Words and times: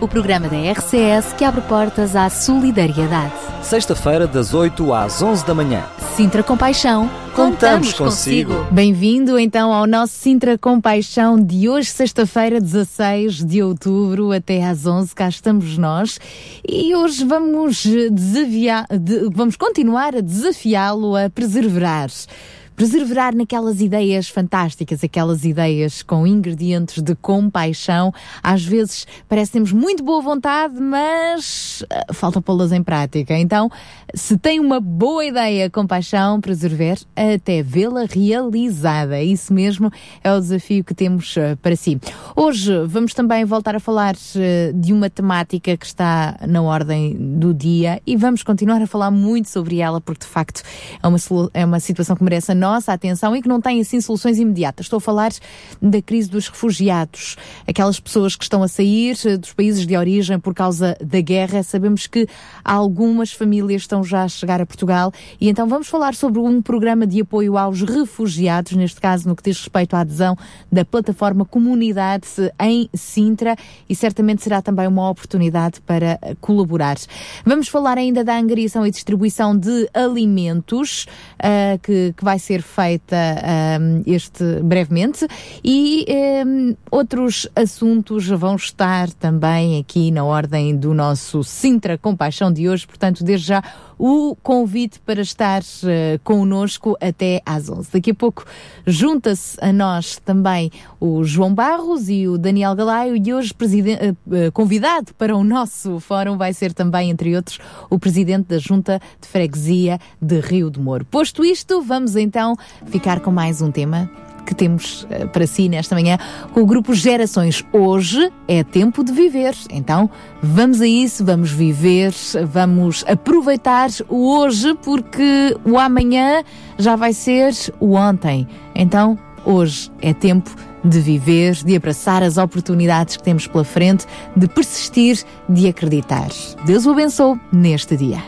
o 0.00 0.06
programa 0.06 0.48
da 0.48 0.56
RCS 0.56 1.32
que 1.36 1.44
abre 1.44 1.60
portas 1.62 2.14
à 2.14 2.30
solidariedade. 2.30 3.32
Sexta-feira, 3.62 4.26
das 4.26 4.54
8 4.54 4.92
às 4.92 5.20
11 5.20 5.44
da 5.44 5.54
manhã. 5.54 5.84
Sintra 6.14 6.42
Compaixão, 6.42 7.10
Contamos 7.34 7.92
consigo. 7.92 8.52
Bem-vindo 8.70 9.38
então 9.38 9.72
ao 9.72 9.86
nosso 9.86 10.12
Sintra 10.14 10.58
Compaixão 10.58 11.40
de 11.40 11.68
hoje, 11.68 11.90
sexta-feira, 11.90 12.60
16 12.60 13.44
de 13.44 13.62
outubro, 13.62 14.32
até 14.32 14.64
às 14.64 14.86
11, 14.86 15.14
cá 15.14 15.28
estamos 15.28 15.78
nós. 15.78 16.18
E 16.68 16.94
hoje 16.96 17.24
vamos 17.24 17.84
desafiar, 17.84 18.86
de, 18.90 19.28
vamos 19.32 19.56
continuar 19.56 20.16
a 20.16 20.20
desafiá-lo 20.20 21.14
a 21.14 21.30
perseverar 21.30 22.08
perseverar 22.78 23.34
naquelas 23.34 23.80
ideias 23.80 24.28
fantásticas, 24.28 25.02
aquelas 25.02 25.44
ideias 25.44 26.00
com 26.00 26.24
ingredientes 26.24 27.02
de 27.02 27.12
compaixão. 27.16 28.14
Às 28.40 28.64
vezes 28.64 29.04
parece 29.28 29.50
temos 29.50 29.72
muito 29.72 30.04
boa 30.04 30.22
vontade, 30.22 30.80
mas 30.80 31.82
uh, 31.82 32.14
falta 32.14 32.40
pô-las 32.40 32.70
em 32.70 32.80
prática. 32.80 33.36
Então, 33.36 33.68
se 34.14 34.38
tem 34.38 34.60
uma 34.60 34.78
boa 34.78 35.24
ideia, 35.24 35.68
compaixão, 35.68 36.40
preservar 36.40 36.98
até 37.16 37.64
vê-la 37.64 38.04
realizada. 38.08 39.20
Isso 39.20 39.52
mesmo 39.52 39.90
é 40.22 40.32
o 40.32 40.38
desafio 40.38 40.84
que 40.84 40.94
temos 40.94 41.34
uh, 41.36 41.56
para 41.60 41.74
si. 41.74 42.00
Hoje 42.36 42.72
vamos 42.86 43.12
também 43.12 43.44
voltar 43.44 43.74
a 43.74 43.80
falar 43.80 44.14
uh, 44.14 44.72
de 44.72 44.92
uma 44.92 45.10
temática 45.10 45.76
que 45.76 45.84
está 45.84 46.38
na 46.46 46.62
ordem 46.62 47.16
do 47.18 47.52
dia 47.52 48.00
e 48.06 48.16
vamos 48.16 48.44
continuar 48.44 48.80
a 48.80 48.86
falar 48.86 49.10
muito 49.10 49.48
sobre 49.48 49.80
ela 49.80 50.00
porque 50.00 50.24
de 50.24 50.30
facto 50.30 50.62
é 51.02 51.08
uma, 51.08 51.18
é 51.52 51.64
uma 51.64 51.80
situação 51.80 52.14
que 52.14 52.22
merece 52.22 52.52
a 52.52 52.54
nossa 52.72 52.92
atenção 52.92 53.34
e 53.34 53.42
que 53.42 53.48
não 53.48 53.60
tem 53.60 53.80
assim 53.80 54.00
soluções 54.00 54.38
imediatas. 54.38 54.86
Estou 54.86 54.98
a 54.98 55.00
falar 55.00 55.32
da 55.80 56.00
crise 56.02 56.28
dos 56.28 56.48
refugiados, 56.48 57.36
aquelas 57.66 57.98
pessoas 57.98 58.36
que 58.36 58.44
estão 58.44 58.62
a 58.62 58.68
sair 58.68 59.16
dos 59.38 59.52
países 59.52 59.86
de 59.86 59.96
origem 59.96 60.38
por 60.38 60.54
causa 60.54 60.96
da 61.04 61.20
guerra. 61.20 61.62
Sabemos 61.62 62.06
que 62.06 62.26
algumas 62.64 63.32
famílias 63.32 63.82
estão 63.82 64.02
já 64.04 64.24
a 64.24 64.28
chegar 64.28 64.60
a 64.60 64.66
Portugal 64.66 65.12
e 65.40 65.48
então 65.48 65.66
vamos 65.68 65.88
falar 65.88 66.14
sobre 66.14 66.40
um 66.40 66.62
programa 66.62 67.06
de 67.06 67.20
apoio 67.20 67.56
aos 67.56 67.82
refugiados, 67.82 68.72
neste 68.72 69.00
caso 69.00 69.28
no 69.28 69.34
que 69.34 69.42
diz 69.42 69.58
respeito 69.58 69.94
à 69.94 70.00
adesão 70.00 70.36
da 70.70 70.84
plataforma 70.84 71.44
Comunidade 71.44 72.26
em 72.60 72.88
Sintra 72.94 73.56
e 73.88 73.94
certamente 73.94 74.42
será 74.42 74.62
também 74.62 74.86
uma 74.86 75.08
oportunidade 75.08 75.80
para 75.80 76.18
colaborar. 76.40 76.96
Vamos 77.44 77.68
falar 77.68 77.98
ainda 77.98 78.24
da 78.24 78.38
angariação 78.38 78.86
e 78.86 78.90
distribuição 78.90 79.56
de 79.56 79.88
alimentos 79.92 81.06
uh, 81.38 81.78
que, 81.82 82.14
que 82.16 82.24
vai 82.24 82.38
ser 82.38 82.57
ser 82.58 82.62
feita 82.62 83.16
um, 83.80 84.02
este 84.06 84.60
brevemente. 84.62 85.26
E 85.64 86.04
um, 86.46 86.76
outros 86.90 87.48
assuntos 87.54 88.28
vão 88.28 88.56
estar 88.56 89.10
também 89.12 89.78
aqui 89.78 90.10
na 90.10 90.24
ordem 90.24 90.76
do 90.76 90.92
nosso 90.92 91.42
Sintra 91.44 91.96
Compaixão 91.96 92.52
de 92.52 92.68
hoje, 92.68 92.86
portanto, 92.86 93.24
desde 93.24 93.46
já 93.46 93.62
o 93.98 94.36
convite 94.42 95.00
para 95.00 95.20
estar 95.20 95.60
uh, 95.60 96.18
connosco 96.22 96.96
até 97.00 97.42
às 97.44 97.68
11. 97.68 97.88
Daqui 97.92 98.12
a 98.12 98.14
pouco 98.14 98.44
junta-se 98.86 99.58
a 99.60 99.72
nós 99.72 100.20
também 100.24 100.70
o 101.00 101.24
João 101.24 101.52
Barros 101.52 102.08
e 102.08 102.28
o 102.28 102.38
Daniel 102.38 102.74
Galaio 102.74 103.16
e 103.16 103.34
hoje 103.34 103.52
uh, 103.52 104.52
convidado 104.52 105.12
para 105.14 105.36
o 105.36 105.42
nosso 105.42 105.98
fórum 106.00 106.36
vai 106.36 106.52
ser 106.52 106.72
também, 106.72 107.10
entre 107.10 107.34
outros, 107.34 107.58
o 107.90 107.98
presidente 107.98 108.46
da 108.46 108.58
Junta 108.58 109.00
de 109.20 109.26
Freguesia 109.26 109.98
de 110.20 110.40
Rio 110.40 110.70
de 110.70 110.78
Moro. 110.78 111.04
Posto 111.04 111.44
isto, 111.44 111.82
vamos 111.82 112.14
então 112.14 112.56
ficar 112.86 113.20
com 113.20 113.30
mais 113.30 113.60
um 113.60 113.70
tema 113.70 114.08
que 114.48 114.54
temos 114.54 115.02
uh, 115.02 115.28
para 115.28 115.46
si 115.46 115.68
nesta 115.68 115.94
manhã 115.94 116.18
com 116.52 116.62
o 116.62 116.66
grupo 116.66 116.94
Gerações. 116.94 117.62
Hoje 117.70 118.32
é 118.48 118.64
tempo 118.64 119.04
de 119.04 119.12
viver. 119.12 119.54
Então, 119.70 120.08
vamos 120.42 120.80
a 120.80 120.86
isso, 120.86 121.24
vamos 121.24 121.50
viver, 121.50 122.14
vamos 122.50 123.04
aproveitar 123.06 123.90
o 124.08 124.38
hoje 124.38 124.74
porque 124.82 125.56
o 125.64 125.78
amanhã 125.78 126.42
já 126.78 126.96
vai 126.96 127.12
ser 127.12 127.52
o 127.78 127.94
ontem. 127.94 128.48
Então, 128.74 129.18
hoje 129.44 129.90
é 130.00 130.14
tempo 130.14 130.50
de 130.82 131.00
viver, 131.00 131.54
de 131.56 131.76
abraçar 131.76 132.22
as 132.22 132.38
oportunidades 132.38 133.18
que 133.18 133.22
temos 133.22 133.46
pela 133.46 133.64
frente, 133.64 134.06
de 134.34 134.48
persistir, 134.48 135.22
de 135.48 135.68
acreditar. 135.68 136.28
Deus 136.64 136.86
o 136.86 136.90
abençoe 136.90 137.38
neste 137.52 137.96
dia. 137.96 138.22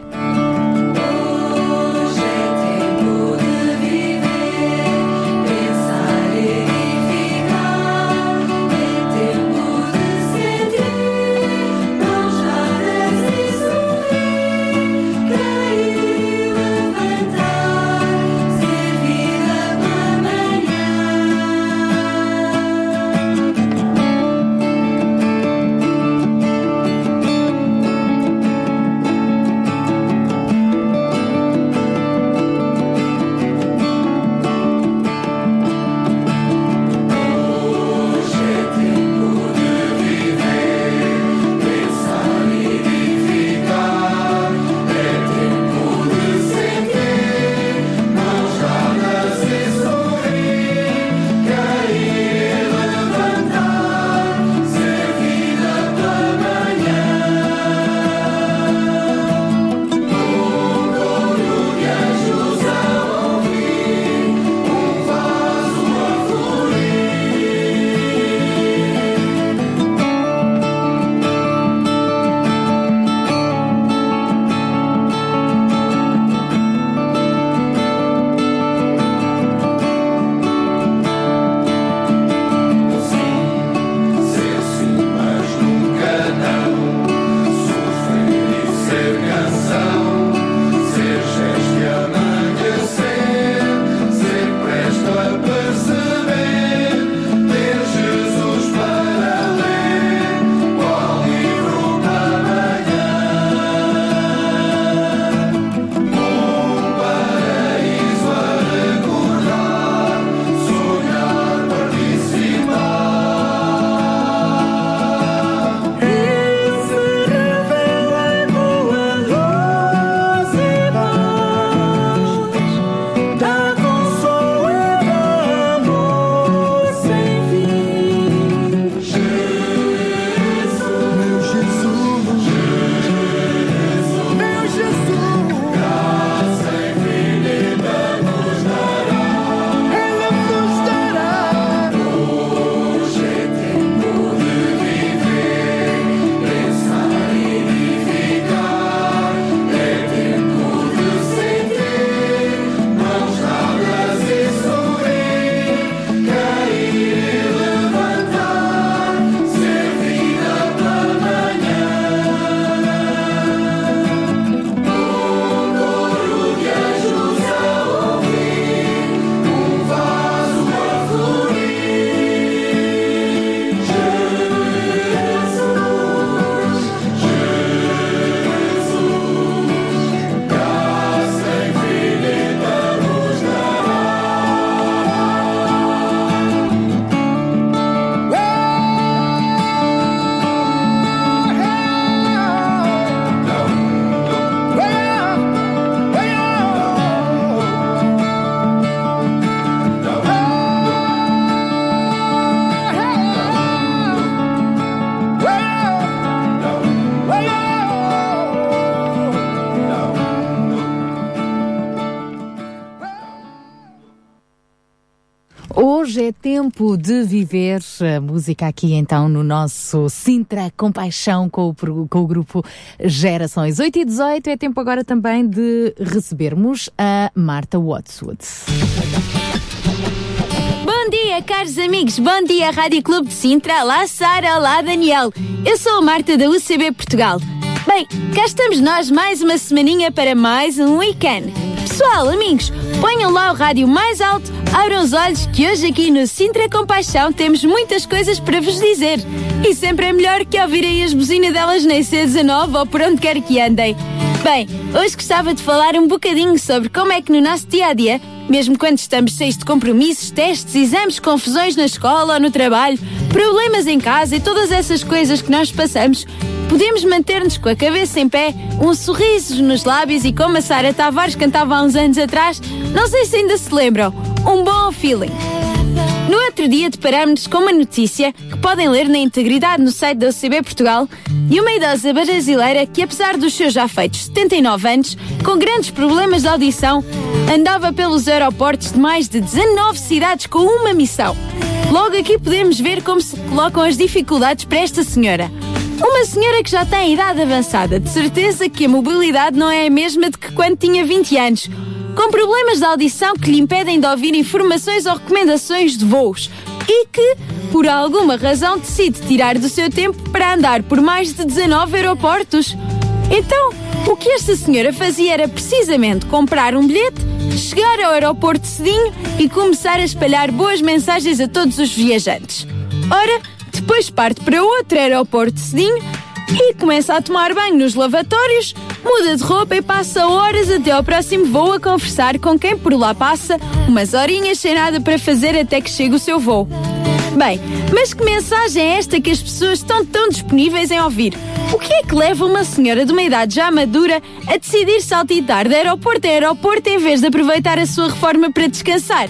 Viver 217.51 217.81
a 218.17 218.21
música 218.21 218.69
aqui 218.69 218.95
então 218.95 219.29
no 219.29 219.43
nosso 219.43 220.09
Sintra 220.09 220.73
Compaixão 220.77 221.51
com 221.51 221.71
o, 221.71 222.09
com 222.09 222.21
o 222.21 222.27
grupo 222.27 222.65
Gerações 223.05 223.81
8 223.81 223.99
e 223.99 224.05
18. 224.05 224.51
É 224.51 224.57
tempo 224.57 224.81
agora 224.81 225.05
também 225.05 225.49
de 225.49 225.93
recebermos 225.99 226.89
a 226.97 227.31
Marta 227.35 227.79
Watswood. 227.79 228.39
Bom 230.85 231.11
dia, 231.11 231.43
caros 231.43 231.77
amigos. 231.77 232.21
Bom 232.21 232.45
dia, 232.45 232.71
Rádio 232.71 233.03
Clube 233.03 233.29
de 233.29 233.35
Sintra. 233.35 233.83
Olá, 233.83 234.07
Sara. 234.07 234.57
Olá, 234.57 234.81
Daniel. 234.81 235.33
Eu 235.67 235.77
sou 235.77 235.99
a 235.99 236.01
Marta 236.01 236.39
da 236.39 236.49
UCB 236.49 236.93
Portugal. 236.93 237.41
Bem, 237.87 238.07
cá 238.35 238.45
estamos 238.45 238.79
nós 238.79 239.11
mais 239.11 239.41
uma 239.41 239.57
semaninha 239.57 240.13
para 240.13 240.35
mais 240.35 240.79
um 240.79 240.99
weekend. 240.99 241.53
Pessoal, 241.81 242.29
amigos, 242.29 242.71
ponham 243.01 243.31
lá 243.31 243.51
o 243.51 243.55
rádio 243.55 243.89
mais 243.89 244.21
alto, 244.21 244.53
abram 244.73 245.03
os 245.03 245.13
olhos 245.15 245.47
que 245.47 245.67
hoje 245.67 245.87
aqui 245.87 246.11
no 246.11 246.27
Sintra 246.27 246.69
Compaixão 246.69 247.33
temos 247.33 247.65
muitas 247.65 248.05
coisas 248.05 248.39
para 248.39 248.61
vos 248.61 248.79
dizer. 248.79 249.19
E 249.67 249.75
sempre 249.75 250.07
é 250.07 250.13
melhor 250.13 250.45
que 250.45 250.61
ouvirem 250.61 251.03
as 251.03 251.15
buzinas 251.15 251.53
delas 251.53 251.85
na 251.85 251.95
IC19 251.95 252.79
ou 252.79 252.87
por 252.87 253.01
onde 253.01 253.21
quer 253.21 253.41
que 253.41 253.59
andem. 253.59 253.97
Bem, 254.43 254.69
hoje 254.95 255.17
gostava 255.17 255.55
de 255.55 255.63
falar 255.63 255.95
um 255.95 256.07
bocadinho 256.07 256.59
sobre 256.59 256.91
como 256.91 257.13
é 257.13 257.23
que 257.23 257.33
no 257.33 257.41
nosso 257.41 257.67
dia 257.67 257.89
a 257.89 257.93
dia, 257.95 258.21
mesmo 258.49 258.79
quando 258.79 258.99
estamos 258.99 259.33
cheios 259.33 259.57
de 259.57 259.65
compromissos, 259.65 260.31
testes, 260.31 260.75
exames, 260.75 261.19
confusões 261.19 261.77
na 261.77 261.87
escola 261.87 262.35
ou 262.35 262.41
no 262.41 262.51
trabalho, 262.51 262.99
problemas 263.31 263.87
em 263.87 263.99
casa 263.99 264.37
e 264.37 264.41
todas 264.41 264.71
essas 264.71 265.03
coisas 265.03 265.43
que 265.43 265.51
nós 265.51 265.71
passamos, 265.73 266.27
podemos 266.71 267.03
manter-nos 267.03 267.59
com 267.59 267.69
a 267.69 267.75
cabeça 267.75 268.21
em 268.21 268.29
pé, 268.29 268.55
um 268.81 268.95
sorriso 268.95 269.61
nos 269.61 269.83
lábios 269.83 270.25
e 270.25 270.33
como 270.33 270.57
a 270.57 270.61
Sara 270.61 270.95
Tavares 270.95 271.35
cantava 271.35 271.75
há 271.75 271.83
uns 271.83 271.97
anos 271.97 272.17
atrás, 272.17 272.63
não 272.95 273.09
sei 273.09 273.25
se 273.25 273.37
ainda 273.37 273.59
se 273.59 273.75
lembram, 273.75 274.15
um 274.47 274.63
bom 274.63 274.93
feeling. 274.93 275.33
No 276.31 276.39
outro 276.45 276.69
dia 276.69 276.89
deparamos-nos 276.89 277.49
com 277.49 277.59
uma 277.59 277.73
notícia 277.73 278.33
que 278.33 278.57
podem 278.59 278.89
ler 278.89 279.09
na 279.09 279.19
integridade 279.19 279.83
no 279.83 279.91
site 279.91 280.19
da 280.19 280.29
UCB 280.29 280.63
Portugal 280.63 281.09
de 281.29 281.59
uma 281.59 281.73
idosa 281.73 282.13
brasileira 282.13 282.87
que, 282.87 283.03
apesar 283.03 283.37
dos 283.37 283.53
seus 283.55 283.73
já 283.73 283.89
feitos 283.89 284.27
79 284.27 284.89
anos, 284.89 285.19
com 285.45 285.59
grandes 285.59 285.91
problemas 285.91 286.43
de 286.43 286.49
audição, 286.49 287.05
andava 287.53 287.93
pelos 287.93 288.29
aeroportos 288.29 288.93
de 288.93 288.99
mais 288.99 289.29
de 289.29 289.41
19 289.41 289.99
cidades 289.99 290.47
com 290.47 290.61
uma 290.61 290.95
missão. 290.95 291.37
Logo 291.91 292.17
aqui 292.17 292.39
podemos 292.39 292.79
ver 292.79 293.03
como 293.03 293.21
se 293.21 293.37
colocam 293.49 293.83
as 293.83 293.97
dificuldades 293.97 294.65
para 294.65 294.79
esta 294.79 295.03
senhora. 295.03 295.51
Uma 296.03 296.25
senhora 296.25 296.63
que 296.63 296.71
já 296.71 296.85
tem 296.87 297.13
idade 297.13 297.43
avançada, 297.43 298.01
de 298.01 298.09
certeza 298.09 298.69
que 298.69 298.87
a 298.87 298.89
mobilidade 298.89 299.59
não 299.59 299.71
é 299.71 299.87
a 299.87 299.91
mesma 299.91 300.31
de 300.31 300.39
que 300.39 300.53
quando 300.53 300.79
tinha 300.79 301.05
20 301.05 301.37
anos 301.37 301.71
com 302.17 302.31
problemas 302.31 302.79
de 302.79 302.85
audição 302.85 303.35
que 303.35 303.51
lhe 303.51 303.59
impedem 303.59 304.01
de 304.01 304.07
ouvir 304.07 304.35
informações 304.35 305.07
ou 305.07 305.15
recomendações 305.15 305.97
de 305.97 306.05
voos 306.05 306.51
e 306.89 307.07
que, 307.07 307.37
por 307.71 307.87
alguma 307.87 308.37
razão, 308.37 308.79
decide 308.79 309.21
tirar 309.21 309.59
do 309.59 309.69
seu 309.69 309.91
tempo 309.91 310.29
para 310.31 310.55
andar 310.55 310.83
por 310.83 311.01
mais 311.01 311.35
de 311.35 311.45
19 311.45 311.97
aeroportos. 311.97 312.77
Então, 313.31 313.71
o 314.07 314.17
que 314.17 314.31
esta 314.31 314.57
senhora 314.57 314.93
fazia 314.93 315.35
era 315.35 315.49
precisamente 315.49 316.27
comprar 316.27 316.75
um 316.75 316.87
bilhete, 316.87 317.21
chegar 317.57 318.01
ao 318.01 318.13
aeroporto 318.13 318.67
cedinho 318.67 319.13
e 319.39 319.49
começar 319.49 319.99
a 319.99 320.05
espalhar 320.05 320.51
boas 320.51 320.81
mensagens 320.81 321.41
a 321.41 321.47
todos 321.47 321.79
os 321.79 321.93
viajantes. 321.93 322.67
Ora, 323.11 323.41
depois 323.81 324.11
parte 324.11 324.43
para 324.43 324.63
outro 324.63 324.99
aeroporto 324.99 325.59
cedinho 325.59 325.97
e 326.53 326.75
começa 326.75 327.15
a 327.15 327.23
tomar 327.23 327.55
banho 327.55 327.79
nos 327.79 327.95
lavatórios, 327.95 328.75
muda 329.03 329.37
de 329.37 329.43
roupa 329.43 329.77
e 329.77 329.83
passa 329.83 330.27
horas 330.27 330.71
até 330.71 330.91
ao 330.91 331.03
próximo 331.03 331.47
voo 331.47 331.73
a 331.73 331.81
conversar 331.81 332.39
com 332.39 332.59
quem 332.59 332.77
por 332.77 332.93
lá 332.93 333.15
passa, 333.15 333.57
umas 333.89 334.13
horinhas 334.13 334.59
sem 334.59 334.75
nada 334.75 335.01
para 335.01 335.19
fazer 335.19 335.59
até 335.59 335.81
que 335.81 335.89
chegue 335.89 336.15
o 336.15 336.19
seu 336.19 336.39
voo. 336.39 336.69
Bem, 337.37 337.61
mas 337.95 338.13
que 338.13 338.23
mensagem 338.23 338.83
é 338.83 338.99
esta 338.99 339.21
que 339.21 339.31
as 339.31 339.41
pessoas 339.41 339.79
estão 339.79 340.05
tão 340.05 340.29
disponíveis 340.29 340.91
em 340.91 341.01
ouvir? 341.01 341.35
O 341.73 341.79
que 341.79 341.93
é 341.93 342.03
que 342.03 342.15
leva 342.15 342.45
uma 342.45 342.65
senhora 342.65 343.07
de 343.07 343.13
uma 343.13 343.23
idade 343.23 343.55
já 343.55 343.71
madura 343.71 344.21
a 344.47 344.57
decidir 344.59 345.01
saltitar 345.01 345.69
de 345.69 345.75
aeroporto 345.75 346.27
a 346.27 346.31
aeroporto 346.31 346.89
em 346.91 346.99
vez 346.99 347.21
de 347.21 347.29
aproveitar 347.29 347.79
a 347.79 347.87
sua 347.87 348.09
reforma 348.09 348.51
para 348.51 348.67
descansar? 348.67 349.29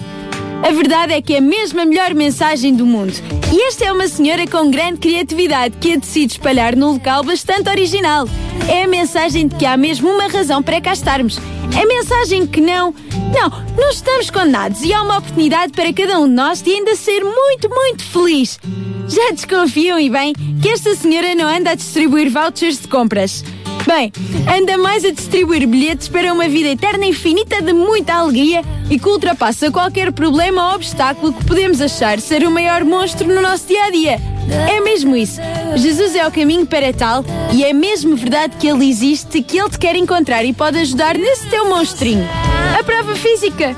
A 0.63 0.71
verdade 0.71 1.13
é 1.13 1.21
que 1.21 1.35
é 1.35 1.41
mesmo 1.41 1.81
a 1.81 1.85
melhor 1.85 2.13
mensagem 2.13 2.75
do 2.75 2.85
mundo. 2.85 3.13
E 3.51 3.67
esta 3.67 3.85
é 3.85 3.91
uma 3.91 4.07
senhora 4.07 4.45
com 4.45 4.69
grande 4.69 4.99
criatividade 4.99 5.75
que 5.79 5.93
a 5.93 5.97
decide 5.97 6.33
espalhar 6.33 6.75
num 6.75 6.93
local 6.93 7.23
bastante 7.23 7.69
original. 7.69 8.27
É 8.69 8.83
a 8.83 8.87
mensagem 8.87 9.47
de 9.47 9.55
que 9.55 9.65
há 9.65 9.75
mesmo 9.75 10.09
uma 10.09 10.27
razão 10.27 10.61
para 10.61 10.79
cá 10.79 10.93
estarmos. 10.93 11.39
É 11.75 11.83
a 11.83 11.87
mensagem 11.87 12.45
que 12.45 12.61
não. 12.61 12.93
Não, 13.33 13.49
não 13.77 13.89
estamos 13.89 14.29
condenados 14.29 14.83
e 14.83 14.93
há 14.93 15.01
uma 15.01 15.17
oportunidade 15.17 15.73
para 15.73 15.91
cada 15.93 16.19
um 16.19 16.27
de 16.27 16.33
nós 16.33 16.61
de 16.61 16.69
ainda 16.69 16.95
ser 16.95 17.23
muito, 17.23 17.69
muito 17.69 18.03
feliz. 18.03 18.59
Já 19.07 19.31
desconfiam 19.31 19.99
e 19.99 20.09
bem 20.09 20.33
que 20.61 20.69
esta 20.69 20.95
senhora 20.95 21.33
não 21.33 21.47
anda 21.47 21.71
a 21.71 21.75
distribuir 21.75 22.29
vouchers 22.29 22.79
de 22.79 22.87
compras. 22.87 23.43
Bem, 23.85 24.11
anda 24.47 24.77
mais 24.77 25.03
a 25.03 25.11
distribuir 25.11 25.67
bilhetes 25.67 26.07
para 26.07 26.31
uma 26.31 26.47
vida 26.47 26.69
eterna 26.69 27.05
infinita 27.05 27.61
de 27.61 27.73
muita 27.73 28.13
alegria 28.13 28.61
e 28.89 28.99
que 28.99 29.07
ultrapassa 29.07 29.71
qualquer 29.71 30.11
problema 30.11 30.69
ou 30.69 30.75
obstáculo 30.75 31.33
que 31.33 31.45
podemos 31.45 31.81
achar 31.81 32.19
ser 32.19 32.45
o 32.45 32.51
maior 32.51 32.83
monstro 32.83 33.27
no 33.27 33.41
nosso 33.41 33.67
dia 33.67 33.83
a 33.85 33.89
dia. 33.89 34.19
É 34.69 34.79
mesmo 34.81 35.15
isso. 35.15 35.39
Jesus 35.75 36.15
é 36.15 36.27
o 36.27 36.31
caminho 36.31 36.65
para 36.65 36.93
tal 36.93 37.23
e 37.53 37.63
é 37.63 37.73
mesmo 37.73 38.15
verdade 38.15 38.55
que 38.57 38.67
ele 38.67 38.87
existe 38.87 39.41
que 39.41 39.57
ele 39.57 39.69
te 39.69 39.79
quer 39.79 39.95
encontrar 39.95 40.43
e 40.43 40.53
pode 40.53 40.77
ajudar 40.79 41.17
nesse 41.17 41.47
teu 41.49 41.69
monstrinho. 41.69 42.27
A 42.77 42.83
prova 42.83 43.15
física. 43.15 43.75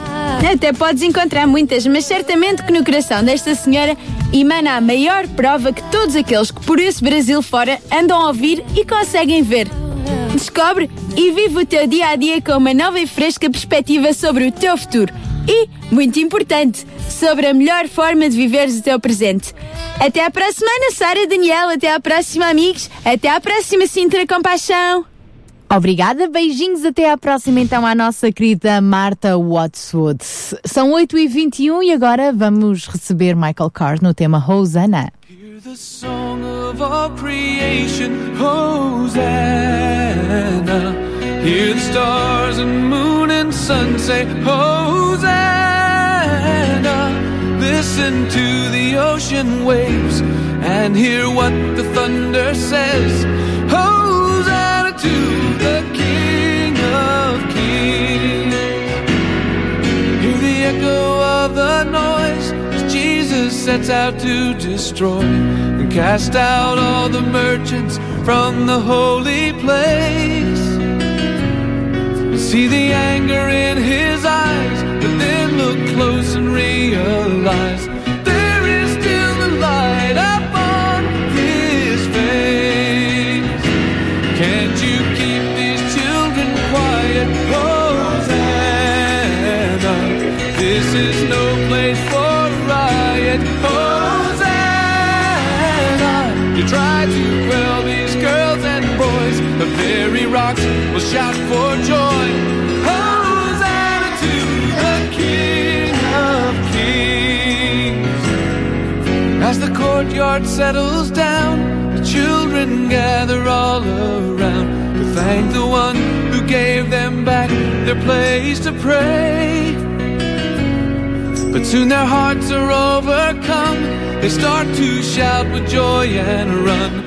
Até 0.52 0.74
podes 0.74 1.04
encontrar 1.04 1.48
muitas, 1.48 1.86
mas 1.88 2.06
certamente 2.06 2.64
que 2.64 2.72
no 2.72 2.84
coração 2.84 3.24
desta 3.24 3.56
senhora 3.56 3.96
emana 4.32 4.76
a 4.76 4.82
maior 4.82 5.28
prova 5.30 5.72
que 5.72 5.84
todos 5.84 6.16
aqueles 6.16 6.52
que 6.52 6.62
por 6.66 6.80
esse 6.80 7.04
Brasil 7.04 7.42
fora 7.42 7.80
andam 7.92 8.22
a 8.22 8.28
ouvir 8.28 8.64
e 8.76 8.84
conseguem 8.84 9.42
ver. 9.42 9.83
Descobre 10.34 10.90
e 11.16 11.32
vive 11.32 11.60
o 11.60 11.66
teu 11.66 11.88
dia 11.88 12.08
a 12.10 12.16
dia 12.16 12.42
com 12.42 12.54
uma 12.54 12.74
nova 12.74 13.00
e 13.00 13.08
fresca 13.08 13.50
perspectiva 13.50 14.14
sobre 14.14 14.48
o 14.48 14.52
teu 14.52 14.78
futuro. 14.78 15.14
E, 15.48 15.68
muito 15.94 16.20
importante, 16.20 16.86
sobre 17.10 17.48
a 17.48 17.54
melhor 17.54 17.88
forma 17.88 18.30
de 18.30 18.36
viveres 18.36 18.80
o 18.80 18.84
teu 18.84 19.00
presente. 19.00 19.54
Até 20.00 20.26
à 20.26 20.32
próxima, 20.32 20.70
Ana 20.70 20.92
Sara 20.92 21.28
Daniel. 21.28 21.70
Até 21.70 21.94
à 21.94 22.00
próxima, 22.00 22.48
amigos. 22.48 22.90
Até 23.06 23.30
à 23.30 23.40
próxima, 23.40 23.86
Sintra 23.88 24.26
Compaixão. 24.26 25.06
Obrigada, 25.76 26.28
beijinhos, 26.28 26.86
até 26.86 27.10
à 27.10 27.18
próxima 27.18 27.60
então 27.60 27.84
à 27.84 27.96
nossa 27.96 28.32
querida 28.32 28.80
Marta 28.80 29.36
Watswood. 29.36 30.24
São 30.24 30.92
8h21 30.92 31.84
e 31.84 31.92
agora 31.92 32.32
vamos 32.32 32.86
receber 32.86 33.36
Michael 33.36 33.72
Carr 33.72 34.00
no 34.00 34.14
tema 34.14 34.44
Hosanna. 34.48 35.12
The 35.64 35.78
song 35.78 36.44
of 36.44 36.82
all 36.82 37.10
creation, 37.12 38.36
Hosanna. 38.36 39.22
Hear 41.42 41.74
the 41.74 41.80
stars 41.80 42.58
and 42.58 42.90
moon 42.90 43.32
and 43.32 43.54
sun 43.54 43.98
say, 43.98 44.26
Hosanna. 44.44 45.22
Listen 47.62 48.28
to 48.28 48.70
the 48.72 48.98
ocean 48.98 49.64
waves 49.64 50.20
and 50.20 50.98
hear 50.98 51.30
what 51.30 51.54
the 51.78 51.86
thunder 51.96 52.54
says. 52.54 53.24
Hosanna 53.72 54.92
to 55.00 55.16
the 55.64 55.82
King 55.94 56.78
of 56.78 57.40
Kings. 57.56 58.54
Hear 60.22 60.38
the 60.40 60.58
echo 60.72 61.22
of 61.22 61.56
the 61.56 61.86
noise 61.86 62.63
sets 63.54 63.90
out 63.90 64.20
to 64.20 64.54
destroy 64.56 65.22
and 65.22 65.92
cast 65.92 66.36
out 66.36 66.78
all 66.80 67.08
the 67.08 67.22
merchants 67.22 67.98
from 68.26 68.66
the 68.66 68.80
holy 68.80 69.54
place. 69.54 70.64
See 72.50 72.68
the 72.68 72.92
anger 72.92 73.48
in 73.50 73.78
his 73.78 74.26
eyes, 74.26 74.84
but 75.02 75.18
then 75.18 75.58
look 75.58 75.96
close 75.96 76.34
and 76.36 76.50
realize 76.50 77.73
try 97.06 97.14
to 97.14 97.48
quell 97.48 97.84
these 97.84 98.16
girls 98.16 98.64
and 98.64 98.86
boys, 98.98 99.38
the 99.60 99.66
very 99.78 100.26
rocks 100.26 100.64
will 100.94 101.00
shout 101.00 101.36
for 101.50 101.76
joy. 101.84 102.28
Hosanna 102.88 104.10
to 104.24 104.36
the 104.84 104.98
King 105.12 105.94
of 106.28 106.54
Kings. 106.72 108.24
As 109.44 109.60
the 109.60 109.74
courtyard 109.76 110.46
settles 110.46 111.12
down, 111.12 111.96
the 111.96 112.04
children 112.06 112.90
gather 112.90 113.48
all 113.48 113.84
around 113.84 114.96
to 114.98 115.06
thank 115.14 115.54
the 115.54 115.66
one 115.66 115.98
who 116.32 116.42
gave 116.48 116.90
them 116.90 117.26
back 117.26 117.50
their 117.86 118.02
place 118.04 118.60
to 118.62 118.72
pray. 118.74 119.76
But 121.52 121.64
But 121.64 121.66
soon 121.66 121.90
their 121.90 122.06
hearts 122.06 122.52
are 122.52 122.72
overcome. 122.72 124.13
They 124.24 124.30
start 124.30 124.68
to 124.78 125.04
shout 125.04 125.52
with 125.52 125.70
joy 125.70 126.08
and 126.08 126.64
run. 126.64 127.03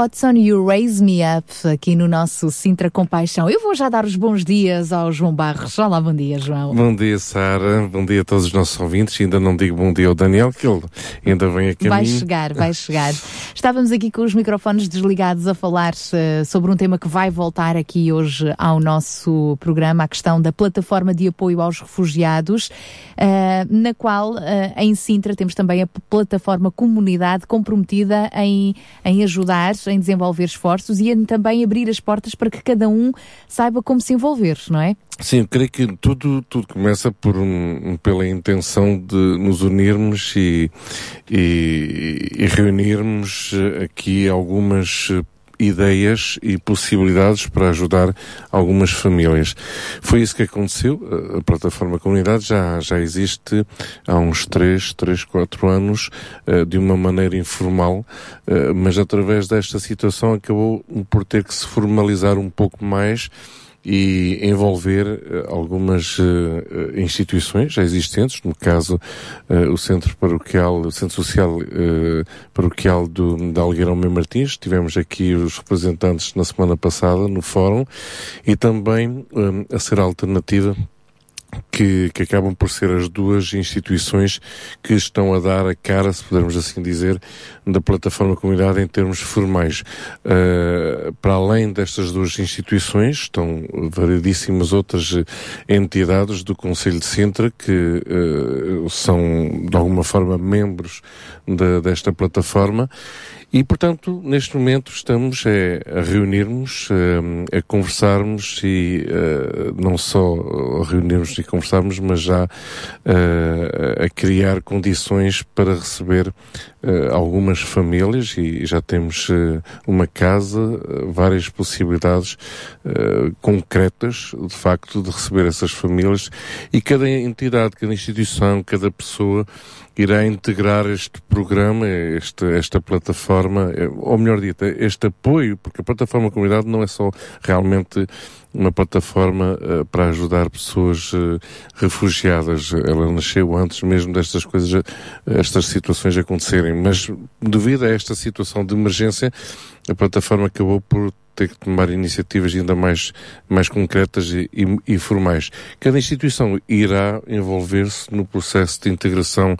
Watson, 0.00 0.30
You 0.30 0.64
Raise 0.64 1.04
Me 1.04 1.20
Up, 1.20 1.68
aqui 1.68 1.94
no 1.94 2.08
nosso 2.08 2.50
Sintra 2.50 2.90
Compaixão. 2.90 3.50
Eu 3.50 3.60
vou 3.60 3.74
já 3.74 3.90
dar 3.90 4.06
os 4.06 4.16
bons 4.16 4.42
dias 4.42 4.94
ao 4.94 5.12
João 5.12 5.30
Barros. 5.30 5.78
Olá, 5.78 6.00
bom 6.00 6.14
dia, 6.14 6.38
João. 6.38 6.74
Bom 6.74 6.96
dia, 6.96 7.18
Sara. 7.18 7.86
Bom 7.86 8.06
dia 8.06 8.22
a 8.22 8.24
todos 8.24 8.46
os 8.46 8.52
nossos 8.54 8.80
ouvintes. 8.80 9.20
Ainda 9.20 9.38
não 9.38 9.54
digo 9.54 9.76
bom 9.76 9.92
dia 9.92 10.08
ao 10.08 10.14
Daniel, 10.14 10.54
que 10.54 10.66
ele 10.66 10.80
ainda 11.26 11.50
vem 11.50 11.68
a 11.68 11.74
caminho. 11.74 11.90
Vai 11.90 12.06
chegar, 12.06 12.54
vai 12.54 12.72
chegar. 12.74 13.12
Estávamos 13.54 13.92
aqui 13.92 14.10
com 14.10 14.22
os 14.22 14.34
microfones 14.34 14.88
desligados 14.88 15.46
a 15.46 15.52
falar 15.52 15.92
uh, 15.92 16.46
sobre 16.46 16.72
um 16.72 16.76
tema 16.76 16.98
que 16.98 17.06
vai 17.06 17.28
voltar 17.28 17.76
aqui 17.76 18.10
hoje 18.10 18.54
ao 18.56 18.80
nosso 18.80 19.58
programa, 19.60 20.04
a 20.04 20.08
questão 20.08 20.40
da 20.40 20.50
plataforma 20.50 21.12
de 21.12 21.28
apoio 21.28 21.60
aos 21.60 21.78
refugiados, 21.78 22.68
uh, 23.18 23.66
na 23.68 23.92
qual 23.92 24.32
uh, 24.32 24.40
em 24.78 24.94
Sintra 24.94 25.36
temos 25.36 25.54
também 25.54 25.82
a 25.82 25.86
plataforma 26.08 26.70
Comunidade 26.70 27.46
comprometida 27.46 28.30
em, 28.34 28.74
em 29.04 29.22
ajudar, 29.24 29.74
em 29.90 29.98
desenvolver 29.98 30.44
esforços 30.44 31.00
e 31.00 31.10
em 31.10 31.24
também 31.24 31.62
abrir 31.64 31.88
as 31.88 32.00
portas 32.00 32.34
para 32.34 32.50
que 32.50 32.62
cada 32.62 32.88
um 32.88 33.12
saiba 33.48 33.82
como 33.82 34.00
se 34.00 34.12
envolver, 34.12 34.58
não 34.70 34.80
é? 34.80 34.96
Sim, 35.18 35.44
creio 35.44 35.70
que 35.70 35.86
tudo, 36.00 36.42
tudo 36.42 36.66
começa 36.68 37.12
por 37.12 37.36
um, 37.36 37.96
pela 38.02 38.26
intenção 38.26 38.98
de 38.98 39.16
nos 39.16 39.62
unirmos 39.62 40.34
e, 40.36 40.70
e, 41.30 42.28
e 42.38 42.46
reunirmos 42.46 43.52
aqui 43.82 44.28
algumas 44.28 45.10
ideias 45.60 46.38
e 46.42 46.56
possibilidades 46.56 47.46
para 47.46 47.68
ajudar 47.68 48.14
algumas 48.50 48.90
famílias. 48.90 49.54
Foi 50.00 50.22
isso 50.22 50.34
que 50.34 50.44
aconteceu. 50.44 51.00
A 51.38 51.42
plataforma 51.42 51.98
Comunidade 51.98 52.46
já, 52.46 52.80
já 52.80 52.98
existe 52.98 53.66
há 54.06 54.16
uns 54.16 54.46
3, 54.46 54.94
3, 54.94 55.24
4 55.24 55.68
anos, 55.68 56.10
de 56.66 56.78
uma 56.78 56.96
maneira 56.96 57.36
informal, 57.36 58.04
mas 58.74 58.98
através 58.98 59.46
desta 59.46 59.78
situação 59.78 60.32
acabou 60.32 60.84
por 61.10 61.24
ter 61.24 61.44
que 61.44 61.54
se 61.54 61.66
formalizar 61.66 62.38
um 62.38 62.48
pouco 62.48 62.84
mais 62.84 63.28
e 63.84 64.38
envolver 64.42 65.06
uh, 65.06 65.54
algumas 65.54 66.18
uh, 66.18 66.24
instituições 66.96 67.72
já 67.72 67.82
existentes, 67.82 68.42
no 68.42 68.54
caso 68.54 69.00
o 69.72 69.76
Centro 69.76 70.16
Paroquial, 70.16 70.80
o 70.80 70.92
Centro 70.92 71.16
Social 71.16 71.58
Paroquial 72.52 73.06
do, 73.08 73.52
da 73.52 73.62
Algueirão 73.62 73.96
Mem 73.96 74.10
Martins, 74.10 74.56
tivemos 74.56 74.96
aqui 74.96 75.34
os 75.34 75.58
representantes 75.58 76.34
na 76.34 76.44
semana 76.44 76.76
passada 76.76 77.26
no 77.26 77.42
fórum 77.42 77.84
e 78.46 78.54
também 78.54 79.26
a 79.72 79.78
ser 79.78 79.98
alternativa 79.98 80.76
que, 81.70 82.10
que, 82.12 82.22
acabam 82.22 82.54
por 82.54 82.68
ser 82.70 82.90
as 82.90 83.08
duas 83.08 83.52
instituições 83.54 84.40
que 84.82 84.94
estão 84.94 85.32
a 85.34 85.40
dar 85.40 85.66
a 85.66 85.74
cara, 85.74 86.12
se 86.12 86.24
pudermos 86.24 86.56
assim 86.56 86.82
dizer, 86.82 87.20
da 87.66 87.80
plataforma 87.80 88.36
comunidade 88.36 88.80
em 88.80 88.86
termos 88.86 89.20
formais. 89.20 89.82
Uh, 90.24 91.12
para 91.20 91.34
além 91.34 91.72
destas 91.72 92.12
duas 92.12 92.38
instituições, 92.38 93.16
estão 93.16 93.64
variedíssimas 93.90 94.72
outras 94.72 95.14
entidades 95.68 96.42
do 96.42 96.54
Conselho 96.54 96.98
de 96.98 97.06
Sintra 97.06 97.50
que 97.50 98.02
uh, 98.06 98.90
são, 98.90 99.66
de 99.68 99.76
alguma 99.76 100.04
forma, 100.04 100.36
membros 100.36 101.02
de, 101.46 101.80
desta 101.80 102.12
plataforma 102.12 102.88
e, 103.52 103.64
portanto, 103.64 104.20
neste 104.24 104.56
momento 104.56 104.92
estamos 104.92 105.44
é, 105.44 105.80
a 105.92 106.00
reunirmos, 106.02 106.88
a, 106.90 107.58
a 107.58 107.62
conversarmos 107.62 108.60
e 108.62 109.04
uh, 109.08 109.82
não 109.82 109.98
só 109.98 110.82
reunirmos 110.82 111.36
e 111.36 111.42
conversarmos, 111.42 111.98
mas 111.98 112.20
já 112.20 112.44
uh, 112.44 114.04
a 114.04 114.08
criar 114.08 114.62
condições 114.62 115.42
para 115.42 115.74
receber 115.74 116.32
uh, 116.82 117.12
algumas 117.14 117.60
famílias 117.60 118.36
e 118.36 118.64
já 118.66 118.80
temos 118.80 119.28
uma 119.86 120.06
casa, 120.06 120.60
várias 121.08 121.48
possibilidades 121.48 122.36
concretas, 123.40 124.32
de 124.46 124.54
facto, 124.54 125.02
de 125.02 125.10
receber 125.10 125.46
essas 125.46 125.70
famílias 125.70 126.30
e 126.72 126.80
cada 126.80 127.08
entidade, 127.08 127.76
cada 127.76 127.92
instituição, 127.92 128.62
cada 128.62 128.90
pessoa 128.90 129.46
irá 129.96 130.24
integrar 130.24 130.86
este 130.86 131.20
programa, 131.22 131.86
este, 131.86 132.44
esta 132.56 132.80
plataforma, 132.80 133.70
ou 133.98 134.16
melhor 134.16 134.40
dito, 134.40 134.64
este 134.64 135.08
apoio, 135.08 135.56
porque 135.56 135.82
a 135.82 135.84
plataforma 135.84 136.30
comunidade 136.30 136.66
não 136.66 136.82
é 136.82 136.86
só 136.86 137.10
realmente 137.42 138.06
uma 138.52 138.72
plataforma 138.72 139.58
uh, 139.60 139.84
para 139.86 140.08
ajudar 140.08 140.50
pessoas 140.50 141.12
uh, 141.12 141.38
refugiadas. 141.74 142.72
Ela 142.72 143.10
nasceu 143.12 143.56
antes 143.56 143.82
mesmo 143.82 144.12
destas 144.12 144.44
coisas, 144.44 144.82
estas 145.26 145.66
situações 145.66 146.16
acontecerem, 146.16 146.74
mas 146.74 147.10
devido 147.40 147.84
a 147.84 147.88
esta 147.88 148.14
situação 148.14 148.64
de 148.64 148.74
emergência, 148.74 149.32
a 149.88 149.94
plataforma 149.94 150.46
acabou 150.46 150.80
por 150.80 151.12
ter 151.34 151.48
que 151.48 151.58
tomar 151.58 151.88
iniciativas 151.88 152.54
ainda 152.54 152.74
mais, 152.74 153.12
mais 153.48 153.68
concretas 153.68 154.26
e, 154.26 154.50
e, 154.52 154.94
e 154.94 154.98
formais. 154.98 155.50
Cada 155.78 155.98
instituição 155.98 156.60
irá 156.68 157.20
envolver-se 157.26 158.14
no 158.14 158.26
processo 158.26 158.82
de 158.82 158.90
integração 158.90 159.56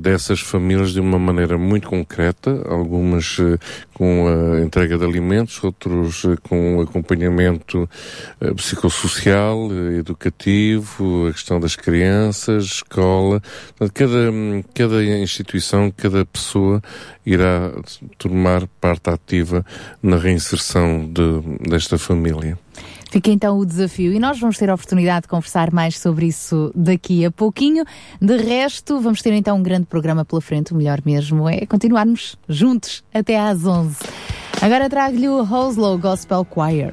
dessas 0.00 0.40
famílias 0.40 0.92
de 0.92 1.00
uma 1.00 1.18
maneira 1.18 1.58
muito 1.58 1.88
concreta, 1.88 2.62
algumas 2.68 3.38
eh, 3.40 3.58
com 3.92 4.28
a 4.28 4.60
entrega 4.60 4.96
de 4.96 5.04
alimentos, 5.04 5.62
outros 5.64 6.24
eh, 6.24 6.36
com 6.42 6.80
acompanhamento 6.80 7.88
psicossocial, 8.54 9.68
educativo, 9.98 11.26
a 11.28 11.32
questão 11.32 11.58
das 11.58 11.74
crianças, 11.74 12.64
escola. 12.64 13.42
Cada, 13.92 14.32
cada 14.72 15.04
instituição, 15.04 15.90
cada 15.90 16.24
pessoa 16.24 16.80
irá 17.24 17.72
tomar 18.18 18.66
parte 18.80 19.10
ativa 19.10 19.66
na 20.00 20.16
reinserção 20.16 21.10
de, 21.12 21.68
desta 21.68 21.98
família. 21.98 22.56
Fica 23.10 23.30
então 23.30 23.58
o 23.58 23.64
desafio 23.64 24.12
e 24.12 24.18
nós 24.18 24.38
vamos 24.38 24.58
ter 24.58 24.68
a 24.68 24.74
oportunidade 24.74 25.22
de 25.22 25.28
conversar 25.28 25.72
mais 25.72 25.98
sobre 25.98 26.26
isso 26.26 26.72
daqui 26.74 27.24
a 27.24 27.30
pouquinho. 27.30 27.84
De 28.20 28.36
resto, 28.36 29.00
vamos 29.00 29.22
ter 29.22 29.32
então 29.32 29.56
um 29.56 29.62
grande 29.62 29.86
programa 29.86 30.24
pela 30.24 30.40
frente. 30.40 30.72
O 30.72 30.76
melhor 30.76 31.00
mesmo 31.04 31.48
é 31.48 31.64
continuarmos 31.66 32.36
juntos 32.48 33.04
até 33.14 33.38
às 33.38 33.64
11. 33.64 33.96
Agora 34.60 34.88
trago-lhe 34.88 35.28
o 35.28 35.40
Hoslow 35.42 35.98
Gospel 35.98 36.46
Choir. 36.52 36.92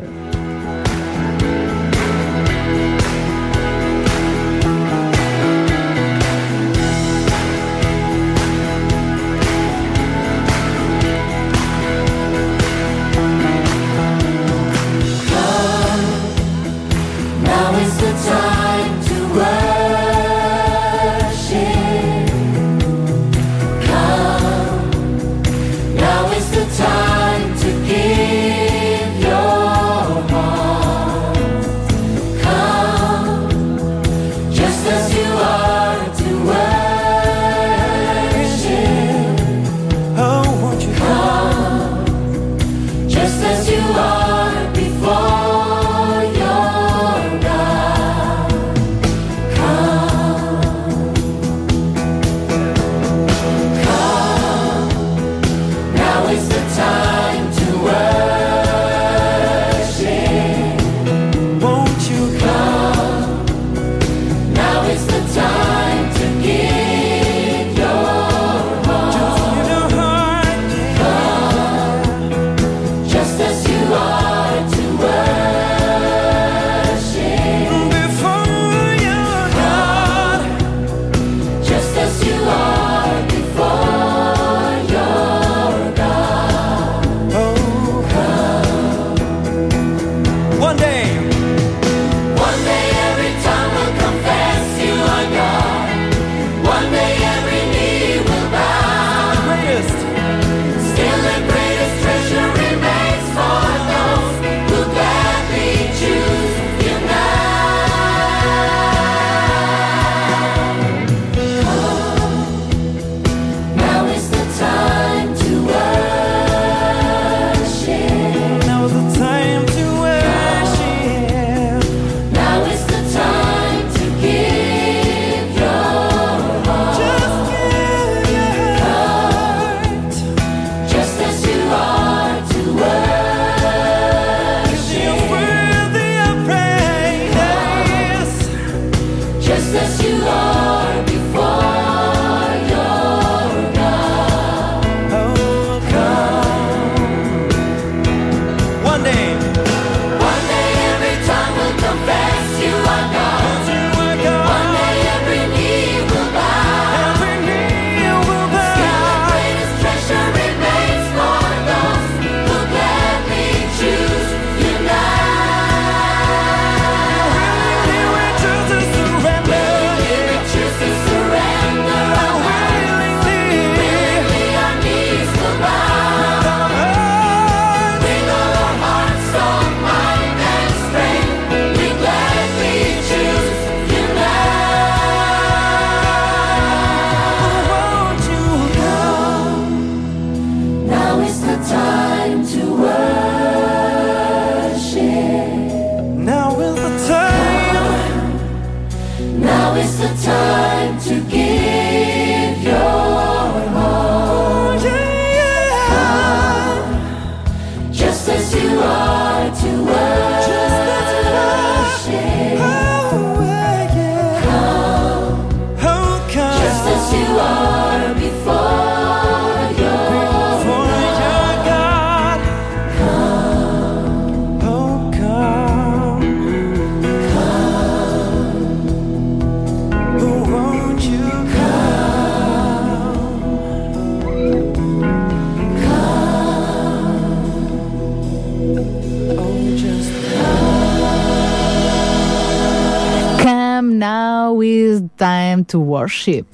Worship. 246.04 246.46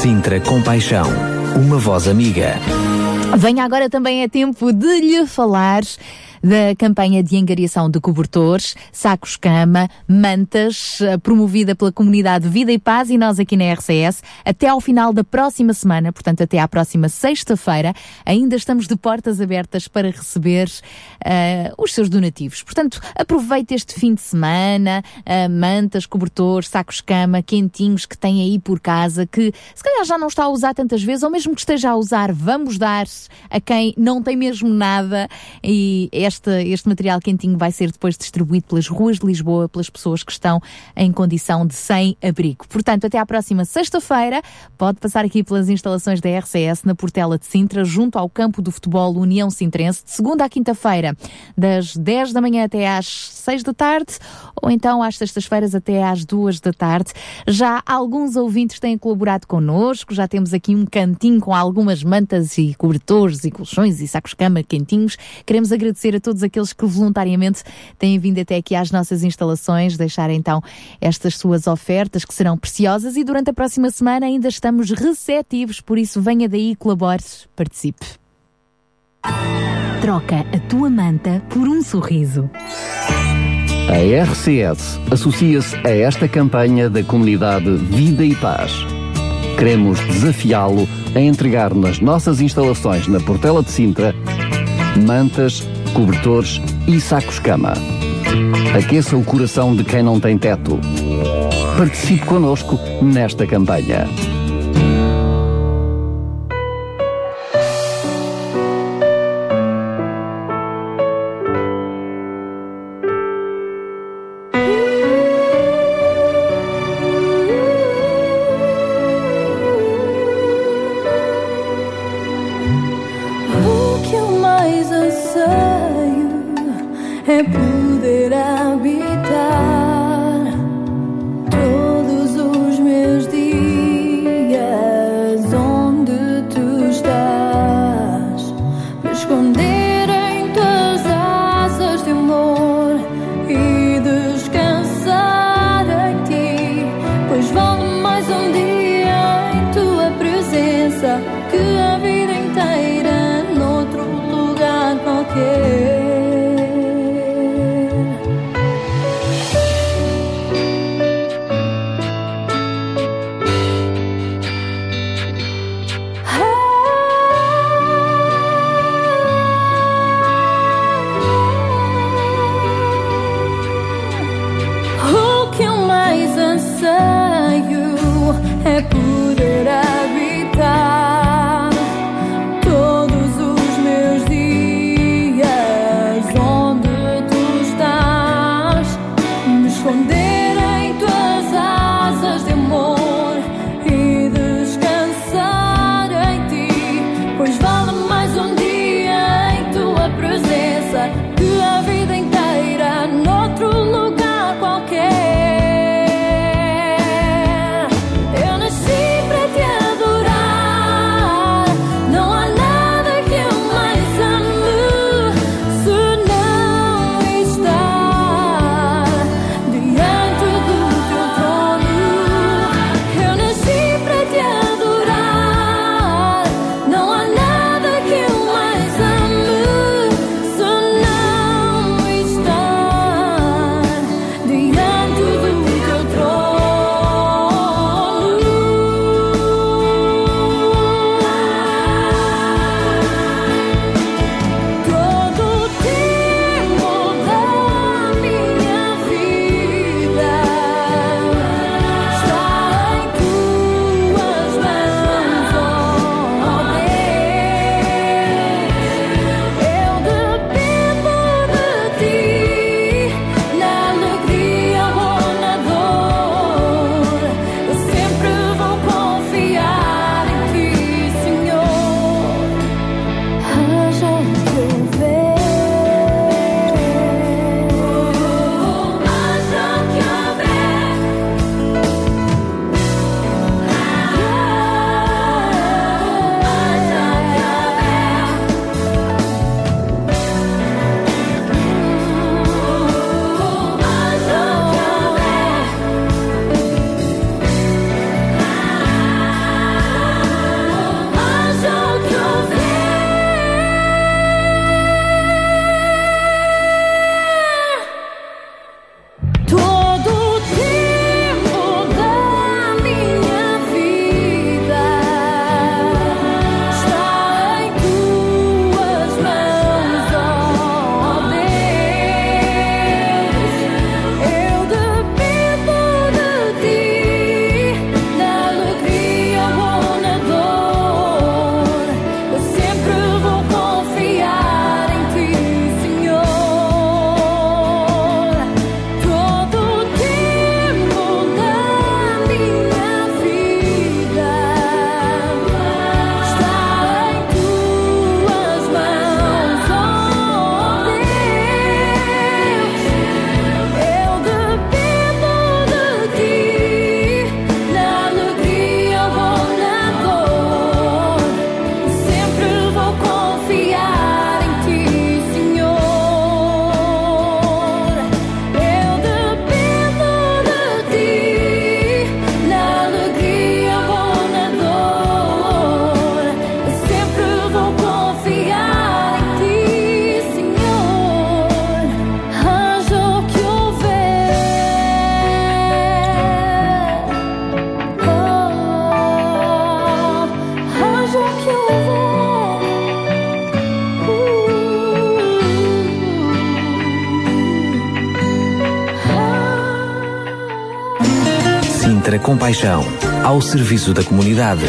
Sintra 0.00 0.40
Compaixão, 0.40 1.06
uma 1.56 1.78
voz 1.78 2.06
amiga. 2.06 2.54
Venha 3.36 3.64
agora 3.64 3.90
também 3.90 4.22
é 4.22 4.28
tempo 4.28 4.72
de 4.72 5.00
lhe 5.00 5.26
falar 5.26 5.82
da 6.42 6.74
campanha 6.78 7.22
de 7.22 7.36
angariação 7.36 7.90
de 7.90 8.00
cobertores, 8.00 8.74
sacos 8.92 9.36
cama, 9.36 9.88
mantas, 10.06 11.00
eh, 11.00 11.18
promovida 11.18 11.74
pela 11.74 11.92
comunidade 11.92 12.48
Vida 12.48 12.72
e 12.72 12.78
Paz 12.78 13.10
e 13.10 13.18
nós 13.18 13.38
aqui 13.38 13.56
na 13.56 13.72
RCS, 13.72 14.22
até 14.44 14.68
ao 14.68 14.80
final 14.80 15.12
da 15.12 15.24
próxima 15.24 15.72
semana, 15.74 16.12
portanto 16.12 16.42
até 16.42 16.58
à 16.58 16.68
próxima 16.68 17.08
sexta-feira, 17.08 17.92
ainda 18.24 18.56
estamos 18.56 18.86
de 18.86 18.96
portas 18.96 19.40
abertas 19.40 19.88
para 19.88 20.10
receber 20.10 20.70
eh, 21.30 21.70
os 21.76 21.92
seus 21.92 22.08
donativos. 22.08 22.62
Portanto, 22.62 23.00
aproveite 23.14 23.74
este 23.74 23.92
fim 23.92 24.14
de 24.14 24.22
semana, 24.22 25.02
eh, 25.26 25.46
mantas, 25.46 26.06
cobertores, 26.06 26.70
sacos 26.70 27.02
cama, 27.02 27.42
quentinhos 27.42 28.06
que 28.06 28.16
tem 28.16 28.40
aí 28.40 28.58
por 28.58 28.80
casa, 28.80 29.26
que 29.26 29.52
se 29.74 29.84
calhar 29.84 30.06
já 30.06 30.16
não 30.16 30.28
está 30.28 30.44
a 30.44 30.48
usar 30.48 30.72
tantas 30.74 31.02
vezes, 31.02 31.22
ou 31.22 31.30
mesmo 31.30 31.54
que 31.54 31.60
esteja 31.60 31.90
a 31.90 31.96
usar, 31.96 32.32
vamos 32.32 32.78
dar 32.78 33.06
a 33.50 33.60
quem 33.60 33.92
não 33.98 34.22
tem 34.22 34.36
mesmo 34.36 34.70
nada 34.70 35.28
e 35.62 36.08
este, 36.12 36.50
este 36.70 36.88
material 36.88 37.20
quentinho 37.20 37.58
vai 37.58 37.70
ser 37.72 37.92
depois 37.92 38.16
distribuído 38.16 38.66
pelas 38.66 38.88
ruas 38.88 39.18
de 39.18 39.26
Lisboa, 39.26 39.68
pelas 39.68 39.90
pessoas 39.90 40.22
que 40.22 40.32
estão 40.32 40.62
em 40.96 41.12
condição 41.12 41.66
de 41.66 41.74
sem-abrigo. 41.74 42.66
Portanto, 42.68 43.06
até 43.06 43.18
à 43.18 43.26
próxima 43.26 43.66
sexta-feira, 43.66 44.40
pode 44.78 44.98
passar 44.98 45.26
aqui 45.26 45.44
pelas 45.44 45.68
instalações 45.68 46.22
da 46.22 46.38
RCS 46.38 46.84
na 46.84 46.94
Portela 46.94 47.38
de 47.38 47.44
Sintra, 47.44 47.84
junto 47.84 48.18
ao 48.18 48.30
campo 48.30 48.62
do 48.62 48.70
futebol 48.70 49.14
União 49.14 49.50
Sintrense, 49.50 50.04
de 50.04 50.10
segunda 50.10 50.44
à 50.44 50.48
quinta-feira, 50.48 51.17
das 51.56 51.96
10 51.96 52.32
da 52.32 52.40
manhã 52.40 52.64
até 52.64 52.88
às 52.88 53.06
6 53.06 53.62
da 53.62 53.72
tarde, 53.72 54.18
ou 54.62 54.70
então 54.70 55.02
às 55.02 55.16
sextas-feiras 55.16 55.74
até 55.74 56.04
às 56.04 56.24
2 56.24 56.60
da 56.60 56.72
tarde. 56.72 57.12
Já 57.46 57.82
alguns 57.86 58.36
ouvintes 58.36 58.78
têm 58.78 58.96
colaborado 58.96 59.46
connosco, 59.46 60.14
já 60.14 60.28
temos 60.28 60.52
aqui 60.52 60.74
um 60.74 60.84
cantinho 60.86 61.40
com 61.40 61.54
algumas 61.54 62.02
mantas 62.02 62.58
e 62.58 62.74
cobertores 62.74 63.44
e 63.44 63.50
colchões 63.50 64.00
e 64.00 64.08
sacos-cama 64.08 64.62
quentinhos. 64.62 65.16
Queremos 65.44 65.72
agradecer 65.72 66.14
a 66.14 66.20
todos 66.20 66.42
aqueles 66.42 66.72
que 66.72 66.86
voluntariamente 66.86 67.62
têm 67.98 68.18
vindo 68.18 68.40
até 68.40 68.56
aqui 68.56 68.74
às 68.74 68.90
nossas 68.90 69.22
instalações, 69.22 69.96
deixar 69.96 70.30
então 70.30 70.62
estas 71.00 71.36
suas 71.36 71.66
ofertas 71.66 72.24
que 72.24 72.34
serão 72.34 72.56
preciosas 72.56 73.16
e 73.16 73.24
durante 73.24 73.50
a 73.50 73.54
próxima 73.54 73.90
semana 73.90 74.26
ainda 74.26 74.48
estamos 74.48 74.90
receptivos, 74.90 75.80
por 75.80 75.98
isso 75.98 76.20
venha 76.20 76.48
daí, 76.48 76.74
colabore, 76.76 77.22
participe. 77.56 78.27
Troca 80.00 80.46
a 80.52 80.58
tua 80.68 80.88
manta 80.88 81.42
por 81.50 81.68
um 81.68 81.82
sorriso. 81.82 82.48
A 83.88 84.24
RCS 84.24 85.00
associa-se 85.10 85.76
a 85.86 85.90
esta 85.90 86.28
campanha 86.28 86.88
da 86.90 87.02
comunidade 87.02 87.70
Vida 87.76 88.24
e 88.24 88.34
Paz. 88.34 88.72
Queremos 89.58 89.98
desafiá-lo 90.00 90.88
a 91.14 91.20
entregar 91.20 91.74
nas 91.74 92.00
nossas 92.00 92.40
instalações 92.40 93.08
na 93.08 93.18
Portela 93.18 93.62
de 93.62 93.70
Sintra 93.70 94.14
mantas, 94.98 95.66
cobertores 95.92 96.60
e 96.86 97.00
sacos-cama. 97.00 97.72
Aqueça 98.76 99.16
o 99.16 99.24
coração 99.24 99.74
de 99.74 99.84
quem 99.84 100.02
não 100.02 100.20
tem 100.20 100.36
teto. 100.36 100.78
Participe 101.76 102.26
connosco 102.26 102.78
nesta 103.02 103.46
campanha. 103.46 104.06
Compaixão, 402.58 402.82
ao 403.24 403.40
serviço 403.40 403.94
da 403.94 404.02
comunidade. 404.02 404.64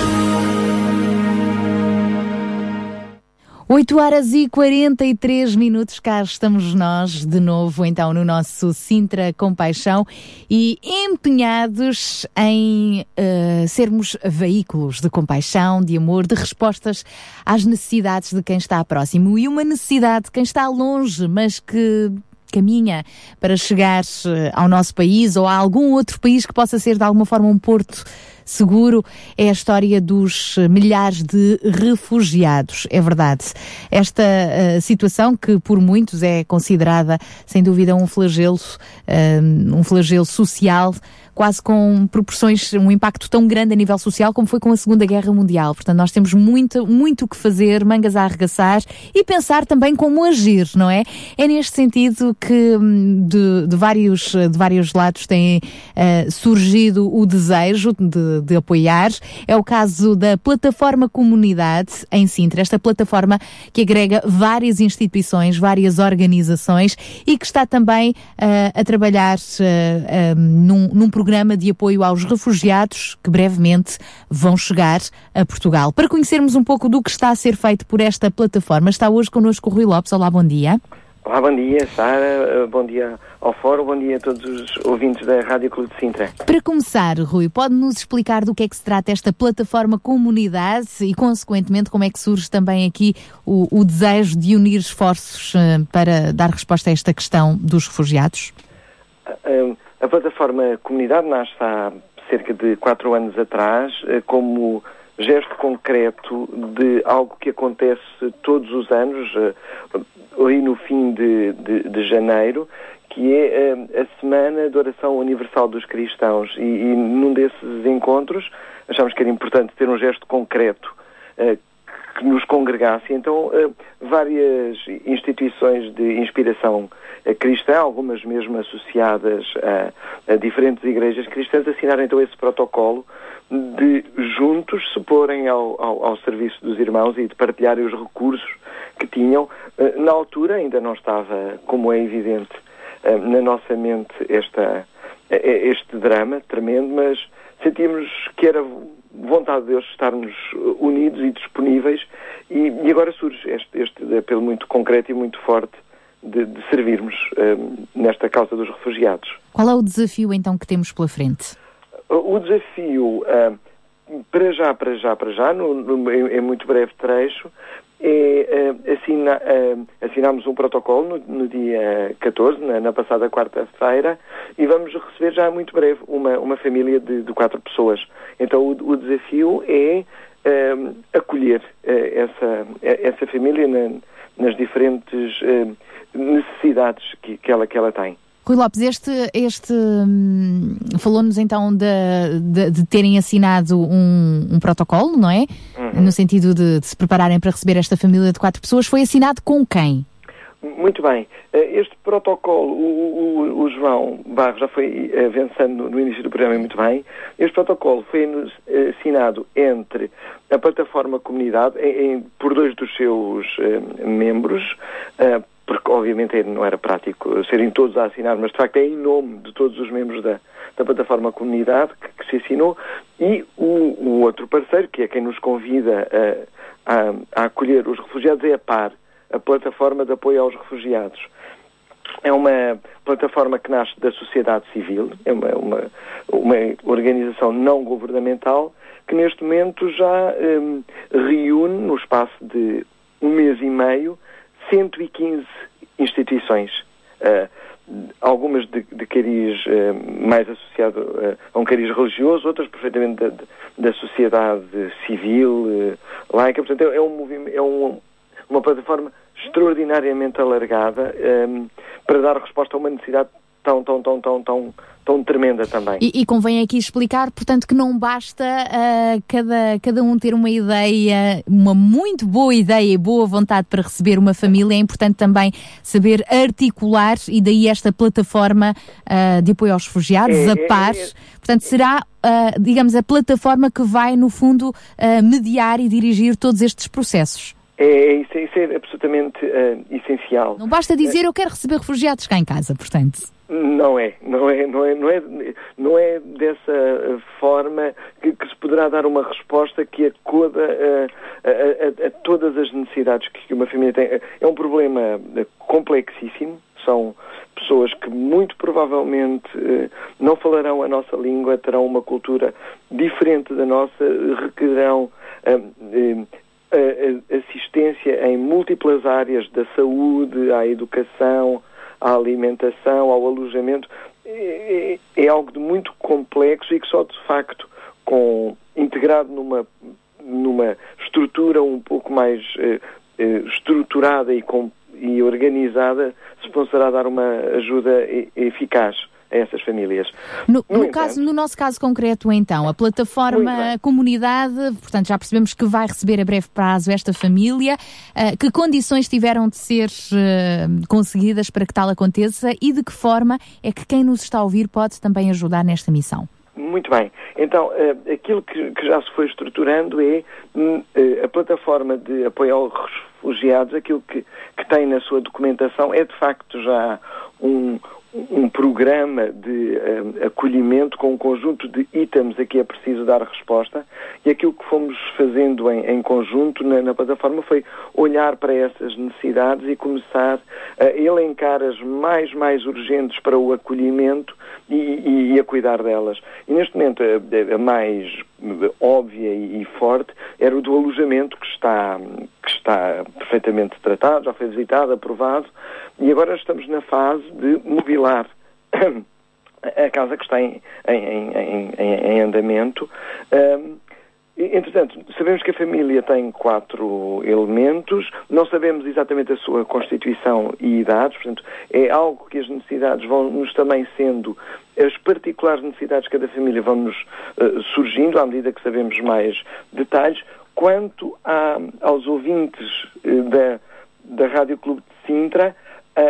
8 3.67 3.97
horas 3.97 4.31
e 4.31 4.47
43 4.47 5.55
minutos, 5.55 5.99
cá 5.99 6.21
estamos 6.21 6.75
nós 6.75 7.25
de 7.25 7.39
novo 7.39 7.83
então 7.83 8.13
no 8.13 8.23
nosso 8.23 8.75
Sintra 8.75 9.33
Compaixão 9.33 10.05
e 10.47 10.77
empenhados 10.83 12.27
em 12.37 13.01
uh, 13.01 13.67
sermos 13.67 14.15
veículos 14.23 15.01
de 15.01 15.09
compaixão, 15.09 15.81
de 15.81 15.97
amor, 15.97 16.27
de 16.27 16.35
respostas 16.35 17.03
às 17.43 17.65
necessidades 17.65 18.31
de 18.31 18.43
quem 18.43 18.57
está 18.57 18.85
próximo 18.85 19.37
e 19.39 19.47
uma 19.47 19.63
necessidade 19.63 20.25
de 20.25 20.31
quem 20.31 20.43
está 20.43 20.67
longe, 20.67 21.27
mas 21.27 21.59
que 21.59 22.11
caminha 22.51 23.03
para 23.39 23.55
chegar 23.55 24.03
uh, 24.03 24.51
ao 24.53 24.67
nosso 24.67 24.93
país 24.93 25.35
ou 25.35 25.47
a 25.47 25.53
algum 25.55 25.91
outro 25.93 26.19
país 26.19 26.45
que 26.45 26.53
possa 26.53 26.79
ser 26.79 26.97
de 26.97 27.03
alguma 27.03 27.25
forma 27.25 27.47
um 27.47 27.57
porto 27.57 28.03
seguro 28.49 29.03
é 29.37 29.49
a 29.49 29.51
história 29.51 30.01
dos 30.01 30.55
milhares 30.69 31.23
de 31.23 31.59
refugiados. 31.63 32.87
É 32.89 33.01
verdade. 33.01 33.45
Esta 33.91 34.23
uh, 34.23 34.81
situação 34.81 35.35
que 35.35 35.59
por 35.59 35.79
muitos 35.79 36.23
é 36.23 36.43
considerada, 36.43 37.17
sem 37.45 37.63
dúvida, 37.63 37.95
um 37.95 38.07
flagelo, 38.07 38.55
uh, 38.57 39.75
um 39.75 39.83
flagelo 39.83 40.25
social 40.25 40.93
quase 41.39 41.61
com 41.61 42.05
proporções, 42.11 42.73
um 42.73 42.91
impacto 42.91 43.29
tão 43.29 43.47
grande 43.47 43.71
a 43.71 43.75
nível 43.77 43.97
social 43.97 44.33
como 44.33 44.45
foi 44.45 44.59
com 44.59 44.73
a 44.73 44.75
Segunda 44.75 45.05
Guerra 45.05 45.31
Mundial. 45.31 45.73
Portanto, 45.73 45.95
nós 45.95 46.11
temos 46.11 46.33
muito, 46.33 46.85
muito 46.85 47.25
que 47.25 47.37
fazer, 47.37 47.85
mangas 47.85 48.17
a 48.17 48.25
arregaçar 48.25 48.81
e 49.15 49.23
pensar 49.23 49.65
também 49.65 49.95
como 49.95 50.25
agir, 50.25 50.69
não 50.75 50.89
é? 50.89 51.01
É 51.37 51.47
neste 51.47 51.77
sentido 51.77 52.35
que 52.37 52.75
hum, 52.77 53.25
de, 53.25 53.67
de 53.67 53.75
vários, 53.77 54.33
de 54.33 54.57
vários 54.57 54.91
lados 54.91 55.25
tem 55.25 55.61
uh, 55.61 56.29
surgido 56.29 57.09
o 57.09 57.25
desejo 57.25 57.93
de, 57.97 58.38
de 58.41 58.55
apoiar. 58.55 59.11
É 59.47 59.55
o 59.55 59.63
caso 59.63 60.15
da 60.15 60.37
Plataforma 60.37 61.09
Comunidade 61.09 62.05
em 62.11 62.27
Sintra, 62.27 62.61
esta 62.61 62.77
plataforma 62.77 63.39
que 63.73 63.81
agrega 63.81 64.21
várias 64.25 64.79
instituições, 64.79 65.57
várias 65.57 65.99
organizações 65.99 66.95
e 67.25 67.37
que 67.37 67.45
está 67.45 67.65
também 67.65 68.11
uh, 68.11 68.79
a 68.79 68.83
trabalhar 68.83 69.37
uh, 69.37 70.35
num, 70.37 70.89
num 70.93 71.09
programa 71.09 71.39
programa 71.39 71.55
de 71.55 71.69
apoio 71.69 72.03
aos 72.03 72.23
refugiados 72.23 73.17
que 73.23 73.29
brevemente 73.29 73.97
vão 74.29 74.57
chegar 74.57 74.99
a 75.33 75.45
Portugal. 75.45 75.93
Para 75.93 76.09
conhecermos 76.09 76.55
um 76.55 76.63
pouco 76.63 76.89
do 76.89 77.01
que 77.01 77.09
está 77.09 77.29
a 77.29 77.35
ser 77.35 77.55
feito 77.55 77.85
por 77.85 78.01
esta 78.01 78.29
plataforma, 78.29 78.89
está 78.89 79.09
hoje 79.09 79.29
connosco 79.31 79.69
o 79.69 79.73
Rui 79.73 79.85
Lopes. 79.85 80.11
Olá, 80.11 80.29
bom 80.29 80.43
dia. 80.43 80.81
Olá, 81.29 81.41
bom 81.41 81.55
dia, 81.55 81.85
Sara. 81.85 82.65
Bom 82.65 82.83
dia 82.83 83.19
ao 83.39 83.53
Fórum, 83.53 83.85
bom 83.85 83.95
dia 83.95 84.17
a 84.17 84.19
todos 84.19 84.43
os 84.43 84.83
ouvintes 84.83 85.27
da 85.27 85.41
Rádio 85.41 85.69
Clube 85.69 85.87
de 85.93 85.99
Sintra. 85.99 86.29
Para 86.43 86.59
começar, 86.59 87.19
Rui, 87.19 87.47
pode-nos 87.47 87.97
explicar 87.97 88.43
do 88.43 88.55
que 88.55 88.63
é 88.63 88.67
que 88.67 88.75
se 88.75 88.83
trata 88.83 89.11
esta 89.11 89.31
plataforma 89.31 89.99
Comunidade 89.99 90.87
e, 91.01 91.13
consequentemente, 91.13 91.91
como 91.91 92.03
é 92.03 92.09
que 92.09 92.17
surge 92.17 92.49
também 92.49 92.87
aqui 92.87 93.13
o, 93.45 93.67
o 93.71 93.85
desejo 93.85 94.39
de 94.39 94.55
unir 94.55 94.79
esforços 94.79 95.53
uh, 95.53 95.85
para 95.93 96.33
dar 96.33 96.49
resposta 96.49 96.89
a 96.89 96.93
esta 96.93 97.13
questão 97.13 97.55
dos 97.55 97.85
refugiados? 97.87 98.51
Uh, 99.27 99.77
a 100.01 100.07
plataforma 100.07 100.79
Comunidade 100.81 101.27
nasce 101.27 101.53
há 101.59 101.91
cerca 102.27 102.55
de 102.55 102.75
quatro 102.77 103.13
anos 103.13 103.37
atrás 103.37 103.93
eh, 104.07 104.23
como 104.25 104.83
gesto 105.19 105.55
concreto 105.57 106.49
de 106.75 107.01
algo 107.05 107.35
que 107.39 107.49
acontece 107.49 108.01
todos 108.41 108.71
os 108.71 108.89
anos, 108.91 109.31
eh, 109.35 109.53
aí 110.45 110.61
no 110.61 110.75
fim 110.75 111.11
de, 111.11 111.53
de, 111.53 111.89
de 111.89 112.07
janeiro, 112.07 112.67
que 113.09 113.33
é 113.33 113.71
eh, 113.71 114.01
a 114.01 114.19
Semana 114.19 114.69
de 114.69 114.77
Oração 114.77 115.17
Universal 115.17 115.67
dos 115.67 115.85
Cristãos. 115.85 116.55
E, 116.57 116.61
e, 116.61 116.95
num 116.95 117.33
desses 117.33 117.85
encontros 117.85 118.49
achamos 118.87 119.13
que 119.13 119.21
era 119.21 119.29
importante 119.29 119.73
ter 119.75 119.87
um 119.87 119.97
gesto 119.97 120.25
concreto 120.25 120.97
que 122.19 122.25
nos 122.25 122.43
congregasse. 122.45 123.13
Então, 123.13 123.49
várias 124.01 124.77
instituições 125.05 125.93
de 125.95 126.19
inspiração 126.19 126.89
cristã, 127.39 127.77
algumas 127.77 128.23
mesmo 128.25 128.57
associadas 128.57 129.45
a, 129.63 130.33
a, 130.33 130.35
diferentes 130.35 130.83
igrejas 130.83 131.25
cristãs, 131.27 131.67
assinaram 131.67 132.03
então 132.03 132.21
esse 132.21 132.35
protocolo 132.35 133.05
de 133.49 134.03
juntos 134.37 134.83
se 134.93 134.99
porem 134.99 135.47
ao, 135.47 135.81
ao, 135.81 136.05
ao, 136.05 136.17
serviço 136.17 136.57
dos 136.61 136.79
irmãos 136.79 137.17
e 137.17 137.27
de 137.27 137.35
partilharem 137.35 137.85
os 137.85 137.93
recursos 137.93 138.49
que 138.99 139.07
tinham. 139.07 139.49
Eh, 139.77 139.95
na 139.97 140.11
altura 140.11 140.55
ainda 140.55 140.79
não 140.79 140.93
estava, 140.93 141.59
como 141.65 141.91
é 141.91 141.99
evidente, 141.99 142.51
eh, 143.03 143.17
na 143.17 143.41
nossa 143.41 143.75
mente 143.75 144.13
esta, 144.29 144.87
eh, 145.31 145.67
este 145.67 145.97
drama 145.97 146.41
tremendo, 146.47 146.93
mas 146.93 147.19
sentíamos 147.63 148.07
que 148.37 148.47
era 148.47 148.63
vontade 149.13 149.61
de 149.65 149.71
Deus 149.71 149.85
estarmos 149.91 150.33
unidos 150.79 151.19
e 151.21 151.31
disponíveis 151.31 152.01
e, 152.49 152.69
e 152.83 152.91
agora 152.91 153.11
surge 153.11 153.49
este, 153.49 153.79
este 153.79 154.17
apelo 154.17 154.41
muito 154.41 154.67
concreto 154.67 155.11
e 155.11 155.13
muito 155.13 155.39
forte 155.39 155.73
de, 156.21 156.45
de 156.45 156.69
servirmos 156.69 157.15
um, 157.37 157.85
nesta 157.95 158.29
causa 158.29 158.55
dos 158.55 158.67
refugiados. 158.69 159.29
Qual 159.53 159.69
é 159.69 159.73
o 159.73 159.81
desafio 159.81 160.33
então 160.33 160.57
que 160.57 160.67
temos 160.67 160.91
pela 160.91 161.07
frente? 161.07 161.55
O 162.07 162.39
desafio, 162.39 163.23
um, 164.09 164.23
para 164.31 164.51
já, 164.51 164.73
para 164.73 164.95
já, 164.95 165.15
para 165.15 165.31
já, 165.31 165.53
no, 165.53 165.73
no, 165.73 166.11
em, 166.11 166.37
em, 166.37 166.41
muito 166.41 166.65
breve 166.65 166.91
trecho, 166.97 167.51
é 168.01 168.71
uh, 168.71 168.93
assina, 168.93 169.37
uh, 169.37 169.87
assinamos 170.01 170.47
um 170.47 170.55
protocolo 170.55 171.17
no, 171.27 171.39
no 171.39 171.47
dia 171.47 172.15
14, 172.19 172.59
na, 172.63 172.79
na 172.79 172.93
passada 172.93 173.29
quarta-feira, 173.29 174.17
e 174.57 174.65
vamos 174.65 174.93
receber 174.93 175.33
já 175.33 175.51
muito 175.51 175.73
breve 175.73 175.99
uma, 176.07 176.39
uma 176.39 176.57
família 176.57 176.99
de, 176.99 177.23
de 177.23 177.33
quatro 177.33 177.59
pessoas. 177.59 177.99
Então 178.39 178.61
o, 178.61 178.71
o 178.71 178.95
desafio 178.95 179.63
é 179.67 180.03
uh, 180.45 180.95
acolher 181.13 181.61
essa, 181.83 182.67
essa 182.81 183.27
família 183.27 183.67
na, 183.67 183.97
nas 184.37 184.55
diferentes 184.55 185.41
necessidades 186.13 187.03
que, 187.21 187.37
que, 187.37 187.51
ela, 187.51 187.67
que 187.67 187.77
ela 187.77 187.91
tem. 187.91 188.17
Rui 188.49 188.57
Lopes, 188.57 188.81
este, 188.81 189.11
este 189.31 189.71
hum, 189.71 190.75
falou-nos 190.97 191.37
então 191.37 191.71
de, 191.71 191.85
de, 192.41 192.71
de, 192.71 192.87
terem 192.87 193.15
assinado 193.15 193.79
um, 193.79 194.47
um 194.51 194.59
protocolo, 194.59 195.15
não 195.15 195.29
é? 195.29 195.45
Uhum. 195.77 196.01
No 196.01 196.11
sentido 196.11 196.55
de, 196.55 196.79
de, 196.79 196.87
se 196.87 196.97
prepararem 196.97 197.39
para 197.39 197.51
receber 197.51 197.77
esta 197.77 197.95
família 197.95 198.33
de 198.33 198.39
quatro 198.39 198.59
pessoas. 198.59 198.87
Foi 198.87 199.03
assinado 199.03 199.39
com 199.43 199.63
quem? 199.63 200.03
Muito 200.63 201.03
bem. 201.03 201.27
Eh, 201.53 201.79
este 201.79 201.95
protocolo, 202.03 202.71
o, 202.71 203.53
o, 203.53 203.63
o 203.65 203.69
João 203.69 204.19
Barros 204.25 204.59
já 204.59 204.67
foi 204.67 205.11
avançando 205.27 205.87
no 205.87 205.99
início 205.99 206.23
do 206.23 206.31
programa 206.31 206.57
muito 206.57 206.75
bem. 206.75 207.05
Este 207.37 207.53
protocolo 207.53 208.03
foi 208.09 208.23
eh, 208.67 208.95
assinado 208.97 209.45
entre 209.55 210.09
a 210.49 210.57
plataforma 210.57 211.19
Comunidade, 211.19 211.79
em, 211.79 212.25
por 212.39 212.55
dois 212.55 212.75
dos 212.75 212.93
seus 212.97 213.45
uh, 213.59 214.07
membros, 214.07 214.63
uh, 215.19 215.43
porque 215.69 215.91
obviamente 215.91 216.41
não 216.41 216.65
era 216.65 216.79
prático 216.79 217.45
serem 217.45 217.69
todos 217.69 217.95
a 217.95 218.05
assinar, 218.05 218.35
mas 218.37 218.49
de 218.49 218.57
facto 218.57 218.77
é 218.77 218.87
em 218.87 218.97
nome 218.97 219.37
de 219.37 219.53
todos 219.53 219.77
os 219.79 219.91
membros 219.91 220.23
da, 220.23 220.39
da 220.75 220.83
plataforma 220.83 221.31
comunidade 221.31 221.91
que, 222.01 222.07
que 222.07 222.31
se 222.31 222.43
assinou, 222.43 222.75
e 223.19 223.45
o, 223.55 223.95
o, 223.99 224.21
outro 224.21 224.47
parceiro, 224.47 224.87
que 224.87 225.03
é 225.03 225.07
quem 225.07 225.21
nos 225.21 225.37
convida 225.37 226.07
a, 226.85 226.91
a, 226.91 227.13
a, 227.35 227.45
acolher 227.45 227.87
os 227.87 227.99
refugiados, 227.99 228.43
é 228.43 228.53
a 228.53 228.57
PAR, 228.57 228.91
a 229.31 229.37
Plataforma 229.37 230.03
de 230.05 230.11
Apoio 230.11 230.41
aos 230.41 230.55
Refugiados. 230.55 231.19
É 232.23 232.33
uma 232.33 232.79
plataforma 233.05 233.59
que 233.59 233.69
nasce 233.69 233.93
da 233.99 234.11
sociedade 234.11 234.65
civil, 234.73 235.11
é 235.23 235.31
uma, 235.31 235.49
uma, 235.49 235.83
uma 236.33 236.55
organização 236.83 237.51
não 237.51 237.83
governamental 237.83 238.73
que 239.07 239.13
neste 239.13 239.43
momento 239.43 239.87
já 239.91 240.33
um, 240.59 240.83
reúne, 241.11 241.77
no 241.77 241.95
espaço 241.95 242.33
de 242.41 242.83
um 243.21 243.29
mês 243.29 243.61
e 243.61 243.69
meio, 243.69 244.17
115 244.69 245.45
instituições, 245.97 246.71
uh, 247.21 247.49
algumas 248.21 248.67
de, 248.69 248.83
de 248.83 249.05
cariz 249.05 249.65
uh, 249.65 250.27
mais 250.27 250.49
associado 250.49 251.01
uh, 251.01 251.37
a 251.53 251.59
um 251.59 251.63
cariz 251.63 251.95
religioso, 251.95 252.47
outras 252.47 252.67
perfeitamente 252.67 253.19
da, 253.23 253.31
da 253.77 253.93
sociedade 253.93 254.93
civil, 255.05 255.97
laica. 256.31 256.63
Portanto, 256.63 256.91
é, 256.91 257.01
um 257.01 257.09
movimento, 257.09 257.55
é 257.55 257.61
um, 257.61 257.99
uma 258.49 258.61
plataforma 258.61 259.11
extraordinariamente 259.43 260.39
alargada 260.41 261.15
um, 261.47 261.67
para 262.05 262.19
dar 262.19 262.37
resposta 262.37 262.75
a 262.75 262.79
uma 262.79 262.89
necessidade 262.89 263.29
tão, 263.69 263.83
tão, 263.83 264.01
tão, 264.01 264.21
tão, 264.21 264.43
tão, 264.43 264.73
tão 265.05 265.23
tremenda 265.23 265.65
também. 265.67 265.97
E, 266.01 266.21
e 266.21 266.25
convém 266.25 266.61
aqui 266.61 266.77
explicar, 266.77 267.31
portanto, 267.31 267.67
que 267.67 267.73
não 267.73 267.97
basta 267.97 268.43
uh, 268.43 269.23
cada, 269.27 269.79
cada 269.81 270.03
um 270.03 270.17
ter 270.17 270.33
uma 270.33 270.49
ideia, 270.49 271.43
uma 271.47 271.73
muito 271.73 272.27
boa 272.27 272.53
ideia 272.53 272.93
e 272.93 272.97
boa 272.97 273.25
vontade 273.25 273.67
para 273.69 273.81
receber 273.81 274.17
uma 274.17 274.33
família, 274.33 274.75
é 274.75 274.79
importante 274.79 275.15
também 275.15 275.51
saber 275.83 276.25
articular 276.29 277.17
e 277.27 277.41
daí 277.41 277.67
esta 277.67 277.91
plataforma 277.91 278.73
uh, 278.73 279.41
de 279.41 279.51
apoio 279.51 279.73
aos 279.73 279.87
refugiados, 279.87 280.35
é, 280.35 280.51
a 280.51 280.67
PAR. 280.67 280.95
É, 280.95 281.01
é, 281.01 281.09
portanto, 281.39 281.61
será, 281.61 282.03
uh, 282.25 282.61
digamos, 282.61 282.95
a 282.95 283.03
plataforma 283.03 283.69
que 283.71 283.83
vai, 283.83 284.15
no 284.15 284.29
fundo, 284.29 284.73
mediar 285.23 285.79
e 285.79 285.87
dirigir 285.87 286.35
todos 286.35 286.61
estes 286.61 286.87
processos. 286.87 287.55
É, 287.79 288.13
isso, 288.15 288.37
é- 288.37 288.43
isso 288.43 288.59
é 288.59 288.75
absolutamente 288.75 289.37
eh, 289.41 289.77
essencial. 289.89 290.57
Não 290.59 290.67
basta 290.67 290.97
dizer 290.97 291.23
eu 291.23 291.31
quero 291.31 291.51
receber 291.51 291.77
refugiados 291.77 292.27
cá 292.27 292.37
em 292.37 292.43
casa, 292.43 292.75
portanto. 292.75 293.21
Não 293.49 293.97
é, 293.97 294.13
não 294.21 294.47
é, 294.47 294.67
não 294.67 294.85
é, 294.85 294.93
não 294.93 295.09
é, 295.09 295.23
não 295.75 295.97
é 295.97 296.19
dessa 296.19 297.19
forma 297.39 297.95
que, 298.21 298.31
que 298.33 298.47
se 298.47 298.55
poderá 298.57 298.87
dar 298.89 299.07
uma 299.07 299.23
resposta 299.23 299.83
que 299.87 300.05
acuda 300.05 300.61
eh, 300.61 301.07
a, 301.43 302.05
a- 302.05 302.07
a 302.07 302.11
todas 302.23 302.55
as 302.55 302.71
necessidades 302.71 303.27
que 303.29 303.51
uma 303.53 303.65
família 303.65 303.91
tem. 303.93 304.21
É 304.39 304.45
um 304.45 304.53
problema 304.53 305.19
eh, 305.35 305.47
complexíssimo, 305.57 306.61
são 306.85 307.15
pessoas 307.55 307.91
que 307.95 308.07
muito 308.09 308.55
provavelmente 308.57 309.49
eh, 309.57 309.89
não 310.19 310.35
falarão 310.35 310.83
a 310.83 310.87
nossa 310.87 311.15
língua, 311.15 311.57
terão 311.57 311.83
uma 311.87 312.03
cultura 312.03 312.53
diferente 312.91 313.51
da 313.55 313.65
nossa, 313.65 314.05
requererão 314.43 315.09
assistência 317.31 318.27
em 318.27 318.37
múltiplas 318.37 319.05
áreas 319.05 319.49
da 319.51 319.65
saúde, 319.75 320.51
à 320.51 320.67
educação, 320.67 321.61
à 321.99 322.13
alimentação, 322.13 323.09
ao 323.11 323.25
alojamento, 323.27 323.89
é, 324.25 324.93
é- 325.15 325.23
é 325.25 325.27
algo 325.27 325.51
de 325.51 325.59
muito 325.59 325.93
complexo 325.99 326.73
e 326.73 326.79
que 326.79 326.87
só 326.87 327.03
de 327.03 327.17
facto 327.25 327.67
com 328.05 328.55
integrado 328.75 329.31
numa 329.31 329.67
numa 330.21 330.77
estrutura 331.03 331.63
um 331.63 331.79
pouco 331.79 332.13
mais 332.13 332.41
eh, 332.59 332.79
eh, 333.17 333.41
estruturada 333.47 334.31
e, 334.33 334.41
com, 334.43 334.69
e 334.93 335.23
organizada 335.23 336.13
se 336.41 336.49
poderá 336.49 336.91
dar 336.91 337.07
uma 337.07 337.39
ajuda 337.55 338.07
eficaz 338.35 338.95
a 339.31 339.37
essas 339.37 339.61
famílias. 339.61 340.07
No, 340.47 340.65
No 340.69 340.77
no 340.77 340.85
entanto- 340.85 340.91
caso, 340.93 341.21
no 341.21 341.33
nosso 341.33 341.57
caso 341.57 341.79
concreto, 341.79 342.31
então, 342.31 342.67
a 342.67 342.73
plataforma 342.73 343.77
comunidade, 343.81 344.55
portanto, 344.81 345.07
já 345.07 345.17
percebemos 345.17 345.53
que 345.53 345.65
vai 345.65 345.87
receber 345.87 346.19
a 346.19 346.25
breve 346.25 346.47
prazo 346.49 346.91
esta 346.91 347.13
família. 347.13 347.77
Ah, 348.15 348.35
que 348.39 348.51
condições 348.51 349.07
tiveram 349.07 349.47
de 349.47 349.57
ser 349.57 349.89
ah, 350.13 350.67
conseguidas 350.87 351.49
para 351.49 351.65
que 351.65 351.73
tal 351.73 351.89
aconteça 351.89 352.51
e 352.61 352.71
de 352.73 352.83
que 352.83 352.91
forma 352.91 353.37
é 353.63 353.71
que 353.71 353.85
quem 353.85 354.03
nos 354.03 354.23
está 354.23 354.39
a 354.39 354.43
ouvir 354.43 354.67
pode 354.67 354.99
também 354.99 355.29
ajudar 355.29 355.63
nesta 355.63 355.91
missão? 355.91 356.27
Muito 356.55 356.89
bem. 356.89 357.09
Então, 357.37 357.71
eh, 357.73 358.13
aquilo 358.13 358.41
que, 358.41 358.73
já 358.85 359.01
se 359.01 359.09
foi 359.15 359.27
estruturando 359.27 360.01
é 360.01 360.23
hum, 360.53 360.83
a 361.23 361.27
plataforma 361.29 361.97
de 361.97 362.25
apoio 362.25 362.53
aos 362.53 362.73
refugiados, 363.13 363.73
aquilo 363.73 364.01
que, 364.05 364.25
que 364.57 364.65
tem 364.67 364.85
na 364.85 364.99
sua 364.99 365.21
documentação 365.21 365.93
é 365.93 366.03
de 366.03 366.13
facto 366.19 366.61
já 366.61 366.99
um, 367.41 367.79
um 368.13 368.49
programa 368.49 369.27
de 369.31 369.75
eh, 369.75 370.25
acolhimento 370.25 370.97
com 370.97 371.13
um 371.13 371.17
conjunto 371.17 371.67
de 371.67 371.87
itens 371.93 372.39
a 372.39 372.45
que 372.45 372.59
é 372.59 372.63
preciso 372.63 373.05
dar 373.05 373.21
resposta. 373.21 373.85
E 374.25 374.31
aquilo 374.31 374.53
que 374.53 374.65
fomos 374.65 374.97
fazendo 375.15 375.69
em, 375.71 375.85
em 375.85 376.01
conjunto 376.01 376.63
na, 376.63 376.81
na 376.81 376.93
plataforma 376.95 377.41
foi 377.43 377.63
olhar 377.93 378.35
para 378.37 378.53
essas 378.53 378.97
necessidades 378.97 379.67
e 379.69 379.75
começar 379.75 380.39
a 380.79 380.85
elencar 380.89 381.61
as 381.61 381.79
mais, 381.81 382.33
mais 382.33 382.65
urgentes 382.65 383.19
para 383.19 383.37
o 383.37 383.53
acolhimento 383.53 384.35
e, 384.67 384.75
e- 384.75 385.33
e 385.35 385.39
a 385.39 385.43
cuidar 385.43 385.83
delas. 385.83 386.19
E 386.47 386.53
neste 386.53 386.75
momento 386.75 387.03
a, 387.03 387.53
a 387.55 387.57
mais 387.57 388.11
óbvia 388.79 389.29
e, 389.33 389.61
e 389.61 389.65
forte 389.77 390.13
era 390.39 390.55
o 390.57 390.61
do 390.61 390.75
alojamento 390.75 391.37
que 391.37 391.45
está, 391.47 391.99
que 392.43 392.49
está 392.51 393.03
perfeitamente 393.17 393.75
tratado, 393.81 394.25
já 394.25 394.33
foi 394.33 394.47
visitado, 394.47 394.93
aprovado, 394.93 395.45
e 395.99 396.09
agora 396.11 396.35
estamos 396.35 396.65
na 396.69 396.79
fase 396.81 397.23
de 397.31 397.57
a 398.05 399.89
casa 399.91 400.15
que 400.17 400.23
está 400.23 400.41
em, 400.41 400.61
em, 400.87 401.31
em- 401.31 401.71
em- 401.77 402.21
andamento. 402.21 402.89
E, 404.37 404.55
Entretanto, 404.55 404.97
sabemos 405.17 405.43
que 405.43 405.51
a 405.51 405.53
família 405.53 406.01
tem 406.01 406.31
quatro 406.31 407.21
elementos, 407.25 408.09
não 408.29 408.45
sabemos 408.45 408.85
exatamente 408.85 409.33
a 409.33 409.37
sua 409.37 409.65
constituição 409.65 410.53
e 410.61 410.79
idades, 410.79 411.17
portanto, 411.17 411.43
é 411.71 411.89
algo 411.89 412.25
que 412.29 412.37
as 412.39 412.47
necessidades 412.47 413.05
vão-nos 413.05 413.53
também 413.53 413.85
sendo, 413.97 414.37
as 414.81 414.95
particulares 414.99 415.61
necessidades 415.61 416.05
de 416.05 416.11
cada 416.11 416.29
família 416.29 416.61
vão-nos 416.61 416.95
eh, 417.37 417.51
surgindo 417.75 418.17
à 418.17 418.25
medida 418.25 418.53
que 418.53 418.63
sabemos 418.63 418.97
mais 419.01 419.43
detalhes. 419.73 420.23
Quanto 420.55 421.17
a- 421.25 421.59
aos 421.81 422.07
ouvintes 422.07 422.87
eh, 423.03 423.09
da, 423.23 423.59
da 424.05 424.27
Rádio 424.27 424.57
Clube 424.57 424.81
de 424.81 425.05
Sintra, 425.05 425.53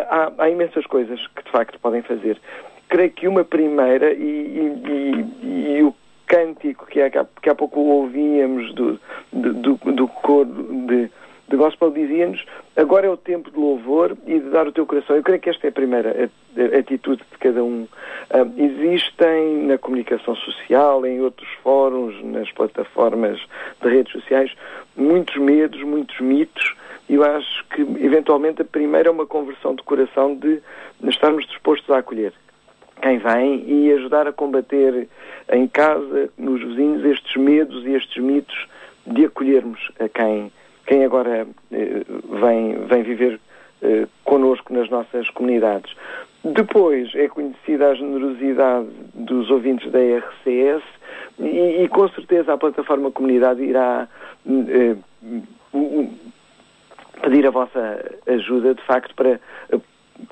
há, 0.09 0.31
há 0.37 0.49
imensas 0.49 0.85
coisas 0.85 1.25
que 1.35 1.43
de 1.43 1.51
facto 1.51 1.79
podem 1.79 2.01
fazer. 2.01 2.39
Creio 2.87 3.11
que 3.11 3.27
uma 3.27 3.43
primeira, 3.43 4.13
e, 4.13 4.17
e- 4.17 4.81
e- 5.43 5.77
e 5.77 5.83
o 5.83 5.93
cântico 6.27 6.85
que 6.87 7.01
há, 7.01 7.09
que 7.09 7.49
há 7.49 7.55
pouco 7.55 7.79
ouvíamos 7.79 8.73
do, 8.73 8.99
do, 9.33 9.53
do, 9.53 9.75
do 9.93 10.07
coro 10.07 10.45
de, 10.87 11.09
de 11.47 11.55
gospel 11.57 11.89
dizia-nos 11.89 12.45
agora 12.77 13.07
é 13.07 13.09
o 13.09 13.17
tempo 13.17 13.49
de 13.49 13.57
louvor 13.57 14.15
e 14.27 14.39
de 14.39 14.49
dar 14.51 14.67
o 14.67 14.71
teu 14.71 14.85
coração. 14.85 15.15
Eu 15.15 15.23
creio 15.23 15.39
que 15.41 15.49
esta 15.49 15.65
é 15.65 15.69
a 15.69 15.73
primeira 15.73 16.29
a- 16.55 16.77
atitude 16.77 17.23
de 17.31 17.37
cada 17.39 17.63
um. 17.63 17.87
Ah, 18.29 18.45
existem 18.57 19.63
na 19.65 19.77
comunicação 19.77 20.35
social, 20.35 21.05
em 21.05 21.19
outros 21.21 21.49
fóruns, 21.63 22.23
nas 22.23 22.51
plataformas 22.51 23.39
de 23.81 23.89
redes 23.89 24.13
sociais, 24.13 24.51
muitos 24.95 25.35
medos, 25.37 25.81
muitos 25.83 26.19
mitos. 26.19 26.75
Eu 27.09 27.23
acho 27.23 27.65
que, 27.69 27.81
eventualmente, 27.81 28.61
a 28.61 28.65
primeira 28.65 29.09
é 29.09 29.11
uma 29.11 29.25
conversão 29.25 29.73
de 29.73 29.81
coração 29.81 30.35
de 30.35 30.61
estarmos 31.03 31.45
dispostos 31.47 31.89
a 31.89 31.97
acolher 31.97 32.33
quem 33.01 33.17
vem 33.17 33.63
e 33.67 33.91
ajudar 33.93 34.27
a 34.27 34.33
combater 34.33 35.07
em 35.51 35.67
casa, 35.67 36.29
nos 36.37 36.61
vizinhos, 36.61 37.03
estes 37.05 37.35
medos 37.35 37.85
e 37.85 37.93
estes 37.93 38.21
mitos 38.21 38.67
de 39.07 39.25
acolhermos 39.25 39.79
a 39.99 40.07
quem, 40.09 40.51
quem 40.85 41.03
agora 41.03 41.47
eh, 41.71 42.03
vem, 42.41 42.77
vem 42.85 43.03
viver 43.03 43.39
eh, 43.81 44.05
connosco 44.23 44.73
nas 44.73 44.89
nossas 44.89 45.29
comunidades. 45.29 45.95
Depois 46.43 47.13
é 47.15 47.27
conhecida 47.27 47.89
a 47.89 47.95
generosidade 47.95 48.87
dos 49.13 49.49
ouvintes 49.49 49.91
da 49.91 49.99
RCS 49.99 50.83
e, 51.39 51.83
e 51.83 51.87
com 51.87 52.07
certeza 52.09 52.53
a 52.53 52.57
plataforma 52.57 53.11
comunidade 53.11 53.63
irá 53.63 54.07
eh, 54.45 54.95
pedir 57.21 57.45
a 57.47 57.51
vossa 57.51 58.05
ajuda, 58.27 58.73
de 58.75 58.81
facto, 58.83 59.13
para 59.15 59.39
eh, 59.71 59.79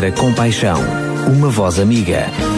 Sintra 0.00 0.12
Compaixão. 0.12 0.80
Uma 1.28 1.50
voz 1.50 1.78
amiga. 1.78 2.49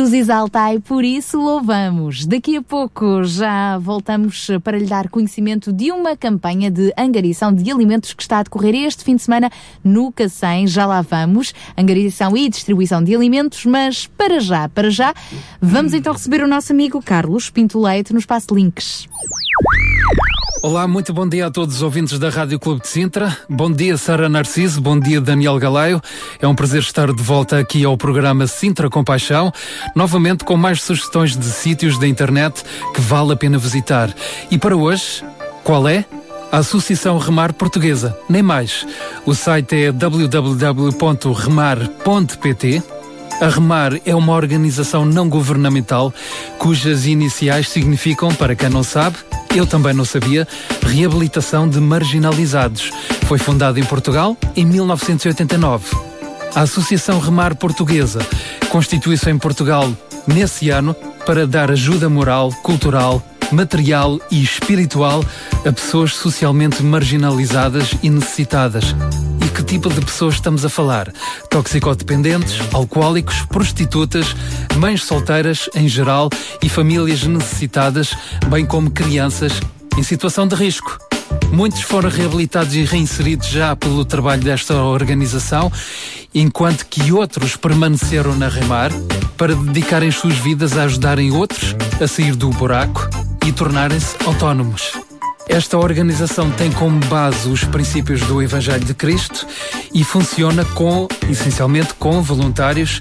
Dos 0.00 0.14
Exaltai, 0.14 0.78
por 0.78 1.04
isso 1.04 1.38
louvamos. 1.38 2.24
Daqui 2.24 2.56
a 2.56 2.62
pouco 2.62 3.22
já 3.22 3.76
voltamos 3.76 4.48
para 4.64 4.78
lhe 4.78 4.86
dar 4.86 5.10
conhecimento 5.10 5.70
de 5.70 5.92
uma 5.92 6.16
campanha 6.16 6.70
de 6.70 6.90
angariação 6.96 7.52
de 7.52 7.70
alimentos 7.70 8.14
que 8.14 8.22
está 8.22 8.38
a 8.38 8.42
decorrer 8.42 8.74
este 8.74 9.04
fim 9.04 9.16
de 9.16 9.20
semana 9.20 9.50
no 9.84 10.10
Cacém. 10.10 10.66
Já 10.66 10.86
lá 10.86 11.02
vamos. 11.02 11.52
Angariação 11.76 12.34
e 12.34 12.48
distribuição 12.48 13.04
de 13.04 13.14
alimentos, 13.14 13.66
mas 13.66 14.06
para 14.06 14.40
já, 14.40 14.70
para 14.70 14.88
já, 14.88 15.12
vamos 15.60 15.92
então 15.92 16.14
receber 16.14 16.42
o 16.42 16.48
nosso 16.48 16.72
amigo 16.72 17.02
Carlos 17.02 17.50
Pinto 17.50 17.78
Leite 17.78 18.14
no 18.14 18.18
Espaço 18.18 18.54
Links. 18.54 19.06
Olá, 20.62 20.86
muito 20.86 21.14
bom 21.14 21.26
dia 21.26 21.46
a 21.46 21.50
todos 21.50 21.76
os 21.76 21.82
ouvintes 21.82 22.18
da 22.18 22.28
Rádio 22.28 22.58
Clube 22.58 22.82
de 22.82 22.88
Sintra. 22.88 23.34
Bom 23.48 23.72
dia, 23.72 23.96
Sara 23.96 24.28
Narciso. 24.28 24.78
Bom 24.78 25.00
dia, 25.00 25.18
Daniel 25.18 25.58
Galaio. 25.58 26.02
É 26.42 26.48
um 26.48 26.54
prazer 26.54 26.80
estar 26.80 27.12
de 27.12 27.22
volta 27.22 27.58
aqui 27.58 27.84
ao 27.84 27.98
programa 27.98 28.46
Sintra 28.46 28.88
Compaixão, 28.88 29.52
novamente 29.94 30.42
com 30.42 30.56
mais 30.56 30.82
sugestões 30.82 31.36
de 31.36 31.44
sítios 31.44 31.98
da 31.98 32.08
internet 32.08 32.64
que 32.94 33.00
vale 33.00 33.34
a 33.34 33.36
pena 33.36 33.58
visitar. 33.58 34.10
E 34.50 34.56
para 34.56 34.74
hoje, 34.74 35.22
qual 35.62 35.86
é? 35.86 36.06
A 36.50 36.56
Associação 36.58 37.18
Remar 37.18 37.52
Portuguesa, 37.52 38.16
nem 38.28 38.42
mais. 38.42 38.86
O 39.26 39.34
site 39.34 39.84
é 39.84 39.92
www.remar.pt. 39.92 42.82
A 43.40 43.48
Remar 43.48 44.00
é 44.04 44.14
uma 44.14 44.34
organização 44.34 45.04
não 45.04 45.28
governamental 45.28 46.12
cujas 46.58 47.06
iniciais 47.06 47.68
significam, 47.68 48.34
para 48.34 48.56
quem 48.56 48.68
não 48.68 48.82
sabe, 48.82 49.16
eu 49.54 49.66
também 49.66 49.94
não 49.94 50.04
sabia, 50.04 50.48
reabilitação 50.82 51.68
de 51.68 51.80
marginalizados. 51.80 52.90
Foi 53.26 53.38
fundada 53.38 53.78
em 53.78 53.84
Portugal 53.84 54.36
em 54.56 54.64
1989. 54.64 56.09
A 56.54 56.62
Associação 56.62 57.18
Remar 57.20 57.54
Portuguesa 57.54 58.20
constitui-se 58.70 59.30
em 59.30 59.38
Portugal 59.38 59.90
nesse 60.26 60.70
ano 60.70 60.94
para 61.24 61.46
dar 61.46 61.70
ajuda 61.70 62.08
moral, 62.08 62.52
cultural, 62.62 63.22
material 63.52 64.20
e 64.30 64.42
espiritual 64.42 65.24
a 65.66 65.72
pessoas 65.72 66.14
socialmente 66.14 66.82
marginalizadas 66.82 67.94
e 68.02 68.10
necessitadas. 68.10 68.94
E 69.44 69.48
que 69.48 69.62
tipo 69.62 69.88
de 69.88 70.00
pessoas 70.00 70.34
estamos 70.34 70.64
a 70.64 70.68
falar? 70.68 71.12
Toxicodependentes, 71.50 72.60
alcoólicos, 72.72 73.42
prostitutas, 73.46 74.34
mães 74.76 75.04
solteiras 75.04 75.68
em 75.74 75.88
geral 75.88 76.28
e 76.62 76.68
famílias 76.68 77.22
necessitadas, 77.24 78.14
bem 78.48 78.66
como 78.66 78.90
crianças 78.90 79.52
em 79.96 80.02
situação 80.02 80.46
de 80.46 80.54
risco. 80.54 81.09
Muitos 81.52 81.82
foram 81.82 82.08
reabilitados 82.08 82.74
e 82.74 82.84
reinseridos 82.84 83.48
já 83.48 83.74
pelo 83.74 84.04
trabalho 84.04 84.42
desta 84.42 84.74
organização, 84.74 85.70
enquanto 86.34 86.86
que 86.86 87.12
outros 87.12 87.56
permaneceram 87.56 88.34
na 88.36 88.48
Remar 88.48 88.90
para 89.36 89.54
dedicarem 89.54 90.10
suas 90.10 90.34
vidas 90.34 90.76
a 90.78 90.84
ajudarem 90.84 91.32
outros 91.32 91.74
a 92.00 92.06
sair 92.06 92.36
do 92.36 92.50
buraco 92.50 93.08
e 93.46 93.52
tornarem-se 93.52 94.16
autónomos. 94.24 94.92
Esta 95.48 95.76
organização 95.76 96.48
tem 96.52 96.70
como 96.70 97.00
base 97.06 97.48
os 97.48 97.64
princípios 97.64 98.20
do 98.20 98.40
Evangelho 98.40 98.84
de 98.84 98.94
Cristo 98.94 99.46
e 99.92 100.04
funciona 100.04 100.64
com, 100.64 101.08
essencialmente, 101.28 101.92
com 101.94 102.22
voluntários 102.22 103.00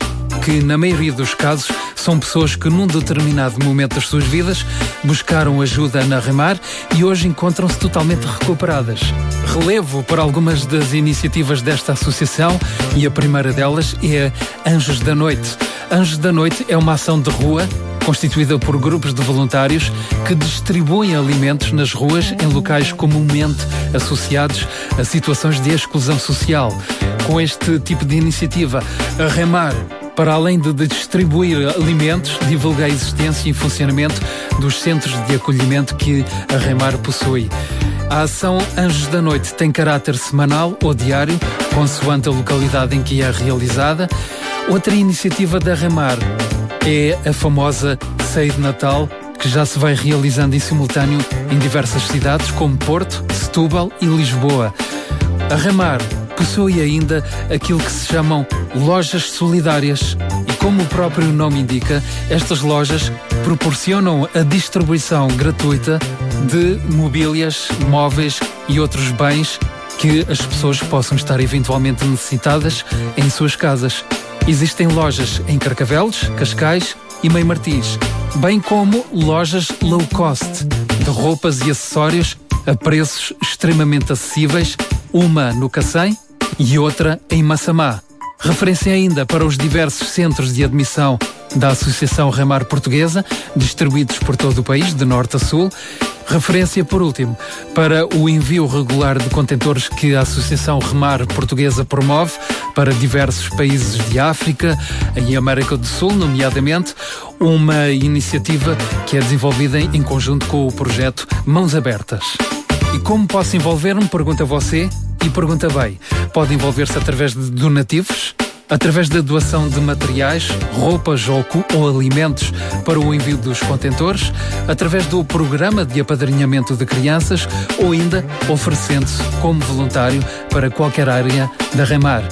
que, 0.50 0.64
na 0.64 0.80
maioria 0.80 1.14
dos 1.14 1.36
casos, 1.36 1.70
são 1.96 2.18
pessoas 2.18 2.56
que 2.56 2.70
num 2.70 2.88
determinado 2.88 3.64
momento 3.64 3.94
das 3.94 4.08
suas 4.08 4.24
vidas 4.24 4.66
buscaram 5.04 5.62
ajuda 5.62 6.04
na 6.06 6.20
Remar 6.20 6.60
e 6.96 7.04
hoje 7.04 7.28
encontram-se 7.28 7.78
totalmente 7.78 8.26
recuperadas. 8.26 9.00
Relevo 9.46 10.02
para 10.02 10.24
algumas 10.24 10.66
das 10.66 10.94
iniciativas 10.94 11.62
desta 11.62 11.92
associação 11.92 12.60
e 12.96 13.06
a 13.06 13.12
primeira 13.12 13.54
delas 13.54 13.96
é 14.02 14.32
Anjos 14.68 15.00
da 15.02 15.14
Noite. 15.14 15.56
Anjos 15.92 16.18
da 16.18 16.32
Noite 16.32 16.66
é 16.68 16.76
uma 16.76 16.94
ação 16.94 17.22
de 17.22 17.30
rua 17.30 17.70
constituída 18.04 18.58
por 18.58 18.76
grupos 18.80 19.14
de 19.14 19.22
voluntários 19.22 19.92
que 20.28 20.34
distribuem 20.34 21.16
alimentos 21.16 21.72
nas 21.72 21.94
ruas 21.94 22.32
em 22.32 22.48
locais 22.48 22.92
comumente 22.92 23.60
associados 23.94 24.68
a 24.98 25.04
situações 25.04 25.62
de 25.62 25.70
exclusão 25.70 26.18
social. 26.18 26.76
Com 27.28 27.40
este 27.40 27.78
tipo 27.80 28.04
de 28.04 28.16
iniciativa, 28.16 28.82
a 29.20 29.28
Remar 29.32 29.76
para 30.16 30.34
além 30.34 30.60
de 30.60 30.74
distribuir 30.74 31.70
alimentos, 31.70 32.38
divulga 32.48 32.86
a 32.86 32.90
existência 32.90 33.50
e 33.50 33.54
funcionamento 33.54 34.20
dos 34.60 34.80
centros 34.82 35.14
de 35.28 35.36
acolhimento 35.36 35.96
que 35.96 36.26
a 36.54 36.58
Remar 36.58 36.98
possui. 36.98 37.50
A 38.10 38.22
ação 38.22 38.58
Anjos 38.78 39.08
da 39.08 39.22
Noite 39.22 39.54
tem 39.54 39.72
caráter 39.72 40.18
semanal 40.18 40.78
ou 40.84 40.94
diário, 40.94 41.40
consoante 41.74 42.28
a 42.28 42.32
localidade 42.32 42.96
em 42.96 43.04
que 43.04 43.22
é 43.22 43.30
realizada. 43.30 44.10
Outra 44.68 44.94
iniciativa 44.94 45.60
da 45.60 45.74
Remar 45.74 46.18
é 46.86 47.18
a 47.28 47.34
famosa 47.34 47.98
Ceia 48.34 48.52
de 48.52 48.60
Natal, 48.60 49.08
que 49.40 49.48
já 49.48 49.66
se 49.66 49.78
vai 49.80 49.94
realizando 49.94 50.56
em 50.56 50.60
simultâneo 50.60 51.20
em 51.52 51.58
diversas 51.60 52.04
cidades, 52.04 52.50
como 52.52 52.78
Porto, 52.78 53.24
Setúbal 53.34 53.92
e 54.02 54.06
Lisboa. 54.06 54.74
A 55.50 55.56
Remar 55.56 56.00
possui 56.40 56.80
ainda 56.80 57.22
aquilo 57.54 57.80
que 57.80 57.92
se 57.92 58.08
chamam 58.08 58.48
lojas 58.74 59.24
solidárias. 59.24 60.16
E 60.48 60.54
como 60.54 60.82
o 60.82 60.86
próprio 60.86 61.28
nome 61.28 61.60
indica, 61.60 62.02
estas 62.30 62.62
lojas 62.62 63.12
proporcionam 63.44 64.28
a 64.34 64.40
distribuição 64.40 65.28
gratuita 65.28 66.00
de 66.50 66.80
mobílias, 66.96 67.68
móveis 67.90 68.40
e 68.70 68.80
outros 68.80 69.12
bens 69.12 69.60
que 69.98 70.26
as 70.30 70.42
pessoas 70.42 70.82
possam 70.82 71.18
estar 71.18 71.42
eventualmente 71.42 72.06
necessitadas 72.06 72.86
em 73.18 73.30
suas 73.30 73.58
casas. 73.58 74.06
Existem 74.48 74.88
lojas 74.88 75.42
em 75.46 75.60
Carcavelos, 75.60 76.24
Cascais 76.38 76.96
e 77.22 77.30
Meio 77.30 77.46
Martins, 77.46 78.00
bem 78.36 78.62
como 78.62 79.06
lojas 79.12 79.68
low 79.82 80.02
cost 80.14 80.64
de 81.04 81.10
roupas 81.10 81.60
e 81.60 81.70
acessórios 81.70 82.38
a 82.66 82.74
preços 82.76 83.34
extremamente 83.42 84.14
acessíveis, 84.14 84.78
uma 85.12 85.52
no 85.52 85.70
Cacém 85.70 86.18
e 86.58 86.80
outra 86.80 87.20
em 87.30 87.44
Massamá. 87.44 88.02
Referência 88.42 88.94
ainda 88.94 89.26
para 89.26 89.46
os 89.46 89.58
diversos 89.58 90.10
centros 90.10 90.54
de 90.54 90.64
admissão 90.64 91.20
da 91.56 91.70
Associação 91.70 92.30
Remar 92.30 92.64
Portuguesa, 92.66 93.26
distribuídos 93.56 94.18
por 94.20 94.38
todo 94.38 94.60
o 94.60 94.64
país, 94.64 94.94
de 94.94 95.04
norte 95.04 95.36
a 95.36 95.40
sul. 95.40 95.70
Referência, 96.26 96.86
por 96.86 97.02
último, 97.02 97.36
para 97.74 98.06
o 98.16 98.30
envio 98.30 98.66
regular 98.68 99.18
de 99.18 99.30
contentores 99.30 99.90
que 99.90 100.16
a 100.16 100.22
Associação 100.22 100.80
Remar 100.80 101.26
Portuguesa 101.28 101.84
promove 101.84 102.34
para 102.76 102.94
diversos 102.94 103.50
países 103.50 103.98
de 104.10 104.20
África 104.20 104.78
e 105.28 105.36
América 105.36 105.76
do 105.76 105.88
Sul, 105.88 106.14
nomeadamente, 106.14 106.94
uma 107.40 107.90
iniciativa 107.90 108.78
que 109.08 109.18
é 109.18 109.20
desenvolvida 109.20 109.80
em 109.80 110.04
conjunto 110.04 110.46
com 110.46 110.68
o 110.68 110.72
projeto 110.72 111.28
Mãos 111.46 111.74
Abertas. 111.74 112.59
E 112.94 113.00
como 113.00 113.28
posso 113.28 113.56
envolver-me? 113.56 114.06
Pergunta 114.08 114.44
você 114.46 114.90
e 115.26 115.30
pergunta 115.30 115.68
bem. 115.70 116.00
Pode 116.34 116.54
envolver-se 116.54 116.98
através 116.98 117.34
de 117.34 117.52
donativos, 117.52 118.36
através 118.70 119.10
da 119.10 119.22
doação 119.22 119.68
de 119.68 119.80
materiais, 119.80 120.48
roupas 120.74 121.28
ou, 121.28 121.44
cu- 121.44 121.64
ou 121.76 121.90
alimentos 121.90 122.52
para 122.86 123.00
o 123.00 123.14
envio 123.14 123.38
dos 123.38 123.60
contentores, 123.62 124.32
através 124.68 125.06
do 125.08 125.24
programa 125.24 125.86
de 125.86 126.00
apadrinhamento 126.02 126.76
de 126.76 126.86
crianças 126.86 127.48
ou 127.78 127.92
ainda 127.92 128.26
oferecendo-se 128.48 129.22
como 129.42 129.60
voluntário 129.62 130.24
para 130.50 130.70
qualquer 130.70 131.10
área 131.10 131.50
da 131.74 131.84
Remar. 131.84 132.24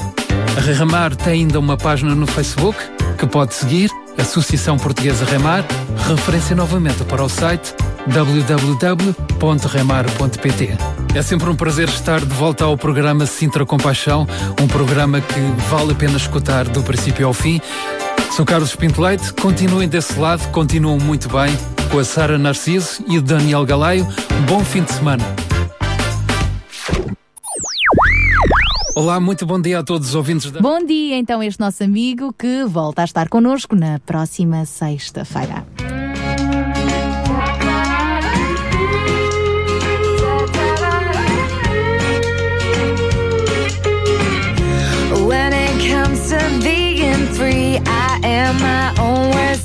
A 0.57 0.59
Remar 0.61 1.15
tem 1.15 1.33
ainda 1.41 1.59
uma 1.59 1.77
página 1.77 2.13
no 2.15 2.25
Facebook 2.27 2.77
que 3.17 3.25
pode 3.27 3.53
seguir, 3.53 3.89
Associação 4.17 4.77
Portuguesa 4.77 5.25
Remar, 5.25 5.63
referência 6.07 6.55
novamente 6.55 7.03
para 7.03 7.23
o 7.23 7.29
site 7.29 7.73
www.remar.pt. 8.07 9.17
É 11.15 11.21
sempre 11.21 11.49
um 11.49 11.55
prazer 11.55 11.87
estar 11.89 12.19
de 12.19 12.33
volta 12.33 12.65
ao 12.65 12.77
programa 12.77 13.25
Sintra 13.25 13.65
Compaixão, 13.65 14.27
um 14.61 14.67
programa 14.67 15.21
que 15.21 15.39
vale 15.69 15.93
a 15.93 15.95
pena 15.95 16.17
escutar 16.17 16.67
do 16.67 16.83
princípio 16.83 17.25
ao 17.27 17.33
fim. 17.33 17.61
Sou 18.31 18.45
Carlos 18.45 18.75
Pinto 18.75 19.01
Leite, 19.01 19.33
continuem 19.33 19.87
desse 19.87 20.19
lado, 20.19 20.47
continuam 20.51 20.99
muito 20.99 21.27
bem 21.29 21.55
com 21.91 21.99
a 21.99 22.03
Sara 22.03 22.37
Narciso 22.37 23.03
e 23.07 23.17
o 23.17 23.21
Daniel 23.21 23.65
Galaio. 23.65 24.07
Bom 24.47 24.63
fim 24.63 24.83
de 24.83 24.91
semana. 24.91 25.23
Olá, 28.95 29.19
muito 29.19 29.45
bom 29.45 29.61
dia 29.61 29.79
a 29.79 29.83
todos 29.83 30.09
os 30.09 30.15
ouvintes 30.15 30.49
da 30.51 30.59
Bom 30.59 30.83
dia, 30.83 31.17
então, 31.17 31.43
este 31.43 31.59
nosso 31.59 31.83
amigo 31.83 32.33
que 32.33 32.63
volta 32.63 33.03
a 33.03 33.05
estar 33.05 33.29
connosco 33.29 33.75
na 33.75 33.99
próxima 33.99 34.65
sexta-feira. 34.65 35.63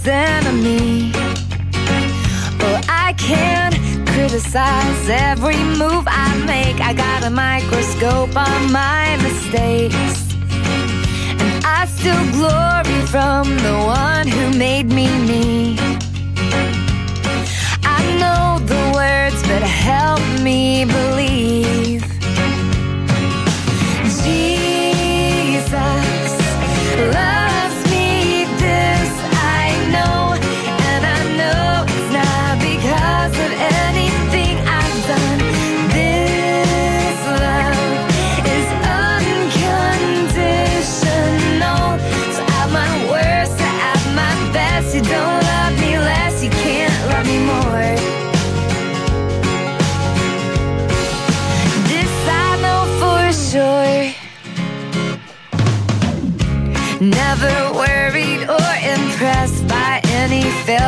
Enemy. 0.06 1.12
Oh, 2.64 2.80
I 2.88 3.14
can't 3.16 3.74
criticize 4.08 5.08
every 5.08 5.56
move 5.80 6.04
I 6.06 6.28
make. 6.46 6.80
I 6.80 6.92
got 6.92 7.24
a 7.24 7.30
microscope 7.30 8.36
on 8.36 8.72
my 8.72 9.16
mistakes. 9.22 10.34
And 11.40 11.64
I 11.64 11.86
still 11.86 12.24
glory 12.38 13.00
from 13.06 13.44
the 13.66 13.76
one 13.84 14.26
who 14.26 14.58
made 14.58 14.86
me 14.86 15.08
me. 15.30 15.76
I 17.84 18.02
know 18.20 18.58
the 18.66 18.82
words, 18.94 19.40
but 19.42 19.62
help 19.62 20.22
me 20.42 20.84
believe. 20.84 22.11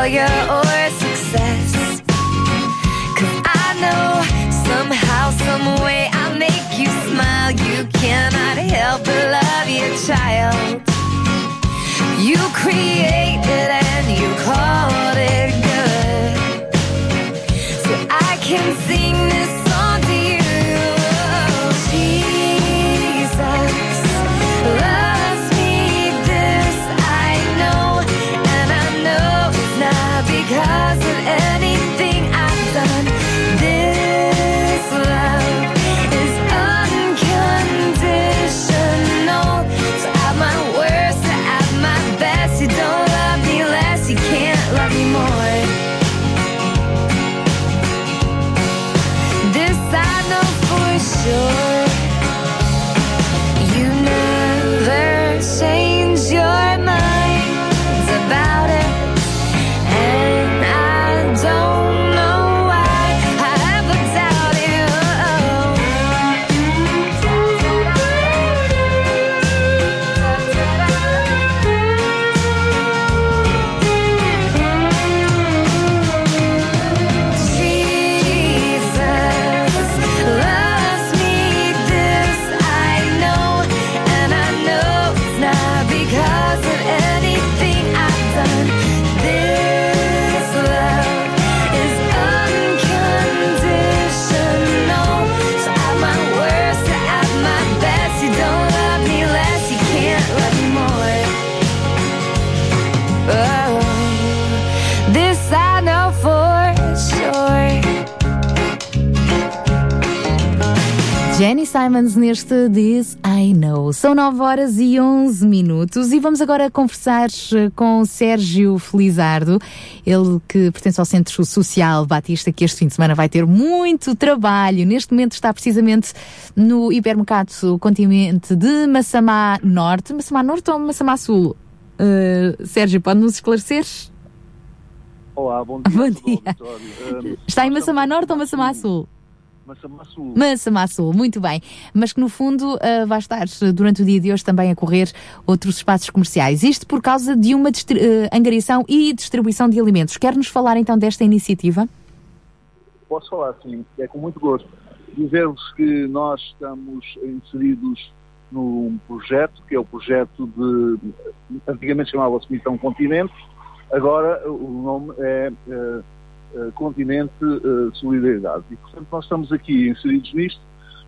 Failure 0.05 0.47
or 0.51 0.91
success. 1.01 2.03
Cause 3.17 3.37
I 3.47 3.69
know 3.81 4.23
somehow, 4.69 5.31
some 5.31 5.83
way 5.83 6.11
I'll 6.13 6.39
make 6.39 6.79
you 6.79 6.89
smile. 7.09 7.53
You 7.53 7.87
cannot 7.87 8.59
help 8.59 9.05
but 9.05 9.31
love 9.39 9.69
your 9.69 9.97
child. 10.07 10.83
You 12.21 12.37
created 12.53 13.69
and 13.71 14.19
you 14.21 14.29
called 14.45 14.94
Neste 112.35 112.69
This 112.69 113.17
I 113.25 113.55
Know. 113.55 113.93
São 113.93 114.13
9 114.13 114.41
horas 114.41 114.81
e 114.81 114.99
11 114.99 115.47
minutos 115.47 116.13
e 116.13 116.19
vamos 116.19 116.41
agora 116.41 116.69
conversar 116.69 117.29
eh, 117.53 117.71
com 117.77 118.05
Sérgio 118.05 118.77
Felizardo, 118.77 119.61
ele 120.05 120.41
que 120.49 120.69
pertence 120.73 120.99
ao 120.99 121.05
Centro 121.05 121.45
Social 121.45 122.05
Batista, 122.05 122.51
que 122.51 122.65
este 122.65 122.79
fim 122.79 122.89
de 122.89 122.95
semana 122.95 123.15
vai 123.15 123.29
ter 123.29 123.47
muito 123.47 124.17
trabalho. 124.17 124.85
Neste 124.85 125.13
momento 125.13 125.35
está 125.35 125.55
precisamente 125.55 126.13
no 126.57 126.93
hipermercado 126.93 127.79
continente 127.79 128.57
de 128.57 128.89
Massamá 128.89 129.61
Norte. 129.63 130.13
Massamá 130.13 130.43
Norte 130.43 130.69
ou 130.73 130.79
Massamá 130.81 131.17
Sul? 131.17 131.55
Eh, 132.01 132.57
Sérgio, 132.65 133.01
pode 133.01 133.21
nos 133.21 133.35
esclarecer? 133.35 133.87
Olá, 135.37 135.65
bom 135.65 135.81
dia. 135.83 135.97
Bom 135.97 136.11
dia. 136.11 136.41
Um, 136.61 137.37
Está 137.47 137.65
em 137.65 137.71
Massamá 137.71 138.09
Norte 138.09 138.33
ou 138.33 138.37
Massamá 138.37 138.75
Sul? 138.75 138.81
Massamá 138.83 139.05
Sul. 139.05 139.09
Massamá 140.37 140.87
Sul, 140.87 141.13
muito 141.15 141.41
bem. 141.41 141.63
Mas 141.93 142.13
que 142.13 142.21
no 142.21 142.29
fundo 142.29 142.79
ah, 142.81 143.07
vai 143.07 143.19
estar 143.19 143.45
eh, 143.45 143.73
durante 143.73 144.03
o 144.03 144.05
dia 144.05 144.21
de 144.21 144.33
hoje 144.33 144.45
também 144.45 144.71
a 144.71 144.77
correr 144.77 145.11
outros 145.47 145.77
espaços 145.79 146.11
comerciais. 146.11 146.63
Isto 146.63 146.87
por 146.87 147.01
causa 147.01 147.35
de 147.35 147.55
uma 147.55 147.71
eh, 147.71 148.29
angariação 148.33 148.85
e 148.89 149.13
distribuição 149.15 149.69
de 149.69 149.81
alimentos. 149.81 150.17
Quer-nos 150.17 150.49
falar 150.49 150.77
então 150.77 150.99
desta 150.99 151.25
iniciativa? 151.25 151.89
Posso 153.09 153.31
falar, 153.31 153.55
sim, 153.63 153.85
é 153.99 154.07
com 154.07 154.19
muito 154.19 154.39
gosto. 154.39 154.69
Dizer-vos 155.17 155.73
que 155.75 156.07
nós 156.09 156.41
estamos 156.41 157.05
inseridos 157.23 158.13
num 158.51 158.99
projeto, 159.07 159.63
que 159.69 159.75
é 159.75 159.79
o 159.79 159.85
projeto 159.85 160.47
de. 160.47 160.99
Antigamente 161.67 162.11
chamava-se 162.11 162.53
Missão 162.53 162.77
Continente, 162.77 163.33
agora 163.93 164.43
o 164.51 164.83
nome 164.83 165.15
é 165.19 165.53
eh, 165.69 166.01
eh, 166.55 166.71
Continente 166.75 167.33
eh, 167.43 167.91
Solidariedade. 167.95 168.65
E, 168.71 168.77
portanto, 168.77 169.07
nós 169.11 169.25
estamos 169.25 169.53
aqui 169.53 169.89
inseridos 169.89 170.33
nisto, 170.33 170.61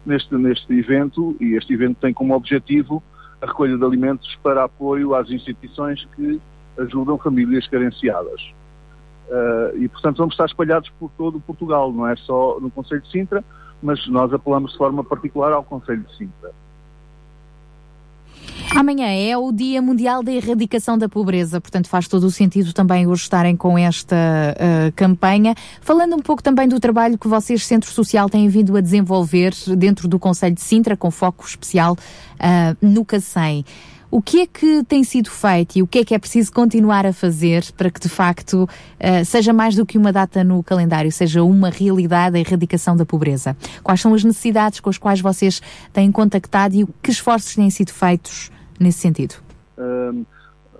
neste, 0.05 0.35
neste 0.35 0.73
evento, 0.73 1.37
e 1.41 1.55
este 1.55 1.73
evento 1.73 1.99
tem 2.01 2.13
como 2.13 2.35
objetivo 2.35 3.03
a 3.41 3.47
recolha 3.47 3.77
de 3.77 3.85
alimentos 3.85 4.35
para 4.43 4.65
apoio 4.65 5.15
às 5.15 5.31
instituições 5.31 6.07
que 6.17 6.41
ajudam 6.79 7.19
famílias 7.19 7.67
carenciadas. 7.69 8.41
Uh, 9.29 9.77
e, 9.79 9.89
portanto, 9.89 10.19
vamos 10.19 10.35
estar 10.35 10.47
espalhados 10.47 10.89
por 11.01 11.11
todo 11.19 11.41
Portugal, 11.41 11.93
não 11.93 12.07
é 12.07 12.15
só 12.17 12.61
no 12.61 12.71
Conselho 12.71 13.03
de 13.03 13.11
Sintra, 13.11 13.45
mas 13.83 14.07
nós 14.09 14.33
apelamos 14.33 14.73
de 14.73 14.79
forma 14.79 15.03
particular 15.03 15.53
ao 15.53 15.65
Conselho 15.65 16.03
de 16.03 16.17
Sintra. 16.17 16.53
Amanhã 18.75 19.07
é 19.09 19.37
o 19.37 19.53
Dia 19.53 19.81
Mundial 19.81 20.23
da 20.23 20.33
Erradicação 20.33 20.99
da 20.99 21.09
Pobreza, 21.09 21.61
portanto 21.61 21.89
faz 21.89 22.07
todo 22.09 22.25
o 22.25 22.31
sentido 22.31 22.73
também 22.73 23.07
hoje 23.07 23.23
estarem 23.23 23.57
com 23.57 23.79
esta 23.79 24.17
uh, 24.17 24.93
campanha. 24.95 25.55
Falando 25.81 26.15
um 26.15 26.21
pouco 26.21 26.43
também 26.43 26.69
do 26.69 26.79
trabalho 26.79 27.17
que 27.17 27.29
vocês, 27.29 27.65
Centro 27.65 27.91
Social, 27.91 28.29
têm 28.29 28.49
vindo 28.49 28.77
a 28.77 28.81
desenvolver 28.81 29.55
dentro 29.77 30.09
do 30.09 30.19
Conselho 30.19 30.55
de 30.55 30.61
Sintra, 30.61 30.97
com 30.97 31.11
foco 31.11 31.47
especial 31.47 31.95
uh, 31.95 32.77
no 32.81 33.05
CACEM. 33.05 33.65
O 34.11 34.23
que 34.23 34.41
é 34.41 34.47
que 34.47 34.85
tem 34.85 35.03
sido 35.03 35.31
feito 35.31 35.77
e 35.77 35.83
o 35.83 35.87
que 35.87 35.99
é 35.99 36.05
que 36.05 36.15
é 36.15 36.19
preciso 36.19 36.53
continuar 36.53 37.05
a 37.05 37.13
fazer 37.13 37.65
para 37.77 37.91
que 37.91 38.01
de 38.01 38.09
facto 38.09 38.65
uh, 38.65 39.25
seja 39.25 39.53
mais 39.53 39.75
do 39.75 39.85
que 39.85 39.99
uma 39.99 40.13
data 40.13 40.45
no 40.45 40.63
calendário, 40.63 41.11
seja 41.11 41.43
uma 41.43 41.71
realidade 41.71 42.37
a 42.37 42.41
erradicação 42.41 42.97
da 42.97 43.05
pobreza? 43.05 43.57
Quais 43.83 44.01
são 44.01 44.15
as 44.15 44.23
necessidades 44.23 44.81
com 44.81 44.89
as 44.91 44.99
quais 44.99 45.21
vocês 45.21 45.61
têm 45.93 46.13
contactado 46.13 46.75
e 46.77 46.87
que 47.03 47.11
esforços 47.11 47.55
têm 47.55 47.69
sido 47.69 47.93
feitos 47.93 48.51
nesse 48.79 49.01
sentido? 49.01 49.35
Um, 49.77 50.25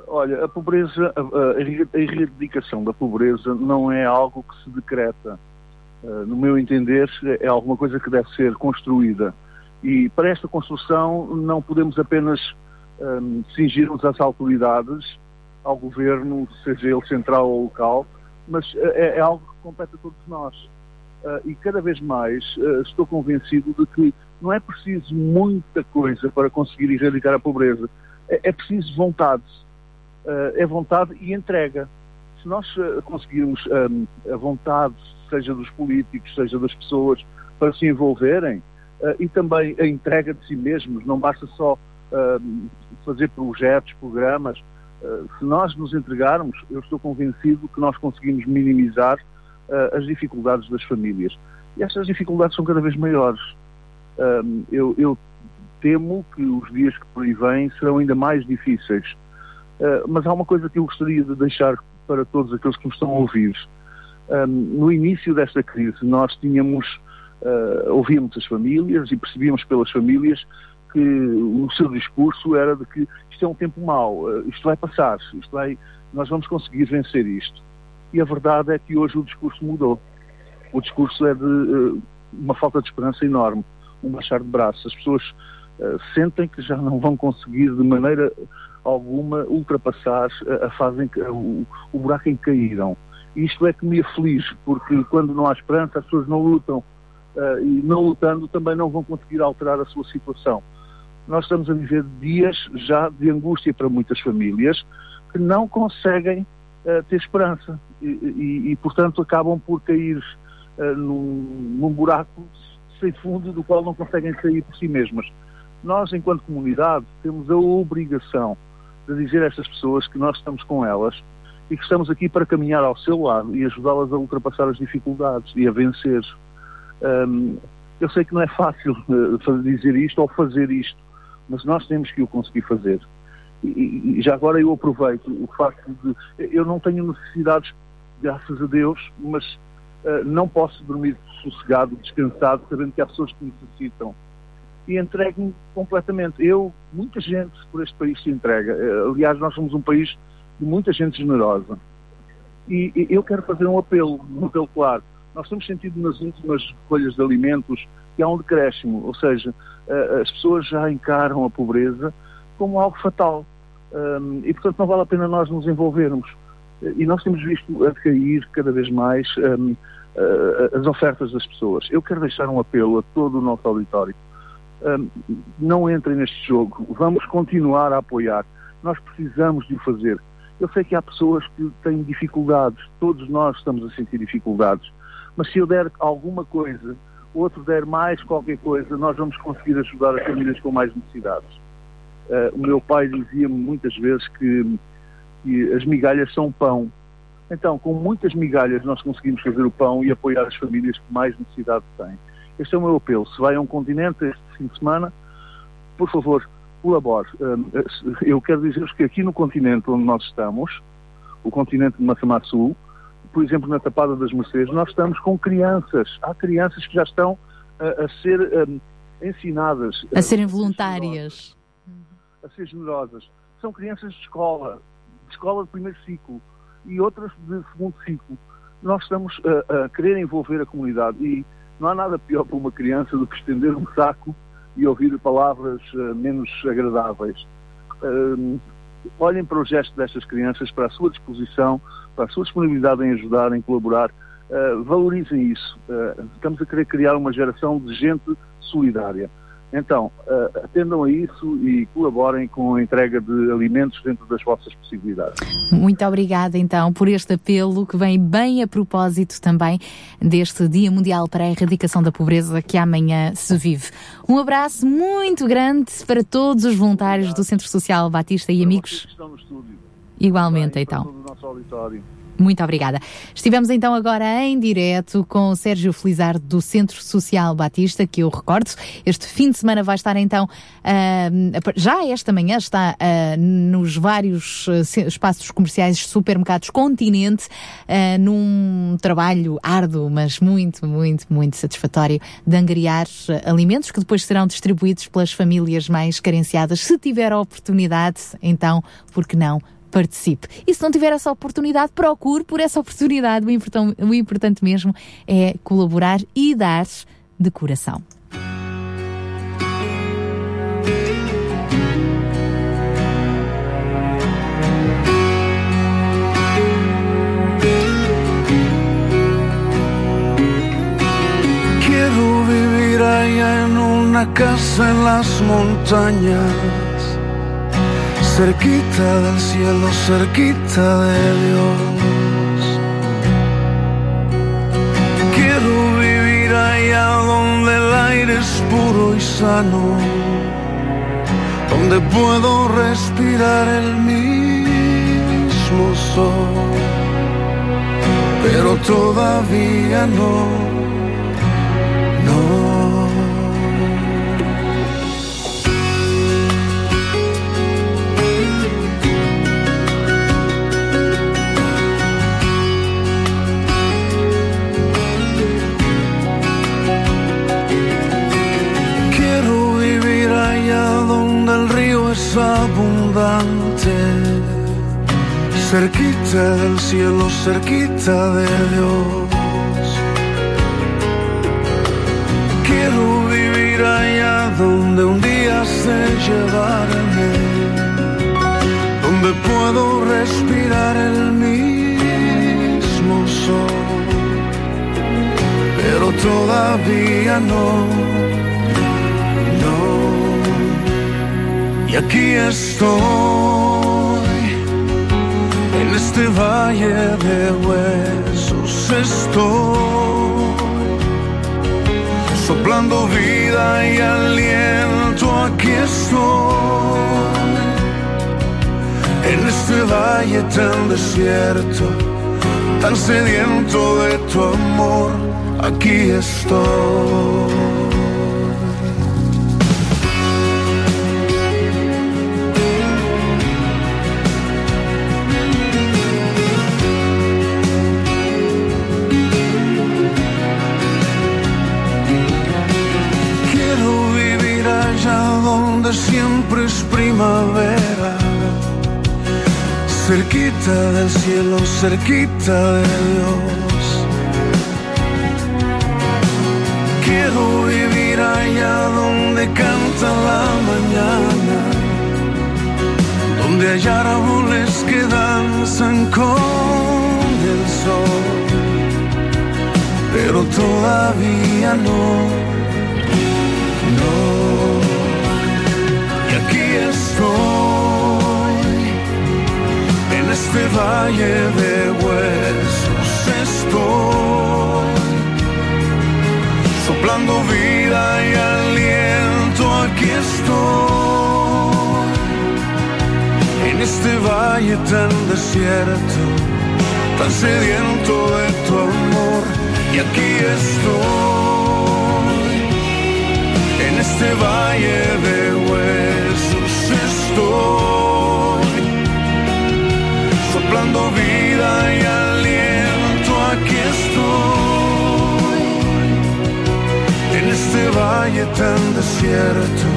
olha, 0.07 0.45
a 0.45 0.49
pobreza, 0.49 1.13
a, 1.17 1.99
erradicação 1.99 2.85
da 2.85 2.93
pobreza 2.93 3.55
não 3.55 3.91
é 3.91 4.05
algo 4.05 4.45
que 4.49 4.65
se 4.65 4.71
decreta. 4.71 5.39
Uh, 6.05 6.27
no 6.27 6.37
meu 6.37 6.57
entender, 6.57 7.11
é 7.41 7.49
alguma 7.49 7.77
coisa 7.77 7.99
que 7.99 8.09
deve 8.09 8.29
ser 8.31 8.55
construída. 8.55 9.35
E 9.83 10.09
para 10.11 10.31
esta 10.31 10.47
construção 10.47 11.27
não 11.35 11.61
podemos 11.61 11.99
apenas 11.99 12.41
um, 13.01 13.45
cingir-nos 13.55 14.05
às 14.05 14.21
autoridades, 14.21 15.19
ao 15.65 15.77
governo, 15.77 16.49
seja 16.63 16.89
ele 16.89 17.07
central 17.07 17.49
ou 17.51 17.65
local, 17.65 18.07
mas 18.49 18.65
é, 18.77 19.19
é 19.19 19.21
algo 19.21 19.45
que 19.45 19.63
compete 19.63 19.95
a 19.95 19.99
todos 19.99 20.19
nós. 20.29 20.55
Uh, 21.25 21.41
e 21.45 21.55
cada 21.57 21.81
vez 21.81 22.01
mais 22.01 22.45
uh, 22.57 22.83
estou 22.83 23.07
convencido 23.07 23.75
de 23.77 23.87
que 23.87 24.15
não 24.41 24.53
é 24.53 24.61
preciso 24.61 25.13
muita 25.15 25.83
coisa 25.83 26.31
para 26.31 26.49
conseguir 26.49 26.93
erradicar 26.93 27.35
a 27.35 27.39
pobreza. 27.39 27.89
é, 28.29 28.41
é 28.45 28.53
preciso 28.53 28.95
vontade. 28.95 29.43
Uh, 30.25 30.55
é 30.55 30.65
vontade 30.65 31.17
e 31.21 31.33
entrega. 31.33 31.89
Se 32.41 32.49
nós 32.49 32.67
conseguirmos 33.05 33.61
um, 33.67 34.07
a 34.33 34.37
vontade, 34.37 34.95
seja 35.29 35.53
dos 35.53 35.69
políticos, 35.71 36.33
seja 36.33 36.59
das 36.61 36.73
pessoas, 36.75 37.25
para 37.59 37.73
se 37.73 37.87
envolverem, 37.87 38.63
e 39.19 39.29
também 39.29 39.75
a 39.81 39.87
entrega 39.87 40.33
de 40.33 40.47
si 40.47 40.55
mesmos, 40.55 41.05
não 41.05 41.19
basta 41.19 41.45
só 41.57 41.77
fazer 43.05 43.29
projetos, 43.31 43.93
programas. 44.01 44.59
se 45.39 45.45
nós 45.45 45.77
nos 45.77 45.95
entregarmos, 45.95 46.57
eu 46.71 46.81
estou 46.81 46.99
convencido 46.99 47.69
que 47.69 47.81
nós 47.81 47.97
conseguimos 47.97 48.45
minimizar 48.47 49.19
as 49.93 50.05
dificuldades 50.07 50.69
das 50.71 50.83
famílias. 50.85 51.37
E 51.77 51.83
estas 51.83 52.07
dificuldades 52.07 52.57
são 52.57 52.65
cada 52.65 52.81
vez 52.81 52.97
maiores. 52.97 53.41
eu, 54.71 54.95
eu 54.99 55.19
temo 55.81 56.25
que 56.35 56.43
os 56.43 56.73
dias 56.73 56.97
que 56.97 57.07
por 57.15 57.25
aí 57.25 57.35
vêm 57.35 57.71
serão 57.79 57.99
ainda 57.99 58.15
mais 58.15 58.45
difíceis. 58.47 59.05
Mas 60.09 60.27
há 60.27 60.33
uma 60.33 60.45
coisa 60.45 60.69
que 60.69 60.79
eu 60.79 60.85
gostaria 60.85 61.23
de 61.23 61.35
deixar 61.35 61.77
para 62.07 62.25
todos 62.25 62.53
aqueles 62.53 62.77
que 62.77 62.87
nos 62.87 62.95
estão 62.95 63.11
a 63.11 63.19
ouvir. 63.19 63.55
No 64.49 64.91
início 64.91 65.35
desta 65.35 65.63
crise, 65.63 65.99
nós 66.03 66.35
tínhamos, 66.37 66.87
ouvíamos 67.89 68.37
as 68.37 68.47
famílias 68.47 69.11
e 69.13 69.17
percebíamos 69.17 69.63
pelas 69.65 69.91
famílias 69.91 70.45
que 70.97 71.03
o 71.03 71.71
seu 71.73 71.91
discurso 71.91 72.57
era 72.57 72.75
de 72.75 72.87
que 72.87 73.07
isto 73.31 73.45
é 73.45 73.47
um 73.47 73.53
tempo 73.53 73.79
mau, 73.83 74.23
uh, 74.23 74.49
isto 74.49 74.65
vai 74.65 74.79
passar, 74.79 75.19
isto 75.35 75.51
vai, 75.53 75.77
nós 76.15 76.27
vamos 76.31 76.47
conseguir 76.47 76.87
vencer 76.87 77.27
isto. 77.27 77.63
E 78.15 78.21
a 78.21 78.25
verdade 78.25 78.73
é 78.73 78.79
que 78.79 78.97
hoje 78.97 79.19
o 79.19 79.23
discurso 79.23 79.63
mudou. 79.63 80.01
O 80.73 80.81
discurso 80.81 81.27
é 81.27 81.35
de 81.35 81.45
uh, 81.45 82.03
uma 82.33 82.55
falta 82.55 82.81
de 82.81 82.89
esperança 82.89 83.27
enorme, 83.27 83.63
um 84.03 84.09
baixar 84.09 84.41
de 84.41 84.47
braços. 84.47 84.87
As 84.87 84.95
pessoas 84.95 85.23
uh, 85.79 86.01
sentem 86.15 86.49
que 86.49 86.63
já 86.63 86.79
não 86.79 86.99
vão 86.99 87.15
conseguir 87.15 87.77
de 87.77 87.85
maneira 87.85 88.33
alguma 88.83 89.45
ultrapassar 89.45 90.31
a, 90.63 90.71
fase 90.71 91.05
em 91.05 91.09
que 91.09 91.21
o, 91.21 91.67
o 91.93 91.99
buraco 91.99 92.31
em 92.31 92.37
que 92.37 92.45
caíram. 92.45 92.97
Isto 93.35 93.67
é 93.67 93.73
que 93.75 93.85
me 93.85 94.01
aflige, 94.01 94.57
porque 94.65 95.05
quando 95.11 95.35
não 95.35 95.47
há 95.47 95.53
esperança 95.53 95.99
as 95.99 96.05
pessoas 96.07 96.27
não 96.27 96.41
lutam 96.41 96.79
uh, 96.79 97.61
e 97.61 97.83
não 97.85 98.01
lutando 98.01 98.49
também 98.49 98.75
não 98.75 98.89
vão 98.89 99.05
conseguir 99.05 99.43
alterar 99.43 99.79
a 99.79 99.85
sua 99.85 100.05
situação. 100.05 100.63
Nós 101.27 101.45
estamos 101.45 101.69
a 101.69 101.75
viver 101.75 102.05
dias 102.21 102.57
já 102.75 103.09
de 103.09 103.31
angústia 103.31 103.75
para 103.75 103.89
muitas 103.89 104.21
famílias 104.21 104.85
que 105.33 105.39
não 105.39 105.67
conseguem 105.67 106.47
uh, 106.85 107.03
ter 107.09 107.17
esperança 107.17 107.79
e, 108.01 108.07
e, 108.07 108.73
e, 108.73 108.77
portanto, 108.77 109.21
acabam 109.21 109.59
por 109.59 109.81
cair 109.83 110.19
uh, 110.79 110.97
num, 110.97 111.77
num 111.81 111.93
buraco 111.93 112.47
sem 113.01 113.13
fundo 113.13 113.53
do 113.53 113.63
qual 113.63 113.85
não 113.85 113.95
conseguem 113.95 114.35
sair 114.41 114.63
por 114.63 114.77
si 114.77 114.89
mesmas. 114.89 115.27
Nós, 115.83 116.13
enquanto 116.13 116.43
comunidade, 116.43 117.05
temos 117.23 117.51
a 117.51 117.57
obrigação 117.57 118.57
de 119.07 119.17
dizer 119.17 119.43
a 119.43 119.47
estas 119.47 119.69
pessoas 119.69 120.07
que 120.09 120.19
nós 120.19 120.37
estamos 120.37 120.63
com 120.65 120.85
elas 120.85 121.15
e 121.71 121.77
que 121.77 121.83
estamos 121.83 122.09
aqui 122.11 122.29
para 122.29 122.47
caminhar 122.47 122.83
ao 122.83 122.97
seu 122.97 123.21
lado 123.21 123.55
e 123.55 123.65
ajudá-las 123.65 124.13
a 124.13 124.17
ultrapassar 124.17 124.69
as 124.69 124.79
dificuldades 124.79 125.53
e 125.57 125.67
a 125.67 125.71
vencer. 125.71 126.23
Um, 127.03 127.57
eu 128.01 128.09
sei 128.11 128.25
que 128.25 128.35
não 128.35 128.43
é 128.43 128.47
fácil 128.49 128.93
uh, 129.09 129.63
dizer 129.63 129.97
isto 129.97 130.21
ou 130.21 130.29
fazer 130.29 130.71
isto, 130.71 130.97
mas 131.49 131.65
nós 131.65 131.87
temos 131.87 132.11
que 132.11 132.23
o 132.23 132.27
conseguir 132.27 132.63
fazer. 132.63 133.01
E, 133.63 134.19
e, 134.19 134.23
já 134.23 134.35
agora 134.35 134.61
eu 134.61 134.73
aproveito 134.73 135.29
o 135.29 135.47
facto 135.57 135.91
de. 136.03 136.15
Eu 136.39 136.65
não 136.65 136.79
tenho 136.79 137.13
necessidades, 137.13 137.73
graças 138.21 138.61
a 138.61 138.67
Deus, 138.67 139.13
mas 139.19 139.45
uh, 140.05 140.25
não 140.25 140.49
posso 140.49 140.83
dormir 140.85 141.17
sossegado, 141.43 141.97
descansado, 141.97 142.63
sabendo 142.69 142.93
que 142.93 143.01
há 143.01 143.07
pessoas 143.07 143.33
que 143.33 143.45
necessitam 143.45 144.15
e 144.87 144.99
entregue-me 144.99 145.55
completamente. 145.75 146.45
Eu, 146.45 146.73
muita 146.93 147.21
gente 147.21 147.53
por 147.73 147.83
este 147.83 147.95
país 147.97 148.23
se 148.23 148.31
entrega. 148.31 148.73
Eh, 148.73 149.11
aliás, 149.11 149.39
nós 149.39 149.55
somos 149.55 149.75
um 149.75 149.81
país 149.81 150.17
de 150.61 150.65
muita 150.65 150.93
gente 150.93 151.19
generosa. 151.19 151.79
E, 152.69 152.93
e 152.95 153.07
eu 153.11 153.23
quero 153.23 153.43
fazer 153.43 153.67
um 153.67 153.79
apelo, 153.79 154.25
um 154.31 154.47
apelo 154.47 154.69
claro. 154.69 155.03
Nós 155.35 155.49
temos 155.49 155.67
sentido 155.67 156.01
nas 156.01 156.21
últimas 156.21 156.63
recolhas 156.83 157.15
de 157.15 157.23
alimentos 157.23 157.87
que 158.17 158.23
há 158.23 158.29
um 158.29 158.39
decréscimo, 158.39 159.05
ou 159.07 159.15
seja, 159.15 159.51
uh, 159.51 160.21
as 160.23 160.31
pessoas 160.31 160.67
já 160.67 160.91
encaram 160.91 161.45
a 161.45 161.51
pobreza 161.51 162.13
como 162.59 162.81
algo 162.81 162.99
fatal. 162.99 163.45
E, 164.45 164.53
portanto, 164.53 164.79
não 164.79 164.87
vale 164.87 165.03
a 165.03 165.07
pena 165.07 165.29
nós 165.29 165.49
nos 165.49 165.67
envolvermos. 165.67 166.29
E 166.83 167.07
nós 167.07 167.23
temos 167.23 167.43
visto 167.43 167.85
a 167.87 167.91
decair 167.91 168.47
cada 168.53 168.71
vez 168.71 168.91
mais 168.91 169.27
uh, 169.37 169.77
as 170.77 170.87
ofertas 170.87 171.33
das 171.33 171.47
pessoas. 171.47 171.89
Eu 171.91 172.03
quero 172.03 172.21
deixar 172.21 172.49
um 172.49 172.59
apelo 172.59 172.99
a 172.99 173.03
todo 173.15 173.39
o 173.39 173.41
nosso 173.41 173.67
auditório 173.67 174.15
não 175.59 175.91
entrem 175.91 176.17
neste 176.17 176.47
jogo, 176.47 176.87
vamos 176.91 177.25
continuar 177.27 177.93
a 177.93 177.99
apoiar. 177.99 178.45
Nós 178.83 178.99
precisamos 179.01 179.67
de 179.67 179.75
o 179.75 179.79
fazer. 179.81 180.21
Eu 180.61 180.69
sei 180.71 180.85
que 180.85 180.95
há 180.95 181.03
pessoas 181.03 181.47
que 181.57 181.71
têm 181.83 182.03
dificuldades, 182.03 182.83
todos 183.01 183.29
nós 183.29 183.57
estamos 183.57 183.85
a 183.85 183.95
sentir 183.95 184.19
dificuldades, 184.19 184.91
mas 185.37 185.51
se 185.53 185.59
eu 185.59 185.67
der 185.67 185.91
alguma 185.99 186.45
coisa, 186.45 186.97
outro 187.39 187.63
der 187.63 187.85
mais 187.85 188.23
qualquer 188.23 188.59
coisa, 188.59 188.97
nós 188.97 189.17
vamos 189.17 189.37
conseguir 189.39 189.79
ajudar 189.79 190.17
as 190.17 190.27
famílias 190.27 190.59
com 190.61 190.71
mais 190.71 190.95
necessidades. 190.95 191.49
Uh, 192.29 192.55
o 192.55 192.59
meu 192.59 192.81
pai 192.81 193.09
dizia-me 193.09 193.55
muitas 193.55 193.97
vezes 193.97 194.27
que, 194.29 194.79
que 195.43 195.73
as 195.73 195.85
migalhas 195.85 196.33
são 196.35 196.51
pão. 196.51 196.91
Então, 197.51 197.79
com 197.79 197.95
muitas 197.95 198.35
migalhas, 198.35 198.85
nós 198.85 199.01
conseguimos 199.03 199.41
fazer 199.43 199.63
o 199.63 199.71
pão 199.71 200.03
e 200.03 200.11
apoiar 200.11 200.43
as 200.43 200.57
famílias 200.57 200.99
que 200.99 201.13
mais 201.13 201.39
necessidade 201.39 201.85
têm. 201.97 202.19
Este 202.59 202.75
é 202.75 202.79
o 202.79 202.81
meu 202.81 202.97
apelo. 202.97 203.27
Se 203.27 203.41
vai 203.41 203.55
a 203.55 203.61
um 203.61 203.67
continente 203.67 204.25
este 204.25 204.43
fim 204.57 204.67
de 204.67 204.79
semana, 204.79 205.13
por 205.97 206.11
favor, 206.11 206.49
colabore. 206.83 207.29
Hum, 207.41 207.65
eu 208.23 208.41
quero 208.41 208.63
dizer-vos 208.63 208.93
que 208.93 209.05
aqui 209.05 209.23
no 209.23 209.33
continente 209.33 209.89
onde 209.91 210.05
nós 210.05 210.23
estamos, 210.25 210.83
o 211.45 211.51
continente 211.51 211.99
de 211.99 212.05
Massamatsu, 212.05 212.75
por 213.37 213.45
exemplo, 213.45 213.69
na 213.69 213.79
Tapada 213.79 214.17
das 214.17 214.33
Mercedes, 214.33 214.73
nós 214.73 214.89
estamos 214.89 215.21
com 215.21 215.37
crianças. 215.37 216.19
Há 216.23 216.35
crianças 216.35 216.87
que 216.87 216.95
já 216.95 217.03
estão 217.03 217.39
a, 217.79 218.05
a 218.05 218.09
ser 218.23 218.41
um, 218.67 218.81
ensinadas. 219.23 220.07
A 220.15 220.23
serem 220.23 220.47
voluntárias. 220.47 221.55
A 222.43 222.49
ser 222.49 222.67
generosas. 222.67 223.29
São 223.61 223.75
crianças 223.75 224.15
de 224.15 224.21
escola, 224.23 224.81
de 225.29 225.35
escola 225.35 225.65
de 225.65 225.69
primeiro 225.69 225.99
ciclo 226.07 226.41
e 226.87 226.99
outras 226.99 227.31
de 227.47 227.63
segundo 227.73 227.95
ciclo. 228.07 228.39
Nós 228.83 229.03
estamos 229.03 229.39
a, 229.45 229.85
a 229.85 229.89
querer 229.91 230.17
envolver 230.17 230.63
a 230.63 230.65
comunidade 230.65 231.23
e 231.23 231.45
não 231.79 231.89
há 231.89 231.95
nada 231.95 232.19
pior 232.19 232.43
para 232.43 232.57
uma 232.57 232.73
criança 232.73 233.19
do 233.19 233.27
que 233.27 233.37
estender 233.37 233.77
um 233.77 233.87
saco 233.95 234.35
e 234.79 234.87
ouvir 234.87 235.19
palavras 235.19 235.83
uh, 235.93 236.15
menos 236.15 236.49
agradáveis. 236.65 237.47
Uh, 238.03 238.59
olhem 239.19 239.45
para 239.45 239.59
o 239.59 239.65
gesto 239.67 239.95
destas 239.95 240.25
crianças, 240.25 240.71
para 240.71 240.87
a 240.87 240.91
sua 240.91 241.11
disposição, 241.11 241.79
a 242.19 242.29
sua 242.29 242.45
disponibilidade 242.45 243.05
em 243.05 243.13
ajudar, 243.13 243.53
em 243.53 243.61
colaborar. 243.61 244.11
Uh, 244.49 244.85
valorizem 244.85 245.51
isso. 245.51 245.79
estamos 246.35 246.61
a 246.63 246.67
querer 246.67 246.87
criar 246.87 247.17
uma 247.17 247.33
geração 247.33 247.79
de 247.81 247.95
gente 247.95 248.37
solidária. 248.61 249.29
Então, 249.73 250.13
uh, 250.27 250.59
atendam 250.65 251.05
a 251.05 251.11
isso 251.11 251.57
e 251.59 251.87
colaborem 251.93 252.47
com 252.47 252.77
a 252.77 252.83
entrega 252.83 253.21
de 253.21 253.51
alimentos 253.51 254.01
dentro 254.03 254.25
das 254.27 254.43
vossas 254.43 254.73
possibilidades. 254.75 255.41
Muito 255.73 256.05
obrigada, 256.05 256.57
então, 256.57 256.93
por 256.93 257.09
este 257.09 257.35
apelo 257.35 257.85
que 257.85 257.97
vem 257.97 258.19
bem 258.19 258.63
a 258.63 258.69
propósito 258.69 259.41
também 259.41 259.79
deste 260.21 260.69
Dia 260.69 260.91
Mundial 260.91 261.29
para 261.29 261.45
a 261.45 261.51
Erradicação 261.51 262.03
da 262.03 262.13
Pobreza 262.13 262.63
que 262.63 262.79
amanhã 262.79 263.35
se 263.35 263.57
vive. 263.59 263.91
Um 264.29 264.39
abraço 264.39 264.87
muito 264.87 265.47
grande 265.47 265.93
para 266.07 266.23
todos 266.23 266.65
os 266.65 266.77
voluntários 266.77 267.35
do 267.35 267.43
Centro 267.43 267.69
Social 267.69 268.09
Batista 268.09 268.53
e 268.53 268.63
amigos. 268.63 269.09
Igualmente, 269.13 269.13
então. 269.13 269.27
Para 269.27 269.57
todo 269.59 269.73
o 269.73 269.86
nosso 271.29 271.47
auditório. 271.47 272.03
Muito 272.39 272.63
obrigada. 272.63 273.01
Estivemos 273.35 273.71
então 273.71 273.95
agora 273.95 274.43
em 274.43 274.59
direto 274.59 275.25
com 275.29 275.51
o 275.51 275.57
Sérgio 275.57 275.93
Felizardo 275.93 276.45
do 276.47 276.61
Centro 276.61 277.03
Social 277.03 277.55
Batista, 277.55 278.07
que 278.07 278.23
eu 278.23 278.29
recordo, 278.29 278.71
este 279.05 279.27
fim 279.27 279.51
de 279.51 279.59
semana 279.59 279.83
vai 279.83 279.95
estar 279.95 280.17
então, 280.17 280.45
uh, 280.45 281.73
já 281.75 282.05
esta 282.07 282.33
manhã 282.33 282.59
está 282.59 282.95
uh, 282.95 283.41
nos 283.41 283.97
vários 283.97 284.67
uh, 284.69 285.07
espaços 285.07 285.51
comerciais 285.51 285.99
supermercados 285.99 286.71
Continente, 286.71 287.49
num 288.21 288.97
trabalho 289.01 289.59
árduo, 289.63 290.11
mas 290.11 290.41
muito, 290.41 290.87
muito, 290.87 291.27
muito 291.33 291.57
satisfatório 291.57 292.21
de 292.47 292.57
angariar 292.57 293.07
alimentos 293.45 293.91
que 293.91 294.01
depois 294.01 294.25
serão 294.25 294.47
distribuídos 294.47 295.07
pelas 295.09 295.33
famílias 295.33 295.89
mais 295.89 296.21
carenciadas. 296.21 296.81
Se 296.81 296.99
tiver 296.99 297.33
a 297.33 297.41
oportunidade, 297.41 298.21
então, 298.43 298.83
por 299.13 299.27
que 299.27 299.37
não? 299.37 299.61
Participe. 299.91 300.49
E 300.67 300.75
se 300.75 300.83
não 300.83 300.91
tiver 300.91 301.13
essa 301.13 301.31
oportunidade, 301.31 301.93
procure 301.95 302.45
por 302.45 302.61
essa 302.61 302.81
oportunidade. 302.81 303.47
O 303.47 303.51
importante, 303.51 304.03
o 304.03 304.15
importante 304.15 304.63
mesmo 304.63 304.95
é 305.27 305.55
colaborar 305.63 306.21
e 306.35 306.55
dar 306.55 306.87
de 307.39 307.51
coração. 307.51 308.03
Quiero 321.87 322.45
vivir 322.45 323.01
en 323.01 323.79
una 323.79 324.33
casa 324.33 324.93
las 324.93 325.41
cerquita 328.37 329.21
del 329.23 329.41
cielo, 329.41 329.89
cerquita 330.07 330.87
de 331.07 331.21
Dios. 331.45 332.61
Quiero 335.37 335.73
vivir 335.99 336.51
allá 336.55 337.07
donde 337.33 337.77
el 337.77 337.95
aire 338.11 338.35
es 338.39 338.63
puro 338.71 339.17
y 339.17 339.21
sano, 339.21 339.85
donde 341.71 341.99
puedo 342.15 342.69
respirar 342.69 343.69
el 343.69 343.97
mismo 344.13 345.85
sol, 346.15 346.77
pero 348.45 348.77
todavía 348.93 350.07
no. 350.07 350.96
Abundante, 372.37 373.97
cerquita 375.71 376.57
del 376.57 376.79
cielo, 376.79 377.29
cerquita 377.45 378.35
de 378.35 378.47
Dios. 378.73 379.89
Quiero 382.67 383.27
vivir 383.29 383.83
allá 383.83 384.51
donde 384.59 385.05
un 385.05 385.21
día 385.21 385.65
sé 385.65 385.99
llevarme, 386.27 387.31
donde 389.03 389.31
puedo 389.49 390.05
respirar 390.05 390.97
el 390.97 391.33
mismo 391.33 393.27
sol, 393.27 393.77
pero 395.77 396.07
todavía 396.29 397.41
no. 397.41 398.46
Y 401.97 401.99
aquí 401.99 402.33
estoy, 402.33 403.01
en 405.81 405.89
este 405.97 406.27
valle 406.27 406.89
de 406.89 407.53
huesos 407.67 408.91
estoy, 408.91 409.79
soplando 412.47 413.09
vida 413.09 413.89
y 413.89 413.99
aliento, 413.99 415.27
aquí 415.47 415.71
estoy, 415.71 416.21
en 419.33 419.49
este 419.49 419.81
valle 419.91 420.43
tan 420.55 420.91
desierto, 420.91 421.85
tan 422.83 422.95
sediento 422.95 424.03
de 424.03 424.19
tu 424.31 424.43
amor, 424.43 425.13
aquí 425.63 426.11
estoy. 426.11 427.46
Del 450.73 451.09
cielo, 451.09 451.59
cerquita 451.81 452.73
de 452.73 452.83
Dios. 452.83 453.85
Quiero 457.05 457.67
vivir 457.67 458.21
allá 458.21 458.89
donde 458.89 459.45
canta 459.53 460.09
la 460.29 460.45
mañana, 460.71 461.59
donde 463.43 463.73
hay 463.75 463.87
árboles 463.87 464.85
que 464.89 465.03
danzan 465.03 466.07
con 466.11 467.23
el 467.53 467.63
sol, 467.85 468.25
pero 470.13 470.43
todavía 470.47 471.75
no. 471.75 472.46
Valle 480.77 481.37
de 481.61 481.75
huesos 482.03 483.11
estoy, 483.43 484.87
soplando 486.87 487.33
vida 487.57 488.03
y 488.29 488.31
aliento, 488.55 489.65
aquí 489.85 490.11
estoy, 490.27 492.07
en 493.71 493.77
este 493.81 494.13
valle 494.19 494.77
tan 494.93 495.13
desierto, 495.33 496.21
tan 497.19 497.31
sediento 497.31 498.15
de 498.37 498.47
tu 498.67 498.75
amor, 498.79 499.43
y 499.95 499.97
aquí 500.05 500.31
estoy. 500.59 501.57
En 503.87 503.95
este 504.07 504.29
valle 504.35 504.99
de 505.27 505.41
huesos 505.67 506.73
estoy, 507.09 508.06
soplando 510.57 511.11
vida 511.11 511.71
y 511.97 512.01
aliento, 512.29 513.33
aquí 513.53 513.79
estoy, 513.95 515.61
en 517.39 517.45
este 517.57 517.83
valle 517.99 518.45
tan 518.61 518.81
desierto, 518.95 519.89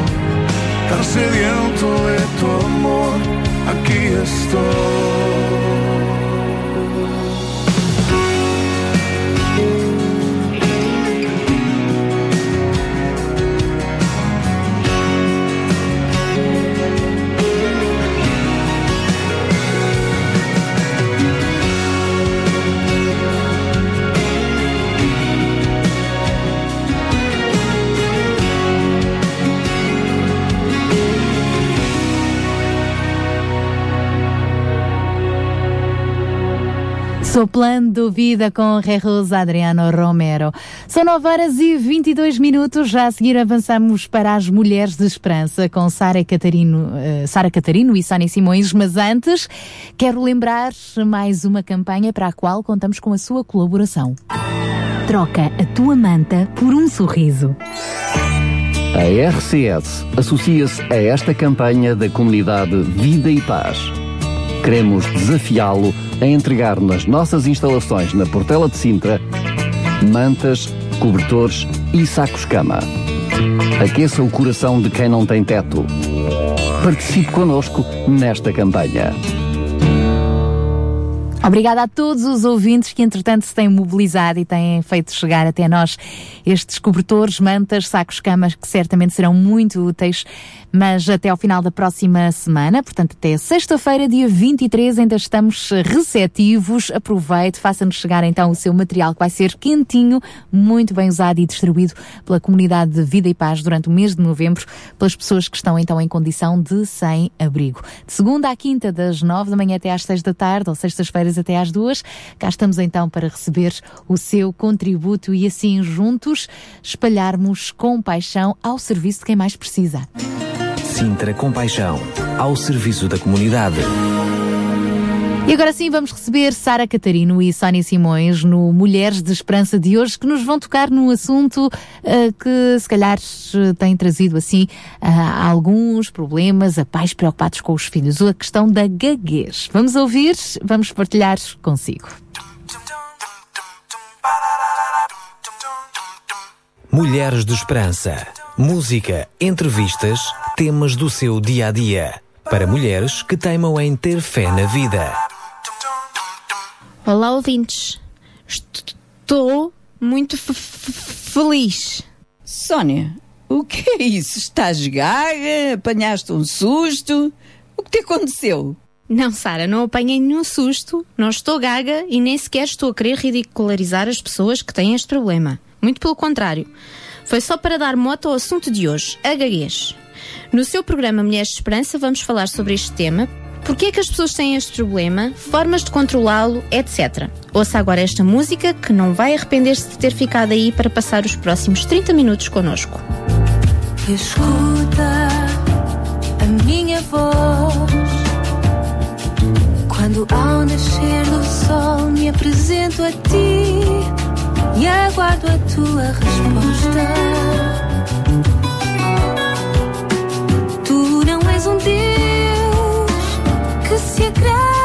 tan 0.90 1.03
sediento 1.15 1.88
de 2.10 2.19
tu 2.40 2.48
amor, 2.68 3.18
aquí 3.72 4.02
estoy. 4.26 5.69
Soplando 37.40 38.11
vida 38.11 38.52
com 38.52 38.82
Jesus 38.82 39.32
Adriano 39.32 39.90
Romero. 39.91 40.52
São 40.90 41.06
9 41.06 41.26
horas 41.26 41.57
e 41.57 41.78
22 41.78 42.38
minutos. 42.38 42.90
Já 42.90 43.07
a 43.07 43.11
seguir 43.14 43.38
avançamos 43.38 44.06
para 44.06 44.36
as 44.36 44.49
Mulheres 44.49 44.98
de 44.98 45.06
Esperança 45.06 45.70
com 45.70 45.90
Sara 45.90 46.22
Catarino, 46.26 46.91
eh, 46.98 47.26
Sara 47.28 47.49
Catarino 47.49 47.95
e 47.95 48.03
Sónia 48.03 48.28
Simões. 48.28 48.74
Mas 48.74 48.98
antes, 48.98 49.48
quero 49.98 50.22
lembrar 50.22 50.74
mais 51.07 51.45
uma 51.45 51.64
campanha 51.64 52.11
para 52.11 52.28
a 52.28 52.34
qual 52.34 52.61
contamos 52.61 52.99
com 52.99 53.14
a 53.14 53.18
sua 53.18 53.41
colaboração. 53.41 54.18
Troca 55.07 55.45
a 55.45 55.66
tua 55.74 55.95
manta 55.95 56.45
por 56.57 56.74
um 56.74 56.90
sorriso. 56.90 57.56
A 58.94 59.30
RCS 59.30 60.06
associa-se 60.18 60.82
a 60.91 60.98
esta 60.98 61.34
campanha 61.34 61.95
da 61.95 62.10
comunidade 62.10 62.76
Vida 62.82 63.32
e 63.32 63.40
Paz. 63.40 63.78
Queremos 64.64 65.06
desafiá-lo 65.07 65.94
a 66.22 66.26
entregar 66.26 66.80
nas 66.80 67.06
nossas 67.06 67.48
instalações 67.48 68.14
na 68.14 68.26
Portela 68.26 68.69
de 68.69 68.77
Sintra 68.77 69.19
mantas, 70.03 70.68
cobertores 70.99 71.68
e 71.94 72.06
sacos-cama. 72.06 72.80
Aqueça 73.84 74.22
o 74.22 74.30
coração 74.30 74.81
de 74.81 74.90
quem 74.90 75.10
não 75.10 75.26
tem 75.26 75.44
teto. 75.44 75.86
Participe 76.84 77.31
connosco 77.31 77.86
nesta 78.07 78.52
campanha. 78.53 79.14
Obrigada 81.41 81.84
a 81.84 81.88
todos 81.88 82.26
os 82.26 82.44
ouvintes 82.44 82.91
que, 82.91 83.02
entretanto, 83.02 83.45
se 83.45 83.56
têm 83.56 83.69
mobilizado 83.69 84.40
e 84.40 84.45
têm 84.45 84.81
feito 84.81 85.14
chegar 85.14 85.48
até 85.48 85.68
nós 85.69 85.98
estes 86.45 86.77
cobertores, 86.80 87.40
mantas, 87.40 87.88
sacos, 87.88 88.19
camas, 88.19 88.56
que 88.56 88.68
certamente 88.68 89.14
serão 89.14 89.34
muito 89.34 89.80
úteis, 89.84 90.26
mas 90.72 91.10
até 91.10 91.30
ao 91.30 91.38
final 91.38 91.62
da 91.62 91.72
próxima 91.72 92.32
semana, 92.32 92.84
portanto, 92.84 93.16
até 93.18 93.38
sexta-feira, 93.38 94.08
dia 94.08 94.28
23, 94.28 95.00
ainda 95.00 95.16
estamos 95.16 95.70
receptivos. 95.86 96.91
Aproveite, 96.91 97.60
faça-nos 97.60 97.96
chegar 97.96 98.24
então 98.24 98.52
o 98.52 98.56
seu 98.56 98.74
material 98.74 99.14
que 99.14 99.20
vai 99.20 99.30
ser 99.30 99.56
quentinho, 99.56 100.22
muito 100.52 100.94
bem 100.94 101.10
usado 101.10 101.40
e 101.40 101.46
distribuído 101.46 101.94
pela 102.26 102.40
comunidade 102.40 102.91
de 102.91 103.04
Vida 103.04 103.28
e 103.28 103.34
Paz 103.34 103.64
durante 103.64 103.88
o 103.88 103.91
mês 103.91 104.16
de 104.16 104.22
novembro, 104.22 104.66
pelas 104.98 105.16
pessoas 105.16 105.48
que 105.48 105.58
estão 105.58 105.78
então 105.78 106.00
em 106.00 106.08
condição 106.08 106.62
de 106.62 106.86
sem 106.86 107.32
abrigo. 107.40 107.82
De 108.06 108.14
segunda 108.14 108.50
à 108.50 108.56
quinta, 108.56 108.91
das 108.91 109.22
nove 109.22 109.50
da 109.50 109.58
manhã 109.58 109.76
até 109.78 109.91
às 109.91 110.04
seis 110.04 110.22
da 110.22 110.34
tarde, 110.34 110.70
ou 110.70 110.76
sextas-feiras 110.76 111.38
até 111.38 111.58
às 111.58 111.72
duas, 111.72 112.04
cá 112.38 112.48
estamos 112.50 112.78
então 112.78 113.10
para 113.10 113.28
receber 113.28 113.74
o 114.08 114.18
seu 114.18 114.54
contributo 114.54 115.34
e 115.34 115.48
assim 115.48 115.82
juntos 115.82 116.48
espalharmos 116.84 117.72
compaixão 117.72 118.56
ao 118.62 118.78
serviço 118.78 119.20
de 119.20 119.26
quem 119.26 119.36
mais 119.36 119.56
precisa. 119.56 120.08
Sintra 121.00 121.34
Compaixão, 121.34 121.98
ao 122.38 122.58
serviço 122.58 123.08
da 123.08 123.18
comunidade. 123.18 123.78
E 125.48 125.54
agora 125.54 125.72
sim 125.72 125.90
vamos 125.90 126.12
receber 126.12 126.52
Sara 126.52 126.86
Catarino 126.86 127.42
e 127.42 127.54
Sónia 127.54 127.82
Simões 127.82 128.44
no 128.44 128.74
Mulheres 128.74 129.24
de 129.24 129.32
Esperança 129.32 129.80
de 129.80 129.98
hoje, 129.98 130.20
que 130.20 130.28
nos 130.28 130.44
vão 130.44 130.60
tocar 130.60 130.92
num 130.92 131.10
assunto 131.10 131.70
eh, 132.04 132.34
que 132.38 132.78
se 132.78 132.90
calhar 132.90 133.18
eh, 133.18 133.74
tem 133.80 133.96
trazido 133.96 134.36
assim 134.36 134.68
ah, 135.00 135.48
alguns 135.50 136.10
problemas 136.10 136.78
a 136.78 136.84
pais 136.86 137.14
preocupados 137.14 137.62
com 137.62 137.72
os 137.72 137.86
filhos, 137.86 138.22
a 138.22 138.34
questão 138.34 138.68
da 138.68 138.86
gaguez. 138.86 139.70
Vamos 139.72 139.96
ouvir, 139.96 140.36
vamos 140.62 140.92
partilhar 140.92 141.38
consigo. 141.62 142.10
Mulheres 146.92 147.46
de 147.46 147.54
Esperança. 147.54 148.28
Música, 148.61 149.26
entrevistas, 149.40 150.19
temas 150.57 150.94
do 150.98 151.10
seu 151.10 151.40
dia 151.40 151.68
a 151.68 151.72
dia. 151.72 152.22
Para 152.44 152.68
mulheres 152.68 153.23
que 153.23 153.38
teimam 153.38 153.80
em 153.80 153.95
ter 153.95 154.19
fé 154.19 154.52
na 154.52 154.65
vida. 154.65 155.15
Olá, 157.06 157.31
ouvintes. 157.31 158.02
Estou 158.45 159.72
muito 159.98 160.36
f- 160.36 160.52
f- 160.52 160.91
feliz. 160.91 162.03
Sónia, 162.44 163.15
o 163.48 163.64
que 163.64 163.91
é 163.91 164.03
isso? 164.03 164.38
Estás 164.38 164.86
gaga? 164.88 165.76
Apanhaste 165.76 166.34
um 166.34 166.44
susto? 166.44 167.31
O 167.77 167.81
que 167.84 167.91
te 167.91 167.99
aconteceu? 167.99 168.76
Não, 169.07 169.31
Sara, 169.31 169.68
não 169.68 169.84
apanhei 169.84 170.19
nenhum 170.19 170.44
susto, 170.44 171.06
não 171.18 171.30
estou 171.30 171.60
gaga 171.61 172.03
e 172.10 172.19
nem 172.19 172.38
sequer 172.38 172.65
estou 172.65 172.90
a 172.91 172.94
querer 172.94 173.15
ridicularizar 173.19 174.10
as 174.10 174.22
pessoas 174.22 174.61
que 174.61 174.73
têm 174.73 174.94
este 174.95 175.07
problema. 175.07 175.57
Muito 175.81 176.02
pelo 176.02 176.14
contrário. 176.14 176.69
Foi 177.30 177.40
só 177.40 177.58
para 177.58 177.78
dar 177.78 177.96
moto 177.96 178.28
ao 178.28 178.34
assunto 178.34 178.72
de 178.72 178.90
hoje, 178.90 179.16
a 179.24 179.36
gaguez. 179.36 179.96
No 180.52 180.66
seu 180.66 180.84
programa 180.84 181.24
Mulheres 181.24 181.50
de 181.50 181.54
Esperança 181.54 182.00
vamos 182.00 182.22
falar 182.22 182.48
sobre 182.48 182.74
este 182.74 182.92
tema, 182.92 183.30
porque 183.64 183.86
é 183.86 183.92
que 183.92 184.00
as 184.00 184.10
pessoas 184.10 184.34
têm 184.34 184.56
este 184.56 184.78
problema, 184.78 185.32
formas 185.36 185.84
de 185.84 185.92
controlá-lo, 185.92 186.64
etc. 186.72 187.30
Ouça 187.54 187.78
agora 187.78 188.02
esta 188.02 188.24
música 188.24 188.74
que 188.74 188.92
não 188.92 189.14
vai 189.14 189.36
arrepender-se 189.36 189.90
de 189.90 190.00
ter 190.00 190.12
ficado 190.12 190.54
aí 190.54 190.72
para 190.72 190.90
passar 190.90 191.24
os 191.24 191.36
próximos 191.36 191.86
30 191.86 192.14
minutos 192.14 192.48
connosco. 192.48 193.00
Escuta 194.12 195.28
a 196.42 196.64
minha 196.66 197.00
voz 197.02 197.76
quando 199.88 200.28
ao 200.34 200.66
nascer 200.66 201.26
do 201.26 201.44
sol 201.44 202.10
me 202.10 202.28
apresento 202.28 203.04
a 203.04 203.12
ti 203.12 204.29
e 204.76 204.88
aguardo 204.88 205.48
a 205.48 205.58
tua 205.74 206.04
resposta. 206.04 207.06
Tu 210.86 211.24
não 211.26 211.40
és 211.50 211.68
um 211.68 211.78
Deus 211.78 213.12
que 213.88 213.98
se 213.98 214.24
agrada 214.26 214.79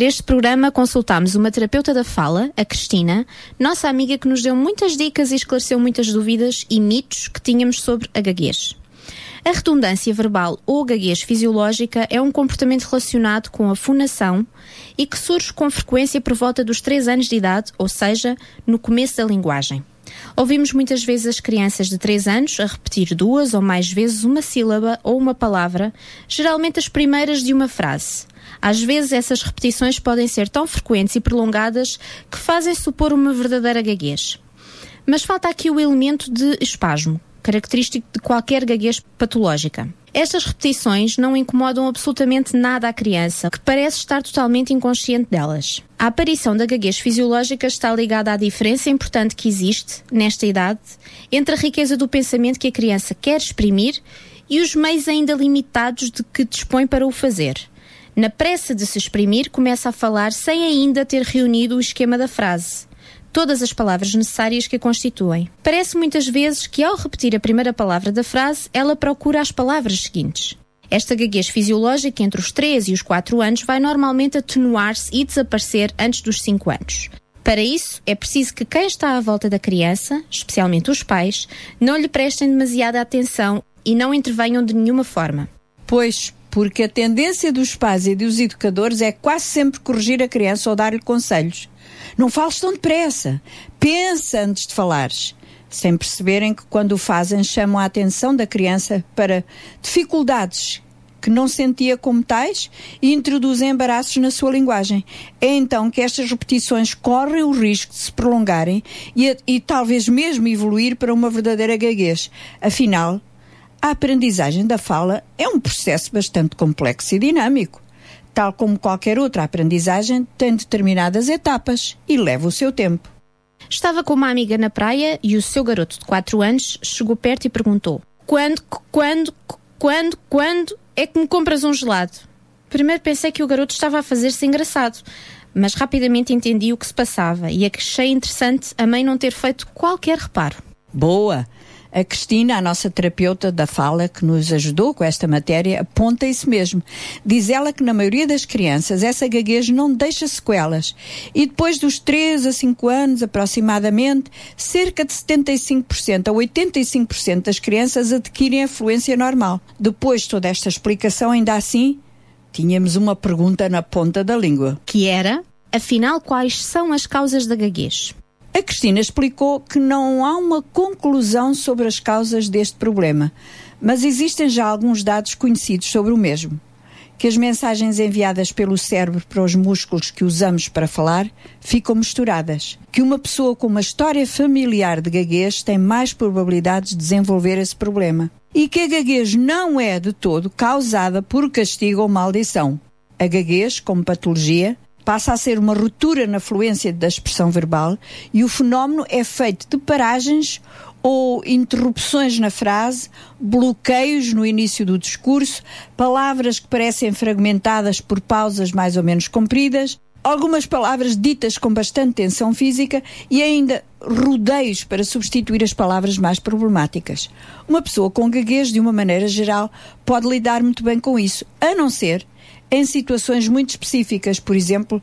fazer 0.00 0.08
este 0.08 0.22
programa, 0.22 0.72
consultámos 0.72 1.34
uma 1.34 1.50
terapeuta 1.50 1.92
da 1.92 2.02
fala, 2.02 2.50
a 2.56 2.64
Cristina, 2.64 3.26
nossa 3.58 3.86
amiga 3.86 4.16
que 4.16 4.26
nos 4.26 4.42
deu 4.42 4.56
muitas 4.56 4.96
dicas 4.96 5.30
e 5.30 5.34
esclareceu 5.34 5.78
muitas 5.78 6.10
dúvidas 6.10 6.64
e 6.70 6.80
mitos 6.80 7.28
que 7.28 7.38
tínhamos 7.38 7.82
sobre 7.82 8.08
a 8.14 8.20
gaguez. 8.22 8.74
A 9.44 9.52
redundância 9.52 10.14
verbal 10.14 10.58
ou 10.64 10.86
gaguez 10.86 11.20
fisiológica 11.20 12.06
é 12.08 12.18
um 12.18 12.32
comportamento 12.32 12.84
relacionado 12.84 13.50
com 13.50 13.68
a 13.68 13.76
fonação 13.76 14.46
e 14.96 15.04
que 15.04 15.18
surge 15.18 15.52
com 15.52 15.70
frequência 15.70 16.18
por 16.18 16.32
volta 16.32 16.64
dos 16.64 16.80
3 16.80 17.06
anos 17.06 17.26
de 17.26 17.36
idade, 17.36 17.70
ou 17.76 17.86
seja, 17.86 18.36
no 18.66 18.78
começo 18.78 19.18
da 19.18 19.24
linguagem. 19.24 19.84
Ouvimos 20.34 20.72
muitas 20.72 21.04
vezes 21.04 21.26
as 21.26 21.40
crianças 21.40 21.90
de 21.90 21.98
3 21.98 22.26
anos 22.26 22.58
a 22.58 22.64
repetir 22.64 23.14
duas 23.14 23.52
ou 23.52 23.60
mais 23.60 23.92
vezes 23.92 24.24
uma 24.24 24.40
sílaba 24.40 24.98
ou 25.02 25.18
uma 25.18 25.34
palavra, 25.34 25.92
geralmente 26.26 26.78
as 26.78 26.88
primeiras 26.88 27.42
de 27.42 27.52
uma 27.52 27.68
frase. 27.68 28.29
Às 28.60 28.82
vezes 28.82 29.12
essas 29.12 29.42
repetições 29.42 29.98
podem 29.98 30.26
ser 30.28 30.48
tão 30.48 30.66
frequentes 30.66 31.16
e 31.16 31.20
prolongadas 31.20 31.98
que 32.30 32.38
fazem 32.38 32.74
supor 32.74 33.12
uma 33.12 33.32
verdadeira 33.32 33.82
gaguez. 33.82 34.38
Mas 35.06 35.22
falta 35.22 35.48
aqui 35.48 35.70
o 35.70 35.80
elemento 35.80 36.30
de 36.32 36.58
espasmo. 36.60 37.20
característico 37.42 38.06
de 38.12 38.20
qualquer 38.20 38.64
gaguez 38.64 39.00
patológica. 39.16 39.88
Estas 40.12 40.44
repetições 40.44 41.16
não 41.16 41.36
incomodam 41.36 41.86
absolutamente 41.86 42.56
nada 42.56 42.88
a 42.88 42.92
criança, 42.92 43.48
que 43.48 43.60
parece 43.60 43.98
estar 43.98 44.22
totalmente 44.22 44.72
inconsciente 44.72 45.28
delas. 45.30 45.82
A 45.98 46.06
aparição 46.06 46.56
da 46.56 46.66
gaguez 46.66 46.98
fisiológica 46.98 47.66
está 47.66 47.94
ligada 47.94 48.32
à 48.32 48.36
diferença 48.36 48.90
importante 48.90 49.36
que 49.36 49.48
existe, 49.48 50.02
nesta 50.10 50.46
idade, 50.46 50.80
entre 51.30 51.54
a 51.54 51.58
riqueza 51.58 51.96
do 51.96 52.08
pensamento 52.08 52.58
que 52.58 52.68
a 52.68 52.72
criança 52.72 53.14
quer 53.14 53.36
exprimir 53.36 54.02
e 54.48 54.60
os 54.60 54.74
meios 54.74 55.06
ainda 55.06 55.32
limitados 55.32 56.10
de 56.10 56.24
que 56.24 56.44
dispõe 56.44 56.86
para 56.86 57.06
o 57.06 57.12
fazer. 57.12 57.69
Na 58.20 58.28
pressa 58.28 58.74
de 58.74 58.84
se 58.84 58.98
exprimir, 58.98 59.50
começa 59.50 59.88
a 59.88 59.92
falar 59.92 60.30
sem 60.30 60.62
ainda 60.62 61.06
ter 61.06 61.22
reunido 61.22 61.76
o 61.76 61.80
esquema 61.80 62.18
da 62.18 62.28
frase 62.28 62.86
todas 63.32 63.62
as 63.62 63.72
palavras 63.72 64.12
necessárias 64.12 64.66
que 64.66 64.76
a 64.76 64.78
constituem. 64.78 65.48
Parece 65.62 65.96
muitas 65.96 66.28
vezes 66.28 66.66
que, 66.66 66.82
ao 66.82 66.96
repetir 66.96 67.34
a 67.34 67.40
primeira 67.40 67.72
palavra 67.72 68.12
da 68.12 68.22
frase, 68.22 68.68
ela 68.74 68.94
procura 68.94 69.40
as 69.40 69.50
palavras 69.50 70.00
seguintes. 70.00 70.54
Esta 70.90 71.14
gaguez 71.14 71.48
fisiológica 71.48 72.22
entre 72.22 72.38
os 72.38 72.52
3 72.52 72.88
e 72.88 72.92
os 72.92 73.00
4 73.00 73.40
anos 73.40 73.62
vai 73.62 73.80
normalmente 73.80 74.36
atenuar-se 74.36 75.08
e 75.14 75.24
desaparecer 75.24 75.90
antes 75.98 76.20
dos 76.20 76.42
5 76.42 76.70
anos. 76.70 77.08
Para 77.42 77.62
isso, 77.62 78.02
é 78.04 78.14
preciso 78.14 78.52
que 78.52 78.66
quem 78.66 78.86
está 78.86 79.16
à 79.16 79.20
volta 79.20 79.48
da 79.48 79.58
criança, 79.58 80.22
especialmente 80.30 80.90
os 80.90 81.02
pais, 81.02 81.48
não 81.80 81.96
lhe 81.96 82.08
prestem 82.08 82.50
demasiada 82.50 83.00
atenção 83.00 83.64
e 83.82 83.94
não 83.94 84.12
intervenham 84.12 84.62
de 84.62 84.74
nenhuma 84.74 85.04
forma. 85.04 85.48
Pois, 85.86 86.34
porque 86.50 86.82
a 86.82 86.88
tendência 86.88 87.52
dos 87.52 87.74
pais 87.74 88.06
e 88.06 88.14
dos 88.14 88.38
educadores 88.40 89.00
é 89.00 89.12
quase 89.12 89.44
sempre 89.44 89.80
corrigir 89.80 90.22
a 90.22 90.28
criança 90.28 90.68
ou 90.68 90.76
dar-lhe 90.76 91.00
conselhos. 91.00 91.68
Não 92.18 92.28
fales 92.28 92.58
tão 92.58 92.72
depressa. 92.72 93.40
Pensa 93.78 94.40
antes 94.40 94.66
de 94.66 94.74
falares. 94.74 95.34
Sem 95.68 95.96
perceberem 95.96 96.52
que, 96.52 96.64
quando 96.64 96.92
o 96.92 96.98
fazem, 96.98 97.44
chamam 97.44 97.78
a 97.78 97.84
atenção 97.84 98.34
da 98.34 98.46
criança 98.46 99.04
para 99.14 99.44
dificuldades 99.80 100.82
que 101.20 101.30
não 101.30 101.46
sentia 101.46 101.96
como 101.96 102.22
tais 102.22 102.70
e 103.00 103.12
introduzem 103.12 103.70
embaraços 103.70 104.16
na 104.16 104.30
sua 104.30 104.50
linguagem. 104.50 105.04
É 105.40 105.48
então 105.48 105.90
que 105.90 106.00
estas 106.00 106.30
repetições 106.30 106.94
correm 106.94 107.42
o 107.42 107.50
risco 107.50 107.92
de 107.92 107.98
se 107.98 108.12
prolongarem 108.12 108.82
e, 109.14 109.36
e 109.46 109.60
talvez 109.60 110.08
mesmo 110.08 110.48
evoluir 110.48 110.96
para 110.96 111.12
uma 111.12 111.28
verdadeira 111.28 111.76
gaguez. 111.76 112.30
Afinal, 112.60 113.20
a 113.80 113.90
aprendizagem 113.90 114.66
da 114.66 114.78
fala 114.78 115.22
é 115.38 115.48
um 115.48 115.58
processo 115.60 116.12
bastante 116.12 116.56
complexo 116.56 117.14
e 117.14 117.18
dinâmico 117.18 117.80
tal 118.32 118.52
como 118.52 118.78
qualquer 118.78 119.18
outra 119.18 119.44
aprendizagem, 119.44 120.26
tem 120.38 120.54
determinadas 120.54 121.28
etapas 121.28 121.96
e 122.08 122.16
leva 122.16 122.48
o 122.48 122.52
seu 122.52 122.72
tempo. 122.72 123.08
Estava 123.68 124.02
com 124.02 124.14
uma 124.14 124.30
amiga 124.30 124.56
na 124.56 124.70
praia 124.70 125.18
e 125.22 125.36
o 125.36 125.42
seu 125.42 125.62
garoto 125.62 125.98
de 125.98 126.04
4 126.06 126.40
anos 126.42 126.78
chegou 126.82 127.14
perto 127.14 127.44
e 127.44 127.50
perguntou: 127.50 128.00
Quando, 128.26 128.62
quando, 128.90 129.34
quando, 129.78 130.18
quando 130.28 130.78
é 130.96 131.06
que 131.06 131.18
me 131.18 131.28
compras 131.28 131.64
um 131.64 131.72
gelado? 131.72 132.12
Primeiro 132.68 133.02
pensei 133.02 133.30
que 133.32 133.42
o 133.42 133.46
garoto 133.46 133.74
estava 133.74 133.98
a 133.98 134.02
fazer-se 134.02 134.46
engraçado, 134.46 134.98
mas 135.54 135.74
rapidamente 135.74 136.32
entendi 136.32 136.72
o 136.72 136.76
que 136.76 136.86
se 136.86 136.94
passava 136.94 137.50
e 137.50 137.66
achei 137.66 138.08
interessante 138.08 138.72
a 138.78 138.86
mãe 138.86 139.04
não 139.04 139.18
ter 139.18 139.32
feito 139.32 139.66
qualquer 139.74 140.18
reparo. 140.18 140.56
Boa! 140.92 141.46
A 141.92 142.04
Cristina, 142.04 142.56
a 142.56 142.62
nossa 142.62 142.88
terapeuta 142.88 143.50
da 143.50 143.66
fala, 143.66 144.08
que 144.08 144.24
nos 144.24 144.52
ajudou 144.52 144.94
com 144.94 145.02
esta 145.02 145.26
matéria, 145.26 145.80
aponta 145.80 146.24
isso 146.24 146.48
mesmo. 146.48 146.80
Diz 147.26 147.50
ela 147.50 147.72
que 147.72 147.82
na 147.82 147.92
maioria 147.92 148.26
das 148.26 148.44
crianças 148.44 149.02
essa 149.02 149.26
gaguez 149.26 149.68
não 149.68 149.92
deixa 149.92 150.28
sequelas. 150.28 150.94
E 151.34 151.46
depois 151.46 151.78
dos 151.78 151.98
3 151.98 152.46
a 152.46 152.52
5 152.52 152.88
anos, 152.88 153.22
aproximadamente, 153.22 154.30
cerca 154.56 155.04
de 155.04 155.12
75% 155.12 156.28
a 156.28 156.32
85% 156.32 157.42
das 157.42 157.58
crianças 157.58 158.12
adquirem 158.12 158.62
a 158.62 158.68
fluência 158.68 159.16
normal. 159.16 159.60
Depois 159.78 160.22
de 160.22 160.28
toda 160.28 160.48
esta 160.48 160.68
explicação, 160.68 161.32
ainda 161.32 161.54
assim, 161.54 161.98
tínhamos 162.52 162.94
uma 162.94 163.16
pergunta 163.16 163.68
na 163.68 163.82
ponta 163.82 164.22
da 164.22 164.36
língua. 164.36 164.80
Que 164.86 165.08
era, 165.08 165.42
afinal, 165.72 166.20
quais 166.20 166.62
são 166.62 166.92
as 166.92 167.04
causas 167.04 167.46
da 167.46 167.56
gaguez? 167.56 168.14
A 168.52 168.62
Cristina 168.62 168.98
explicou 168.98 169.60
que 169.60 169.78
não 169.78 170.24
há 170.24 170.36
uma 170.36 170.60
conclusão 170.60 171.54
sobre 171.54 171.86
as 171.86 172.00
causas 172.00 172.48
deste 172.48 172.76
problema, 172.76 173.32
mas 173.80 174.02
existem 174.02 174.48
já 174.48 174.66
alguns 174.66 175.04
dados 175.04 175.34
conhecidos 175.34 175.88
sobre 175.88 176.12
o 176.12 176.16
mesmo. 176.16 176.60
Que 177.16 177.28
as 177.28 177.36
mensagens 177.36 178.00
enviadas 178.00 178.50
pelo 178.50 178.76
cérebro 178.78 179.22
para 179.28 179.42
os 179.42 179.54
músculos 179.54 180.10
que 180.10 180.24
usamos 180.24 180.68
para 180.68 180.88
falar 180.88 181.30
ficam 181.60 181.94
misturadas. 181.94 182.78
Que 182.90 183.02
uma 183.02 183.18
pessoa 183.18 183.54
com 183.54 183.66
uma 183.66 183.80
história 183.80 184.26
familiar 184.26 185.00
de 185.00 185.10
gaguez 185.10 185.62
tem 185.62 185.78
mais 185.78 186.12
probabilidades 186.12 186.90
de 186.90 186.96
desenvolver 186.96 187.58
esse 187.58 187.76
problema. 187.76 188.30
E 188.54 188.68
que 188.68 188.80
a 188.80 188.88
gaguez 188.88 189.34
não 189.34 189.78
é 189.78 190.00
de 190.00 190.12
todo 190.12 190.50
causada 190.50 191.22
por 191.22 191.48
castigo 191.50 192.00
ou 192.00 192.08
maldição. 192.08 192.80
A 193.18 193.26
gaguez, 193.26 193.78
como 193.78 194.02
patologia, 194.02 194.76
passa 195.10 195.32
a 195.32 195.36
ser 195.36 195.58
uma 195.58 195.74
ruptura 195.74 196.24
na 196.24 196.38
fluência 196.38 196.92
da 196.92 197.08
expressão 197.08 197.50
verbal 197.50 197.98
e 198.32 198.44
o 198.44 198.48
fenómeno 198.48 199.04
é 199.08 199.24
feito 199.24 199.66
de 199.68 199.76
paragens 199.76 200.62
ou 201.02 201.42
interrupções 201.44 202.38
na 202.38 202.48
frase, 202.48 203.10
bloqueios 203.40 204.32
no 204.32 204.46
início 204.46 204.86
do 204.86 204.96
discurso, 204.96 205.64
palavras 205.96 206.60
que 206.60 206.68
parecem 206.68 207.10
fragmentadas 207.12 208.00
por 208.00 208.20
pausas 208.20 208.70
mais 208.70 208.96
ou 208.96 209.02
menos 209.02 209.26
compridas, 209.26 209.98
algumas 210.22 210.64
palavras 210.64 211.16
ditas 211.16 211.58
com 211.58 211.74
bastante 211.74 212.14
tensão 212.14 212.54
física 212.54 213.02
e 213.28 213.42
ainda 213.42 213.82
rodeios 214.00 214.84
para 214.84 215.02
substituir 215.02 215.64
as 215.64 215.72
palavras 215.72 216.18
mais 216.18 216.38
problemáticas. 216.38 217.28
Uma 217.68 217.82
pessoa 217.82 218.12
com 218.12 218.30
gaguez, 218.30 218.68
de 218.68 218.78
uma 218.78 218.92
maneira 218.92 219.26
geral, 219.26 219.72
pode 220.06 220.28
lidar 220.28 220.62
muito 220.62 220.84
bem 220.84 221.00
com 221.00 221.18
isso, 221.18 221.44
a 221.60 221.74
não 221.74 221.90
ser 221.90 222.24
em 222.70 222.84
situações 222.84 223.48
muito 223.48 223.70
específicas, 223.70 224.38
por 224.38 224.54
exemplo, 224.54 225.02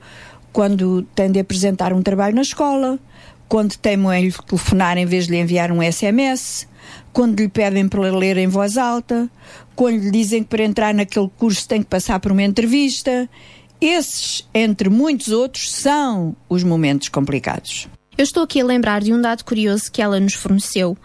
quando 0.53 1.03
tem 1.13 1.31
de 1.31 1.39
apresentar 1.39 1.93
um 1.93 2.01
trabalho 2.01 2.35
na 2.35 2.41
escola, 2.41 2.97
quando 3.47 3.77
temem 3.77 4.11
em 4.11 4.25
lhe 4.25 4.31
telefonar 4.31 4.97
em 4.97 5.05
vez 5.05 5.25
de 5.25 5.31
lhe 5.31 5.39
enviar 5.39 5.71
um 5.71 5.81
SMS, 5.81 6.67
quando 7.13 7.39
lhe 7.39 7.47
pedem 7.47 7.87
para 7.87 8.11
ler 8.11 8.37
em 8.37 8.47
voz 8.47 8.77
alta, 8.77 9.29
quando 9.75 9.99
lhe 9.99 10.11
dizem 10.11 10.43
que 10.43 10.49
para 10.49 10.63
entrar 10.63 10.93
naquele 10.93 11.29
curso 11.37 11.67
tem 11.67 11.81
que 11.81 11.89
passar 11.89 12.19
por 12.19 12.31
uma 12.31 12.43
entrevista. 12.43 13.29
Esses, 13.79 14.47
entre 14.53 14.89
muitos 14.89 15.29
outros, 15.29 15.71
são 15.71 16.35
os 16.49 16.63
momentos 16.63 17.09
complicados. 17.09 17.87
Eu 18.17 18.23
estou 18.23 18.43
aqui 18.43 18.59
a 18.59 18.65
lembrar 18.65 19.01
de 19.01 19.13
um 19.13 19.21
dado 19.21 19.45
curioso 19.45 19.91
que 19.91 20.01
ela 20.01 20.19
nos 20.19 20.33
forneceu. 20.33 20.97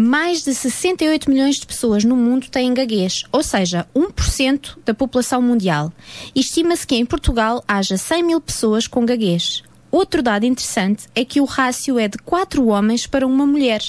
Mais 0.00 0.44
de 0.44 0.54
68 0.54 1.28
milhões 1.28 1.56
de 1.56 1.66
pessoas 1.66 2.04
no 2.04 2.14
mundo 2.14 2.48
têm 2.48 2.72
gaguez, 2.72 3.24
ou 3.32 3.42
seja, 3.42 3.84
1% 3.96 4.78
da 4.84 4.94
população 4.94 5.42
mundial. 5.42 5.92
Estima-se 6.36 6.86
que 6.86 6.94
em 6.94 7.04
Portugal 7.04 7.64
haja 7.66 7.96
100 7.96 8.22
mil 8.22 8.40
pessoas 8.40 8.86
com 8.86 9.04
gaguez. 9.04 9.64
Outro 9.90 10.22
dado 10.22 10.46
interessante 10.46 11.08
é 11.16 11.24
que 11.24 11.40
o 11.40 11.44
rácio 11.44 11.98
é 11.98 12.06
de 12.06 12.16
4 12.18 12.64
homens 12.68 13.08
para 13.08 13.26
uma 13.26 13.44
mulher. 13.44 13.82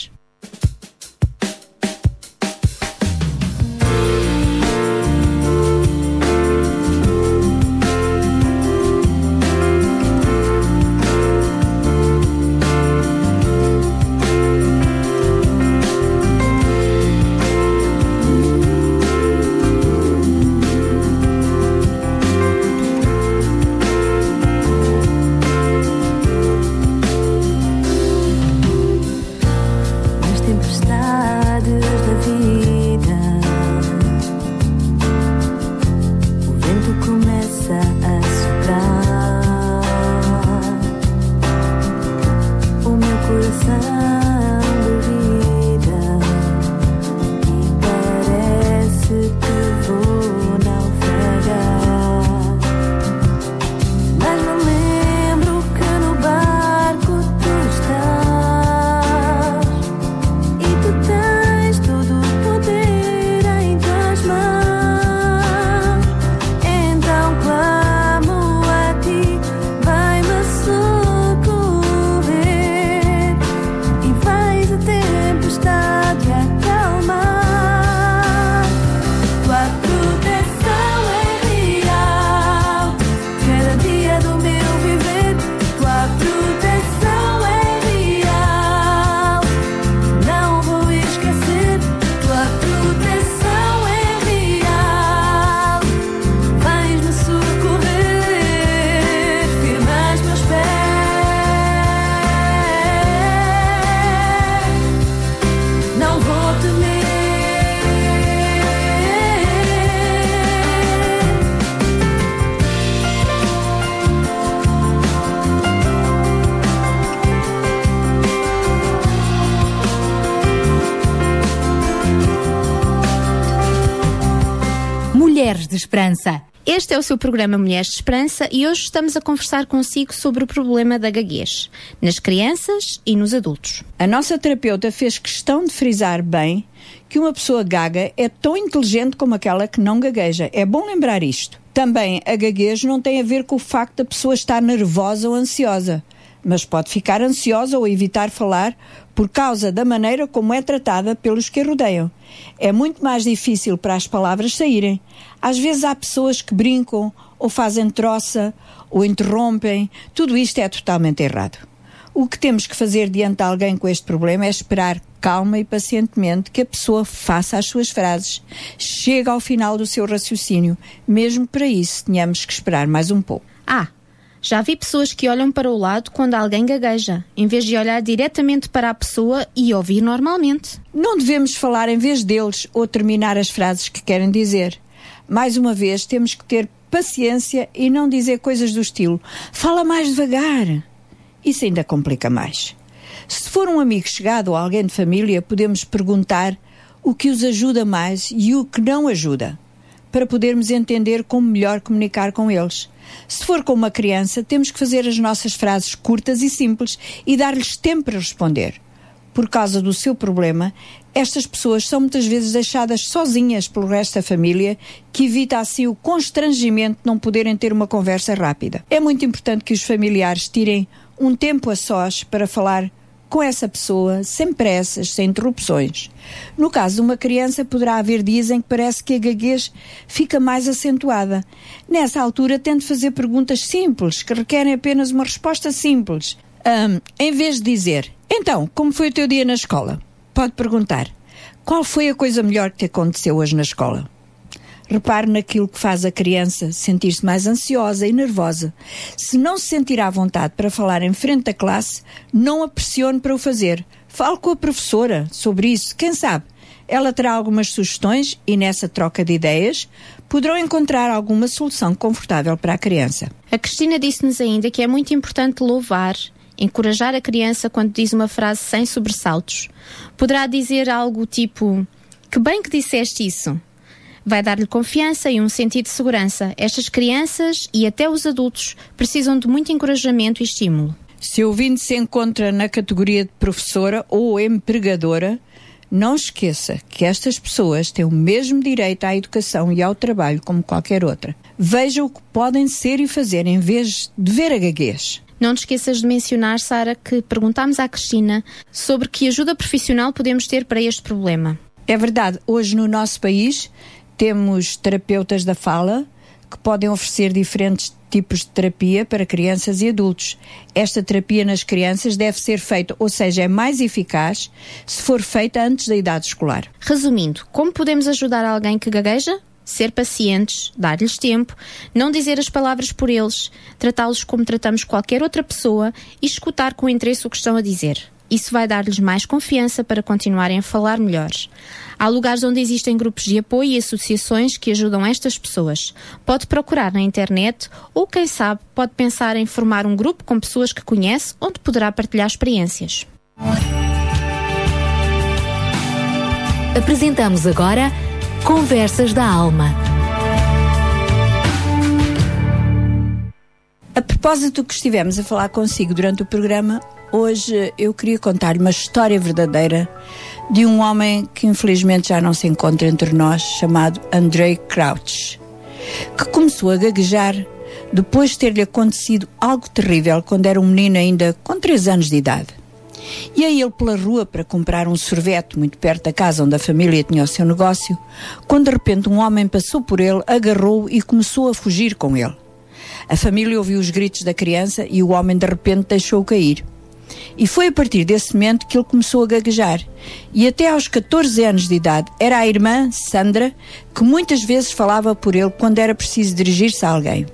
O 127.00 127.04
seu 127.04 127.18
programa 127.18 127.58
Mulheres 127.58 127.88
de 127.88 127.94
Esperança 127.94 128.50
e 128.52 128.68
hoje 128.68 128.82
estamos 128.82 129.16
a 129.16 129.22
conversar 129.22 129.66
consigo 129.66 130.14
sobre 130.14 130.44
o 130.44 130.48
problema 130.48 131.00
da 131.00 131.10
gaguez, 131.10 131.72
nas 132.02 132.20
crianças 132.20 133.00
e 133.06 133.16
nos 133.16 133.34
adultos. 133.34 133.84
A 133.98 134.06
nossa 134.06 134.38
terapeuta 134.38 134.92
fez 134.92 135.18
questão 135.18 135.64
de 135.64 135.72
frisar 135.72 136.22
bem 136.22 136.68
que 137.08 137.18
uma 137.18 137.32
pessoa 137.32 137.64
gaga 137.64 138.12
é 138.18 138.28
tão 138.28 138.58
inteligente 138.58 139.16
como 139.16 139.34
aquela 139.34 139.66
que 139.66 139.80
não 139.80 139.98
gagueja. 139.98 140.50
É 140.52 140.66
bom 140.66 140.86
lembrar 140.86 141.24
isto. 141.24 141.60
Também 141.74 142.22
a 142.26 142.36
gaguez 142.36 142.84
não 142.84 143.02
tem 143.02 143.22
a 143.22 143.24
ver 143.24 143.46
com 143.46 143.56
o 143.56 143.60
facto 143.60 143.98
da 143.98 144.06
pessoa 144.06 144.34
estar 144.34 144.62
nervosa 144.62 145.30
ou 145.30 145.36
ansiosa, 145.36 146.04
mas 146.44 146.66
pode 146.66 146.90
ficar 146.90 147.22
ansiosa 147.22 147.78
ou 147.78 147.88
evitar 147.88 148.30
falar 148.30 148.76
por 149.14 149.28
causa 149.28 149.72
da 149.72 149.84
maneira 149.84 150.28
como 150.28 150.54
é 150.54 150.62
tratada 150.62 151.16
pelos 151.16 151.50
que 151.50 151.60
a 151.60 151.66
rodeiam. 151.66 152.10
É 152.58 152.72
muito 152.72 153.04
mais 153.04 153.24
difícil 153.24 153.78
para 153.78 153.96
as 153.96 154.08
palavras 154.08 154.56
saírem. 154.56 155.02
Às 155.42 155.58
vezes 155.58 155.84
há 155.84 155.94
pessoas 155.94 156.42
que 156.42 156.54
brincam 156.54 157.12
ou 157.38 157.50
fazem 157.50 157.90
troça 157.90 158.54
ou 158.90 159.04
interrompem. 159.04 159.90
Tudo 160.14 160.38
isto 160.38 160.60
é 160.60 160.70
totalmente 160.70 161.22
errado. 161.22 161.58
O 162.14 162.28
que 162.28 162.40
temos 162.40 162.66
que 162.66 162.76
fazer 162.76 163.10
diante 163.10 163.38
de 163.38 163.44
alguém 163.44 163.78
com 163.78 163.88
este 163.88 164.06
problema 164.06 164.46
é 164.46 164.50
esperar 164.50 165.02
calma 165.22 165.60
e 165.60 165.64
pacientemente 165.64 166.52
que 166.52 166.62
a 166.62 166.66
pessoa 166.66 167.06
faça 167.06 167.58
as 167.58 167.66
suas 167.66 167.90
frases, 167.90 168.42
chegue 168.78 169.30
ao 169.30 169.40
final 169.40 169.78
do 169.78 169.86
seu 169.86 170.06
raciocínio. 170.06 170.78
Mesmo 171.08 171.46
para 171.46 171.68
isso, 171.68 172.06
tenhamos 172.06 172.46
que 172.46 172.54
esperar 172.54 172.88
mais 172.88 173.12
um 173.12 173.22
pouco. 173.22 173.46
Ah, 173.68 173.88
já 174.42 174.62
vi 174.62 174.76
pessoas 174.76 175.12
que 175.12 175.28
olham 175.28 175.52
para 175.52 175.70
o 175.70 175.78
lado 175.78 176.12
quando 176.12 176.34
alguém 176.34 176.66
gagueja, 176.66 177.24
em 177.36 177.46
vez 177.46 177.66
de 177.66 177.76
olhar 177.76 178.02
diretamente 178.02 178.70
para 178.70 178.90
a 178.90 178.94
pessoa 178.94 179.46
e 179.56 179.74
ouvir 179.74 180.02
normalmente. 180.02 180.80
Não 180.94 181.18
devemos 181.18 181.56
falar 181.56 181.90
em 181.90 181.98
vez 181.98 182.24
deles 182.24 182.68
ou 182.74 182.88
terminar 182.88 183.38
as 183.38 183.50
frases 183.50 183.90
que 183.90 184.02
querem 184.02 184.32
dizer. 184.32 184.80
Mais 185.28 185.58
uma 185.58 185.74
vez, 185.74 186.06
temos 186.06 186.34
que 186.34 186.46
ter 186.46 186.70
paciência 186.90 187.70
e 187.76 187.90
não 187.90 188.08
dizer 188.08 188.40
coisas 188.40 188.74
do 188.74 188.82
estilo: 188.82 189.22
fala 189.52 189.84
mais 189.84 190.08
devagar. 190.08 190.84
Isso 191.44 191.66
ainda 191.66 191.84
complica 191.84 192.30
mais. 192.30 192.76
Se 193.28 193.50
for 193.50 193.68
um 193.68 193.80
amigo 193.80 194.08
chegado 194.08 194.50
ou 194.50 194.56
alguém 194.56 194.86
de 194.86 194.94
família, 194.94 195.42
podemos 195.42 195.84
perguntar 195.84 196.58
o 197.04 197.14
que 197.14 197.30
os 197.30 197.44
ajuda 197.44 197.86
mais 197.86 198.30
e 198.36 198.56
o 198.56 198.66
que 198.66 198.82
não 198.82 199.08
ajuda, 199.08 199.58
para 200.12 200.26
podermos 200.26 200.72
entender 200.72 201.24
como 201.24 201.48
melhor 201.48 201.80
comunicar 201.80 202.32
com 202.32 202.50
eles. 202.50 202.90
Se 203.28 203.46
for 203.46 203.64
com 203.64 203.74
uma 203.74 203.92
criança, 203.92 204.44
temos 204.44 204.72
que 204.72 204.80
fazer 204.80 205.08
as 205.08 205.18
nossas 205.18 205.54
frases 205.54 205.96
curtas 205.96 206.42
e 206.42 206.50
simples 206.50 206.98
e 207.26 207.36
dar-lhes 207.38 207.76
tempo 207.78 208.04
para 208.04 208.18
responder. 208.18 208.76
Por 209.34 209.48
causa 209.48 209.82
do 209.82 209.94
seu 209.94 210.16
problema, 210.16 210.74
estas 211.14 211.46
pessoas 211.46 211.88
são 211.88 212.00
muitas 212.02 212.26
vezes 212.26 212.54
deixadas 212.54 213.02
sozinhas 213.02 213.68
pelo 213.68 213.88
resto 213.88 214.16
da 214.16 214.22
família, 214.22 214.78
que 215.14 215.26
evita 215.26 215.60
assim 215.60 215.88
o 215.88 215.96
constrangimento 215.96 217.00
de 217.02 217.06
não 217.06 217.18
poderem 217.18 217.56
ter 217.56 217.72
uma 217.72 217.88
conversa 217.88 218.34
rápida. 218.34 218.84
É 218.90 219.00
muito 219.00 219.24
importante 219.24 219.64
que 219.64 219.74
os 219.74 219.84
familiares 219.84 220.48
tirem 220.48 220.88
um 221.20 221.36
tempo 221.36 221.70
a 221.70 221.76
sós 221.76 222.24
para 222.24 222.48
falar 222.48 222.92
com 223.30 223.44
essa 223.44 223.70
pessoa, 223.70 224.24
sem 224.24 224.52
pressas, 224.52 225.12
sem 225.12 225.30
interrupções. 225.30 226.10
No 226.58 226.70
caso 226.70 226.96
de 226.96 227.02
uma 227.02 227.16
criança, 227.16 227.64
poderá 227.64 227.98
haver 227.98 228.24
dias 228.24 228.50
em 228.50 228.60
que 228.60 228.68
parece 228.68 229.04
que 229.04 229.14
a 229.14 229.20
gaguez 229.20 229.72
fica 230.08 230.40
mais 230.40 230.68
acentuada. 230.68 231.44
Nessa 231.88 232.22
altura, 232.22 232.58
tente 232.58 232.86
fazer 232.86 233.12
perguntas 233.12 233.62
simples, 233.62 234.24
que 234.24 234.34
requerem 234.34 234.74
apenas 234.74 235.12
uma 235.12 235.24
resposta 235.24 235.72
simples. 235.72 236.38
Ahm, 236.66 237.00
em 237.20 237.32
vez 237.32 237.58
de 237.58 237.72
dizer, 237.72 238.12
então, 238.30 238.70
como 238.74 238.92
foi 238.92 239.10
o 239.10 239.14
teu 239.14 239.28
dia 239.28 239.46
na 239.46 239.54
escola? 239.54 240.02
Pode 240.34 240.54
perguntar, 240.54 241.08
qual 241.64 241.84
foi 241.84 242.10
a 242.10 242.16
coisa 242.16 242.42
melhor 242.42 242.72
que 242.72 242.78
te 242.78 242.86
aconteceu 242.86 243.38
hoje 243.38 243.56
na 243.56 243.62
escola? 243.62 244.10
Repare 244.90 245.30
naquilo 245.30 245.68
que 245.68 245.78
faz 245.78 246.04
a 246.04 246.12
criança 246.12 246.72
sentir-se 246.72 247.24
mais 247.24 247.46
ansiosa 247.46 248.08
e 248.08 248.12
nervosa. 248.12 248.74
Se 249.16 249.38
não 249.38 249.56
se 249.56 249.68
sentir 249.68 250.00
à 250.00 250.10
vontade 250.10 250.56
para 250.58 250.72
falar 250.72 251.04
em 251.04 251.14
frente 251.14 251.44
da 251.44 251.54
classe, 251.54 252.02
não 252.34 252.64
a 252.64 252.68
pressione 252.68 253.20
para 253.20 253.36
o 253.36 253.38
fazer. 253.38 253.86
Fale 254.08 254.38
com 254.38 254.50
a 254.50 254.56
professora 254.56 255.28
sobre 255.32 255.68
isso. 255.68 255.96
Quem 255.96 256.14
sabe? 256.16 256.46
Ela 256.88 257.14
terá 257.14 257.34
algumas 257.34 257.68
sugestões 257.68 258.40
e 258.48 258.58
nessa 258.58 258.90
troca 258.90 259.24
de 259.24 259.34
ideias 259.34 259.88
poderão 260.28 260.58
encontrar 260.58 261.12
alguma 261.12 261.48
solução 261.48 261.94
confortável 261.94 262.58
para 262.58 262.74
a 262.74 262.78
criança. 262.78 263.30
A 263.52 263.60
Cristina 263.60 264.00
disse-nos 264.00 264.42
ainda 264.42 264.72
que 264.72 264.82
é 264.82 264.88
muito 264.88 265.14
importante 265.14 265.62
louvar, 265.62 266.16
encorajar 266.58 267.14
a 267.14 267.22
criança 267.22 267.70
quando 267.70 267.94
diz 267.94 268.12
uma 268.12 268.28
frase 268.28 268.62
sem 268.62 268.88
sobressaltos. 268.88 269.70
Poderá 270.18 270.48
dizer 270.48 270.90
algo 270.90 271.28
tipo: 271.28 271.86
Que 272.32 272.40
bem 272.40 272.64
que 272.64 272.72
disseste 272.72 273.24
isso. 273.24 273.62
Vai 274.26 274.44
dar-lhe 274.44 274.68
confiança 274.68 275.32
e 275.32 275.40
um 275.40 275.50
sentido 275.50 275.86
de 275.86 275.92
segurança. 275.92 276.54
Estas 276.58 276.90
crianças 276.90 277.70
e 277.74 277.86
até 277.86 278.10
os 278.10 278.26
adultos 278.26 278.76
precisam 278.96 279.38
de 279.38 279.48
muito 279.48 279.72
encorajamento 279.72 280.42
e 280.42 280.46
estímulo. 280.46 280.96
Se 281.20 281.44
o 281.44 281.48
ouvinte 281.48 281.82
se 281.82 281.96
encontra 281.96 282.52
na 282.52 282.70
categoria 282.70 283.26
de 283.26 283.32
professora 283.40 284.06
ou 284.10 284.40
empregadora, 284.40 285.40
não 285.92 286.16
esqueça 286.16 286.80
que 286.88 287.04
estas 287.04 287.40
pessoas 287.40 287.92
têm 287.92 288.06
o 288.06 288.12
mesmo 288.12 288.62
direito 288.62 289.04
à 289.06 289.16
educação 289.16 289.72
e 289.72 289.82
ao 289.82 289.96
trabalho 289.96 290.42
como 290.44 290.64
qualquer 290.64 291.04
outra. 291.04 291.36
Veja 291.58 292.04
o 292.04 292.10
que 292.10 292.22
podem 292.32 292.68
ser 292.68 293.00
e 293.00 293.08
fazer 293.08 293.48
em 293.48 293.60
vez 293.60 294.12
de 294.18 294.32
ver 294.32 294.52
a 294.52 294.58
gaguez. 294.58 295.22
Não 295.40 295.56
te 295.56 295.60
esqueças 295.60 296.02
de 296.02 296.08
mencionar, 296.08 296.60
Sara, 296.60 296.96
que 296.96 297.22
perguntámos 297.22 297.80
à 297.80 297.88
Cristina 297.88 298.44
sobre 298.72 299.08
que 299.08 299.28
ajuda 299.28 299.56
profissional 299.56 300.14
podemos 300.14 300.46
ter 300.46 300.66
para 300.66 300.82
este 300.82 301.02
problema. 301.02 301.58
É 301.88 301.98
verdade, 301.98 302.38
hoje 302.46 302.76
no 302.76 302.88
nosso 302.88 303.20
país 303.20 303.72
temos 304.20 304.76
terapeutas 304.76 305.46
da 305.46 305.56
fala 305.56 306.06
que 306.52 306.58
podem 306.58 306.90
oferecer 306.90 307.32
diferentes 307.32 307.96
tipos 308.10 308.40
de 308.40 308.48
terapia 308.48 309.06
para 309.06 309.26
crianças 309.26 309.82
e 309.82 309.88
adultos. 309.88 310.38
Esta 310.76 311.02
terapia 311.02 311.46
nas 311.46 311.64
crianças 311.64 312.18
deve 312.18 312.38
ser 312.38 312.60
feita, 312.60 312.94
ou 313.00 313.08
seja, 313.08 313.44
é 313.44 313.48
mais 313.48 313.80
eficaz 313.80 314.52
se 314.86 315.02
for 315.04 315.22
feita 315.22 315.64
antes 315.64 315.88
da 315.88 315.96
idade 315.96 316.26
escolar. 316.26 316.70
Resumindo, 316.82 317.46
como 317.50 317.72
podemos 317.72 318.10
ajudar 318.10 318.44
alguém 318.44 318.78
que 318.78 318.90
gagueja? 318.90 319.40
Ser 319.64 319.92
pacientes, 319.94 320.74
dar-lhes 320.78 321.18
tempo, 321.18 321.56
não 321.96 322.12
dizer 322.12 322.40
as 322.40 322.50
palavras 322.50 322.92
por 322.92 323.10
eles, 323.10 323.50
tratá-los 323.78 324.26
como 324.26 324.44
tratamos 324.44 324.84
qualquer 324.84 325.24
outra 325.24 325.44
pessoa 325.44 325.94
e 326.22 326.26
escutar 326.26 326.74
com 326.74 326.90
interesse 326.90 327.26
o 327.26 327.30
que 327.30 327.38
estão 327.38 327.56
a 327.56 327.62
dizer. 327.62 328.12
Isso 328.30 328.52
vai 328.52 328.68
dar-lhes 328.68 329.00
mais 329.00 329.26
confiança 329.26 329.84
para 329.84 330.04
continuarem 330.04 330.60
a 330.60 330.62
falar 330.62 331.00
melhor. 331.00 331.32
Há 331.98 332.08
lugares 332.08 332.44
onde 332.44 332.62
existem 332.62 332.96
grupos 332.96 333.24
de 333.24 333.40
apoio 333.40 333.72
e 333.72 333.78
associações 333.78 334.56
que 334.56 334.72
ajudam 334.72 335.06
estas 335.06 335.38
pessoas. 335.38 335.94
Pode 336.26 336.46
procurar 336.46 336.94
na 336.94 337.02
internet 337.02 337.70
ou, 337.94 338.06
quem 338.06 338.28
sabe, 338.28 338.62
pode 338.76 338.94
pensar 338.96 339.36
em 339.36 339.46
formar 339.46 339.86
um 339.86 339.96
grupo 339.96 340.24
com 340.24 340.40
pessoas 340.40 340.72
que 340.72 340.84
conhece 340.84 341.34
onde 341.42 341.60
poderá 341.60 341.92
partilhar 341.92 342.28
experiências. 342.28 343.06
Apresentamos 346.78 347.48
agora 347.48 347.92
Conversas 348.46 349.12
da 349.12 349.26
Alma. 349.26 349.76
A 353.94 354.02
propósito 354.02 354.62
do 354.62 354.68
que 354.68 354.74
estivemos 354.74 355.20
a 355.20 355.24
falar 355.24 355.50
consigo 355.50 355.94
durante 355.94 356.24
o 356.24 356.26
programa, 356.26 356.80
hoje 357.12 357.74
eu 357.78 357.94
queria 357.94 358.20
contar-lhe 358.20 358.60
uma 358.60 358.70
história 358.70 359.20
verdadeira 359.20 359.90
de 360.52 360.66
um 360.66 360.80
homem 360.80 361.28
que 361.34 361.48
infelizmente 361.48 362.10
já 362.10 362.22
não 362.22 362.34
se 362.34 362.48
encontra 362.48 362.88
entre 362.88 363.14
nós, 363.14 363.42
chamado 363.42 364.02
Andrei 364.12 364.56
Crouch, 364.56 365.40
que 366.18 366.26
começou 366.26 366.72
a 366.72 366.78
gaguejar 366.78 367.36
depois 367.92 368.32
de 368.32 368.40
ter-lhe 368.40 368.62
acontecido 368.62 369.28
algo 369.40 369.70
terrível 369.70 370.22
quando 370.22 370.46
era 370.46 370.60
um 370.60 370.66
menino 370.66 370.98
ainda 370.98 371.36
com 371.44 371.60
3 371.60 371.88
anos 371.88 372.10
de 372.10 372.18
idade. 372.18 372.48
Ia 373.36 373.50
ele 373.50 373.72
pela 373.72 373.96
rua 373.96 374.26
para 374.26 374.44
comprar 374.44 374.88
um 374.88 374.96
sorvete 374.96 375.58
muito 375.58 375.78
perto 375.78 376.06
da 376.06 376.14
casa 376.14 376.44
onde 376.44 376.56
a 376.56 376.60
família 376.60 377.04
tinha 377.04 377.24
o 377.24 377.28
seu 377.28 377.46
negócio, 377.46 377.98
quando 378.48 378.66
de 378.66 378.72
repente 378.72 379.10
um 379.10 379.18
homem 379.18 379.48
passou 379.48 379.82
por 379.82 380.00
ele, 380.00 380.22
agarrou-o 380.28 380.90
e 380.90 381.02
começou 381.02 381.50
a 381.50 381.54
fugir 381.54 381.96
com 381.96 382.16
ele. 382.16 382.36
A 383.08 383.16
família 383.16 383.58
ouviu 383.58 383.80
os 383.80 383.90
gritos 383.90 384.22
da 384.22 384.34
criança 384.34 384.86
e 384.88 385.02
o 385.02 385.10
homem 385.10 385.38
de 385.38 385.46
repente 385.46 385.88
deixou-o 385.88 386.24
cair. 386.24 386.64
E 387.38 387.48
foi 387.48 387.68
a 387.68 387.72
partir 387.72 388.06
desse 388.06 388.34
momento 388.34 388.68
que 388.68 388.78
ele 388.78 388.84
começou 388.84 389.24
a 389.24 389.28
gaguejar. 389.28 389.82
E 390.34 390.48
até 390.48 390.70
aos 390.70 390.88
14 390.88 391.44
anos 391.44 391.68
de 391.68 391.76
idade 391.76 392.12
era 392.20 392.38
a 392.38 392.48
irmã, 392.48 392.90
Sandra, 392.92 393.54
que 393.94 394.04
muitas 394.04 394.44
vezes 394.44 394.72
falava 394.72 395.16
por 395.16 395.36
ele 395.36 395.50
quando 395.52 395.80
era 395.80 395.96
preciso 395.96 396.36
dirigir-se 396.36 396.86
a 396.86 396.90
alguém. 396.90 397.26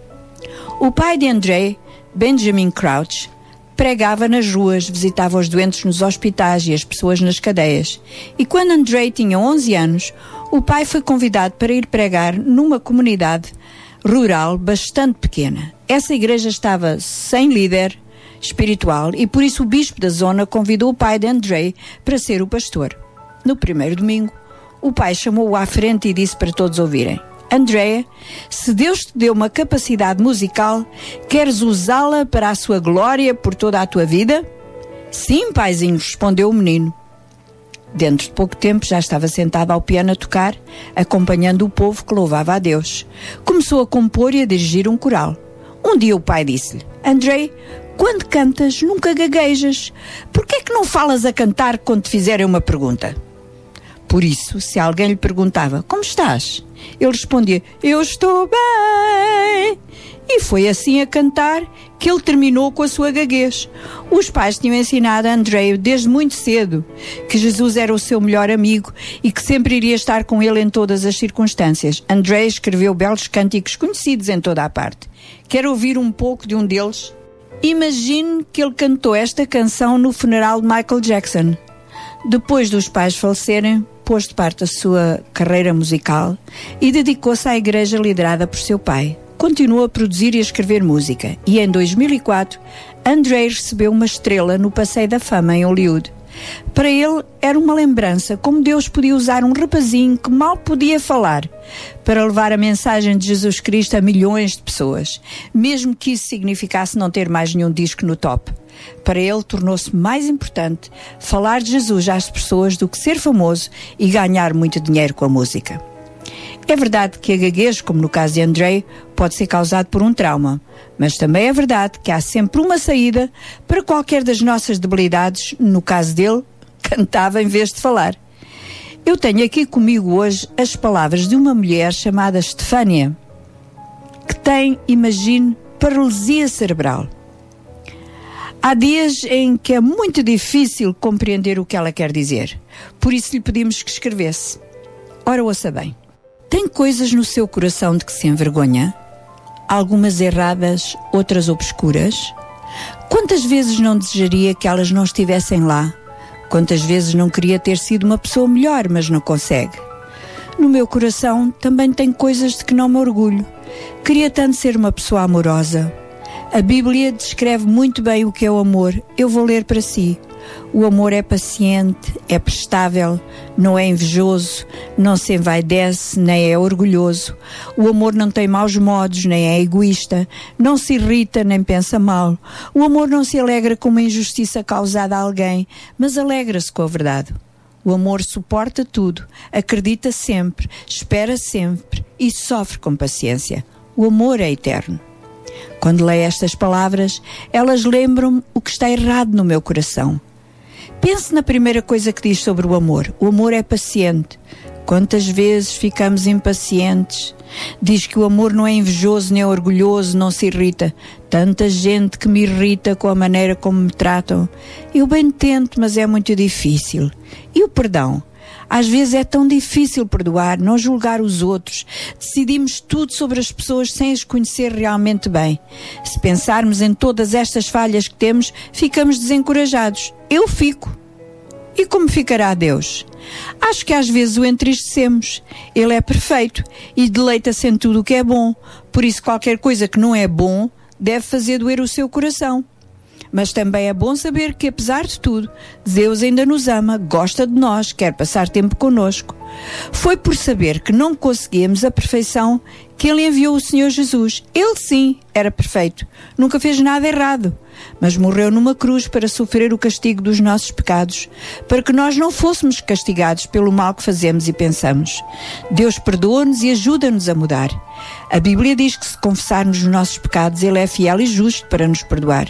O 0.80 0.91
pai 0.91 1.18
de 1.18 1.27
André, 1.27 1.76
Benjamin 2.14 2.69
Crouch, 2.72 3.30
pregava 3.76 4.27
nas 4.27 4.53
ruas, 4.53 4.89
visitava 4.89 5.38
os 5.38 5.49
doentes 5.49 5.84
nos 5.84 6.02
hospitais 6.02 6.68
e 6.68 6.73
as 6.73 6.84
pessoas 6.84 7.19
nas 7.19 7.39
cadeias. 7.39 7.99
E 8.38 8.45
quando 8.45 8.72
André 8.72 9.11
tinha 9.11 9.38
11 9.38 9.76
anos, 9.76 10.14
o 10.52 10.61
pai 10.61 10.85
foi 10.85 11.02
convidado 11.02 11.56
para 11.56 11.73
ir 11.73 11.88
pregar 11.88 12.38
numa 12.38 12.80
comunidade 12.80 13.52
rural 14.06 14.57
bastante 14.57 15.15
pequena. 15.19 15.73
Essa 15.88 16.14
igreja 16.14 16.49
estava 16.49 16.99
sem 16.99 17.49
líder 17.49 17.97
espiritual 18.41 19.12
e 19.14 19.26
por 19.28 19.44
isso 19.44 19.64
o 19.64 19.66
bispo 19.66 19.99
da 19.99 20.10
zona 20.10 20.45
convidou 20.45 20.90
o 20.90 20.94
pai 20.94 21.20
de 21.20 21.28
André 21.28 21.74
para 22.03 22.18
ser 22.18 22.41
o 22.41 22.48
pastor. 22.48 22.98
No 23.44 23.56
primeiro 23.56 23.95
domingo, 23.95 24.32
o 24.82 24.91
pai 24.91 25.16
chamou-o 25.16 25.56
à 25.56 25.66
frente 25.66 26.07
e 26.07 26.14
disse 26.14 26.36
para 26.36 26.52
todos 26.52 26.80
ouvirem: 26.80 27.20
Andrea, 27.52 28.03
se 28.49 28.74
Deus 28.74 28.99
te 28.99 29.18
deu 29.18 29.34
uma 29.34 29.49
capacidade 29.49 30.22
musical, 30.22 30.86
queres 31.30 31.62
usá-la 31.62 32.26
para 32.26 32.49
a 32.49 32.56
sua 32.56 32.80
glória 32.80 33.34
por 33.34 33.56
toda 33.56 33.82
a 33.82 33.88
tua 33.88 34.06
vida? 34.06 34.44
Sim, 35.12 35.53
paizinho, 35.53 35.95
respondeu 35.95 36.49
o 36.49 36.53
menino. 36.53 36.94
Dentro 37.94 38.28
de 38.28 38.34
pouco 38.34 38.57
tempo 38.57 38.86
já 38.86 38.99
estava 38.99 39.28
sentado 39.28 39.72
ao 39.72 39.82
piano 39.82 40.12
a 40.12 40.16
tocar, 40.16 40.53
acompanhando 40.94 41.66
o 41.66 41.70
povo 41.70 42.03
que 42.03 42.14
louvava 42.14 42.53
a 42.53 42.60
Deus. 42.60 43.06
Começou 43.45 43.82
a 43.82 43.88
compor 43.88 44.36
e 44.36 44.41
a 44.41 44.45
dirigir 44.45 44.88
um 44.88 44.98
coral. 44.98 45.38
Um 45.84 45.98
dia 45.98 46.16
o 46.16 46.20
pai 46.20 46.44
disse-lhe: 46.44 46.84
Andrei, 47.06 47.53
quando 47.98 48.26
cantas, 48.28 48.82
nunca 48.82 49.14
gaguejas. 49.14 49.94
Por 50.32 50.46
que 50.46 50.58
é 50.58 50.62
que 50.62 50.74
não 50.74 50.84
falas 50.84 51.26
a 51.26 51.34
cantar 51.34 51.78
quando 51.78 52.04
te 52.04 52.10
fizerem 52.10 52.46
uma 52.46 52.62
pergunta? 52.62 53.16
Por 54.08 54.24
isso, 54.24 54.62
se 54.62 54.80
alguém 54.80 55.10
lhe 55.10 55.16
perguntava: 55.16 55.84
Como 55.88 56.02
estás? 56.02 56.66
Ele 57.00 57.12
respondia: 57.12 57.62
Eu 57.82 58.02
estou 58.02 58.48
bem. 58.48 59.80
E 60.28 60.40
foi 60.40 60.68
assim 60.68 61.02
a 61.02 61.06
cantar 61.06 61.64
que 62.00 62.10
ele 62.10 62.20
terminou 62.20 62.72
com 62.72 62.82
a 62.82 62.88
sua 62.88 63.12
gaguez. 63.12 63.70
Os 64.10 64.30
pais 64.30 64.58
tinham 64.58 64.76
ensinado 64.76 65.28
a 65.28 65.34
Andrei 65.34 65.78
desde 65.78 66.10
muito 66.10 66.34
cedo 66.34 66.84
que 67.30 67.38
Jesus 67.38 67.78
era 67.78 67.94
o 67.94 68.00
seu 68.00 68.20
melhor 68.20 68.50
amigo 68.50 68.92
e 69.24 69.32
que 69.32 69.42
sempre 69.42 69.76
iria 69.76 69.96
estar 69.96 70.24
com 70.24 70.42
ele 70.42 70.60
em 70.60 70.70
todas 70.70 71.06
as 71.06 71.18
circunstâncias. 71.18 72.04
Andrei 72.10 72.48
escreveu 72.48 72.94
belos 72.94 73.28
cânticos 73.28 73.76
conhecidos 73.76 74.30
em 74.30 74.42
toda 74.42 74.66
a 74.66 74.70
parte. 74.70 75.08
Quero 75.48 75.70
ouvir 75.70 75.98
um 75.98 76.12
pouco 76.12 76.48
de 76.48 76.56
um 76.56 76.66
deles? 76.66 77.14
Imagine 77.64 78.45
que 78.52 78.61
ele 78.61 78.73
cantou 78.73 79.15
esta 79.15 79.45
canção 79.45 79.98
no 79.98 80.11
funeral 80.11 80.61
de 80.61 80.68
Michael 80.68 81.02
Jackson. 81.02 81.56
Depois 82.30 82.69
dos 82.69 82.88
pais 82.88 83.15
falecerem, 83.15 83.86
pôs 84.03 84.27
de 84.27 84.34
parte 84.34 84.64
a 84.64 84.68
sua 84.68 85.22
carreira 85.34 85.73
musical 85.73 86.38
e 86.80 86.91
dedicou-se 86.91 87.48
à 87.48 87.57
igreja 87.57 87.98
liderada 87.98 88.45
por 88.45 88.57
seu 88.57 88.77
pai. 88.77 89.18
Continuou 89.38 89.84
a 89.84 89.90
produzir 89.90 90.34
e 90.36 90.38
a 90.38 90.41
escrever 90.41 90.84
música 90.84 91.36
e 91.45 91.60
em 91.60 91.69
2004 91.69 92.60
Andrei 93.06 93.49
recebeu 93.49 93.91
uma 93.91 94.06
estrela 94.06 94.57
no 94.57 94.72
Passeio 94.72 95.07
da 95.07 95.19
Fama 95.19 95.56
em 95.56 95.65
Hollywood. 95.65 96.11
Para 96.74 96.90
ele 96.90 97.24
era 97.41 97.57
uma 97.57 97.74
lembrança 97.74 98.38
como 98.38 98.62
Deus 98.62 98.88
podia 98.88 99.16
usar 99.16 99.44
um 99.44 99.53
rapazinho 99.53 100.18
que 100.18 100.30
mal 100.30 100.57
podia 100.57 100.99
falar 100.99 101.49
para 102.03 102.26
levar 102.26 102.52
a 102.52 102.57
mensagem 102.57 103.18
de 103.18 103.28
Jesus 103.28 103.60
Cristo 103.60 103.95
a 103.95 104.02
milhões 104.02 104.57
de 104.57 104.64
pessoas, 104.64 105.22
mesmo 105.53 105.95
que 105.95 106.12
isso 106.12 106.28
significasse 106.28 106.98
não 106.98 107.10
ter 107.10 107.30
mais 107.30 107.56
nenhum 107.56 107.72
disco 107.72 108.06
no 108.06 108.16
top. 108.16 108.52
Para 109.03 109.20
ele 109.20 109.44
tornou-se 109.44 109.95
mais 109.95 110.28
importante 110.28 110.91
falar 111.20 111.62
de 111.62 111.72
Jesus 111.72 112.10
às 112.10 112.30
pessoas 112.30 112.76
do 112.76 112.88
que 112.88 112.98
ser 112.98 113.18
famoso 113.20 113.70
e 113.98 114.10
ganhar 114.10 114.53
muito 114.53 114.80
dinheiro 114.80 115.14
com 115.14 115.26
a 115.26 115.30
música. 115.30 115.95
É 116.68 116.76
verdade 116.76 117.20
que 117.20 117.32
a 117.32 117.38
gaguez, 117.38 117.80
como 117.80 118.02
no 118.02 118.10
caso 118.10 118.34
de 118.34 118.42
Andrei, 118.42 118.84
pode 119.16 119.36
ser 119.36 119.46
causado 119.46 119.86
por 119.86 120.02
um 120.02 120.12
trauma, 120.12 120.60
mas 120.98 121.16
também 121.16 121.48
é 121.48 121.54
verdade 121.54 122.00
que 122.04 122.12
há 122.12 122.20
sempre 122.20 122.60
uma 122.60 122.80
saída 122.80 123.32
para 123.68 123.84
qualquer 123.84 124.24
das 124.24 124.42
nossas 124.42 124.80
debilidades. 124.80 125.54
No 125.60 125.80
caso 125.80 126.16
dele, 126.16 126.44
cantava 126.82 127.42
em 127.42 127.48
vez 127.48 127.72
de 127.72 127.80
falar. 127.80 128.16
Eu 129.06 129.16
tenho 129.16 129.46
aqui 129.46 129.68
comigo 129.68 130.16
hoje 130.16 130.48
as 130.58 130.76
palavras 130.76 131.28
de 131.28 131.36
uma 131.36 131.54
mulher 131.54 131.94
chamada 131.94 132.42
Stefânia, 132.42 133.16
que 134.28 134.36
tem, 134.36 134.80
imagine, 134.88 135.56
paralisia 135.80 136.48
cerebral. 136.48 137.08
Há 138.60 138.74
dias 138.74 139.24
em 139.26 139.56
que 139.56 139.76
é 139.76 139.80
muito 139.80 140.24
difícil 140.24 140.96
compreender 140.96 141.60
o 141.60 141.66
que 141.66 141.78
ela 141.78 141.92
quer 141.92 142.12
dizer. 142.12 142.60
Por 143.00 143.14
isso 143.14 143.36
lhe 143.36 143.40
pedimos 143.40 143.84
que 143.84 143.92
escrevesse. 143.92 144.60
Ora, 145.24 145.44
ouça 145.44 145.70
bem. 145.70 145.96
Tem 146.50 146.68
coisas 146.68 147.12
no 147.12 147.24
seu 147.24 147.48
coração 147.48 147.98
de 147.98 148.06
que 148.06 148.12
se 148.12 148.28
envergonha? 148.28 148.94
Algumas 149.68 150.22
erradas, 150.22 150.96
outras 151.12 151.50
obscuras? 151.50 152.34
Quantas 153.10 153.44
vezes 153.44 153.80
não 153.80 153.98
desejaria 153.98 154.54
que 154.54 154.68
elas 154.68 154.92
não 154.92 155.04
estivessem 155.04 155.64
lá? 155.64 155.94
Quantas 156.50 156.82
vezes 156.82 157.16
não 157.16 157.30
queria 157.30 157.58
ter 157.58 157.78
sido 157.78 158.06
uma 158.06 158.18
pessoa 158.18 158.48
melhor, 158.48 158.88
mas 158.88 159.10
não 159.10 159.20
consegue? 159.20 159.78
No 160.60 160.70
meu 160.70 160.86
coração 160.86 161.52
também 161.60 161.92
tem 161.92 162.14
coisas 162.14 162.60
de 162.60 162.66
que 162.66 162.76
não 162.76 162.88
me 162.88 162.98
orgulho. 162.98 163.46
Queria 164.04 164.30
tanto 164.30 164.56
ser 164.56 164.78
uma 164.78 164.92
pessoa 164.92 165.24
amorosa. 165.24 165.92
A 166.54 166.62
Bíblia 166.62 167.12
descreve 167.12 167.66
muito 167.66 168.02
bem 168.02 168.24
o 168.24 168.32
que 168.32 168.46
é 168.46 168.52
o 168.52 168.58
amor. 168.58 169.02
Eu 169.18 169.28
vou 169.28 169.44
ler 169.44 169.66
para 169.66 169.82
si. 169.82 170.18
O 170.72 170.86
amor 170.86 171.12
é 171.12 171.22
paciente, 171.22 172.14
é 172.30 172.38
prestável, 172.38 173.20
não 173.58 173.78
é 173.78 173.88
invejoso, 173.88 174.66
não 174.98 175.18
se 175.18 175.34
envaidece, 175.34 176.20
nem 176.20 176.52
é 176.52 176.58
orgulhoso. 176.58 177.36
O 177.76 177.88
amor 177.90 178.14
não 178.14 178.30
tem 178.30 178.48
maus 178.48 178.78
modos, 178.78 179.26
nem 179.26 179.48
é 179.48 179.60
egoísta, 179.60 180.28
não 180.58 180.78
se 180.78 180.94
irrita, 180.94 181.44
nem 181.44 181.64
pensa 181.64 181.98
mal. 181.98 182.38
O 182.74 182.84
amor 182.84 183.08
não 183.08 183.24
se 183.24 183.40
alegra 183.40 183.76
com 183.76 183.90
uma 183.90 184.02
injustiça 184.02 184.64
causada 184.64 185.18
a 185.18 185.22
alguém, 185.22 185.68
mas 185.98 186.18
alegra-se 186.18 186.72
com 186.72 186.84
a 186.84 186.88
verdade. 186.88 187.34
O 187.84 187.92
amor 187.92 188.22
suporta 188.22 188.86
tudo, 188.86 189.26
acredita 189.52 190.12
sempre, 190.12 190.70
espera 190.88 191.38
sempre 191.38 192.06
e 192.20 192.32
sofre 192.32 192.80
com 192.80 192.96
paciência. 192.96 193.66
O 193.96 194.06
amor 194.06 194.40
é 194.40 194.52
eterno. 194.52 195.00
Quando 195.80 196.06
leio 196.06 196.23
estas 196.23 196.56
palavras, 196.56 197.22
elas 197.52 197.86
lembram-me 197.86 198.44
o 198.53 198.61
que 198.61 198.69
está 198.69 198.90
errado 198.90 199.36
no 199.36 199.44
meu 199.44 199.61
coração. 199.61 200.19
Pense 201.02 201.34
na 201.34 201.44
primeira 201.44 201.82
coisa 201.82 202.11
que 202.11 202.22
diz 202.22 202.40
sobre 202.40 202.65
o 202.65 202.73
amor. 202.73 203.14
O 203.19 203.27
amor 203.27 203.53
é 203.53 203.61
paciente. 203.61 204.40
Quantas 204.86 205.27
vezes 205.27 205.76
ficamos 205.76 206.27
impacientes? 206.27 207.36
Diz 207.82 208.06
que 208.06 208.19
o 208.19 208.23
amor 208.23 208.53
não 208.53 208.68
é 208.68 208.72
invejoso 208.72 209.34
nem 209.34 209.44
orgulhoso, 209.44 210.18
não 210.18 210.30
se 210.30 210.45
irrita. 210.48 210.94
Tanta 211.30 211.69
gente 211.69 212.19
que 212.19 212.27
me 212.27 212.44
irrita 212.44 212.95
com 212.95 213.07
a 213.07 213.15
maneira 213.15 213.56
como 213.56 213.80
me 213.80 213.91
tratam. 213.91 214.48
Eu 214.94 215.07
bem 215.07 215.32
tento, 215.32 215.80
mas 215.80 215.98
é 215.98 216.06
muito 216.06 216.36
difícil. 216.36 217.10
E 217.53 217.64
o 217.64 217.69
perdão? 217.69 218.22
Às 218.70 218.88
vezes 218.88 219.14
é 219.14 219.24
tão 219.24 219.48
difícil 219.48 220.06
perdoar, 220.06 220.60
não 220.60 220.78
julgar 220.78 221.22
os 221.22 221.42
outros. 221.42 221.86
Decidimos 222.18 222.80
tudo 222.80 223.14
sobre 223.14 223.40
as 223.40 223.52
pessoas 223.52 223.92
sem 223.92 224.12
as 224.12 224.24
conhecer 224.24 224.72
realmente 224.72 225.30
bem. 225.30 225.60
Se 226.04 226.20
pensarmos 226.20 226.82
em 226.82 226.94
todas 226.94 227.34
estas 227.34 227.68
falhas 227.68 228.08
que 228.08 228.16
temos, 228.16 228.54
ficamos 228.72 229.18
desencorajados. 229.20 230.14
Eu 230.30 230.48
fico. 230.48 230.96
E 231.78 231.86
como 231.86 232.08
ficará 232.08 232.54
Deus? 232.54 233.06
Acho 233.60 233.86
que 233.86 233.94
às 233.94 234.10
vezes 234.10 234.38
o 234.38 234.46
entristecemos. 234.46 235.44
Ele 235.74 235.94
é 235.94 236.02
perfeito 236.02 236.64
e 236.96 237.10
deleita-se 237.10 237.68
em 237.68 237.78
tudo 237.78 238.00
o 238.00 238.04
que 238.04 238.14
é 238.14 238.24
bom. 238.24 238.56
Por 238.92 239.04
isso, 239.04 239.22
qualquer 239.22 239.58
coisa 239.58 239.88
que 239.88 240.00
não 240.00 240.16
é 240.16 240.28
bom 240.28 240.70
deve 241.00 241.26
fazer 241.26 241.60
doer 241.60 241.82
o 241.82 241.88
seu 241.88 242.08
coração. 242.08 242.64
Mas 243.36 243.52
também 243.52 243.90
é 243.90 243.94
bom 243.94 244.16
saber 244.16 244.53
que, 244.53 244.70
apesar 244.70 245.06
de 245.06 245.20
tudo, 245.20 245.52
Deus 245.86 246.24
ainda 246.24 246.45
nos 246.45 246.70
ama, 246.70 246.98
gosta 246.98 247.45
de 247.45 247.52
nós, 247.52 247.91
quer 247.91 248.14
passar 248.14 248.48
tempo 248.48 248.78
conosco. 248.78 249.36
Foi 249.91 250.16
por 250.16 250.38
saber 250.38 250.80
que 250.80 250.94
não 250.94 251.14
conseguíamos 251.14 251.84
a 251.84 251.91
perfeição 251.91 252.62
que 252.98 253.10
Ele 253.10 253.28
enviou 253.28 253.57
o 253.57 253.60
Senhor 253.60 253.90
Jesus. 253.90 254.41
Ele 254.53 254.78
sim 254.78 255.20
era 255.34 255.52
perfeito, 255.52 256.07
nunca 256.38 256.62
fez 256.62 256.80
nada 256.80 257.06
errado, 257.06 257.57
mas 257.99 258.16
morreu 258.16 258.49
numa 258.49 258.74
cruz 258.74 259.06
para 259.06 259.28
sofrer 259.28 259.74
o 259.74 259.78
castigo 259.78 260.22
dos 260.22 260.40
nossos 260.40 260.72
pecados, 260.72 261.28
para 261.68 261.84
que 261.84 261.91
nós 261.91 262.16
não 262.16 262.32
fôssemos 262.32 262.80
castigados 262.80 263.45
pelo 263.45 263.70
mal 263.70 263.94
que 263.94 264.03
fazemos 264.03 264.48
e 264.48 264.53
pensamos. 264.53 265.22
Deus 265.70 265.99
perdoa-nos 265.99 266.64
e 266.64 266.72
ajuda-nos 266.72 267.28
a 267.28 267.36
mudar. 267.36 267.70
A 268.32 268.40
Bíblia 268.40 268.76
diz 268.76 268.95
que 268.95 269.06
se 269.06 269.18
confessarmos 269.18 269.77
os 269.77 269.88
nossos 269.88 270.18
pecados, 270.18 270.64
Ele 270.64 270.80
é 270.80 270.88
fiel 270.88 271.19
e 271.22 271.26
justo 271.26 271.68
para 271.68 271.88
nos 271.88 272.02
perdoar. 272.02 272.48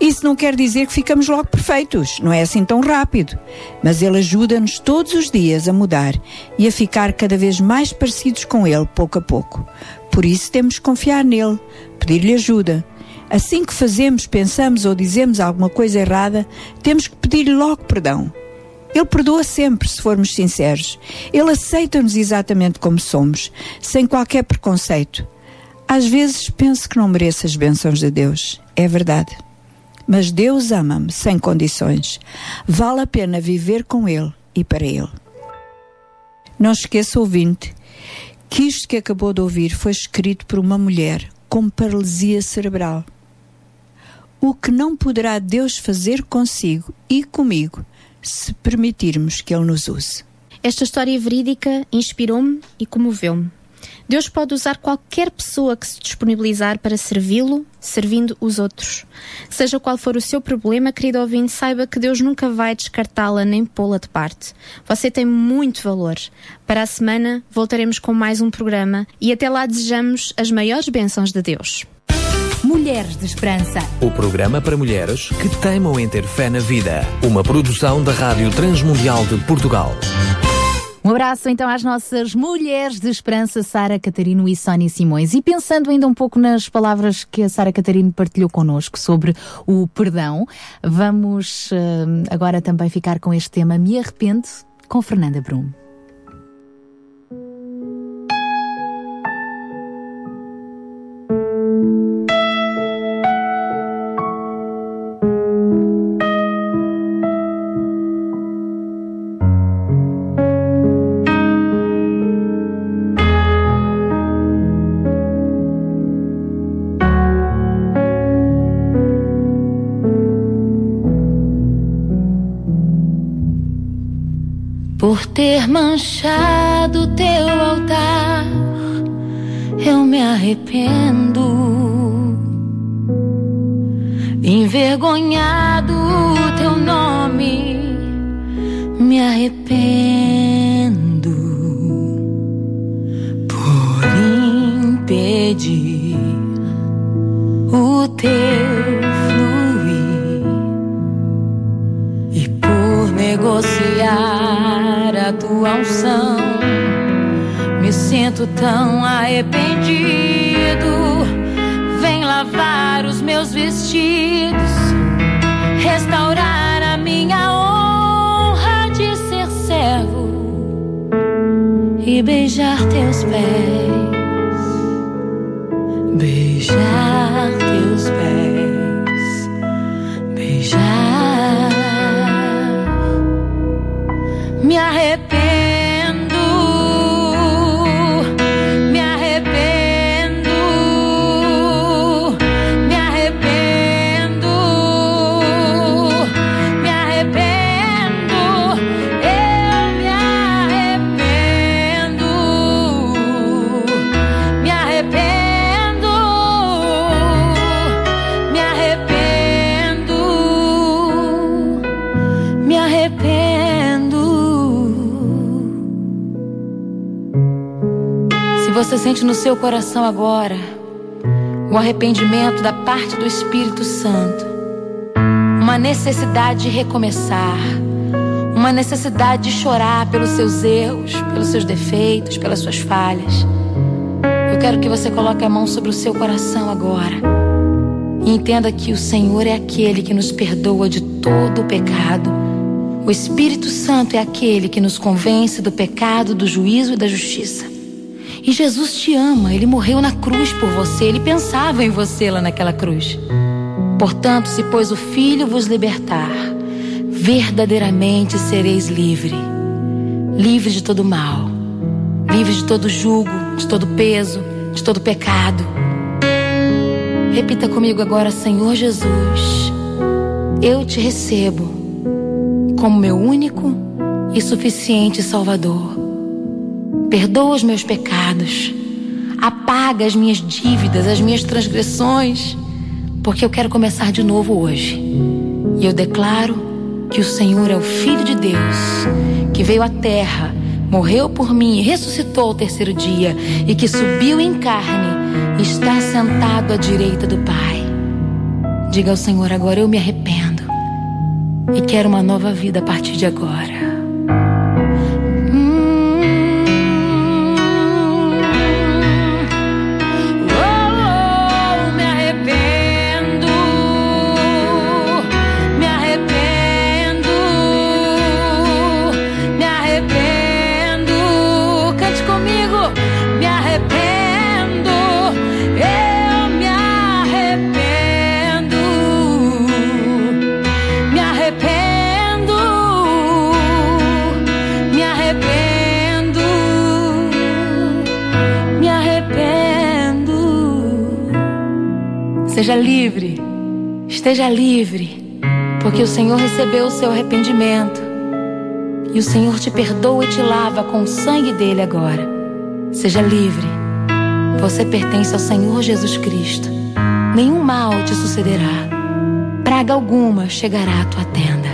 Isso 0.00 0.24
não 0.24 0.36
quer 0.36 0.54
dizer 0.54 0.86
que 0.86 0.92
ficamos 0.92 1.28
logo 1.28 1.46
perfeitos, 1.46 2.18
não 2.20 2.32
é 2.32 2.42
assim 2.42 2.64
tão 2.64 2.80
rápido. 2.80 3.38
Mas 3.82 4.02
Ele 4.02 4.18
ajuda-nos 4.18 4.78
todos 4.78 5.14
os 5.14 5.30
dias 5.30 5.68
a 5.68 5.72
mudar 5.72 6.14
e 6.58 6.68
a 6.68 6.72
ficar 6.72 7.12
cada 7.12 7.36
vez 7.36 7.60
mais 7.60 7.92
parecidos 7.92 8.44
com 8.44 8.66
Ele, 8.66 8.86
pouco 8.94 9.18
a 9.18 9.22
pouco. 9.22 9.66
Por 10.10 10.24
isso 10.24 10.50
temos 10.52 10.76
que 10.76 10.82
confiar 10.82 11.24
nele, 11.24 11.58
pedir-lhe 11.98 12.34
ajuda. 12.34 12.84
Assim 13.28 13.64
que 13.64 13.74
fazemos, 13.74 14.26
pensamos 14.26 14.84
ou 14.84 14.94
dizemos 14.94 15.40
alguma 15.40 15.68
coisa 15.68 15.98
errada, 15.98 16.46
temos 16.82 17.08
que 17.08 17.16
pedir-lhe 17.16 17.54
logo 17.54 17.82
perdão. 17.84 18.32
Ele 18.94 19.04
perdoa 19.04 19.42
sempre, 19.42 19.88
se 19.88 20.00
formos 20.00 20.34
sinceros. 20.34 20.98
Ele 21.32 21.50
aceita-nos 21.50 22.14
exatamente 22.14 22.78
como 22.78 22.98
somos, 23.00 23.50
sem 23.80 24.06
qualquer 24.06 24.44
preconceito. 24.44 25.26
Às 25.88 26.06
vezes 26.06 26.48
penso 26.48 26.88
que 26.88 26.96
não 26.96 27.08
mereço 27.08 27.44
as 27.44 27.56
bênçãos 27.56 27.98
de 27.98 28.10
Deus. 28.10 28.60
É 28.76 28.86
verdade. 28.86 29.36
Mas 30.06 30.30
Deus 30.30 30.70
ama-me 30.70 31.10
sem 31.10 31.38
condições. 31.38 32.20
Vale 32.66 33.00
a 33.00 33.06
pena 33.06 33.40
viver 33.40 33.84
com 33.84 34.08
Ele 34.08 34.32
e 34.54 34.62
para 34.62 34.84
Ele. 34.86 35.10
Não 36.58 36.70
esqueça, 36.70 37.18
ouvinte, 37.18 37.74
que 38.48 38.62
isto 38.62 38.86
que 38.86 38.96
acabou 38.96 39.32
de 39.32 39.40
ouvir 39.40 39.74
foi 39.74 39.90
escrito 39.90 40.46
por 40.46 40.58
uma 40.58 40.78
mulher 40.78 41.28
com 41.48 41.68
paralisia 41.68 42.40
cerebral. 42.40 43.04
O 44.40 44.54
que 44.54 44.70
não 44.70 44.96
poderá 44.96 45.38
Deus 45.38 45.78
fazer 45.78 46.22
consigo 46.22 46.94
e 47.08 47.24
comigo 47.24 47.84
se 48.28 48.52
permitirmos 48.54 49.40
que 49.40 49.54
Ele 49.54 49.64
nos 49.64 49.88
use. 49.88 50.24
Esta 50.62 50.84
história 50.84 51.18
verídica 51.18 51.86
inspirou-me 51.92 52.60
e 52.78 52.86
comoveu-me. 52.86 53.50
Deus 54.08 54.28
pode 54.28 54.54
usar 54.54 54.78
qualquer 54.78 55.30
pessoa 55.30 55.76
que 55.76 55.86
se 55.86 56.00
disponibilizar 56.00 56.78
para 56.78 56.96
servi-lo, 56.96 57.66
servindo 57.80 58.36
os 58.40 58.58
outros. 58.58 59.06
Seja 59.48 59.80
qual 59.80 59.96
for 59.96 60.16
o 60.16 60.20
seu 60.20 60.40
problema, 60.40 60.92
querido 60.92 61.18
ouvinte, 61.18 61.52
saiba 61.52 61.86
que 61.86 61.98
Deus 61.98 62.20
nunca 62.20 62.50
vai 62.50 62.74
descartá-la 62.74 63.44
nem 63.44 63.64
pô-la 63.64 63.98
de 63.98 64.08
parte. 64.08 64.54
Você 64.86 65.10
tem 65.10 65.24
muito 65.24 65.82
valor. 65.82 66.16
Para 66.66 66.82
a 66.82 66.86
semana 66.86 67.42
voltaremos 67.50 67.98
com 67.98 68.12
mais 68.12 68.40
um 68.40 68.50
programa 68.50 69.06
e 69.20 69.32
até 69.32 69.48
lá 69.48 69.66
desejamos 69.66 70.32
as 70.36 70.50
maiores 70.50 70.88
bênçãos 70.88 71.32
de 71.32 71.40
Deus. 71.40 71.86
Mulheres 72.64 73.14
de 73.14 73.26
Esperança. 73.26 73.78
O 74.00 74.10
programa 74.10 74.58
para 74.58 74.74
mulheres 74.74 75.28
que 75.28 75.50
teimam 75.60 76.00
em 76.00 76.08
ter 76.08 76.24
fé 76.24 76.48
na 76.48 76.60
vida. 76.60 77.02
Uma 77.22 77.42
produção 77.44 78.02
da 78.02 78.10
Rádio 78.10 78.50
Transmundial 78.50 79.26
de 79.26 79.36
Portugal. 79.44 79.92
Um 81.04 81.10
abraço 81.10 81.50
então 81.50 81.68
às 81.68 81.82
nossas 81.82 82.34
mulheres 82.34 82.98
de 82.98 83.10
esperança, 83.10 83.62
Sara 83.62 84.00
Catarino 84.00 84.48
e 84.48 84.56
Sónia 84.56 84.88
Simões. 84.88 85.34
E 85.34 85.42
pensando 85.42 85.90
ainda 85.90 86.06
um 86.06 86.14
pouco 86.14 86.38
nas 86.38 86.66
palavras 86.66 87.22
que 87.22 87.42
a 87.42 87.50
Sara 87.50 87.70
Catarino 87.70 88.10
partilhou 88.10 88.48
connosco 88.48 88.98
sobre 88.98 89.34
o 89.66 89.86
perdão, 89.86 90.46
vamos 90.82 91.70
uh, 91.70 92.24
agora 92.30 92.62
também 92.62 92.88
ficar 92.88 93.20
com 93.20 93.34
este 93.34 93.50
tema 93.50 93.76
Me 93.76 93.98
Arrependo 93.98 94.48
com 94.88 95.02
Fernanda 95.02 95.42
Brum. 95.42 95.83
Manchado 125.94 127.06
teu 127.14 127.48
altar, 127.48 128.44
eu 129.78 129.98
me 129.98 130.20
arrependo. 130.20 131.33
Sinto 158.34 158.46
tão 158.48 159.04
arrependido. 159.04 159.94
Vem 162.00 162.24
lavar 162.24 163.06
os 163.06 163.22
meus 163.22 163.54
vestidos, 163.54 164.72
restaurar 165.80 166.82
a 166.82 166.96
minha 166.96 167.52
honra 167.52 168.90
de 168.90 169.16
ser 169.16 169.46
servo 169.46 171.08
e 172.04 172.20
beijar 172.22 172.78
teus 172.88 173.22
pés, 173.24 173.93
você 218.74 218.98
sente 218.98 219.24
no 219.24 219.34
seu 219.34 219.56
coração 219.56 220.04
agora 220.04 220.56
o 221.70 221.76
arrependimento 221.76 222.60
da 222.60 222.72
parte 222.72 223.14
do 223.14 223.24
Espírito 223.24 223.84
Santo, 223.84 224.44
uma 225.62 225.78
necessidade 225.78 226.64
de 226.64 226.70
recomeçar, 226.70 227.56
uma 228.56 228.72
necessidade 228.72 229.44
de 229.44 229.52
chorar 229.52 230.10
pelos 230.10 230.30
seus 230.30 230.64
erros, 230.64 231.12
pelos 231.32 231.48
seus 231.48 231.64
defeitos, 231.64 232.36
pelas 232.36 232.58
suas 232.58 232.78
falhas, 232.78 233.46
eu 234.52 234.58
quero 234.58 234.80
que 234.80 234.88
você 234.88 235.08
coloque 235.08 235.44
a 235.44 235.48
mão 235.48 235.68
sobre 235.68 235.90
o 235.90 235.92
seu 235.92 236.12
coração 236.12 236.68
agora 236.68 237.14
e 238.26 238.30
entenda 238.30 238.72
que 238.72 238.90
o 238.90 238.96
Senhor 238.96 239.46
é 239.46 239.54
aquele 239.54 240.02
que 240.02 240.12
nos 240.12 240.32
perdoa 240.32 240.88
de 240.88 241.00
todo 241.00 241.60
o 241.60 241.64
pecado. 241.64 242.28
O 243.06 243.10
Espírito 243.10 243.68
Santo 243.68 244.16
é 244.16 244.18
aquele 244.18 244.68
que 244.68 244.80
nos 244.80 244.98
convence 244.98 245.62
do 245.62 245.70
pecado, 245.70 246.34
do 246.34 246.46
juízo 246.46 246.94
e 246.94 246.96
da 246.96 247.06
justiça. 247.06 247.73
E 248.46 248.52
Jesus 248.52 248.94
te 249.00 249.14
ama, 249.14 249.54
ele 249.54 249.64
morreu 249.64 250.02
na 250.02 250.12
cruz 250.12 250.52
por 250.52 250.68
você, 250.68 251.06
ele 251.06 251.18
pensava 251.18 251.82
em 251.82 251.88
você 251.88 252.30
lá 252.30 252.42
naquela 252.42 252.74
cruz. 252.74 253.18
Portanto, 253.98 254.46
se 254.48 254.62
pois 254.64 254.92
o 254.92 254.96
Filho 254.96 255.46
vos 255.46 255.64
libertar, 255.64 256.30
verdadeiramente 257.08 258.38
sereis 258.38 258.88
livre. 258.88 259.34
Livre 260.36 260.70
de 260.70 260.82
todo 260.82 261.02
mal, 261.02 261.48
livre 262.30 262.52
de 262.52 262.64
todo 262.64 262.86
jugo, 262.86 263.30
de 263.56 263.66
todo 263.66 263.86
peso, 263.86 264.40
de 264.74 264.82
todo 264.82 265.00
pecado. 265.00 265.64
Repita 267.32 267.66
comigo 267.66 268.02
agora, 268.02 268.30
Senhor 268.30 268.74
Jesus, 268.74 269.72
eu 270.60 270.84
te 270.84 271.00
recebo 271.00 271.72
como 272.78 272.98
meu 272.98 273.16
único 273.16 273.74
e 274.34 274.42
suficiente 274.42 275.22
Salvador. 275.22 275.93
Perdoa 277.14 277.54
os 277.54 277.62
meus 277.62 277.84
pecados, 277.84 278.74
apaga 279.40 280.04
as 280.04 280.16
minhas 280.16 280.38
dívidas, 280.38 281.06
as 281.06 281.20
minhas 281.20 281.44
transgressões, 281.44 282.56
porque 283.22 283.44
eu 283.44 283.48
quero 283.48 283.68
começar 283.68 284.10
de 284.10 284.20
novo 284.20 284.58
hoje. 284.58 285.00
E 285.78 285.86
eu 285.86 285.92
declaro 285.92 287.06
que 287.12 287.20
o 287.20 287.24
Senhor 287.24 287.70
é 287.70 287.76
o 287.76 287.80
Filho 287.80 288.24
de 288.24 288.34
Deus, 288.34 289.06
que 289.52 289.62
veio 289.62 289.84
à 289.84 289.88
terra, 289.88 290.52
morreu 290.90 291.28
por 291.28 291.54
mim 291.54 291.78
e 291.78 291.82
ressuscitou 291.82 292.46
ao 292.46 292.54
terceiro 292.54 292.92
dia, 292.92 293.36
e 293.64 293.76
que 293.76 293.86
subiu 293.86 294.40
em 294.40 294.54
carne 294.54 295.60
e 295.60 295.62
está 295.62 296.00
sentado 296.00 296.72
à 296.72 296.76
direita 296.76 297.28
do 297.28 297.38
Pai. 297.44 297.80
Diga 298.90 299.12
ao 299.12 299.16
Senhor 299.16 299.52
agora: 299.52 299.78
eu 299.78 299.86
me 299.86 299.98
arrependo 299.98 300.64
e 301.76 301.80
quero 301.82 302.08
uma 302.08 302.24
nova 302.24 302.52
vida 302.52 302.80
a 302.80 302.82
partir 302.82 303.12
de 303.12 303.24
agora. 303.24 303.83
Seja 342.64 342.76
livre, 342.76 343.38
esteja 344.08 344.48
livre, 344.48 345.38
porque 345.82 346.02
o 346.02 346.06
Senhor 346.06 346.38
recebeu 346.38 346.86
o 346.86 346.90
seu 346.90 347.10
arrependimento 347.10 348.00
e 349.12 349.18
o 349.18 349.22
Senhor 349.22 349.60
te 349.60 349.70
perdoa 349.70 350.24
e 350.24 350.28
te 350.28 350.40
lava 350.40 350.82
com 350.82 351.02
o 351.02 351.06
sangue 351.06 351.52
dele 351.52 351.82
agora. 351.82 352.26
Seja 352.90 353.20
livre. 353.20 353.66
Você 354.62 354.82
pertence 354.86 355.34
ao 355.34 355.38
Senhor 355.38 355.82
Jesus 355.82 356.16
Cristo. 356.16 356.70
Nenhum 357.36 357.62
mal 357.62 358.02
te 358.04 358.14
sucederá. 358.14 358.88
Praga 359.62 359.92
alguma 359.92 360.48
chegará 360.48 361.02
à 361.02 361.04
tua 361.04 361.24
tenda. 361.26 361.68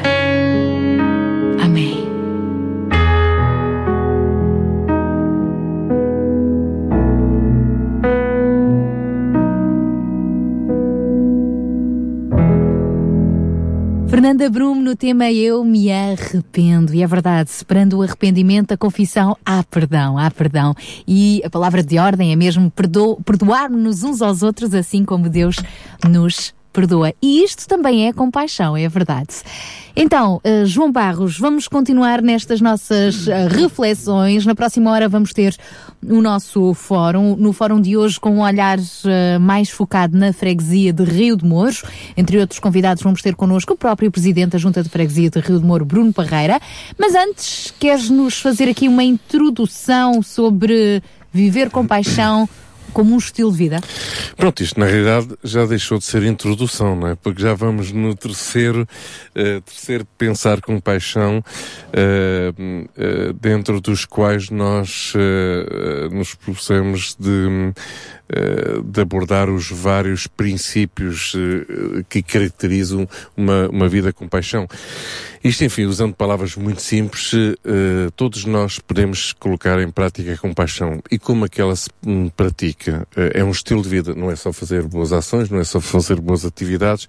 Brume 14.50 14.82
no 14.82 14.96
tema 14.96 15.30
Eu 15.30 15.62
me 15.64 15.92
arrependo. 15.92 16.92
E 16.92 17.02
é 17.02 17.06
verdade, 17.06 17.50
separando 17.50 17.98
o 17.98 18.02
arrependimento, 18.02 18.72
a 18.72 18.76
confissão, 18.76 19.36
há 19.46 19.62
perdão, 19.62 20.18
há 20.18 20.28
perdão. 20.28 20.74
E 21.06 21.40
a 21.44 21.48
palavra 21.48 21.84
de 21.84 21.98
ordem 21.98 22.32
é 22.32 22.36
mesmo 22.36 22.68
perdo 22.68 23.20
perdoar-nos 23.24 24.02
uns 24.02 24.20
aos 24.20 24.42
outros, 24.42 24.74
assim 24.74 25.04
como 25.04 25.28
Deus 25.28 25.56
nos 26.08 26.48
perdoa. 26.48 26.59
E 27.20 27.42
isto 27.42 27.66
também 27.66 28.06
é 28.06 28.12
compaixão, 28.12 28.76
é 28.76 28.88
verdade. 28.88 29.42
Então, 29.94 30.40
uh, 30.44 30.64
João 30.66 30.90
Barros, 30.90 31.38
vamos 31.38 31.66
continuar 31.66 32.22
nestas 32.22 32.60
nossas 32.60 33.26
uh, 33.26 33.48
reflexões. 33.50 34.46
Na 34.46 34.54
próxima 34.54 34.90
hora 34.90 35.08
vamos 35.08 35.32
ter 35.32 35.54
o 36.02 36.22
nosso 36.22 36.72
fórum, 36.74 37.36
no 37.36 37.52
fórum 37.52 37.80
de 37.80 37.96
hoje 37.96 38.18
com 38.18 38.36
um 38.36 38.40
olhar 38.40 38.78
uh, 38.78 39.40
mais 39.40 39.68
focado 39.68 40.16
na 40.16 40.32
freguesia 40.32 40.92
de 40.92 41.04
Rio 41.04 41.36
de 41.36 41.44
Mouros. 41.44 41.82
Entre 42.16 42.38
outros 42.38 42.60
convidados 42.60 43.02
vamos 43.02 43.20
ter 43.20 43.34
connosco 43.34 43.74
o 43.74 43.76
próprio 43.76 44.10
Presidente 44.10 44.50
da 44.50 44.58
Junta 44.58 44.82
de 44.82 44.88
Freguesia 44.88 45.28
de 45.28 45.40
Rio 45.40 45.58
de 45.58 45.66
Moro, 45.66 45.84
Bruno 45.84 46.12
Parreira. 46.12 46.60
Mas 46.96 47.14
antes, 47.14 47.74
queres-nos 47.78 48.40
fazer 48.40 48.68
aqui 48.68 48.88
uma 48.88 49.02
introdução 49.02 50.22
sobre 50.22 51.02
viver 51.32 51.70
com 51.70 51.86
paixão, 51.86 52.48
como 52.90 53.14
um 53.14 53.18
estilo 53.18 53.50
de 53.50 53.58
vida? 53.58 53.80
Pronto, 54.36 54.62
isto 54.62 54.78
na 54.78 54.86
realidade 54.86 55.28
já 55.42 55.64
deixou 55.66 55.98
de 55.98 56.04
ser 56.04 56.22
introdução, 56.22 56.96
não 56.96 57.08
é? 57.08 57.14
Porque 57.14 57.42
já 57.42 57.54
vamos 57.54 57.92
no 57.92 58.14
terceiro, 58.14 58.82
uh, 58.82 59.60
terceiro 59.62 60.06
pensar 60.18 60.60
com 60.60 60.80
paixão, 60.80 61.38
uh, 61.38 62.62
uh, 62.62 63.32
dentro 63.34 63.80
dos 63.80 64.04
quais 64.04 64.50
nós 64.50 65.12
nos 66.10 66.34
propusemos 66.34 67.16
de, 67.18 67.72
de 68.84 69.00
abordar 69.00 69.50
os 69.50 69.70
vários 69.70 70.26
princípios 70.26 71.34
que 72.08 72.22
caracterizam 72.22 73.08
uma, 73.36 73.68
uma 73.68 73.88
vida 73.88 74.12
com 74.12 74.28
paixão. 74.28 74.68
Isto, 75.42 75.64
enfim, 75.64 75.84
usando 75.86 76.14
palavras 76.14 76.54
muito 76.54 76.82
simples, 76.82 77.32
todos 78.14 78.44
nós 78.44 78.78
podemos 78.78 79.32
colocar 79.32 79.80
em 79.80 79.90
prática 79.90 80.36
com 80.36 80.52
paixão. 80.52 81.02
E 81.10 81.18
como 81.18 81.46
aquela 81.46 81.74
se 81.74 81.88
hum, 82.06 82.28
pratica? 82.28 83.06
é 83.16 83.42
um 83.42 83.50
estilo 83.50 83.80
de 83.82 83.88
vida, 83.88 84.14
não 84.14 84.30
é 84.30 84.36
só 84.36 84.52
fazer 84.52 84.82
boas 84.82 85.12
ações, 85.12 85.48
não 85.48 85.58
é 85.58 85.64
só 85.64 85.80
fazer 85.80 86.20
boas 86.20 86.44
atividades. 86.44 87.08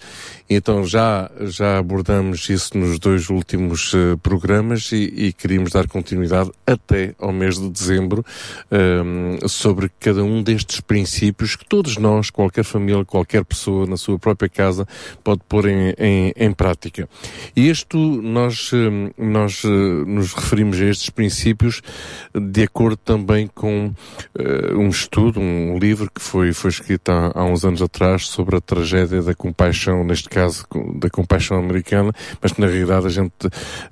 Então 0.50 0.86
já, 0.86 1.30
já 1.42 1.78
abordamos 1.78 2.50
isso 2.50 2.78
nos 2.78 2.98
dois 3.00 3.30
últimos 3.30 3.94
programas 4.24 4.92
e, 4.94 5.12
e, 5.16 5.34
queríamos 5.34 5.72
dar 5.72 5.88
continuidade 5.88 6.52
até 6.66 7.14
ao 7.20 7.34
mês 7.34 7.60
de 7.60 7.70
dezembro 7.70 8.26
sobre 9.48 9.92
cada 10.00 10.24
um 10.24 10.42
destes 10.42 10.80
princípios 10.80 11.11
que 11.58 11.66
todos 11.68 11.98
nós, 11.98 12.30
qualquer 12.30 12.64
família, 12.64 13.04
qualquer 13.06 13.44
pessoa 13.44 13.86
na 13.86 13.98
sua 13.98 14.18
própria 14.18 14.50
casa 14.50 14.88
pode 15.24 15.42
pôr 15.48 15.68
em, 15.68 15.94
em, 15.98 16.34
em 16.36 16.52
prática. 16.52 17.08
E 17.56 17.70
isto 17.70 17.98
nós, 17.98 18.72
nós 19.18 19.64
uh, 19.64 19.70
nos 19.70 20.34
referimos 20.34 20.80
a 20.80 20.86
estes 20.86 21.10
princípios 21.10 21.82
de 22.34 22.64
acordo 22.64 22.98
também 22.98 23.48
com 23.48 23.88
uh, 23.88 24.78
um 24.78 24.90
estudo, 24.90 25.40
um 25.40 25.78
livro 25.78 26.10
que 26.14 26.22
foi, 26.22 26.54
foi 26.54 26.70
escrito 26.70 27.10
há, 27.10 27.32
há, 27.36 27.44
uns 27.44 27.66
anos 27.66 27.82
atrás 27.82 28.28
sobre 28.28 28.56
a 28.56 28.62
tragédia 28.62 29.22
da 29.22 29.34
compaixão, 29.34 30.04
neste 30.04 30.30
caso 30.30 30.66
da 30.96 31.10
compaixão 31.10 31.58
americana, 31.58 32.14
mas 32.42 32.52
que 32.52 32.62
na 32.62 32.68
realidade 32.68 33.08
a 33.08 33.10
gente, 33.10 33.34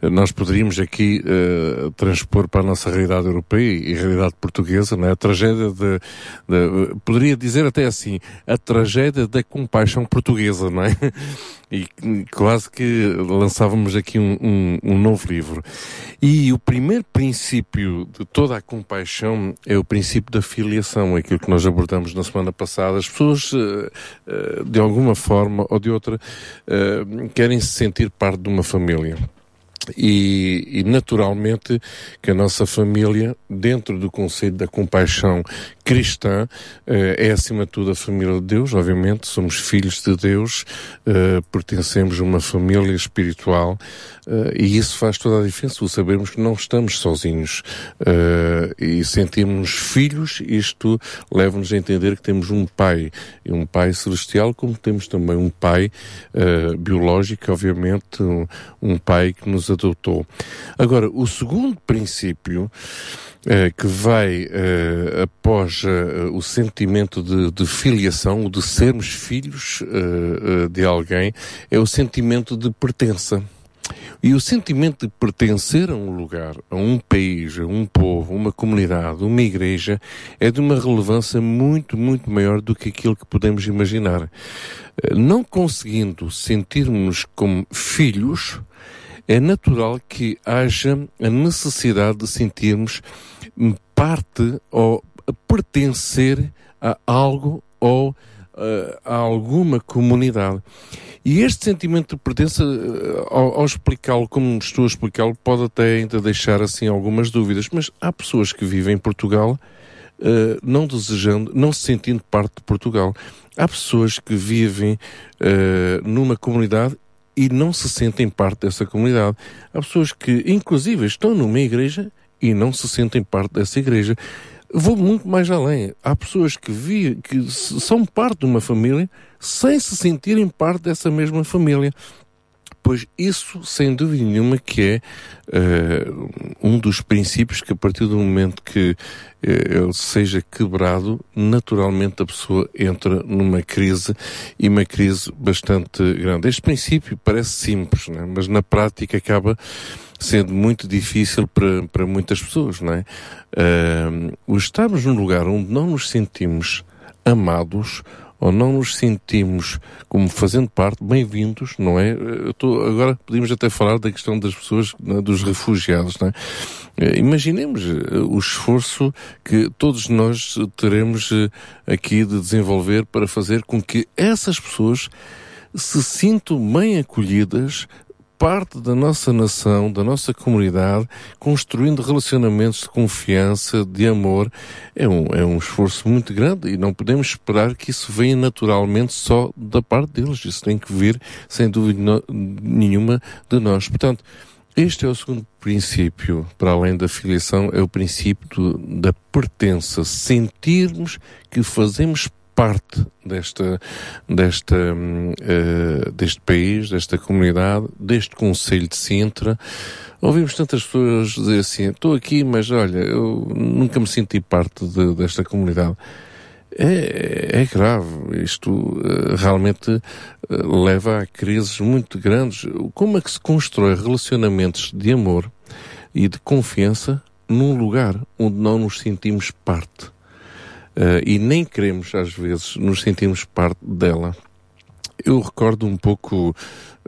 nós 0.02 0.32
poderíamos 0.32 0.80
aqui 0.80 1.22
uh, 1.26 1.92
transpor 1.92 2.48
para 2.48 2.62
a 2.62 2.64
nossa 2.64 2.90
realidade 2.90 3.28
europeia 3.28 3.72
e 3.72 3.94
realidade 3.94 4.34
portuguesa, 4.40 4.96
não 4.96 5.08
é? 5.08 5.12
A 5.12 5.16
tragédia 5.16 5.70
de, 5.70 6.00
de, 6.48 6.96
poderia 7.10 7.36
dizer 7.36 7.66
até 7.66 7.86
assim, 7.86 8.20
a 8.46 8.56
tragédia 8.56 9.28
da 9.28 9.42
compaixão 9.42 10.06
portuguesa, 10.06 10.70
não 10.70 10.84
é? 10.84 10.96
E 11.72 11.88
quase 12.32 12.68
que 12.68 13.06
lançávamos 13.30 13.96
aqui 13.96 14.18
um, 14.18 14.36
um, 14.42 14.80
um 14.84 14.98
novo 14.98 15.28
livro. 15.28 15.64
E 16.20 16.52
o 16.52 16.58
primeiro 16.58 17.04
princípio 17.14 18.10
de 18.18 18.26
toda 18.26 18.58
a 18.58 18.62
compaixão 18.62 19.54
é 19.68 19.78
o 19.78 19.84
princípio 19.84 20.32
da 20.32 20.42
filiação, 20.42 21.16
aquilo 21.16 21.40
que 21.40 21.48
nós 21.48 21.68
abordamos 21.68 22.12
na 22.16 22.24
semana 22.24 22.52
passada. 22.52 22.98
As 22.98 23.08
pessoas, 23.08 23.54
uh, 23.54 23.88
uh, 24.26 24.66
de 24.66 24.80
alguma 24.80 25.14
forma 25.14 25.64
ou 25.70 25.80
de 25.80 25.92
outra, 25.92 26.16
uh, 26.16 27.30
querem 27.36 27.60
se 27.60 27.68
sentir 27.68 28.10
parte 28.10 28.40
de 28.40 28.50
uma 28.50 28.64
família. 28.64 29.16
E, 29.98 30.80
e, 30.80 30.84
naturalmente 30.84 31.80
que 32.22 32.32
a 32.32 32.34
nossa 32.34 32.66
família, 32.66 33.36
dentro 33.50 33.98
do 33.98 34.12
conceito 34.12 34.58
da 34.58 34.68
compaixão 34.68 35.44
cristã, 35.90 36.48
eh, 36.86 37.16
é 37.18 37.32
acima 37.32 37.66
de 37.66 37.72
tudo 37.72 37.90
a 37.90 37.96
família 37.96 38.36
de 38.36 38.42
Deus, 38.42 38.76
obviamente, 38.76 39.26
somos 39.26 39.56
filhos 39.56 40.04
de 40.04 40.16
Deus, 40.16 40.64
eh, 41.04 41.42
pertencemos 41.52 42.22
a 42.22 42.24
uma 42.24 42.40
família 42.40 42.94
espiritual 42.94 43.76
eh, 44.28 44.54
e 44.60 44.78
isso 44.78 44.96
faz 45.00 45.18
toda 45.18 45.42
a 45.42 45.44
diferença, 45.44 45.84
o 45.84 45.90
sabermos 45.90 46.30
que 46.30 46.40
não 46.40 46.54
estamos 46.54 47.00
sozinhos 47.00 47.64
e 48.78 49.04
sentirmos 49.04 49.72
filhos, 49.72 50.42
isto 50.46 51.00
leva-nos 51.32 51.74
a 51.74 51.78
entender 51.78 52.16
que 52.16 52.22
temos 52.22 52.52
um 52.52 52.68
pai, 52.68 53.12
e 53.44 53.52
um 53.52 53.66
pai 53.66 53.92
celestial, 53.94 54.54
como 54.54 54.78
temos 54.78 55.08
também 55.08 55.36
um 55.36 55.50
pai 55.50 55.92
biológico, 56.80 57.52
obviamente, 57.52 58.22
um, 58.82 58.98
pai 58.98 59.34
que 59.34 59.50
nos 59.50 59.70
adotou. 59.72 60.26
Agora, 60.78 61.10
o 61.10 61.26
segundo 61.26 61.78
princípio 61.86 62.72
que 63.78 63.88
vai 63.88 64.44
uh, 64.44 65.24
após 65.24 65.84
uh, 65.84 66.36
o 66.36 66.42
sentimento 66.42 67.24
de, 67.24 67.52
de, 67.52 67.66
filiação, 67.66 68.50
de 68.50 68.62
sermos 68.62 69.08
filhos 69.08 69.82
de 70.70 70.84
alguém, 70.84 71.34
é 71.72 71.80
o 71.80 71.86
sentimento 71.86 72.58
de 72.58 72.70
pertença. 72.72 73.42
E 74.22 74.34
o 74.34 74.40
sentimento 74.42 75.08
de 75.08 75.14
pertencer 75.18 75.90
a 75.90 75.96
um 75.96 76.12
lugar, 76.12 76.56
a 76.70 76.76
um 76.76 77.00
país, 77.00 77.58
a 77.58 77.66
um 77.66 77.86
povo, 77.86 78.36
uma 78.36 78.52
comunidade, 78.52 79.24
uma 79.24 79.42
igreja, 79.42 80.00
é 80.40 80.52
de 80.52 80.60
uma 80.60 80.76
relevância 80.76 81.40
muito, 81.40 81.98
muito 81.98 82.30
maior 82.30 82.60
do 82.60 82.76
que 82.76 82.90
aquilo 82.90 83.16
que 83.16 83.26
podemos 83.26 83.66
imaginar. 83.66 84.30
Não 85.16 85.44
conseguindo 85.44 86.30
sentirmos 86.30 87.26
como 87.34 87.66
filhos, 87.72 88.60
é 89.30 89.40
natural 89.40 90.02
que 90.10 90.40
haja 90.44 91.08
a 91.22 91.30
necessidade 91.30 92.18
de 92.18 92.28
sentirmos 92.28 93.00
parte 93.94 94.60
ou 94.72 95.04
pertencer 95.48 96.52
a 96.82 96.98
algo 97.06 97.64
ou 97.80 98.10
uh, 98.10 98.16
a 99.06 99.14
alguma 99.14 99.80
comunidade. 99.80 100.64
E 101.24 101.42
este 101.42 101.66
sentimento 101.66 102.16
de 102.16 102.22
pertença, 102.24 102.64
uh, 102.64 103.28
ao, 103.30 103.60
ao 103.60 103.66
explicá-lo 103.66 104.28
como 104.28 104.58
estou 104.58 104.84
a 104.84 104.88
explicá-lo, 104.88 105.36
pode 105.44 105.62
até 105.62 105.98
ainda 105.98 106.20
deixar 106.20 106.60
assim 106.64 106.88
algumas 106.88 107.30
dúvidas, 107.30 107.68
mas 107.72 107.92
há 108.02 108.12
pessoas 108.12 108.52
que 108.52 108.66
vivem 108.66 108.96
em 108.96 108.98
Portugal 108.98 109.60
uh, 110.18 110.60
não 110.64 110.88
desejando, 110.88 111.52
não 111.54 111.72
se 111.72 111.82
sentindo 111.82 112.24
parte 112.32 112.56
de 112.56 112.64
Portugal. 112.64 113.14
Há 113.56 113.68
pessoas 113.68 114.18
que 114.18 114.34
vivem 114.34 114.98
numa 116.06 116.38
comunidade 116.38 116.96
e 117.40 117.48
não 117.48 117.72
se 117.72 117.88
sentem 117.88 118.28
parte 118.28 118.68
dessa 118.68 118.86
comunidade. 118.86 119.38
Há 119.74 119.80
pessoas 119.80 120.12
que, 120.12 120.44
inclusive, 120.46 121.06
estão 121.06 121.34
numa 121.34 121.62
igreja 121.62 122.12
e 122.42 122.54
não 122.54 122.74
se 122.74 122.86
sentem 122.90 123.24
parte 123.24 123.54
dessa 123.54 123.80
igreja. 123.80 124.14
Vou 124.74 124.98
muito 124.98 125.26
mais 125.26 125.50
além. 125.50 125.94
Há 126.04 126.14
pessoas 126.18 126.58
que, 126.58 126.70
vi, 126.70 127.16
que 127.24 127.50
são 127.50 128.06
parte 128.06 128.40
de 128.40 128.46
uma 128.46 128.60
família 128.60 129.10
sem 129.40 129.80
se 129.80 129.96
sentirem 129.96 130.50
parte 130.50 130.82
dessa 130.82 131.10
mesma 131.10 131.46
família. 131.46 131.94
Pois 132.82 133.06
isso, 133.18 133.64
sem 133.64 133.94
dúvida 133.96 134.24
nenhuma, 134.24 134.58
que 134.58 134.82
é 134.82 135.02
uh, 135.58 136.30
um 136.62 136.80
dos 136.80 137.02
princípios 137.02 137.62
que 137.62 137.74
a 137.74 137.76
partir 137.76 138.06
do 138.06 138.18
momento 138.18 138.64
que 138.64 138.92
uh, 138.92 138.96
ele 139.42 139.94
seja 139.94 140.42
quebrado, 140.42 141.20
naturalmente 141.36 142.24
a 142.24 142.26
pessoa 142.26 142.70
entra 142.78 143.22
numa 143.24 143.62
crise 143.62 144.16
e 144.58 144.68
uma 144.70 144.86
crise 144.86 145.32
bastante 145.38 146.14
grande. 146.14 146.48
Este 146.48 146.62
princípio 146.62 147.18
parece 147.18 147.52
simples, 147.52 148.08
né? 148.08 148.26
mas 148.26 148.48
na 148.48 148.64
prática 148.64 149.18
acaba 149.18 149.58
sendo 150.20 150.54
muito 150.54 150.88
difícil 150.88 151.48
para, 151.48 151.88
para 151.88 152.06
muitas 152.06 152.42
pessoas, 152.42 152.82
não 152.82 152.94
é? 152.94 153.06
Uh, 154.50 154.58
estarmos 154.58 155.06
num 155.06 155.16
lugar 155.16 155.48
onde 155.48 155.72
não 155.72 155.88
nos 155.88 156.10
sentimos 156.10 156.84
amados 157.24 158.04
ou 158.40 158.52
não 158.52 158.74
nos 158.74 158.96
sentimos 158.96 159.80
como 160.08 160.30
fazendo 160.30 160.70
parte, 160.70 161.04
bem-vindos, 161.04 161.76
não 161.78 162.00
é? 162.00 162.16
Tô, 162.58 162.82
agora 162.82 163.20
podemos 163.26 163.52
até 163.52 163.70
falar 163.70 164.00
da 164.00 164.12
questão 164.12 164.40
das 164.40 164.56
pessoas, 164.56 164.96
né, 165.00 165.22
dos 165.22 165.44
refugiados, 165.44 166.18
não 166.20 166.30
é? 166.30 166.34
Eh, 166.98 167.20
Imaginemos 167.20 167.84
eh, 167.84 168.18
o 168.20 168.38
esforço 168.38 169.14
que 169.44 169.70
todos 169.78 170.10
nós 170.10 170.58
teremos 170.76 171.32
eh, 171.32 171.50
aqui 171.94 172.26
de 172.26 172.40
desenvolver 172.40 173.06
para 173.06 173.28
fazer 173.28 173.64
com 173.64 173.82
que 173.82 174.08
essas 174.18 174.60
pessoas 174.60 175.10
se 175.74 176.04
sintam 176.04 176.60
bem 176.74 176.98
acolhidas, 176.98 177.88
parte 178.40 178.80
da 178.80 178.96
nossa 178.96 179.34
nação, 179.34 179.92
da 179.92 180.02
nossa 180.02 180.34
comunidade, 180.34 181.08
construindo 181.38 182.02
relacionamentos 182.02 182.80
de 182.80 182.90
confiança, 182.90 183.86
de 183.86 184.08
amor. 184.08 184.50
É 184.96 185.08
um, 185.08 185.26
é 185.34 185.44
um 185.46 185.58
esforço 185.58 186.08
muito 186.08 186.34
grande 186.34 186.70
e 186.70 186.78
não 186.78 186.94
podemos 186.94 187.28
esperar 187.28 187.76
que 187.76 187.92
isso 187.92 188.12
venha 188.14 188.38
naturalmente 188.38 189.12
só 189.12 189.52
da 189.58 189.82
parte 189.82 190.14
deles. 190.14 190.44
Isso 190.46 190.64
tem 190.64 190.78
que 190.78 190.92
vir, 190.92 191.22
sem 191.50 191.70
dúvida 191.70 192.24
nenhuma, 192.30 193.22
de 193.50 193.60
nós. 193.60 193.90
Portanto, 193.90 194.24
este 194.74 195.06
é 195.06 195.10
o 195.10 195.16
segundo 195.16 195.46
princípio, 195.60 196.48
para 196.58 196.72
além 196.72 196.96
da 196.96 197.10
filiação, 197.10 197.70
é 197.74 197.82
o 197.82 197.88
princípio 197.90 198.48
do- 198.56 198.78
da 199.02 199.12
pertença. 199.30 200.06
Sentirmos 200.06 201.20
que 201.52 201.62
fazemos 201.62 202.30
parte 202.60 203.06
desta, 203.26 203.80
desta, 204.28 204.76
hum, 204.76 205.32
eh, 205.40 206.12
deste 206.14 206.42
país, 206.42 206.90
desta 206.90 207.18
comunidade, 207.18 207.88
deste 207.98 208.36
Conselho 208.36 208.86
de 208.86 208.98
Sintra. 208.98 209.58
Ouvimos 210.20 210.54
tantas 210.56 210.84
pessoas 210.84 211.30
dizer 211.30 211.60
assim, 211.60 211.84
estou 211.90 212.14
aqui, 212.14 212.44
mas 212.44 212.70
olha, 212.70 212.98
eu 212.98 213.50
nunca 213.56 213.98
me 213.98 214.08
senti 214.08 214.42
parte 214.42 214.86
de- 214.86 215.16
desta 215.16 215.42
comunidade. 215.42 215.96
É, 216.78 217.62
é 217.62 217.66
grave. 217.66 218.44
Isto 218.44 219.02
eh, 219.06 219.36
realmente 219.38 219.92
eh, 219.92 220.02
leva 220.50 221.20
a 221.20 221.26
crises 221.26 221.80
muito 221.80 222.20
grandes. 222.20 222.68
Como 222.94 223.18
é 223.18 223.22
que 223.22 223.32
se 223.32 223.40
constrói 223.40 223.96
relacionamentos 223.96 224.92
de 224.94 225.14
amor 225.14 225.50
e 226.14 226.28
de 226.28 226.38
confiança 226.40 227.24
num 227.48 227.78
lugar 227.78 228.20
onde 228.38 228.58
não 228.58 228.78
nos 228.80 229.00
sentimos 229.00 229.50
parte? 229.50 230.12
Eh, 231.00 231.22
e 231.26 231.40
nem 231.40 231.64
queremos, 231.64 232.14
às 232.14 232.34
vezes, 232.34 232.76
nos 232.76 233.02
sentirmos 233.02 233.46
parte 233.46 233.80
dela. 233.82 234.36
Eu 235.26 235.40
recordo 235.40 235.88
um 235.88 235.96
pouco, 235.96 236.54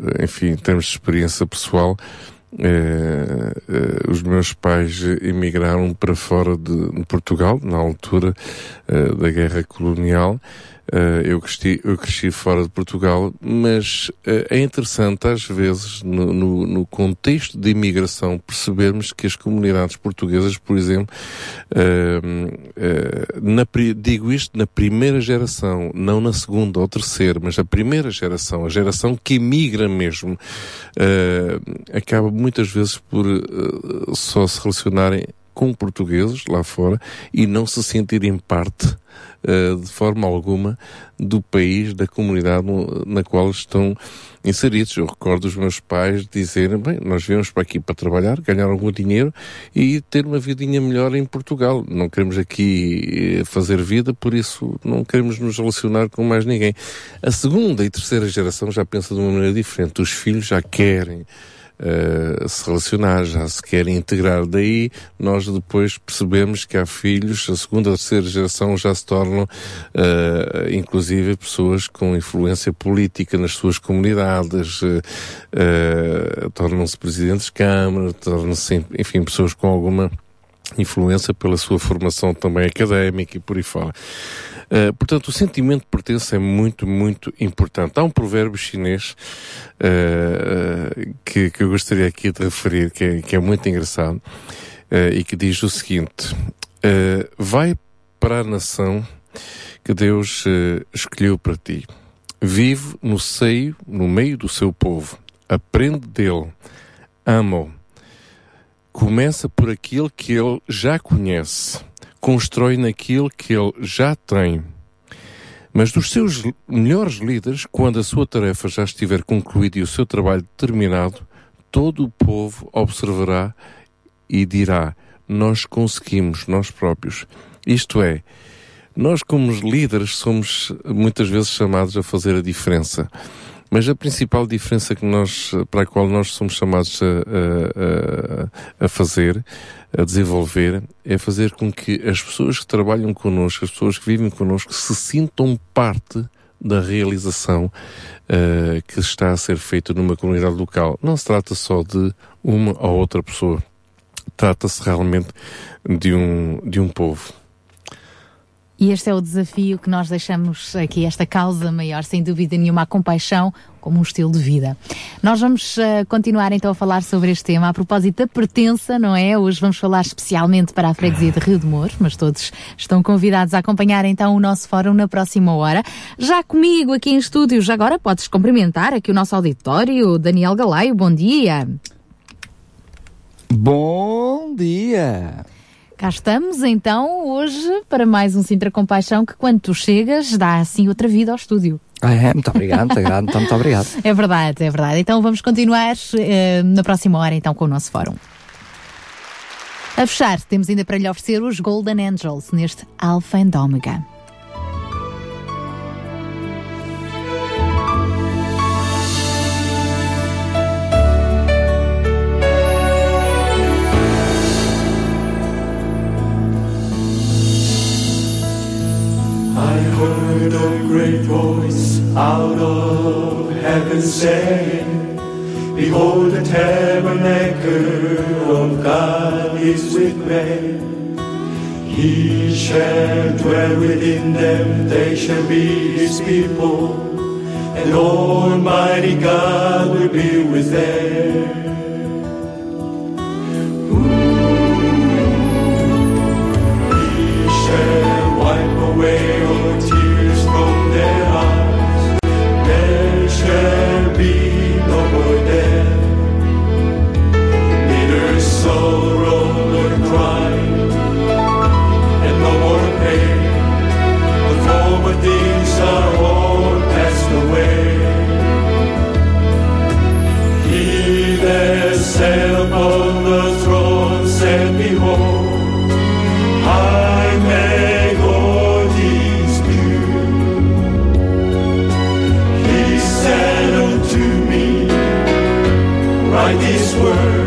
eh, 0.02 0.24
enfim, 0.24 0.48
em 0.48 0.56
termos 0.56 0.86
de 0.86 0.92
experiência 0.92 1.46
pessoal, 1.46 1.98
eh, 2.58 3.54
os 4.10 4.24
meus 4.24 4.54
pais 4.54 5.04
emigraram 5.22 5.94
para 5.94 6.16
fora 6.16 6.56
de, 6.56 6.92
de 6.92 7.06
Portugal, 7.06 7.60
na 7.62 7.78
altura 7.78 8.34
da 9.18 9.30
guerra 9.30 9.64
colonial. 9.64 10.40
Eh, 10.92 11.22
eu, 11.26 11.40
cresci, 11.40 11.80
eu 11.86 11.98
cresci 11.98 12.32
fora 12.32 12.64
de 12.64 12.70
Portugal, 12.70 13.34
mas 13.40 14.12
eh, 14.26 14.46
é 14.50 14.60
interessante, 14.60 15.26
às 15.26 15.44
vezes, 15.46 16.04
no, 16.04 16.34
no, 16.34 16.68
no 16.68 16.86
contexto 16.86 17.58
de 17.58 17.70
imigração, 17.70 18.38
percebermos 18.38 19.14
que 19.14 19.26
as 19.26 19.38
comunidades 19.38 19.96
portuguesas, 19.96 20.58
por 20.58 20.78
exemplo, 20.78 21.16
eh, 21.74 22.20
na, 23.42 23.66
digo 23.96 24.34
isto 24.34 24.58
na 24.58 24.68
primeira 24.68 25.22
geração, 25.22 25.92
não 25.94 26.20
na 26.20 26.34
segunda 26.34 26.80
ou 26.82 26.88
terceira, 26.90 27.40
mas 27.42 27.58
a 27.58 27.64
primeira 27.64 28.12
geração, 28.12 28.66
a 28.66 28.70
geração 28.70 29.18
que 29.22 29.36
imigra 29.36 29.88
mesmo, 29.88 30.38
acaba 31.94 32.30
muitas 32.30 32.70
vezes 32.70 32.98
por 32.98 33.26
só 34.14 34.46
se 34.46 34.60
relacionarem 34.60 35.26
com 35.54 35.74
portugueses 35.74 36.44
lá 36.48 36.64
fora 36.64 37.00
e 37.34 37.46
não 37.46 37.66
se 37.66 37.84
sentirem 37.84 38.38
parte 38.38 38.96
de 39.44 39.92
forma 39.92 40.28
alguma 40.28 40.78
do 41.20 41.42
país, 41.42 41.94
da 41.94 42.08
comunidade 42.08 42.68
na 43.06 43.24
qual 43.24 43.50
estão 43.50 43.96
inseridos. 44.44 44.96
Eu 44.98 45.06
recordo 45.06 45.46
os 45.46 45.56
meus 45.56 45.80
pais 45.80 46.28
dizerem, 46.28 46.78
bem, 46.78 47.00
nós 47.04 47.24
viemos 47.24 47.52
para 47.52 47.64
aqui 47.64 47.80
para 47.80 47.96
trabalhar, 47.96 48.42
ganhar 48.42 48.66
algum 48.66 48.92
dinheiro 48.92 49.34
e 49.76 50.02
ter 50.02 50.26
uma 50.26 50.40
vidinha 50.40 50.82
melhor 50.82 51.16
em 51.16 51.26
Portugal. 51.26 51.86
Não 51.88 52.10
queremos 52.10 52.38
aqui 52.38 53.40
eh, 53.40 53.46
fazer 53.46 53.82
vida, 53.82 54.14
por 54.14 54.34
isso 54.34 54.80
não 54.84 55.04
queremos 55.06 55.40
nos 55.40 55.58
relacionar 55.58 56.10
com 56.10 56.24
mais 56.24 56.46
ninguém. 56.46 56.74
A 57.22 57.32
segunda 57.32 57.86
e 57.86 57.90
terceira 57.90 58.28
geração 58.28 58.72
já 58.72 58.86
pensa 58.86 59.14
de 59.14 59.22
uma 59.22 59.32
maneira 59.32 59.54
diferente. 59.54 60.02
Os 60.02 60.12
filhos 60.12 60.46
já 60.46 60.62
querem 60.62 61.26
eh, 61.84 62.48
se 62.48 62.68
relacionar, 62.68 63.24
já 63.24 63.48
se 63.48 63.62
querem 63.62 63.96
integrar. 63.96 64.46
Daí 64.46 64.92
nós 65.18 65.48
depois 65.48 65.98
percebemos 65.98 66.64
que 66.64 66.78
há 66.78 66.86
filhos, 66.86 67.50
a 67.50 67.56
segunda 67.56 67.90
e 67.90 67.94
terceira 67.94 68.28
geração 68.28 68.78
já 68.78 68.94
se 68.94 69.04
tornam, 69.04 69.48
eh, 69.94 70.70
inclusive, 70.74 71.36
pessoas 71.36 71.88
com 71.88 72.16
influência 72.16 72.72
política 72.72 73.36
nas 73.36 73.54
suas 73.54 73.80
comunidades, 73.80 74.82
eh, 75.52 76.50
tornam-se 76.54 76.96
presidentes 76.98 77.48
de 77.48 77.54
Câmara, 77.54 78.14
tornam-se, 78.14 78.86
enfim, 78.98 79.24
pessoas 79.24 79.56
com 79.56 79.68
alguma 79.68 80.12
influência 80.78 81.34
pela 81.34 81.58
sua 81.58 81.80
formação 81.80 82.34
também 82.34 82.66
académica 82.66 83.38
e 83.38 83.40
por 83.40 83.58
aí 83.58 83.64
fora. 83.64 83.94
Uh, 84.72 84.94
portanto, 84.94 85.28
o 85.28 85.32
sentimento 85.34 85.82
de 85.82 85.88
pertença 85.88 86.38
é 86.38 86.40
muito, 86.40 86.88
muito 86.88 87.34
importante. 87.42 88.00
Há 88.00 88.04
um 88.04 88.10
provérbio 88.10 88.58
chinês 88.58 89.18
uh, 89.82 91.14
que, 91.26 91.50
que 91.50 91.64
eu 91.64 91.70
gostaria 91.70 92.08
aqui 92.08 92.32
de 92.32 92.42
referir, 92.42 92.90
que 92.90 93.04
é, 93.04 93.22
que 93.22 93.36
é 93.36 93.40
muito 93.40 93.68
engraçado, 93.68 94.22
uh, 94.90 95.14
e 95.14 95.26
que 95.26 95.36
diz 95.36 95.62
o 95.62 95.70
seguinte: 95.70 96.34
Vai 97.38 97.76
para 98.18 98.40
a 98.40 98.44
nação 98.46 99.06
que 99.84 99.94
Deus 99.94 100.46
escolheu 100.94 101.38
para 101.38 101.58
ti. 101.58 101.86
Vive 102.42 102.96
no 103.02 103.20
seio, 103.20 103.76
no 103.86 104.08
meio 104.08 104.38
do 104.38 104.48
seu 104.48 104.72
povo. 104.72 105.20
Aprende 105.50 106.08
dele. 106.08 106.48
Ama-o. 107.26 107.72
Começa 108.92 109.50
por 109.50 109.70
aquilo 109.70 110.10
que 110.10 110.34
ele 110.34 110.62
já 110.68 110.98
conhece. 110.98 111.80
Constrói 112.22 112.78
naquilo 112.78 113.30
que 113.30 113.52
ele 113.52 113.74
já 113.82 114.16
tem. 114.16 114.64
Mas 115.74 115.92
dos 115.92 116.12
seus 116.12 116.44
melhores 116.68 117.16
líderes, 117.16 117.66
quando 117.66 118.00
a 118.00 118.04
sua 118.04 118.28
tarefa 118.28 118.70
já 118.70 118.84
estiver 118.84 119.24
concluída 119.24 119.80
e 119.80 119.82
o 119.82 119.88
seu 119.88 120.06
trabalho 120.06 120.48
terminado, 120.56 121.28
todo 121.72 122.04
o 122.06 122.10
povo 122.10 122.70
observará 122.72 123.54
e 124.30 124.46
dirá: 124.46 124.96
Nós 125.28 125.66
conseguimos, 125.66 126.46
nós 126.46 126.70
próprios. 126.70 127.26
Isto 127.66 128.02
é, 128.02 128.22
nós, 128.96 129.24
como 129.24 129.52
líderes, 129.52 130.18
somos 130.18 130.72
muitas 130.86 131.30
vezes 131.30 131.50
chamados 131.50 131.96
a 131.96 132.04
fazer 132.04 132.36
a 132.36 132.42
diferença. 132.42 133.10
Mas 133.74 133.88
a 133.88 133.96
principal 133.96 134.46
diferença 134.46 134.94
que 134.94 135.06
nós, 135.06 135.52
para 135.72 135.84
a 135.84 135.86
qual 135.86 136.06
nós 136.08 136.34
somos 136.34 136.54
chamados 136.56 137.00
a, 137.02 137.06
a- 138.82 138.86
a- 138.86 138.88
fazer, 138.90 139.44
a 139.98 140.04
desenvolver, 140.04 140.84
é 141.06 141.18
fazer 141.18 141.52
com 141.52 141.72
que 141.72 141.94
as 142.08 142.22
pessoas 142.22 142.60
que 142.60 142.68
trabalham 142.68 143.14
connosco, 143.14 143.64
as 143.64 143.72
pessoas 143.72 143.98
que 143.98 144.06
vivem 144.06 144.30
connosco, 144.30 144.74
se 144.74 144.94
sintam 144.94 145.58
parte 145.74 146.22
da 146.60 146.82
realização 146.82 147.72
eh, 148.28 148.82
que 148.86 149.00
está 149.00 149.32
a 149.32 149.38
ser 149.38 149.58
feita 149.58 149.94
numa 149.94 150.18
comunidade 150.18 150.54
local. 150.54 151.00
Não 151.02 151.16
se 151.16 151.24
trata 151.26 151.56
só 151.56 151.82
de 151.82 152.14
uma 152.44 152.76
ou 152.78 152.98
outra 153.00 153.24
pessoa. 153.24 153.64
Trata-se 154.36 154.84
realmente 154.84 155.30
de 155.88 156.14
um, 156.14 156.60
de 156.70 156.80
um 156.80 156.90
povo. 156.90 157.34
E 158.82 158.92
este 158.92 159.12
é 159.12 159.14
o 159.14 159.22
desafio 159.22 159.78
que 159.78 159.88
nós 159.88 160.10
deixamos 160.10 160.76
aqui, 160.76 161.06
esta 161.06 161.24
causa 161.24 161.72
maior, 161.72 162.04
sem 162.04 162.24
dúvida 162.24 162.58
nenhuma, 162.58 162.82
a 162.82 162.86
compaixão 162.88 163.54
como 163.80 164.00
um 164.00 164.02
estilo 164.02 164.32
de 164.32 164.40
vida. 164.40 164.76
Nós 165.22 165.40
vamos 165.40 165.78
eh, 165.78 166.04
continuar 166.06 166.52
então 166.52 166.72
a 166.72 166.74
falar 166.74 167.04
sobre 167.04 167.30
este 167.30 167.44
tema 167.44 167.70
a 167.70 167.74
propósito 167.76 168.24
da 168.24 168.28
pertença, 168.28 168.98
não 168.98 169.16
é? 169.16 169.38
Hoje 169.38 169.62
vamos 169.62 169.78
falar 169.78 170.02
especialmente 170.02 170.74
para 170.74 170.90
a 170.90 170.96
freguesia 170.96 171.32
de 171.32 171.40
Rio 171.40 171.60
de 171.60 171.68
Mouros, 171.68 171.96
mas 172.00 172.16
todos 172.16 172.52
estão 172.76 173.04
convidados 173.04 173.54
a 173.54 173.60
acompanhar 173.60 174.04
então 174.04 174.36
o 174.36 174.40
nosso 174.40 174.68
fórum 174.68 174.96
na 174.96 175.08
próxima 175.08 175.54
hora. 175.54 175.84
Já 176.18 176.42
comigo 176.42 176.92
aqui 176.92 177.12
em 177.12 177.18
estúdio, 177.18 177.62
já 177.62 177.76
agora 177.76 178.00
podes 178.00 178.28
cumprimentar 178.28 178.96
aqui 178.96 179.12
o 179.12 179.14
nosso 179.14 179.36
auditório, 179.36 180.18
Daniel 180.18 180.56
Galaio, 180.56 180.96
bom 180.96 181.14
dia. 181.14 181.68
Bom 183.48 184.56
dia! 184.56 185.46
Cá 186.02 186.10
estamos 186.10 186.64
então 186.64 187.28
hoje 187.28 187.84
para 187.88 188.08
mais 188.08 188.36
um 188.36 188.42
Sintra 188.42 188.72
Compaixão 188.72 189.24
que 189.24 189.36
quando 189.36 189.60
tu 189.60 189.72
chegas 189.72 190.36
dá 190.36 190.56
assim 190.56 190.88
outra 190.88 191.08
vida 191.08 191.32
ao 191.32 191.36
estúdio. 191.36 191.80
Ah, 192.02 192.12
é, 192.12 192.34
muito 192.34 192.50
obrigado, 192.50 192.80
muito 192.80 192.94
obrigado, 192.94 193.30
então, 193.30 193.40
muito 193.40 193.54
obrigado. 193.54 193.88
É 194.04 194.12
verdade, 194.12 194.64
é 194.64 194.72
verdade. 194.72 195.00
Então 195.00 195.22
vamos 195.22 195.42
continuar 195.42 195.94
eh, 196.18 196.64
na 196.64 196.82
próxima 196.82 197.20
hora 197.20 197.36
então 197.36 197.54
com 197.54 197.66
o 197.66 197.68
nosso 197.68 197.92
fórum. 197.92 198.16
A 199.96 200.08
fechar, 200.08 200.42
temos 200.42 200.68
ainda 200.72 200.84
para 200.84 200.98
lhe 200.98 201.08
oferecer 201.08 201.40
os 201.44 201.60
Golden 201.60 202.08
Angels 202.08 202.52
neste 202.52 202.84
Alpha 202.98 203.38
and 203.38 203.52
Omega. 203.56 204.04
heard 220.02 220.54
a 220.54 220.88
great 220.88 221.22
voice 221.22 222.02
out 222.16 222.58
of 222.58 223.52
heaven 223.52 224.02
saying, 224.02 225.16
Behold, 225.76 226.32
the 226.32 226.44
tabernacle 226.44 228.18
of 228.58 228.84
God 228.84 229.62
is 229.62 229.94
with 229.94 230.18
men. 230.18 231.18
He 231.88 232.56
shall 232.56 233.38
dwell 233.38 233.80
within 233.80 234.34
them, 234.34 234.90
they 234.90 235.16
shall 235.16 235.48
be 235.48 235.94
his 235.94 236.20
people, 236.22 237.20
and 237.78 237.94
Almighty 237.94 239.16
God 239.20 239.92
will 239.92 240.10
be 240.10 240.44
with 240.44 240.72
them. 240.72 241.71
this 286.92 287.02
world. 287.02 287.41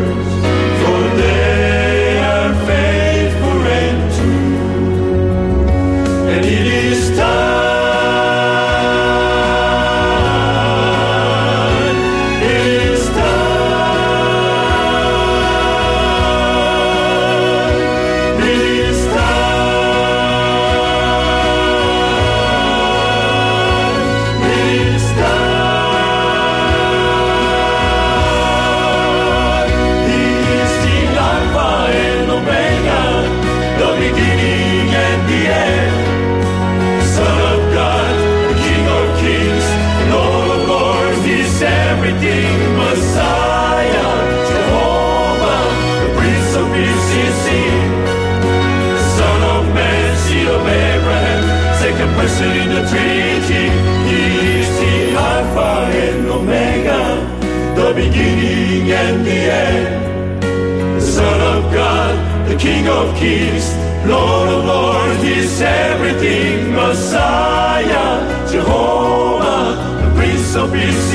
King 62.85 62.93
of 62.93 63.15
kings, 63.17 63.75
Lord 64.05 64.49
of 64.49 64.63
lords, 64.63 65.23
He's 65.23 65.59
everything, 65.59 66.71
Messiah, 66.71 68.47
Jehovah, 68.47 70.03
the 70.03 70.13
Prince 70.15 70.55
of 70.55 70.71
Peace 70.71 71.09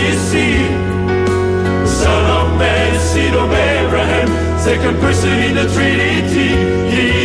Son 1.86 2.24
of 2.38 2.58
Man, 2.58 2.98
Seed 2.98 3.34
of 3.34 3.52
Abraham, 3.52 4.26
second 4.58 4.98
person 4.98 5.30
in 5.30 5.54
the 5.54 5.72
Trinity, 5.72 6.56
He 6.90 7.19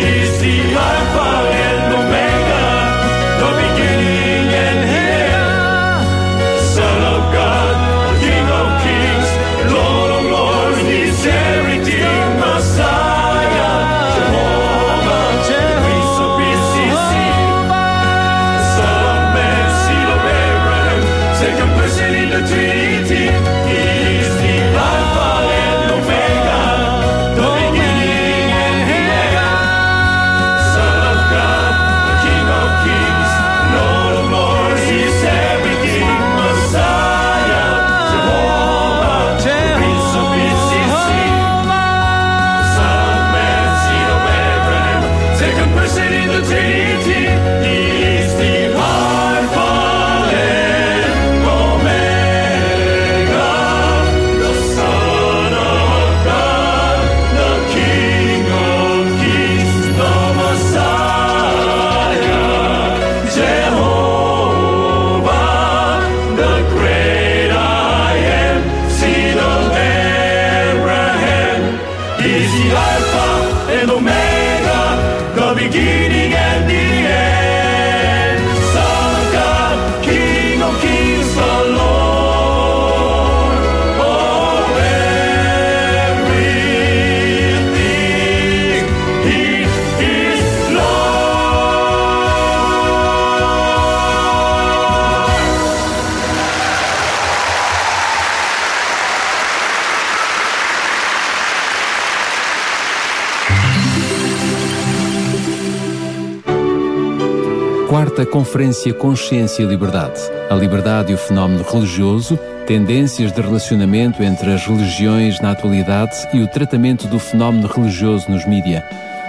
Conferência 108.36 108.94
Consciência 108.94 109.64
e 109.64 109.66
Liberdade. 109.66 110.20
A 110.50 110.56
liberdade 110.56 111.10
e 111.10 111.16
o 111.16 111.18
fenómeno 111.18 111.64
religioso, 111.64 112.38
tendências 112.68 113.32
de 113.32 113.40
relacionamento 113.40 114.22
entre 114.22 114.52
as 114.52 114.68
religiões 114.68 115.40
na 115.40 115.52
atualidade 115.52 116.28
e 116.34 116.42
o 116.42 116.48
tratamento 116.50 117.08
do 117.08 117.18
fenómeno 117.18 117.66
religioso 117.66 118.30
nos 118.30 118.46
mídia. 118.46 118.84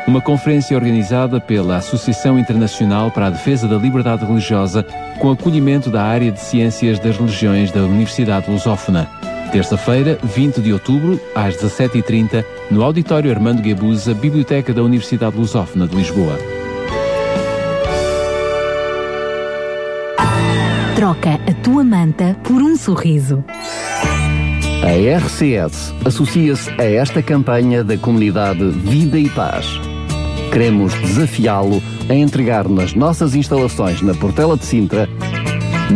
Uma 0.08 0.20
conferência 0.20 0.76
organizada 0.76 1.40
pela 1.40 1.76
Associação 1.76 2.36
Internacional 2.36 3.12
para 3.12 3.28
a 3.28 3.30
Defesa 3.30 3.68
da 3.68 3.76
Liberdade 3.76 4.26
Religiosa, 4.26 4.84
com 5.20 5.30
acolhimento 5.30 5.88
da 5.88 6.02
área 6.02 6.32
de 6.32 6.40
Ciências 6.40 6.98
das 6.98 7.16
Religiões 7.16 7.70
da 7.70 7.82
Universidade 7.82 8.50
Lusófona. 8.50 9.08
Terça-feira, 9.52 10.18
20 10.24 10.60
de 10.60 10.72
outubro, 10.72 11.20
às 11.32 11.54
17h30, 11.54 12.44
no 12.72 12.82
Auditório 12.82 13.30
Armando 13.30 13.62
Guebusa, 13.62 14.12
Biblioteca 14.14 14.74
da 14.74 14.82
Universidade 14.82 15.36
Lusófona 15.36 15.86
de 15.86 15.94
Lisboa. 15.94 16.55
Troca 20.96 21.34
a 21.34 21.52
tua 21.62 21.84
manta 21.84 22.34
por 22.42 22.62
um 22.62 22.74
sorriso. 22.74 23.44
A 24.82 25.18
RCS 25.18 25.92
associa-se 26.06 26.70
a 26.80 26.84
esta 26.84 27.22
campanha 27.22 27.84
da 27.84 27.98
comunidade 27.98 28.66
Vida 28.70 29.18
e 29.18 29.28
Paz. 29.28 29.66
Queremos 30.50 30.94
desafiá-lo 30.94 31.82
a 32.08 32.14
entregar 32.14 32.66
nas 32.66 32.94
nossas 32.94 33.34
instalações 33.34 34.00
na 34.00 34.14
Portela 34.14 34.56
de 34.56 34.64
Sintra 34.64 35.06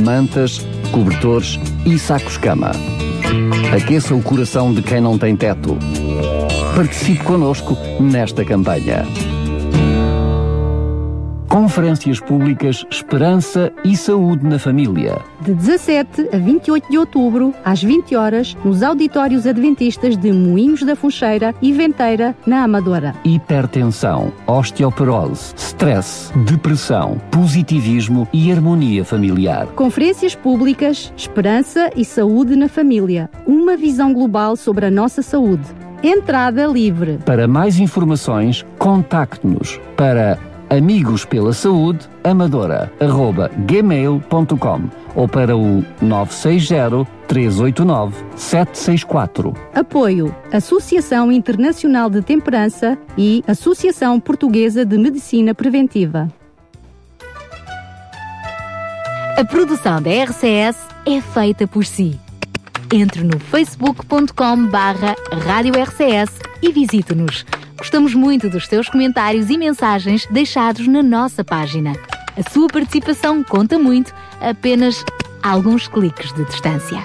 mantas, 0.05 0.59
cobertores 0.93 1.59
e 1.87 1.99
sacos-cama. 1.99 2.73
Aqueça 3.75 4.15
o 4.15 4.23
coração 4.23 4.71
de 4.71 4.83
quem 4.83 5.01
não 5.01 5.17
tem 5.17 5.35
teto. 5.35 5.79
Participe 6.77 7.25
conosco 7.25 7.75
nesta 7.99 8.45
campanha. 8.45 9.07
Conferências 11.51 12.21
Públicas 12.21 12.87
Esperança 12.89 13.73
e 13.83 13.97
Saúde 13.97 14.47
na 14.47 14.57
Família. 14.57 15.19
De 15.41 15.53
17 15.53 16.29
a 16.33 16.39
28 16.39 16.89
de 16.89 16.97
outubro, 16.97 17.53
às 17.65 17.83
20 17.83 18.15
horas, 18.15 18.57
nos 18.65 18.85
auditórios 18.85 19.49
adventistas 19.49 20.17
de 20.17 20.31
Moinhos 20.31 20.85
da 20.85 20.95
Funcheira 20.95 21.53
e 21.61 21.73
Venteira, 21.73 22.37
na 22.47 22.63
Amadora. 22.63 23.17
Hipertensão, 23.25 24.33
osteoporose, 24.47 25.53
stress, 25.57 26.33
depressão, 26.47 27.21
positivismo 27.33 28.29
e 28.33 28.53
harmonia 28.53 29.05
familiar. 29.05 29.67
Conferências 29.75 30.37
Públicas 30.37 31.13
Esperança 31.17 31.91
e 31.97 32.05
Saúde 32.05 32.55
na 32.55 32.69
Família. 32.69 33.29
Uma 33.45 33.77
visão 33.77 34.15
global 34.15 34.55
sobre 34.55 34.87
a 34.87 34.91
nossa 34.91 35.21
saúde. 35.21 35.67
Entrada 36.01 36.65
livre. 36.69 37.19
Para 37.27 37.49
mais 37.49 37.81
informações, 37.81 38.65
contacte-nos 38.79 39.81
para 39.97 40.39
Amigos 40.71 41.25
pela 41.25 41.53
Saúde, 41.53 42.09
amadora, 42.23 42.93
arroba 43.01 43.51
gmail.com 43.67 44.89
ou 45.17 45.27
para 45.27 45.57
o 45.57 45.85
960 46.01 47.05
389 47.27 48.25
764. 48.37 49.53
Apoio 49.75 50.33
Associação 50.53 51.33
Internacional 51.33 52.09
de 52.09 52.23
Temperança 52.23 52.97
e 53.19 53.43
Associação 53.49 54.21
Portuguesa 54.21 54.85
de 54.85 54.97
Medicina 54.97 55.53
Preventiva. 55.57 56.29
A 59.37 59.45
produção 59.45 60.01
da 60.01 60.11
RCS 60.11 60.79
é 61.05 61.21
feita 61.21 61.67
por 61.67 61.85
si. 61.85 62.17
Entre 62.93 63.25
no 63.25 63.41
facebook.com 63.41 64.67
barra 64.69 65.17
Rádio 65.45 65.75
RCS 65.83 66.39
e 66.63 66.71
visite-nos. 66.71 67.45
Gostamos 67.81 68.15
muito 68.15 68.51
dos 68.51 68.69
teus 68.69 68.91
comentários 68.91 69.49
e 69.49 69.57
mensagens 69.57 70.27
deixados 70.27 70.87
na 70.87 71.03
nossa 71.03 71.43
página. 71.43 71.95
A 72.37 72.51
sua 72.51 72.69
participação 72.69 73.43
conta 73.43 73.79
muito, 73.79 74.15
apenas 74.39 75.03
alguns 75.43 75.89
cliques 75.89 76.31
de 76.35 76.45
distância. 76.45 76.99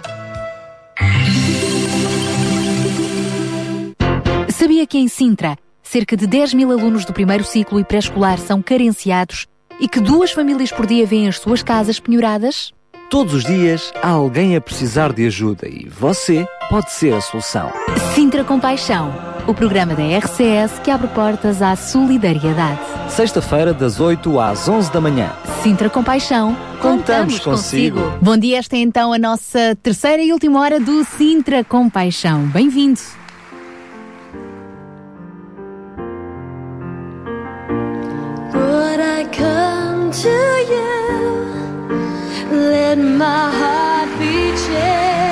Sabia 4.50 4.86
que 4.86 4.98
em 4.98 5.08
Sintra, 5.08 5.58
cerca 5.82 6.18
de 6.18 6.28
10 6.28 6.54
mil 6.54 6.70
alunos 6.70 7.06
do 7.06 7.14
primeiro 7.14 7.46
ciclo 7.46 7.80
e 7.80 7.86
pré-escolar 7.86 8.38
são 8.38 8.62
carenciados 8.62 9.48
e 9.80 9.88
que 9.88 10.02
duas 10.02 10.34
famílias 10.34 10.74
por 10.74 10.86
dia 10.86 11.06
vêm 11.06 11.30
as 11.30 11.40
suas 11.40 11.64
casas 11.64 12.02
penhoradas? 12.02 12.75
Todos 13.10 13.34
os 13.36 13.44
dias 13.44 13.94
há 14.02 14.10
alguém 14.10 14.56
a 14.56 14.62
precisar 14.62 15.14
de 15.14 15.28
ajuda 15.28 15.68
e 15.68 15.88
você 15.88 16.48
pode 16.70 16.92
ser 16.92 17.14
a 17.14 17.22
solução. 17.22 17.72
Sintra 18.16 18.44
Compaixão, 18.44 19.14
o 19.48 19.54
programa 19.54 19.94
da 19.94 20.04
RCS 20.18 20.80
que 20.84 20.90
abre 20.90 21.08
portas 21.10 21.62
à 21.62 21.76
solidariedade. 21.76 22.80
Sexta-feira, 23.08 23.74
das 23.74 24.00
8 24.00 24.40
às 24.40 24.68
11 24.68 24.92
da 24.92 25.00
manhã. 25.00 25.32
Sintra 25.62 25.90
Compaixão, 25.90 26.58
Contamos 26.82 27.40
consigo. 27.40 28.00
Bom 28.22 28.38
dia, 28.38 28.58
esta 28.58 28.76
é 28.76 28.80
então 28.80 29.14
a 29.14 29.20
nossa 29.20 29.78
terceira 29.82 30.24
e 30.24 30.34
última 30.34 30.60
hora 30.60 30.80
do 30.80 31.04
Sintra 31.04 31.64
Compaixão. 31.64 32.48
Bem-vindo. 32.48 33.00
Would 38.54 39.02
I 39.02 39.26
come 39.32 40.12
to 40.12 40.30
you? 40.74 41.05
My 42.96 43.52
heart 43.52 44.10
be 44.20 44.52
changed, 44.66 45.25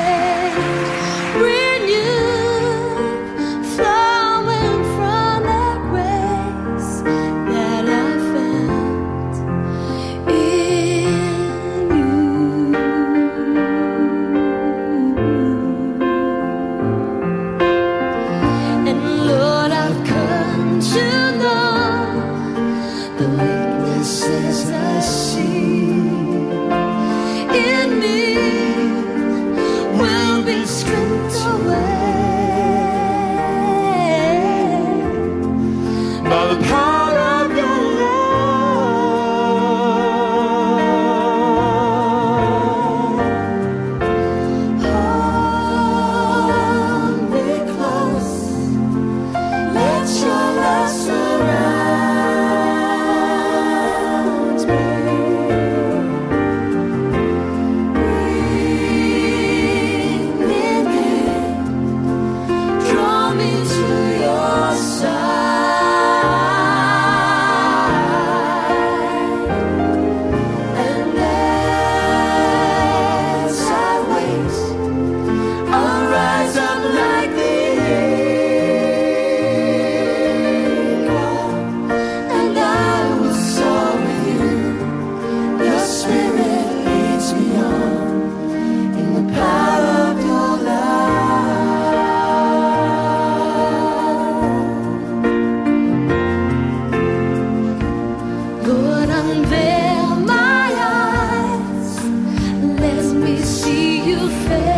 see 104.30 104.68
you 104.68 104.73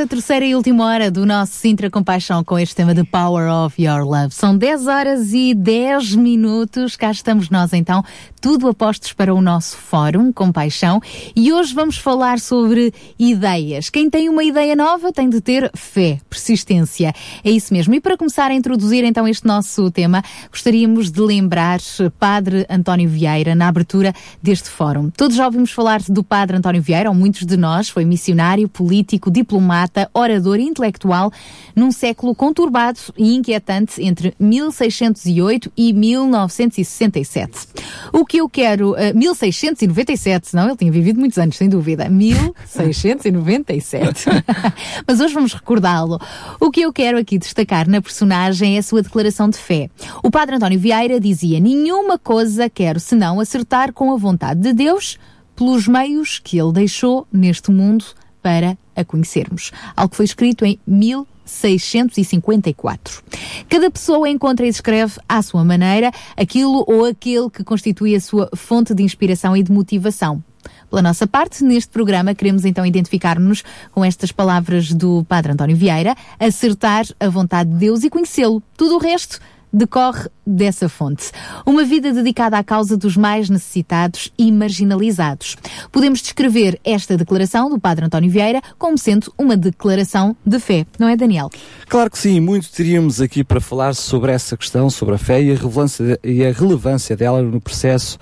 esta 0.00 0.16
terceira 0.16 0.46
e 0.46 0.54
última 0.54 0.86
hora 0.86 1.10
do 1.10 1.26
nosso 1.26 1.52
Sintra 1.52 1.90
Compaixão 1.90 2.42
com 2.42 2.58
este 2.58 2.74
tema 2.74 2.94
de 2.94 3.04
Power 3.04 3.52
of 3.52 3.82
Your 3.82 4.02
Love. 4.02 4.30
São 4.30 4.56
10 4.56 4.86
horas 4.86 5.34
e 5.34 5.52
10 5.52 6.16
minutos. 6.16 6.96
Cá 6.96 7.10
estamos 7.10 7.50
nós 7.50 7.74
então, 7.74 8.02
tudo 8.40 8.68
apostos 8.68 9.12
para 9.12 9.34
o 9.34 9.40
nosso 9.42 9.76
Fórum 9.76 10.32
Compaixão. 10.32 11.00
E 11.36 11.52
hoje 11.52 11.74
vamos 11.74 11.98
falar 11.98 12.40
sobre 12.40 12.92
ideias. 13.18 13.90
Quem 13.90 14.08
tem 14.08 14.28
uma 14.28 14.42
ideia 14.42 14.74
nova 14.74 15.12
tem 15.12 15.28
de 15.28 15.40
ter 15.40 15.70
fé, 15.74 16.18
persistência. 16.28 17.12
É 17.44 17.50
isso 17.50 17.72
mesmo. 17.72 17.94
E 17.94 18.00
para 18.00 18.16
começar 18.16 18.50
a 18.50 18.54
introduzir 18.54 19.04
então 19.04 19.28
este 19.28 19.46
nosso 19.46 19.90
tema, 19.90 20.22
gostaríamos 20.50 21.10
de 21.10 21.20
lembrar 21.20 21.80
Padre 22.18 22.66
António 22.70 23.08
Vieira 23.08 23.54
na 23.54 23.68
abertura 23.68 24.14
deste 24.42 24.70
fórum. 24.70 25.10
Todos 25.10 25.36
já 25.36 25.44
ouvimos 25.44 25.70
falar 25.70 26.00
do 26.08 26.24
Padre 26.24 26.56
António 26.56 26.80
Vieira, 26.80 27.10
ou 27.10 27.14
muitos 27.14 27.44
de 27.44 27.56
nós, 27.56 27.88
foi 27.88 28.04
missionário, 28.04 28.68
político, 28.68 29.30
diplomata, 29.30 30.08
orador 30.14 30.58
e 30.58 30.64
intelectual 30.64 31.30
num 31.76 31.92
século 31.92 32.34
conturbado 32.34 32.98
e 33.18 33.34
inquietante 33.34 34.02
entre 34.02 34.34
1608 34.38 35.70
e 35.76 35.92
1967. 35.92 37.68
O 38.12 38.24
que 38.30 38.36
eu 38.36 38.48
quero, 38.48 38.92
uh, 38.92 39.12
1697, 39.12 40.50
senão 40.50 40.68
ele 40.68 40.76
tinha 40.76 40.92
vivido 40.92 41.18
muitos 41.18 41.36
anos, 41.36 41.56
sem 41.56 41.68
dúvida. 41.68 42.08
1697. 42.08 44.26
Mas 45.04 45.18
hoje 45.18 45.34
vamos 45.34 45.52
recordá-lo. 45.52 46.16
O 46.60 46.70
que 46.70 46.82
eu 46.82 46.92
quero 46.92 47.18
aqui 47.18 47.38
destacar 47.38 47.88
na 47.88 48.00
personagem 48.00 48.76
é 48.76 48.78
a 48.78 48.84
sua 48.84 49.02
declaração 49.02 49.50
de 49.50 49.58
fé. 49.58 49.90
O 50.22 50.30
Padre 50.30 50.54
António 50.54 50.78
Vieira 50.78 51.18
dizia: 51.18 51.58
Nenhuma 51.58 52.20
coisa 52.20 52.70
quero 52.70 53.00
senão 53.00 53.40
acertar 53.40 53.92
com 53.92 54.12
a 54.12 54.16
vontade 54.16 54.60
de 54.60 54.72
Deus 54.72 55.18
pelos 55.56 55.88
meios 55.88 56.38
que 56.38 56.56
ele 56.56 56.72
deixou 56.72 57.26
neste 57.32 57.72
mundo 57.72 58.04
para 58.40 58.78
a 58.96 59.04
conhecermos. 59.04 59.70
Algo 59.96 60.10
que 60.10 60.16
foi 60.16 60.24
escrito 60.24 60.64
em 60.64 60.78
1654. 60.86 63.22
Cada 63.68 63.90
pessoa 63.90 64.28
encontra 64.28 64.66
e 64.66 64.70
descreve 64.70 65.18
à 65.28 65.42
sua 65.42 65.64
maneira 65.64 66.12
aquilo 66.36 66.84
ou 66.86 67.04
aquele 67.04 67.50
que 67.50 67.64
constitui 67.64 68.14
a 68.14 68.20
sua 68.20 68.48
fonte 68.54 68.94
de 68.94 69.02
inspiração 69.02 69.56
e 69.56 69.62
de 69.62 69.72
motivação. 69.72 70.42
Pela 70.90 71.02
nossa 71.02 71.26
parte, 71.26 71.62
neste 71.62 71.90
programa, 71.90 72.34
queremos 72.34 72.64
então 72.64 72.84
identificar-nos 72.84 73.62
com 73.92 74.04
estas 74.04 74.32
palavras 74.32 74.92
do 74.92 75.24
Padre 75.24 75.52
António 75.52 75.76
Vieira, 75.76 76.16
acertar 76.38 77.04
a 77.18 77.28
vontade 77.28 77.70
de 77.70 77.76
Deus 77.76 78.02
e 78.02 78.10
conhecê-lo. 78.10 78.62
Tudo 78.76 78.96
o 78.96 78.98
resto 78.98 79.38
decorre 79.72 80.28
dessa 80.46 80.88
fonte. 80.88 81.30
Uma 81.64 81.84
vida 81.84 82.12
dedicada 82.12 82.58
à 82.58 82.64
causa 82.64 82.96
dos 82.96 83.16
mais 83.16 83.48
necessitados 83.48 84.32
e 84.36 84.50
marginalizados. 84.50 85.56
Podemos 85.92 86.20
descrever 86.20 86.80
esta 86.84 87.16
declaração 87.16 87.70
do 87.70 87.78
Padre 87.78 88.06
António 88.06 88.30
Vieira 88.30 88.60
como 88.78 88.98
sendo 88.98 89.32
uma 89.38 89.56
declaração 89.56 90.36
de 90.44 90.58
fé, 90.58 90.86
não 90.98 91.08
é, 91.08 91.16
Daniel? 91.16 91.50
Claro 91.88 92.10
que 92.10 92.18
sim, 92.18 92.40
muito 92.40 92.70
teríamos 92.72 93.20
aqui 93.20 93.44
para 93.44 93.60
falar 93.60 93.94
sobre 93.94 94.32
essa 94.32 94.56
questão, 94.56 94.90
sobre 94.90 95.14
a 95.14 95.18
fé 95.18 95.42
e 95.42 95.52
a, 95.52 95.54
relevância, 95.54 96.18
e 96.24 96.44
a 96.44 96.52
relevância 96.52 97.16
dela 97.16 97.42
no 97.42 97.60
processo 97.60 98.18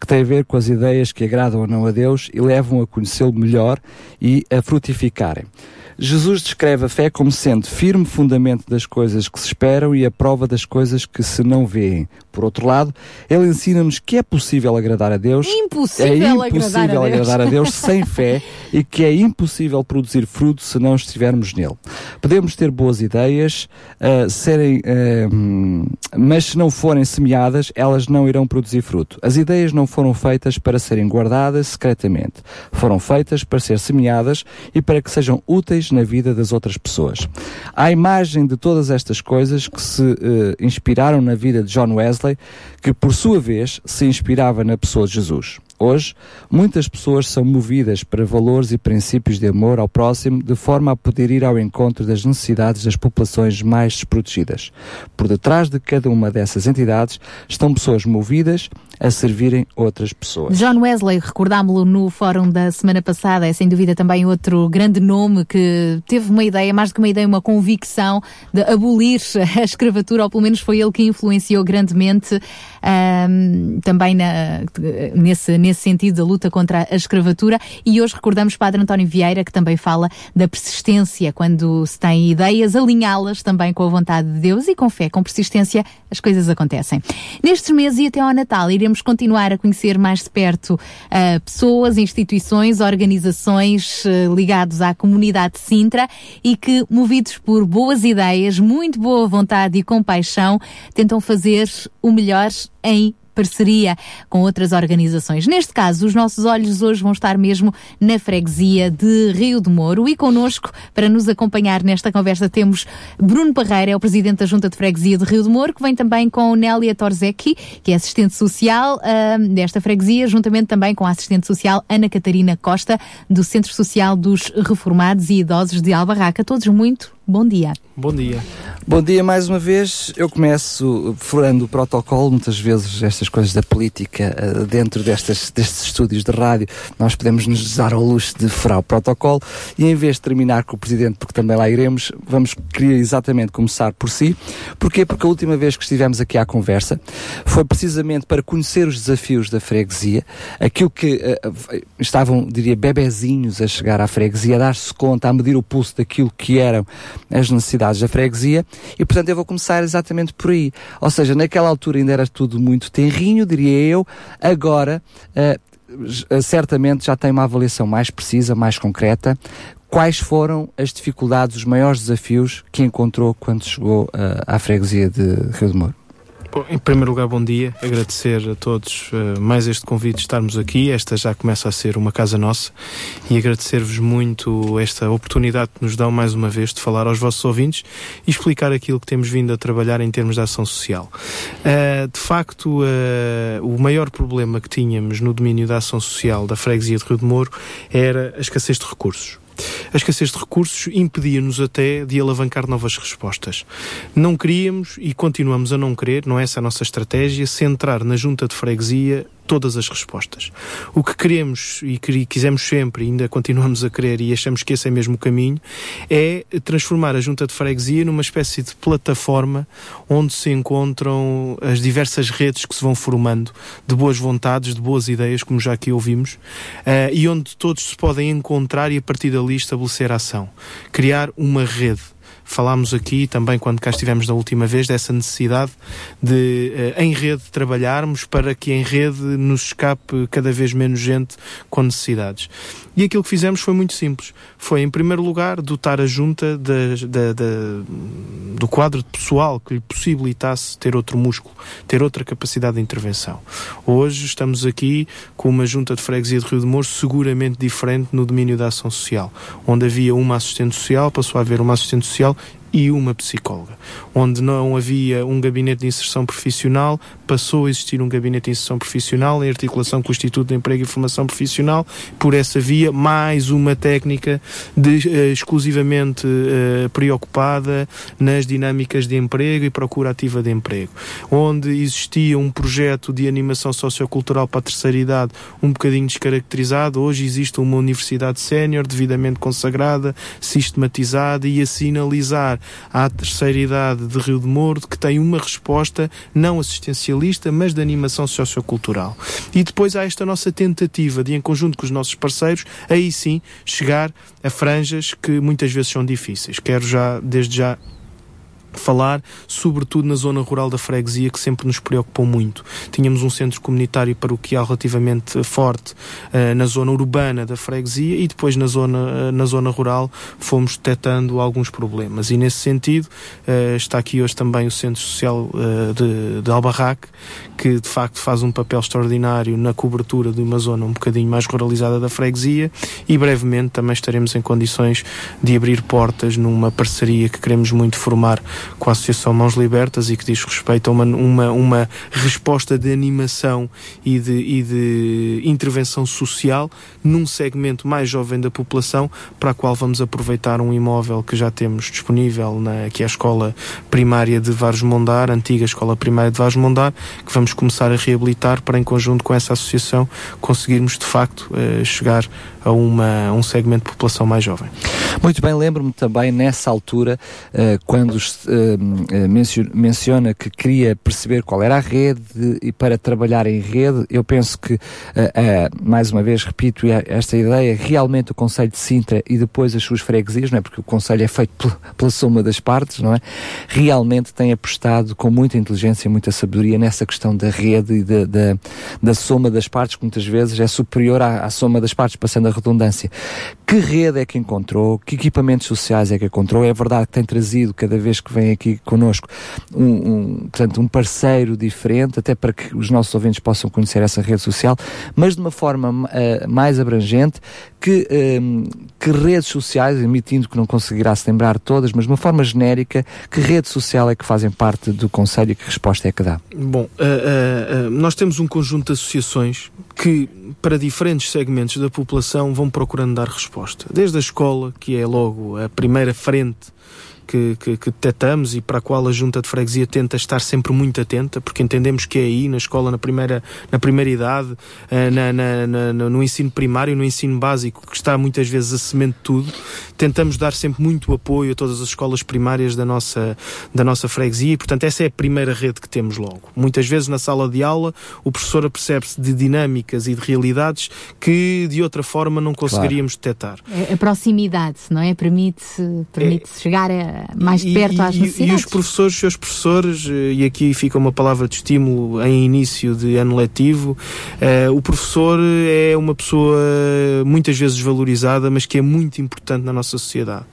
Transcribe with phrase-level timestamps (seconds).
[0.00, 2.80] que tem a ver com as ideias que agradam ou não a Deus e levam
[2.80, 3.78] a conhecê-lo melhor
[4.20, 5.46] e a frutificarem.
[5.98, 10.10] Jesus descreve a fé como sendo firme fundamento das coisas que se esperam e a
[10.10, 12.08] prova das coisas que se não veem.
[12.32, 12.94] Por outro lado,
[13.28, 15.46] ele ensina-nos que é possível agradar a Deus.
[15.46, 17.28] Impossível, é impossível agradar, a Deus.
[17.28, 18.42] agradar a Deus sem fé
[18.72, 21.76] e que é impossível produzir fruto se não estivermos nele.
[22.20, 23.68] Podemos ter boas ideias,
[24.00, 29.18] uh, serem, uh, mas se não forem semeadas, elas não irão produzir fruto.
[29.20, 32.42] As ideias não foram feitas para serem guardadas secretamente.
[32.72, 34.44] Foram feitas para ser semeadas
[34.74, 37.28] e para que sejam úteis na vida das outras pessoas.
[37.74, 40.16] À imagem de todas estas coisas que se uh,
[40.60, 42.36] inspiraram na vida de John Wesley, honestly.
[42.82, 45.60] Que por sua vez se inspirava na pessoa de Jesus.
[45.82, 46.14] Hoje,
[46.48, 50.96] muitas pessoas são movidas para valores e princípios de amor ao próximo de forma a
[50.96, 54.70] poder ir ao encontro das necessidades das populações mais desprotegidas.
[55.16, 57.18] Por detrás de cada uma dessas entidades
[57.48, 60.56] estão pessoas movidas a servirem outras pessoas.
[60.56, 65.44] John Wesley, recordámo-lo no fórum da semana passada, é sem dúvida também outro grande nome
[65.44, 68.22] que teve uma ideia, mais do que uma ideia, uma convicção
[68.54, 69.20] de abolir
[69.58, 72.40] a escravatura, ou pelo menos foi ele que influenciou grandemente
[72.82, 74.60] um, também na,
[75.14, 77.58] nesse, nesse sentido da luta contra a escravatura.
[77.84, 82.74] E hoje recordamos Padre António Vieira, que também fala da persistência, quando se tem ideias,
[82.74, 87.02] alinhá-las também com a vontade de Deus e com fé, com persistência, as coisas acontecem.
[87.42, 91.98] Nestes meses e até ao Natal, iremos continuar a conhecer mais de perto uh, pessoas,
[91.98, 96.08] instituições, organizações uh, ligados à comunidade de Sintra
[96.42, 100.58] e que, movidos por boas ideias, muito boa vontade e compaixão,
[100.94, 101.68] tentam fazer
[102.00, 102.50] o melhor
[102.82, 103.96] em parceria
[104.28, 105.46] com outras organizações.
[105.46, 110.08] Neste caso, os nossos olhos hoje vão estar mesmo na freguesia de Rio de Moro
[110.08, 112.86] e connosco, para nos acompanhar nesta conversa, temos
[113.18, 115.94] Bruno Parreira, é o presidente da Junta de Freguesia de Rio de Moro, que vem
[115.94, 121.10] também com Nélia Torzecki, que é assistente social uh, desta freguesia, juntamente também com a
[121.10, 122.98] assistente social Ana Catarina Costa,
[123.28, 126.44] do Centro Social dos Reformados e Idosos de Albarraca.
[126.44, 127.72] Todos muito bom dia.
[127.96, 128.42] Bom dia.
[128.86, 130.12] Bom dia mais uma vez.
[130.16, 135.84] Eu começo furando o protocolo, muitas vezes estas coisas da política uh, dentro destas, destes
[135.84, 136.66] estúdios de rádio,
[136.98, 139.40] nós podemos nos dar ao luxo de furar o protocolo
[139.78, 143.52] e em vez de terminar com o Presidente, porque também lá iremos, vamos querer exatamente
[143.52, 144.36] começar por si.
[144.78, 145.06] Porquê?
[145.06, 147.00] Porque a última vez que estivemos aqui à conversa
[147.44, 150.24] foi precisamente para conhecer os desafios da freguesia,
[150.58, 155.56] aquilo que uh, estavam, diria, bebezinhos a chegar à freguesia, a dar-se conta, a medir
[155.56, 156.84] o pulso daquilo que eram
[157.30, 158.64] as necessidades da freguesia
[158.98, 160.72] e, portanto, eu vou começar exatamente por aí.
[161.00, 164.06] Ou seja, naquela altura ainda era tudo muito tenrinho, diria eu,
[164.40, 165.02] agora.
[165.30, 165.72] Uh,
[166.42, 169.38] certamente já tem uma avaliação mais precisa, mais concreta.
[169.88, 175.34] Quais foram as dificuldades, os maiores desafios que encontrou quando chegou uh, à freguesia de
[175.52, 176.01] Rio de Moro?
[176.52, 177.74] Bom, em primeiro lugar, bom dia.
[177.80, 180.90] Agradecer a todos uh, mais este convite de estarmos aqui.
[180.90, 182.70] Esta já começa a ser uma casa nossa
[183.30, 187.42] e agradecer-vos muito esta oportunidade que nos dão mais uma vez de falar aos vossos
[187.46, 187.84] ouvintes
[188.26, 191.10] e explicar aquilo que temos vindo a trabalhar em termos de ação social.
[191.60, 196.54] Uh, de facto, uh, o maior problema que tínhamos no domínio da ação social da
[196.54, 197.50] freguesia de Rio de Moro
[197.90, 199.41] era a escassez de recursos.
[199.92, 203.64] A escassez de recursos impedia-nos até de alavancar novas respostas.
[204.14, 208.16] Não queríamos e continuamos a não querer, não é essa a nossa estratégia, centrar na
[208.16, 210.50] junta de freguesia todas as respostas.
[210.94, 214.90] O que queremos e quisemos sempre, ainda continuamos a querer e achamos que esse é
[214.90, 215.60] mesmo o caminho,
[216.08, 219.66] é transformar a junta de freguesia numa espécie de plataforma
[220.08, 223.52] onde se encontram as diversas redes que se vão formando
[223.86, 226.38] de boas vontades, de boas ideias, como já aqui ouvimos,
[226.86, 230.48] eh, e onde todos se podem encontrar e a partir dali estabelecer ação.
[230.90, 232.00] Criar uma rede.
[232.44, 235.72] Falámos aqui também, quando cá estivemos da última vez, dessa necessidade
[236.22, 241.36] de, eh, em rede, trabalharmos para que em rede nos escape cada vez menos gente
[241.70, 242.50] com necessidades.
[242.96, 244.34] E aquilo que fizemos foi muito simples.
[244.58, 246.72] Foi, em primeiro lugar, dotar a junta da-
[247.08, 247.82] da- da-
[248.58, 251.54] do quadro de pessoal que lhe possibilitasse ter outro músculo,
[251.88, 253.40] ter outra capacidade de intervenção.
[253.86, 258.26] Hoje estamos aqui com uma junta de freguesia de Rio de Mouros seguramente diferente no
[258.26, 259.32] domínio da ação social.
[259.66, 262.36] Onde havia uma assistente social, passou a haver uma assistente social
[262.72, 263.78] e uma psicóloga.
[264.14, 268.78] Onde não havia um gabinete de inserção profissional, passou a existir um gabinete de inserção
[268.78, 271.86] profissional em articulação com o Instituto de Emprego e Formação Profissional.
[272.18, 274.40] Por essa via, mais uma técnica
[274.76, 277.88] de, eh, exclusivamente eh, preocupada
[278.18, 280.92] nas dinâmicas de emprego e procura ativa de emprego.
[281.30, 285.32] Onde existia um projeto de animação sociocultural para a terceira idade
[285.62, 292.58] um bocadinho descaracterizado, hoje existe uma universidade sénior devidamente consagrada, sistematizada e a sinalizar
[292.92, 297.80] à terceira idade de Rio de Moro que tem uma resposta não assistencialista, mas de
[297.80, 299.16] animação sociocultural.
[299.54, 303.40] E depois há esta nossa tentativa de, em conjunto com os nossos parceiros, aí sim
[303.64, 304.12] chegar
[304.42, 306.58] a franjas que muitas vezes são difíceis.
[306.58, 307.78] Quero já, desde já,
[308.78, 312.64] falar, sobretudo na zona rural da freguesia, que sempre nos preocupou muito.
[312.90, 315.94] Tínhamos um centro comunitário paroquial relativamente forte
[316.32, 320.76] eh, na zona urbana da freguesia e depois na zona, eh, na zona rural fomos
[320.76, 322.30] detectando alguns problemas.
[322.30, 323.08] E nesse sentido,
[323.46, 325.50] eh, está aqui hoje também o Centro Social
[325.94, 327.08] de, de Albarraque,
[327.56, 331.46] que de facto faz um papel extraordinário na cobertura de uma zona um bocadinho mais
[331.46, 332.70] ruralizada da freguesia
[333.08, 335.04] e brevemente também estaremos em condições
[335.42, 338.42] de abrir portas numa parceria que queremos muito formar
[338.78, 342.92] com a Associação Mãos Libertas e que diz respeito a uma, uma, uma resposta de
[342.92, 343.68] animação
[344.04, 346.70] e de, e de intervenção social
[347.02, 351.50] num segmento mais jovem da população para a qual vamos aproveitar um imóvel que já
[351.50, 353.54] temos disponível, na, que é a Escola
[353.90, 356.92] Primária de Vares Mondar, antiga Escola Primária de Vares Mondar,
[357.24, 360.08] que vamos começar a reabilitar para, em conjunto com essa associação,
[360.40, 362.26] conseguirmos de facto eh, chegar
[362.64, 364.68] a, uma, um segmento de população mais jovem.
[365.22, 367.18] Muito bem, lembro-me também nessa altura,
[367.52, 368.16] eh, quando
[369.74, 374.58] menciona que queria perceber qual era a rede e para trabalhar em rede, eu penso
[374.58, 374.74] que,
[375.14, 379.74] eh, eh, mais uma vez, repito esta ideia, realmente o Conselho de Sintra e depois
[379.74, 380.60] as suas freguesias, não é?
[380.60, 383.18] porque o Conselho é feito pel- pela soma das partes, não é?
[383.68, 388.24] Realmente tem apostado com muita inteligência e muita sabedoria nessa questão da rede e da,
[388.24, 388.58] da,
[389.02, 392.48] da soma das partes, que muitas vezes é superior à, à soma das partes, passando
[392.48, 393.10] a redundância.
[393.66, 394.98] Que rede é que encontrou?
[394.98, 396.64] Que equipamentos sociais é que encontrou?
[396.64, 399.28] É verdade que tem trazido, cada vez que vem aqui connosco,
[399.74, 404.20] um, um, portanto, um parceiro diferente, até para que os nossos ouvintes possam conhecer essa
[404.20, 404.76] rede social,
[405.14, 407.40] mas de uma forma eh, mais abrangente,
[407.80, 408.64] que, ehm,
[408.98, 413.04] que redes sociais, admitindo que não conseguirá se lembrar todas, mas de uma forma genérica,
[413.30, 416.40] que rede social é que fazem parte do Conselho e que resposta é que dá?
[416.54, 420.28] Bom, ah, ah, ah, nós temos um conjunto de associações que,
[420.60, 423.86] para diferentes segmentos da população, vão procurando dar resposta.
[423.92, 426.72] Desde a escola, que é logo a primeira frente
[427.32, 430.70] que, que, que detectamos e para a qual a junta de freguesia tenta estar sempre
[430.72, 434.54] muito atenta, porque entendemos que é aí, na escola, na primeira, na primeira idade,
[434.90, 438.72] eh, na, na- na- no- no ensino primário, no ensino básico, que está muitas vezes
[438.74, 439.52] a semente de tudo.
[439.96, 443.36] Tentamos dar sempre muito apoio a todas as escolas primárias da nossa,
[443.74, 446.42] da nossa freguesia e, portanto, essa é a primeira rede que temos logo.
[446.54, 447.94] Muitas vezes na sala de aula
[448.24, 453.58] o professor apercebe-se de dinâmicas e de realidades que de outra forma não conseguiríamos detectar.
[453.90, 455.14] A- A proximidade, não é?
[455.14, 455.62] Permite,
[456.12, 458.52] permite chegar a- mais perto e, às necessidades.
[458.52, 462.94] E os professores, seus professores, eh, e aqui fica uma palavra de estímulo em início
[462.94, 463.96] de ano letivo,
[464.40, 466.58] eh, o professor é uma pessoa
[467.24, 470.44] muitas vezes valorizada, mas que é muito importante na nossa sociedade.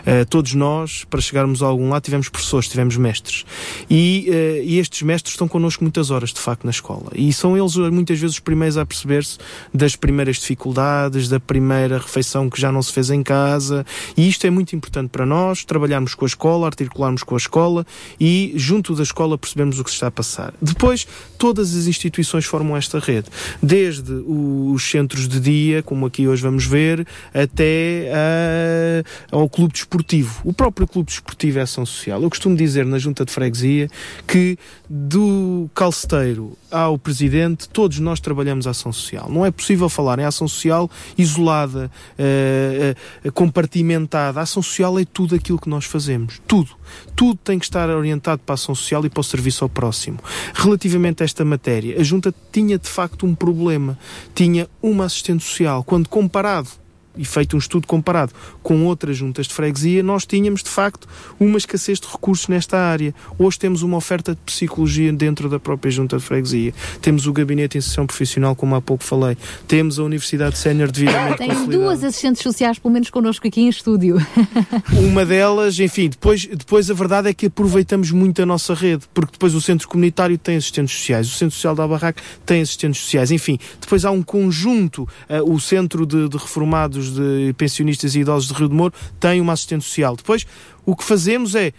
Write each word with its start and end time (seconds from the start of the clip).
Uh, 0.00 0.26
todos 0.28 0.54
nós, 0.54 1.04
para 1.04 1.20
chegarmos 1.20 1.62
a 1.62 1.66
algum 1.66 1.88
lado, 1.88 2.02
tivemos 2.02 2.28
professores, 2.28 2.68
tivemos 2.68 2.96
mestres. 2.96 3.44
E, 3.88 4.26
uh, 4.28 4.64
e 4.64 4.78
estes 4.78 5.02
mestres 5.02 5.34
estão 5.34 5.48
connosco 5.48 5.84
muitas 5.84 6.10
horas, 6.10 6.32
de 6.32 6.40
facto, 6.40 6.64
na 6.64 6.70
escola. 6.70 7.10
E 7.14 7.32
são 7.32 7.56
eles, 7.56 7.76
uh, 7.76 7.92
muitas 7.92 8.18
vezes, 8.18 8.36
os 8.36 8.40
primeiros 8.40 8.76
a 8.76 8.86
perceber-se 8.86 9.38
das 9.72 9.96
primeiras 9.96 10.36
dificuldades, 10.36 11.28
da 11.28 11.40
primeira 11.40 11.98
refeição 11.98 12.48
que 12.48 12.60
já 12.60 12.72
não 12.72 12.82
se 12.82 12.92
fez 12.92 13.10
em 13.10 13.22
casa. 13.22 13.84
E 14.16 14.28
isto 14.28 14.46
é 14.46 14.50
muito 14.50 14.74
importante 14.74 15.10
para 15.10 15.26
nós, 15.26 15.64
trabalharmos 15.64 16.14
com 16.14 16.24
a 16.24 16.28
escola, 16.28 16.66
articularmos 16.66 17.22
com 17.22 17.34
a 17.34 17.38
escola 17.38 17.86
e, 18.20 18.52
junto 18.56 18.94
da 18.94 19.02
escola, 19.02 19.38
percebermos 19.38 19.78
o 19.78 19.84
que 19.84 19.90
se 19.90 19.96
está 19.96 20.08
a 20.08 20.10
passar. 20.10 20.54
Depois, 20.60 21.06
todas 21.42 21.74
as 21.74 21.88
instituições 21.88 22.44
formam 22.44 22.76
esta 22.76 23.00
rede. 23.00 23.28
Desde 23.60 24.12
os 24.12 24.88
centros 24.88 25.26
de 25.26 25.40
dia, 25.40 25.82
como 25.82 26.06
aqui 26.06 26.28
hoje 26.28 26.40
vamos 26.40 26.64
ver, 26.64 27.04
até 27.34 28.12
a, 28.14 29.36
ao 29.36 29.48
clube 29.48 29.72
desportivo. 29.72 30.40
O 30.44 30.52
próprio 30.52 30.86
clube 30.86 31.08
desportivo 31.08 31.58
é 31.58 31.62
ação 31.62 31.84
social. 31.84 32.22
Eu 32.22 32.30
costumo 32.30 32.54
dizer 32.54 32.86
na 32.86 32.96
junta 32.96 33.24
de 33.24 33.32
freguesia 33.32 33.90
que 34.24 34.56
do 34.88 35.68
calceteiro 35.74 36.56
ao 36.70 36.96
presidente, 36.96 37.68
todos 37.68 37.98
nós 37.98 38.20
trabalhamos 38.20 38.66
ação 38.66 38.92
social. 38.92 39.28
Não 39.28 39.44
é 39.44 39.50
possível 39.50 39.88
falar 39.88 40.18
em 40.20 40.24
ação 40.24 40.46
social 40.46 40.88
isolada, 41.18 41.90
eh, 42.18 42.94
eh, 43.24 43.30
compartimentada. 43.30 44.38
A 44.38 44.42
ação 44.44 44.62
social 44.62 44.98
é 44.98 45.04
tudo 45.04 45.34
aquilo 45.34 45.58
que 45.58 45.68
nós 45.68 45.86
fazemos. 45.86 46.40
Tudo. 46.46 46.70
Tudo 47.16 47.38
tem 47.42 47.58
que 47.58 47.64
estar 47.64 47.88
orientado 47.88 48.42
para 48.44 48.52
a 48.52 48.54
ação 48.54 48.74
social 48.74 49.04
e 49.04 49.10
para 49.10 49.20
o 49.20 49.24
serviço 49.24 49.64
ao 49.64 49.68
próximo. 49.68 50.18
Relativamente 50.54 51.22
a 51.22 51.26
esta 51.32 51.44
matéria, 51.44 51.98
a 51.98 52.04
Junta 52.04 52.32
tinha 52.52 52.78
de 52.78 52.88
facto 52.88 53.26
um 53.26 53.34
problema. 53.34 53.98
Tinha 54.34 54.68
uma 54.82 55.06
assistente 55.06 55.42
social. 55.42 55.82
Quando 55.82 56.08
comparado 56.08 56.68
e 57.16 57.24
feito 57.24 57.56
um 57.56 57.58
estudo 57.58 57.86
comparado 57.86 58.32
com 58.62 58.84
outras 58.86 59.16
juntas 59.16 59.46
de 59.46 59.54
freguesia, 59.54 60.02
nós 60.02 60.24
tínhamos 60.24 60.62
de 60.62 60.70
facto 60.70 61.08
uma 61.38 61.58
escassez 61.58 62.00
de 62.00 62.06
recursos 62.06 62.48
nesta 62.48 62.78
área. 62.78 63.14
Hoje 63.38 63.58
temos 63.58 63.82
uma 63.82 63.96
oferta 63.96 64.34
de 64.34 64.40
psicologia 64.40 65.12
dentro 65.12 65.48
da 65.48 65.58
própria 65.58 65.90
junta 65.90 66.16
de 66.16 66.22
freguesia. 66.22 66.72
Temos 67.00 67.26
o 67.26 67.32
gabinete 67.32 67.72
de 67.72 67.78
inserção 67.78 68.06
profissional, 68.06 68.54
como 68.54 68.74
há 68.74 68.80
pouco 68.80 69.04
falei. 69.04 69.36
Temos 69.66 69.98
a 69.98 70.04
Universidade 70.04 70.58
Sénior 70.58 70.90
devidamente 70.90 71.38
Tens 71.38 71.66
duas 71.66 72.04
assistentes 72.04 72.42
sociais, 72.42 72.78
pelo 72.78 72.92
menos 72.92 73.10
connosco 73.10 73.46
aqui 73.46 73.60
em 73.60 73.68
estúdio. 73.68 74.16
Uma 74.92 75.24
delas, 75.24 75.78
enfim, 75.78 76.08
depois, 76.08 76.46
depois 76.46 76.90
a 76.90 76.94
verdade 76.94 77.28
é 77.28 77.34
que 77.34 77.46
aproveitamos 77.46 78.10
muito 78.10 78.42
a 78.42 78.46
nossa 78.46 78.74
rede, 78.74 79.04
porque 79.12 79.32
depois 79.32 79.54
o 79.54 79.60
centro 79.60 79.88
comunitário 79.88 80.36
tem 80.38 80.56
assistentes 80.56 80.96
sociais, 80.96 81.28
o 81.28 81.32
centro 81.32 81.54
social 81.54 81.74
da 81.74 81.82
Albarraque 81.82 82.22
tem 82.44 82.62
assistentes 82.62 83.00
sociais, 83.00 83.30
enfim, 83.30 83.58
depois 83.80 84.04
há 84.04 84.10
um 84.10 84.22
conjunto, 84.22 85.02
uh, 85.28 85.52
o 85.52 85.58
centro 85.60 86.06
de, 86.06 86.28
de 86.28 86.36
reformados 86.36 87.01
de 87.10 87.54
pensionistas 87.56 88.14
e 88.14 88.20
idosos 88.20 88.48
de 88.48 88.54
Rio 88.54 88.68
de 88.68 88.74
Moro 88.74 88.94
tem 89.18 89.40
uma 89.40 89.52
assistente 89.52 89.84
social. 89.84 90.16
Depois, 90.16 90.46
o 90.84 90.96
que 90.96 91.04
fazemos 91.04 91.54
é, 91.54 91.72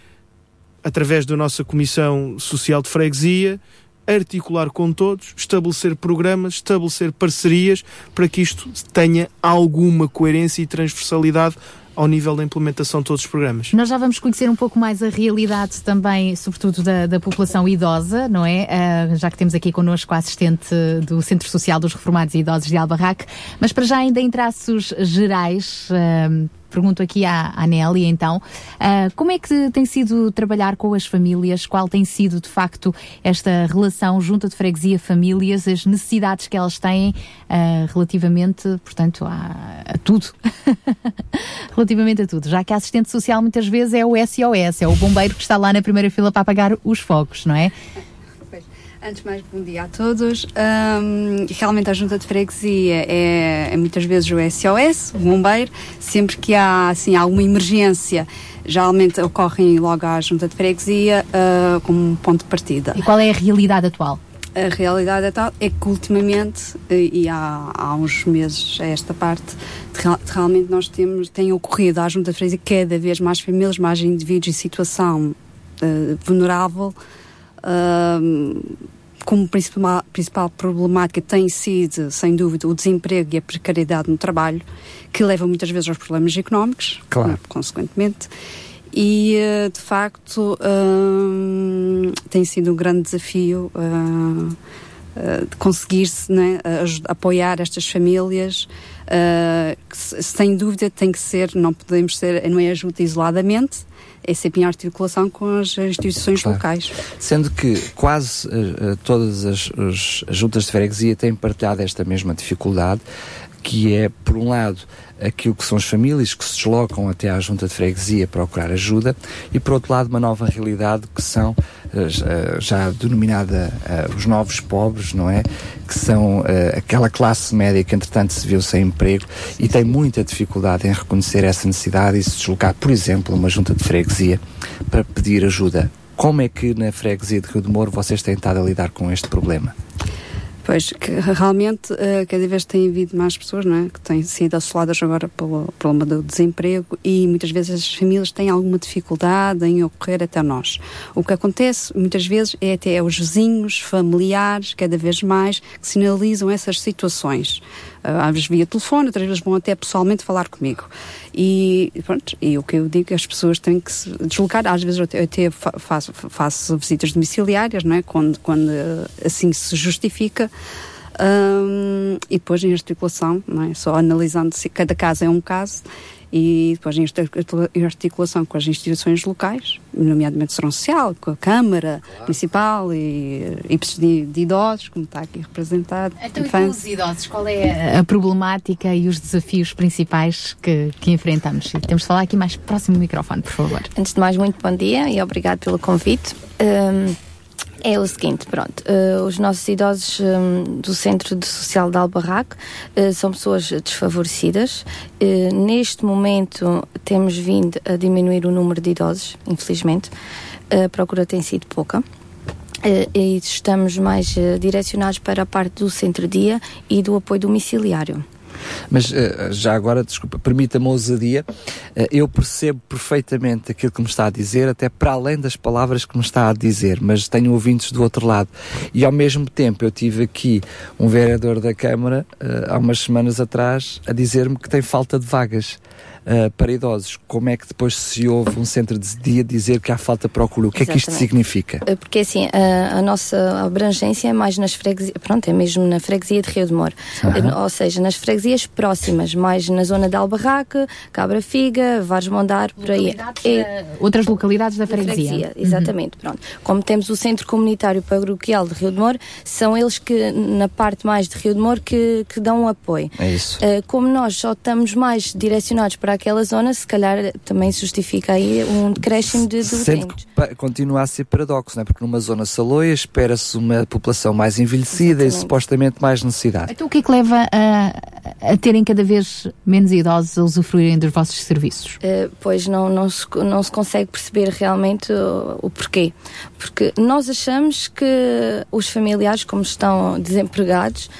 através 0.82 1.24
da 1.26 1.36
nossa 1.36 1.64
Comissão 1.64 2.38
Social 2.38 2.82
de 2.82 2.88
Freguesia, 2.88 3.60
articular 4.06 4.70
com 4.70 4.92
todos, 4.92 5.34
estabelecer 5.36 5.96
programas, 5.96 6.54
estabelecer 6.54 7.12
parcerias 7.12 7.84
para 8.14 8.28
que 8.28 8.42
isto 8.42 8.68
tenha 8.92 9.28
alguma 9.42 10.08
coerência 10.08 10.62
e 10.62 10.66
transversalidade 10.66 11.56
ao 11.96 12.06
nível 12.06 12.36
da 12.36 12.44
implementação 12.44 13.00
de 13.00 13.06
todos 13.06 13.22
os 13.22 13.26
programas. 13.26 13.72
Nós 13.72 13.88
já 13.88 13.98
vamos 13.98 14.18
conhecer 14.18 14.48
um 14.48 14.56
pouco 14.56 14.78
mais 14.78 15.02
a 15.02 15.08
realidade 15.08 15.82
também, 15.82 16.34
sobretudo 16.36 16.82
da, 16.82 17.06
da 17.06 17.20
população 17.20 17.68
idosa, 17.68 18.28
não 18.28 18.44
é? 18.44 18.68
Uh, 19.12 19.16
já 19.16 19.30
que 19.30 19.36
temos 19.36 19.54
aqui 19.54 19.72
connosco 19.72 20.12
a 20.14 20.18
assistente 20.18 20.74
do 21.06 21.20
Centro 21.22 21.48
Social 21.48 21.78
dos 21.78 21.92
Reformados 21.92 22.34
e 22.34 22.38
Idosos 22.38 22.68
de 22.68 22.76
Albarraque, 22.76 23.26
mas 23.60 23.72
para 23.72 23.84
já 23.84 23.98
ainda 23.98 24.20
em 24.20 24.30
traços 24.30 24.92
gerais, 24.98 25.88
uh, 25.90 26.48
pergunto 26.74 27.02
aqui 27.02 27.24
à, 27.24 27.52
à 27.54 27.66
Nelly 27.66 28.04
então, 28.04 28.38
uh, 28.38 29.14
como 29.14 29.30
é 29.30 29.38
que 29.38 29.70
tem 29.70 29.86
sido 29.86 30.32
trabalhar 30.32 30.76
com 30.76 30.92
as 30.92 31.06
famílias? 31.06 31.66
Qual 31.66 31.88
tem 31.88 32.04
sido 32.04 32.40
de 32.40 32.48
facto 32.48 32.92
esta 33.22 33.66
relação 33.66 34.20
junta 34.20 34.48
de 34.48 34.56
freguesia 34.56 34.98
famílias, 34.98 35.68
as 35.68 35.86
necessidades 35.86 36.48
que 36.48 36.56
elas 36.56 36.78
têm 36.78 37.10
uh, 37.10 37.92
relativamente, 37.92 38.62
portanto, 38.84 39.24
a, 39.24 39.84
a 39.86 39.98
tudo? 39.98 40.26
relativamente 41.74 42.22
a 42.22 42.26
tudo, 42.26 42.48
já 42.48 42.64
que 42.64 42.72
a 42.72 42.76
assistente 42.76 43.08
social 43.08 43.40
muitas 43.40 43.68
vezes 43.68 43.94
é 43.94 44.04
o 44.04 44.14
SOS, 44.16 44.82
é 44.82 44.88
o 44.88 44.96
bombeiro 44.96 45.34
que 45.34 45.42
está 45.42 45.56
lá 45.56 45.72
na 45.72 45.80
primeira 45.80 46.10
fila 46.10 46.32
para 46.32 46.42
apagar 46.42 46.76
os 46.82 46.98
fogos, 46.98 47.46
não 47.46 47.54
é? 47.54 47.70
Antes 49.06 49.20
de 49.20 49.28
mais, 49.28 49.44
bom 49.52 49.62
dia 49.62 49.82
a 49.82 49.88
todos. 49.88 50.46
Um, 50.46 51.44
realmente 51.50 51.90
a 51.90 51.92
junta 51.92 52.18
de 52.18 52.26
freguesia 52.26 53.04
é, 53.06 53.68
é, 53.70 53.76
muitas 53.76 54.02
vezes 54.06 54.30
o 54.30 54.36
SOS, 54.50 55.12
o 55.14 55.18
bombeiro. 55.18 55.70
Sempre 56.00 56.38
que 56.38 56.54
há 56.54 56.88
assim, 56.88 57.14
alguma 57.14 57.42
emergência, 57.42 58.26
geralmente 58.64 59.20
ocorrem 59.20 59.78
logo 59.78 60.06
à 60.06 60.18
junta 60.22 60.48
de 60.48 60.56
freguesia 60.56 61.22
uh, 61.28 61.82
como 61.82 62.12
um 62.12 62.16
ponto 62.16 62.44
de 62.44 62.46
partida. 62.46 62.94
E 62.96 63.02
qual 63.02 63.18
é 63.18 63.28
a 63.28 63.34
realidade 63.34 63.88
atual? 63.88 64.18
A 64.54 64.74
realidade 64.74 65.26
atual 65.26 65.52
é 65.60 65.68
que 65.68 65.86
ultimamente, 65.86 66.74
e 66.88 67.28
há, 67.28 67.72
há 67.74 67.94
uns 67.96 68.24
meses 68.24 68.78
a 68.80 68.86
esta 68.86 69.12
parte, 69.12 69.54
realmente 70.32 70.70
nós 70.70 70.88
temos, 70.88 71.28
tem 71.28 71.52
ocorrido 71.52 72.00
à 72.00 72.08
junta 72.08 72.32
de 72.32 72.38
freguesia 72.38 72.60
cada 72.64 72.98
vez 72.98 73.20
mais 73.20 73.38
famílias, 73.38 73.76
mais 73.76 74.00
indivíduos 74.00 74.48
em 74.48 74.58
situação 74.58 75.34
uh, 75.82 76.18
vulnerável, 76.24 76.94
uh, 77.58 78.93
como 79.24 79.48
principal, 79.48 80.04
principal 80.12 80.48
problemática 80.50 81.20
tem 81.20 81.48
sido, 81.48 82.10
sem 82.10 82.36
dúvida, 82.36 82.68
o 82.68 82.74
desemprego 82.74 83.30
e 83.34 83.38
a 83.38 83.42
precariedade 83.42 84.10
no 84.10 84.16
trabalho, 84.18 84.60
que 85.12 85.22
leva 85.24 85.46
muitas 85.46 85.70
vezes 85.70 85.88
aos 85.88 85.98
problemas 85.98 86.36
económicos, 86.36 87.00
Claro. 87.08 87.30
né, 87.32 87.38
consequentemente. 87.48 88.28
E, 88.92 89.34
eh, 89.36 89.68
de 89.70 89.80
facto, 89.80 90.56
hum, 90.62 92.12
tem 92.30 92.44
sido 92.44 92.72
um 92.72 92.76
grande 92.76 93.02
desafio 93.02 93.70
ah, 93.74 94.48
ah, 95.16 95.44
de 95.48 95.56
conseguir-se 95.56 96.30
né, 96.30 96.60
apoiar 97.08 97.60
estas 97.60 97.88
famílias. 97.88 98.68
ah, 99.06 99.76
que, 99.88 99.96
se- 99.96 100.22
sem 100.22 100.56
dúvida, 100.56 100.88
tem 100.90 101.10
que 101.12 101.18
ser, 101.18 101.54
não 101.54 101.72
podemos 101.74 102.16
ser, 102.16 102.48
não 102.48 102.58
é 102.60 102.70
ajuda 102.70 103.02
isoladamente, 103.02 103.78
é 104.26 104.34
sempre 104.34 104.62
em 104.62 104.64
articulação 104.64 105.28
com 105.30 105.58
as 105.60 105.76
instituições 105.78 106.42
Claro. 106.42 106.56
locais. 106.56 106.90
Sendo 107.18 107.50
que 107.50 107.78
quase 107.94 108.48
eh, 108.48 108.96
todas 109.04 109.44
as, 109.44 109.70
as 109.76 110.24
juntas 110.28 110.64
de 110.64 110.72
freguesia 110.72 111.14
têm 111.14 111.34
partilhado 111.34 111.82
esta 111.82 112.04
mesma 112.04 112.34
dificuldade, 112.34 113.00
que 113.64 113.94
é, 113.96 114.10
por 114.24 114.36
um 114.36 114.50
lado, 114.50 114.78
aquilo 115.18 115.54
que 115.54 115.64
são 115.64 115.78
as 115.78 115.84
famílias 115.84 116.34
que 116.34 116.44
se 116.44 116.54
deslocam 116.56 117.08
até 117.08 117.30
à 117.30 117.40
junta 117.40 117.66
de 117.66 117.72
freguesia 117.72 118.26
procurar 118.28 118.70
ajuda, 118.70 119.16
e 119.54 119.58
por 119.58 119.72
outro 119.72 119.90
lado, 119.90 120.08
uma 120.10 120.20
nova 120.20 120.44
realidade 120.46 121.04
que 121.14 121.22
são 121.22 121.56
eh, 121.94 122.58
já- 122.60 122.90
denominada 122.90 123.72
eh, 123.86 124.06
os 124.14 124.26
novos 124.26 124.60
pobres, 124.60 125.14
não 125.14 125.30
é? 125.30 125.42
Que 125.88 125.98
são 125.98 126.44
eh, 126.46 126.74
aquela 126.76 127.08
classe 127.08 127.54
média 127.54 127.82
que, 127.82 127.94
entretanto, 127.94 128.34
se 128.34 128.46
viu 128.46 128.60
sem 128.60 128.82
emprego 128.82 129.24
e 129.58 129.66
tem 129.66 129.82
muita 129.82 130.22
dificuldade 130.22 130.86
em 130.86 130.92
reconhecer 130.92 131.42
essa 131.42 131.66
necessidade 131.66 132.18
e 132.18 132.22
se 132.22 132.36
deslocar, 132.36 132.74
por 132.74 132.90
exemplo, 132.90 133.34
a 133.34 133.38
uma 133.38 133.48
junta 133.48 133.72
de 133.74 133.82
freguesia 133.82 134.38
para 134.90 135.02
pedir 135.02 135.42
ajuda. 135.42 135.90
Como 136.16 136.42
é 136.42 136.48
que 136.50 136.74
na 136.74 136.92
freguesia 136.92 137.40
de 137.40 137.48
Rio 137.48 137.62
de 137.62 137.70
Moro 137.70 137.90
vocês 137.90 138.20
têm 138.22 138.34
estado 138.34 138.60
a 138.60 138.62
lidar 138.62 138.90
com 138.90 139.10
este 139.10 139.26
problema? 139.26 139.74
Pois, 140.64 140.94
que 140.98 141.10
realmente 141.10 141.92
eh, 141.98 142.24
cada 142.24 142.48
vez 142.48 142.64
tem 142.64 142.88
havido 142.88 143.14
mais 143.14 143.36
pessoas 143.36 143.66
não 143.66 143.84
é, 143.84 143.88
que 143.90 144.00
têm 144.00 144.22
sido 144.22 144.54
assoladas 144.54 145.02
agora 145.02 145.28
pelo 145.28 145.70
problema 145.78 146.06
do 146.06 146.22
desemprego 146.22 146.98
e 147.04 147.26
muitas 147.28 147.50
vezes 147.50 147.74
as 147.74 147.94
famílias 147.94 148.32
têm 148.32 148.48
alguma 148.48 148.78
dificuldade 148.78 149.62
em 149.66 149.84
ocorrer 149.84 150.22
até 150.22 150.42
nós. 150.42 150.80
O 151.14 151.22
que 151.22 151.34
acontece 151.34 151.94
muitas 151.94 152.26
vezes 152.26 152.56
é 152.62 152.72
até 152.72 153.02
os 153.02 153.18
vizinhos, 153.18 153.78
familiares, 153.78 154.72
cada 154.72 154.96
vez 154.96 155.22
mais, 155.22 155.60
que 155.60 155.86
sinalizam 155.86 156.48
essas 156.48 156.80
situações. 156.80 157.60
Ah, 158.02 158.28
às 158.28 158.32
vezes 158.32 158.48
via 158.48 158.66
telefone, 158.66 159.08
outras 159.08 159.26
vezes 159.26 159.42
vão 159.42 159.54
até 159.54 159.74
pessoalmente 159.74 160.24
falar 160.24 160.48
comigo. 160.48 160.88
E, 161.36 161.92
pronto, 162.04 162.36
e 162.40 162.56
o 162.56 162.62
que 162.62 162.76
eu 162.76 162.88
digo 162.88 163.12
as 163.12 163.26
pessoas 163.26 163.58
têm 163.58 163.80
que 163.80 163.90
se 163.90 164.08
deslocar. 164.24 164.66
Às 164.66 164.84
vezes 164.84 165.00
eu 165.00 165.04
até, 165.04 165.50
faço, 165.50 166.12
faço 166.12 166.76
visitas 166.78 167.12
domiciliárias, 167.12 167.82
não 167.82 167.96
é? 167.96 168.02
quando, 168.02 168.38
quando 168.38 168.70
eh, 168.70 169.06
assim 169.24 169.52
se 169.52 169.74
justifica. 169.74 170.48
Hum, 171.20 172.18
e 172.28 172.38
depois 172.38 172.62
em 172.62 172.72
articulação, 172.72 173.42
não 173.46 173.64
é? 173.64 173.74
só 173.74 173.94
analisando 173.94 174.54
se 174.54 174.68
cada 174.68 174.94
caso 174.94 175.24
é 175.24 175.28
um 175.28 175.40
caso, 175.40 175.82
e 176.36 176.72
depois 176.74 176.98
em 176.98 177.02
articula- 177.02 177.70
em 177.72 177.84
articulação 177.84 178.44
com 178.44 178.56
as 178.56 178.66
instituições 178.66 179.24
locais, 179.24 179.78
nomeadamente 179.96 180.52
Serão 180.52 180.72
Social, 180.72 181.14
com 181.20 181.30
a 181.30 181.36
Câmara 181.36 182.02
Municipal 182.22 182.92
e, 182.92 183.56
e 183.70 183.78
de, 183.78 184.26
de 184.26 184.40
idosos, 184.40 184.88
como 184.88 185.04
está 185.04 185.20
aqui 185.20 185.38
representado. 185.38 186.12
Então, 186.20 186.44
e 186.44 186.48
com 186.48 186.64
os 186.66 186.84
idosos, 186.84 187.28
qual 187.28 187.46
é 187.46 187.96
a 187.98 188.02
problemática 188.02 188.92
e 188.92 189.06
os 189.06 189.20
desafios 189.20 189.72
principais 189.72 190.56
que, 190.60 190.90
que 191.00 191.12
enfrentamos? 191.12 191.66
E 191.72 191.78
temos 191.78 192.02
de 192.02 192.08
falar 192.08 192.22
aqui 192.22 192.36
mais 192.36 192.56
próximo 192.56 192.96
do 192.96 193.00
microfone, 193.00 193.40
por 193.42 193.52
favor. 193.52 193.82
Antes 193.96 194.12
de 194.12 194.18
mais, 194.18 194.36
muito 194.36 194.56
bom 194.60 194.74
dia 194.74 195.08
e 195.08 195.22
obrigado 195.22 195.60
pelo 195.60 195.78
convite. 195.78 196.34
Hum, 196.60 197.14
É 197.86 198.00
o 198.00 198.06
seguinte, 198.06 198.46
pronto, 198.46 198.82
eh, 198.86 199.20
os 199.20 199.38
nossos 199.38 199.68
idosos 199.68 200.18
hum, 200.18 200.80
do 200.80 200.94
Centro 200.94 201.36
de 201.36 201.46
Social 201.46 201.90
de 201.90 201.98
Albarraque 201.98 202.56
eh, 202.96 203.12
são 203.12 203.30
pessoas 203.30 203.70
desfavorecidas. 203.70 204.86
Eh, 205.20 205.50
neste 205.52 206.02
momento 206.02 206.88
temos 207.04 207.36
vindo 207.36 207.78
a 207.84 207.96
diminuir 207.96 208.46
o 208.46 208.50
número 208.50 208.80
de 208.80 208.92
idosos, 208.92 209.36
infelizmente. 209.46 210.10
A 210.70 210.88
procura 210.88 211.26
tem 211.26 211.42
sido 211.42 211.66
pouca. 211.66 212.02
E 213.14 213.36
estamos 213.36 213.96
mais 213.98 214.34
direcionados 214.60 215.18
para 215.18 215.42
a 215.42 215.46
parte 215.46 215.82
do 215.82 215.90
centro-dia 215.90 216.60
e 216.88 217.02
do 217.02 217.16
apoio 217.16 217.40
domiciliário. 217.40 218.24
Mas 218.90 219.12
eh, 219.12 219.48
já 219.50 219.74
agora, 219.74 220.04
desculpa, 220.04 220.38
permita-me 220.38 220.86
ousadia, 220.86 221.44
eh, 221.94 222.06
eu 222.10 222.28
percebo 222.28 222.80
perfeitamente 222.88 223.72
aquilo 223.72 223.92
que 223.92 224.00
me 224.00 224.08
está 224.08 224.26
a 224.26 224.30
dizer, 224.30 224.68
até 224.68 224.88
para 224.88 225.12
além 225.12 225.38
das 225.38 225.56
palavras 225.56 226.04
que 226.04 226.16
me 226.16 226.22
está 226.22 226.48
a 226.48 226.52
dizer, 226.52 227.00
mas 227.00 227.28
tenho 227.28 227.52
ouvintes 227.52 227.92
do 227.92 228.02
outro 228.02 228.26
lado. 228.26 228.48
E 228.92 229.04
ao 229.04 229.12
mesmo 229.12 229.48
tempo 229.48 229.84
eu 229.84 229.90
tive 229.90 230.24
aqui 230.24 230.60
um 230.98 231.08
vereador 231.08 231.60
da 231.60 231.74
Câmara, 231.74 232.26
eh, 232.40 232.66
há 232.68 232.78
umas 232.78 233.00
semanas 233.00 233.40
atrás, 233.40 234.00
a 234.06 234.12
dizer-me 234.12 234.56
que 234.56 234.68
tem 234.68 234.82
falta 234.82 235.18
de 235.18 235.26
vagas. 235.26 235.78
Eh, 236.26 236.50
para 236.56 236.72
idosos, 236.72 237.18
como 237.28 237.48
é 237.48 237.56
que 237.56 237.66
depois 237.66 237.96
se 237.96 238.26
ouve 238.28 238.58
um 238.58 238.64
centro 238.64 238.98
de 238.98 239.16
dia 239.16 239.44
dizer 239.44 239.80
que 239.80 239.92
há 239.92 239.98
falta 239.98 240.28
de 240.28 240.32
procura? 240.32 240.68
O 240.68 240.72
que 240.72 240.82
é 240.82 240.86
que 240.86 240.96
isto 240.96 241.08
Exatamente. 241.10 241.28
significa? 241.30 241.80
Eh, 241.86 241.96
Porque 241.96 242.20
assim, 242.20 242.48
a, 242.52 242.98
a 242.98 243.02
nossa 243.02 243.62
abrangência 243.64 244.28
é 244.28 244.32
mais 244.32 244.56
nas 244.58 244.74
freguesias, 244.74 245.14
pronto, 245.22 245.48
é 245.48 245.52
mesmo 245.52 245.86
na 245.86 246.00
freguesia 246.00 246.40
de 246.42 246.50
Rio 246.50 246.66
de 246.66 246.72
Moro. 246.72 246.94
Eh, 247.22 247.54
Ou 247.56 247.68
seja, 247.68 248.00
nas 248.00 248.14
freguesias 248.14 248.66
próximas, 248.66 249.34
mais 249.34 249.68
na 249.68 249.84
zona 249.84 250.08
de 250.08 250.16
Albarraque, 250.16 250.86
Cabra 251.12 251.42
Figa, 251.42 252.00
Vares 252.02 252.28
Mondar, 252.28 252.72
por 252.74 252.90
aí. 252.90 253.14
É, 253.44 253.84
Outras 254.00 254.26
localidades 254.26 254.78
da 254.78 254.84
da 254.84 254.88
freguesia. 254.96 255.52
exatamente, 255.56 256.16
pronto. 256.18 256.38
Como 256.62 256.82
temos 256.82 257.08
o 257.08 257.16
Centro 257.16 257.46
Comunitário 257.46 258.02
Paroquial 258.02 258.66
de 258.68 258.74
Rio 258.74 258.90
de 258.92 258.98
Moro, 258.98 259.18
são 259.44 259.76
eles 259.76 259.98
que, 259.98 260.30
na 260.32 260.68
parte 260.68 261.06
mais 261.06 261.26
de 261.28 261.36
Rio 261.36 261.54
de 261.54 261.60
Moro, 261.60 261.80
que, 261.80 262.24
que 262.28 262.38
dão 262.40 262.68
apoio. 262.68 263.10
É 263.18 263.30
isso. 263.30 263.58
Uh, 263.58 263.82
como 263.86 264.06
nós 264.08 264.36
só 264.36 264.52
estamos 264.52 264.94
mais 264.94 265.32
direcionados 265.34 265.96
para 265.96 266.13
aquela 266.14 266.42
zona, 266.44 266.72
se 266.72 266.86
calhar 266.86 267.32
também 267.44 267.70
se 267.72 267.80
justifica 267.80 268.32
aí 268.32 268.64
um 268.64 268.92
decréscimo 268.92 269.46
de, 269.46 269.58
de 269.58 269.64
Sendo 269.64 270.04
utentes. 270.04 270.26
que 270.48 270.54
continua 270.54 271.02
a 271.02 271.06
ser 271.06 271.24
paradoxo, 271.24 271.76
não 271.76 271.82
é? 271.82 271.84
porque 271.84 272.04
numa 272.04 272.20
zona 272.20 272.44
saloia 272.44 272.92
espera-se 272.92 273.56
uma 273.56 273.86
população 273.86 274.32
mais 274.32 274.58
envelhecida 274.58 275.24
e 275.24 275.30
supostamente 275.30 276.00
mais 276.00 276.22
necessidade. 276.22 276.72
Então 276.72 276.86
o 276.86 276.90
que 276.90 276.98
é 276.98 277.02
que 277.02 277.10
leva 277.10 277.46
a, 277.52 278.52
a 278.52 278.56
terem 278.56 278.84
cada 278.84 279.02
vez 279.02 279.46
menos 279.64 279.92
idosos 279.92 280.38
a 280.38 280.44
usufruírem 280.44 280.98
dos 280.98 281.10
vossos 281.10 281.42
serviços? 281.42 281.96
Uh, 281.96 282.30
pois 282.40 282.66
não, 282.66 282.88
não, 282.88 283.08
se, 283.08 283.26
não 283.36 283.62
se 283.62 283.70
consegue 283.70 284.10
perceber 284.10 284.48
realmente 284.50 285.12
o, 285.12 285.58
o 285.62 285.70
porquê. 285.70 286.12
Porque 286.58 286.92
nós 286.98 287.28
achamos 287.28 287.88
que 287.88 288.04
os 288.70 288.88
familiares, 288.88 289.44
como 289.44 289.62
estão 289.62 290.18
desempregados, 290.20 291.10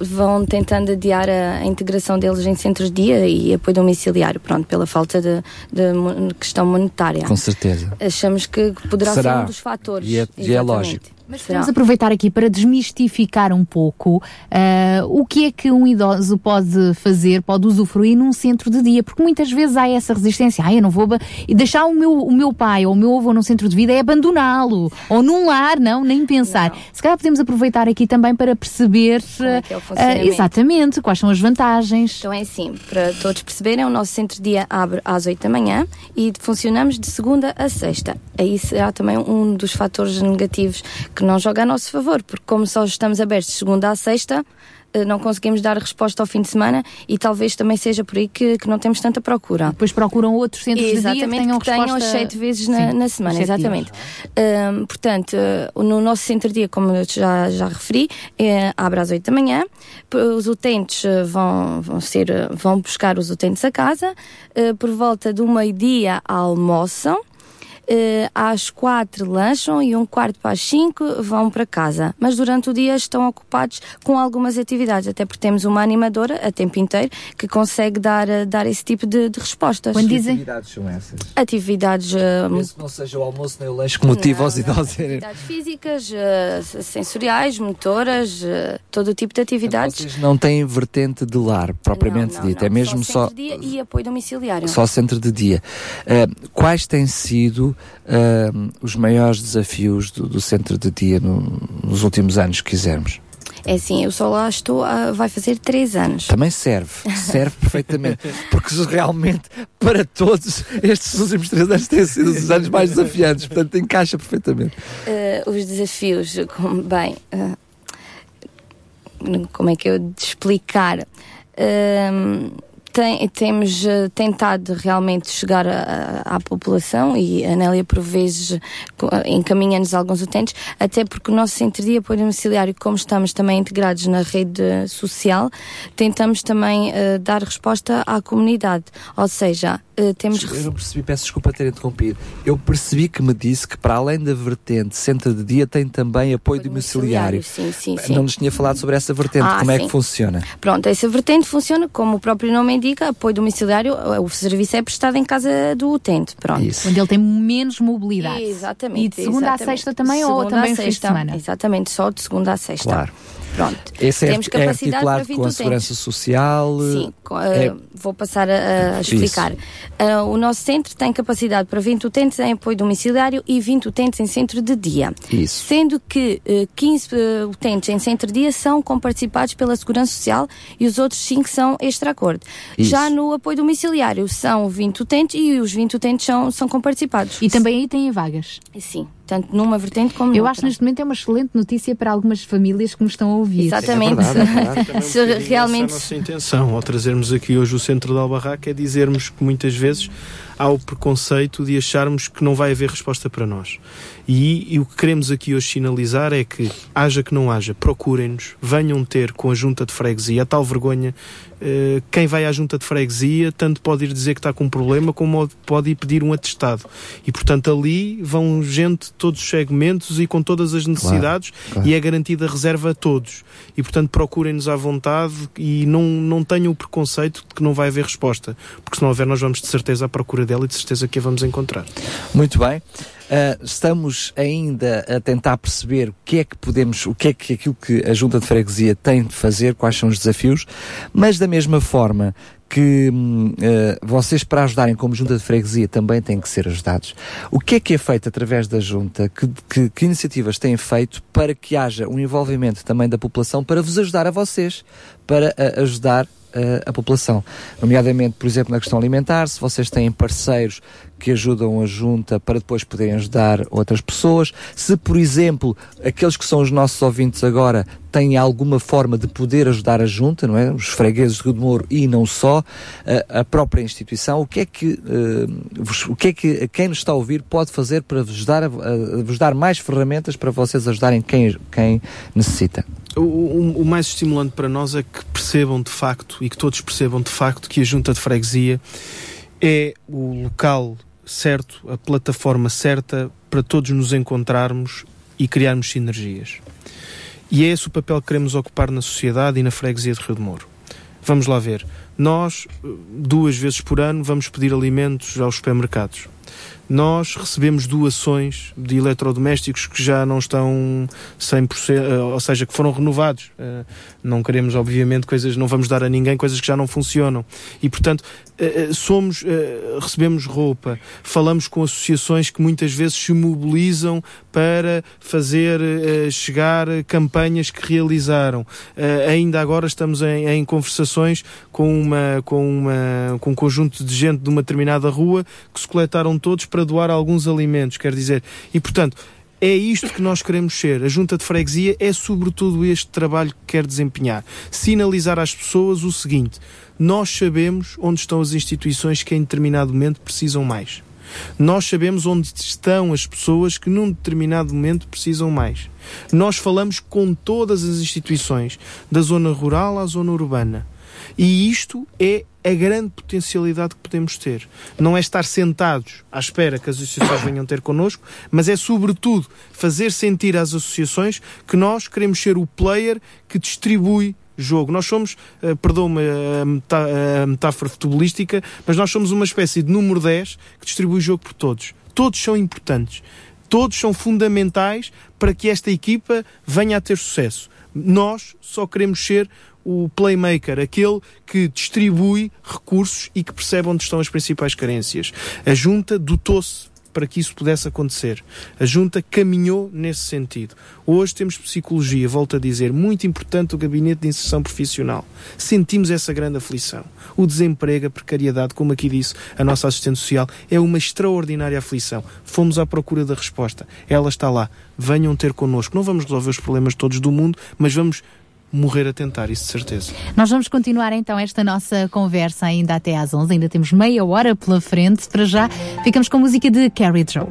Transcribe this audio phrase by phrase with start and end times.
[0.00, 4.66] vão tentando adiar a, a integração deles em centros de dia e apoio domiciliário, pronto,
[4.66, 5.42] pela falta de,
[5.72, 7.24] de questão monetária.
[7.26, 7.92] Com certeza.
[8.00, 9.36] Achamos que poderá Será.
[9.38, 10.08] ser um dos fatores.
[10.08, 11.06] E é- e é lógico.
[11.30, 11.60] Mas Será.
[11.60, 14.20] vamos aproveitar aqui para desmistificar um pouco
[14.50, 19.02] ah, o que é que um idoso pode fazer, pode usufruir num centro de dia,
[19.02, 21.08] porque muitas vezes há essa resistência, ah, eu não vou
[21.46, 23.92] e deixar o meu, o meu pai ou o meu avô num centro de vida
[23.92, 26.76] é abandoná-lo, ou num lar, não, nem pensar.
[26.92, 30.26] Se calhar podemos aproveitar aqui também para perceber é é funcionamento.
[30.26, 32.18] exatamente quais são as vantagens.
[32.18, 35.48] Então é assim, para todos perceberem, o nosso centro de dia abre às 8 da
[35.48, 35.86] manhã
[36.16, 38.16] e funcionamos de segunda a sexta.
[38.36, 40.82] Aí será também um dos fatores negativos
[41.14, 44.44] que não joga a nosso favor, porque como só estamos abertos de segunda a sexta,
[44.92, 48.26] eh, não conseguimos dar resposta ao fim de semana e talvez também seja por aí
[48.28, 49.68] que, que não temos tanta procura.
[49.70, 52.90] Depois procuram outros centros de dia que Exatamente, tenham que tenham resposta- sete vezes na,
[52.90, 53.92] Sim, na semana, exatamente.
[54.36, 59.24] Ahm, portanto, eh, no nosso centro-dia, como eu já, já referi, é, abre às 8
[59.24, 59.64] da manhã.
[60.36, 64.12] Os utentes vão, vão, ser, vão buscar os utentes a casa.
[64.78, 67.20] por volta do meio-dia almoçam.
[67.90, 72.14] Eh, às quatro lancham e um quarto para as cinco vão para casa.
[72.20, 76.52] Mas durante o dia estão ocupados com algumas atividades, até porque temos uma animadora a
[76.52, 79.96] tempo inteiro que consegue dar, eh, dar esse tipo de, de respostas.
[79.96, 81.18] Que atividades são essas?
[81.34, 84.92] Atividades eh, Penso que não seja o almoço nem o lanche que motiva os idosos.
[84.92, 89.96] Atividades físicas, eh, sensoriais, motoras, eh, todo o tipo de atividades.
[89.96, 93.80] Vocês não têm vertente de lar, propriamente dito, é mesmo só, Centro de dia e
[93.80, 94.68] apoio domiciliário.
[94.68, 95.62] só centro de dia.
[96.06, 97.76] Uh, quais têm sido
[98.06, 103.20] uh, os maiores desafios do, do centro de dia no- nos últimos anos, se quisermos?
[103.66, 106.26] É assim, eu só lá estou, há- vai fazer três anos.
[106.26, 108.18] Também serve, serve perfeitamente,
[108.50, 109.42] porque realmente
[109.78, 114.74] para todos estes últimos três anos têm sido os anos mais desafiantes, portanto encaixa perfeitamente.
[115.06, 117.54] Eh, os desafios, como, bem, eh,
[119.52, 121.06] como é que eu de explicar?
[121.56, 122.50] Ehm,
[122.92, 128.58] tem- temos eh, tentado realmente chegar a- a- à população e a Nélia por vezes
[128.98, 133.58] co- encaminha-nos alguns utentes, até porque o nosso centro de apoio domiciliário, como estamos também
[133.58, 135.50] integrados na rede social,
[135.96, 138.84] tentamos também eh, dar resposta à comunidade.
[139.16, 142.16] Ou seja, eh, temos Eu não percebi, peço desculpa ter interrompido.
[142.44, 146.32] Eu percebi que me disse que para além da vertente centro de dia tem também
[146.34, 147.42] apoio domiciliário.
[147.42, 148.14] Sim, sim, sim.
[148.14, 149.84] Não nos tinha falado sobre essa vertente, Ah, como é sim.
[149.84, 150.42] que funciona?
[150.60, 155.16] Pronto, essa vertente funciona como o próprio nome indica, apoio domiciliário, o serviço é prestado
[155.16, 156.60] em casa do utente, pronto.
[156.86, 158.42] Onde ele tem menos mobilidade.
[158.42, 159.04] Exatamente.
[159.04, 159.62] E de segunda exatamente.
[159.62, 161.08] à sexta também, ou Segunda também à os fins de sexta.
[161.08, 161.36] semana?
[161.36, 162.88] Exatamente, só de segunda à sexta.
[162.88, 163.12] Claro.
[163.56, 163.92] Pronto.
[164.00, 165.56] Esse é, Temos é capacidade para articulado 20 com a utentes.
[165.56, 166.78] Segurança Social?
[166.80, 169.52] Sim, é- eh, vou passar a, a explicar.
[169.98, 174.20] Eh, o nosso centro tem capacidade para 20 utentes em apoio domiciliário e 20 utentes
[174.20, 175.14] em centro de dia.
[175.30, 175.64] Isso.
[175.64, 180.48] Sendo que eh, 15 eh, utentes em centro de dia são comparticipados pela Segurança Social
[180.78, 182.46] e os outros 5 são extra-acordo.
[182.78, 182.90] Isso.
[182.90, 187.38] Já no apoio domiciliário são 20 utentes e os 20 utentes são, são comparticipados.
[187.42, 188.60] E também aí têm vagas.
[188.78, 190.50] Sim, tanto numa vertente como Eu noutra.
[190.50, 193.36] acho que neste momento é uma excelente notícia para algumas famílias que nos estão a
[193.36, 193.66] ouvir.
[193.66, 194.16] Exatamente.
[195.02, 198.68] Se Essa é a realmente nossa intenção ao trazermos aqui hoje o centro de Albarraca
[198.68, 200.10] é dizermos que muitas vezes
[200.58, 203.78] há o preconceito de acharmos que não vai haver resposta para nós.
[204.26, 208.56] E, e o que queremos aqui hoje sinalizar é que, haja que não haja, procurem-nos,
[208.60, 211.14] venham ter com a junta de freguesia a tal vergonha.
[211.60, 214.68] eh, quem vai à junta de freguesia tanto pode ir dizer que está com um
[214.68, 216.84] problema como pode ir pedir um atestado.
[217.26, 221.88] E portanto ali vão gente de todos os segmentos e com todas as necessidades claro.
[221.88, 223.44] e é garantida reserva a todos.
[223.76, 227.88] E portanto procurem-nos à vontade e não, não tenham o preconceito de que não vai
[227.88, 228.56] haver resposta.
[228.84, 231.18] Porque se não houver, nós vamos de certeza à procura dela e de certeza que
[231.18, 231.84] a vamos encontrar.
[232.34, 232.80] Muito bem.
[233.30, 237.52] Ah, estamos ainda a tentar perceber o que é que podemos, o que é que
[237.52, 240.66] aquilo que a Junta de Freguesia tem de fazer, quais são os desafios,
[241.12, 242.34] mas da mesma forma
[242.68, 243.08] que
[243.62, 247.14] ah, vocês para ajudarem como Junta de Freguesia também têm que ser ajudados.
[247.52, 249.28] O que é que é feito através da Junta?
[249.28, 253.80] Que, que, que iniciativas têm feito para que haja um envolvimento também da população para
[253.80, 254.84] vos ajudar a vocês,
[255.24, 257.42] para ajudar ah, a população?
[257.80, 260.80] Nomeadamente, por exemplo, na questão alimentar, se vocês têm parceiros
[261.18, 264.52] que ajudam a junta para depois poderem ajudar outras pessoas.
[264.74, 269.68] Se, por exemplo, aqueles que são os nossos ouvintes agora têm alguma forma de poder
[269.68, 270.72] ajudar a junta, não é?
[270.72, 272.64] Os fregueses de Rio de Moro e não só,
[273.30, 275.46] a, a própria instituição, o que é que, eh,
[275.78, 278.62] vos- o que é que quem nos está a ouvir pode fazer para vos dar,
[278.62, 282.00] a- a- vos dar mais ferramentas para vocês ajudarem quem, quem
[282.34, 282.82] necessita?
[283.16, 287.20] O, o- mais estimulante para nós é que percebam de facto e que todos percebam
[287.20, 288.80] de facto que a junta de freguesia
[289.60, 295.04] é o local certo, a plataforma certa para todos nos encontrarmos
[295.38, 296.58] e criarmos sinergias.
[297.50, 300.36] E é esse o papel que queremos ocupar na sociedade e na freguesia de Rio
[300.36, 300.68] de Moro.
[301.22, 301.84] Vamos lá ver.
[302.16, 306.28] Nós, eh, duas vezes por ano, vamos pedir alimentos aos supermercados.
[306.90, 312.90] Nós recebemos doações de eletrodomésticos que já não estão 100%, eh, ou seja, que foram
[312.90, 313.52] renovados.
[313.56, 313.84] Eh,
[314.24, 317.44] Não queremos, obviamente, coisas, não vamos dar a ninguém coisas que já não funcionam.
[317.80, 318.24] E, portanto,
[318.58, 319.44] eh, somos,
[320.00, 325.80] recebemos roupa, falamos com associações que muitas vezes se mobilizam para fazer
[326.30, 328.66] chegar campanhas que realizaram.
[329.28, 334.40] Ainda agora estamos em, em conversações com, uma, com, uma, com um conjunto de gente
[334.40, 338.42] de uma determinada rua que se coletaram todos para doar alguns alimentos, quer dizer.
[338.72, 339.16] E, portanto,
[339.60, 341.02] é isto que nós queremos ser.
[341.02, 344.44] A junta de freguesia é sobretudo este trabalho que quer desempenhar.
[344.70, 346.58] Sinalizar às pessoas o seguinte:
[346.98, 351.02] nós sabemos onde estão as instituições que em determinado momento precisam mais.
[351.58, 355.88] Nós sabemos onde estão as pessoas que num determinado momento precisam mais.
[356.32, 358.78] Nós falamos com todas as instituições,
[359.10, 360.86] da zona rural à zona urbana.
[361.36, 364.68] E isto é a grande potencialidade que podemos ter.
[364.98, 369.46] Não é estar sentados à espera que as associações venham ter connosco, mas é sobretudo
[369.72, 374.92] fazer sentir às associações que nós queremos ser o player que distribui jogo.
[374.92, 376.20] Nós somos, eh, perdoa-me
[376.60, 377.06] a, metá-
[377.42, 381.54] a metáfora futebolística, mas nós somos uma espécie de número 10 que distribui jogo por
[381.54, 381.94] todos.
[382.14, 383.22] Todos são importantes.
[383.70, 387.70] Todos são fundamentais para que esta equipa venha a ter sucesso.
[387.94, 389.48] Nós só queremos ser
[389.84, 395.32] o playmaker, aquele que distribui recursos e que percebe onde estão as principais carências.
[395.64, 398.42] A junta dotou-se para que isso pudesse acontecer.
[398.78, 400.74] A junta caminhou nesse sentido.
[401.06, 405.24] Hoje temos psicologia, volto a dizer, muito importante o gabinete de inserção profissional.
[405.58, 407.04] Sentimos essa grande aflição.
[407.36, 412.22] O desemprego, a precariedade, como aqui disse a nossa assistente social, é uma extraordinária aflição.
[412.44, 413.86] Fomos à procura da resposta.
[414.08, 414.70] Ela está lá.
[414.96, 415.96] Venham ter connosco.
[415.96, 418.22] Não vamos resolver os problemas todos do mundo, mas vamos
[418.72, 420.12] morrer a tentar, isso de certeza.
[420.36, 423.52] Nós vamos continuar então esta nossa conversa ainda até às 11.
[423.52, 425.28] Ainda temos meia hora pela frente.
[425.28, 425.68] Para já,
[426.02, 427.50] ficamos com a música de Carrie Drove.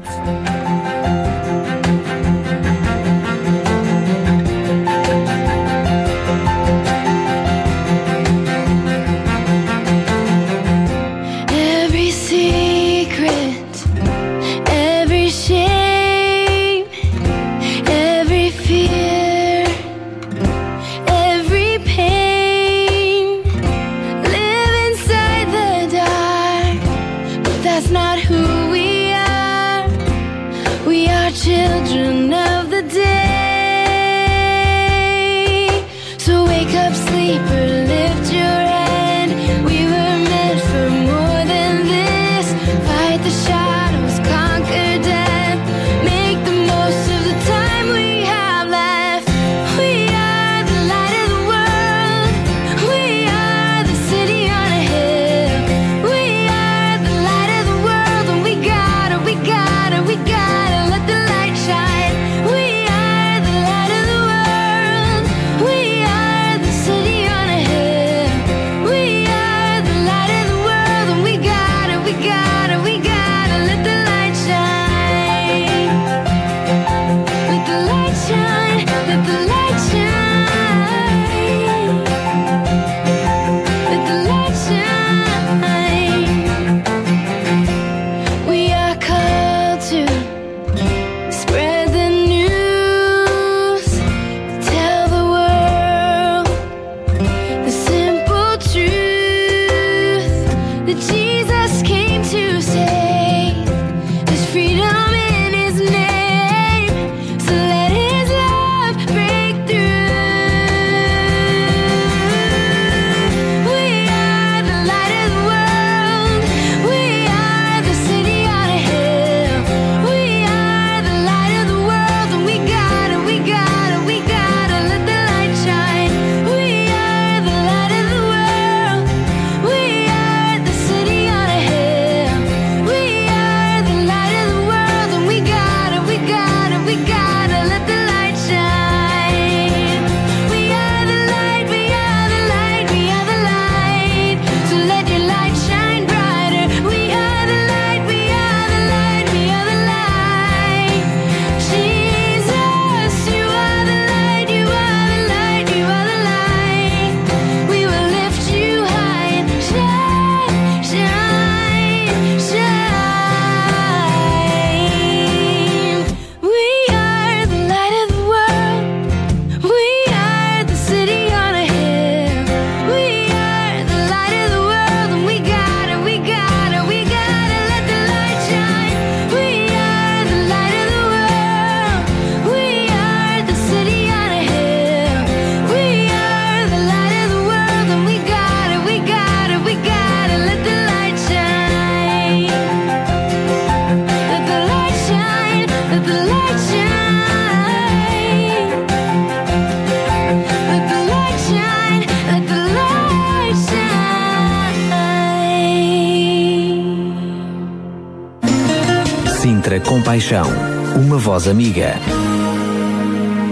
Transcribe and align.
Voz 211.39 211.47
amiga. 211.47 211.93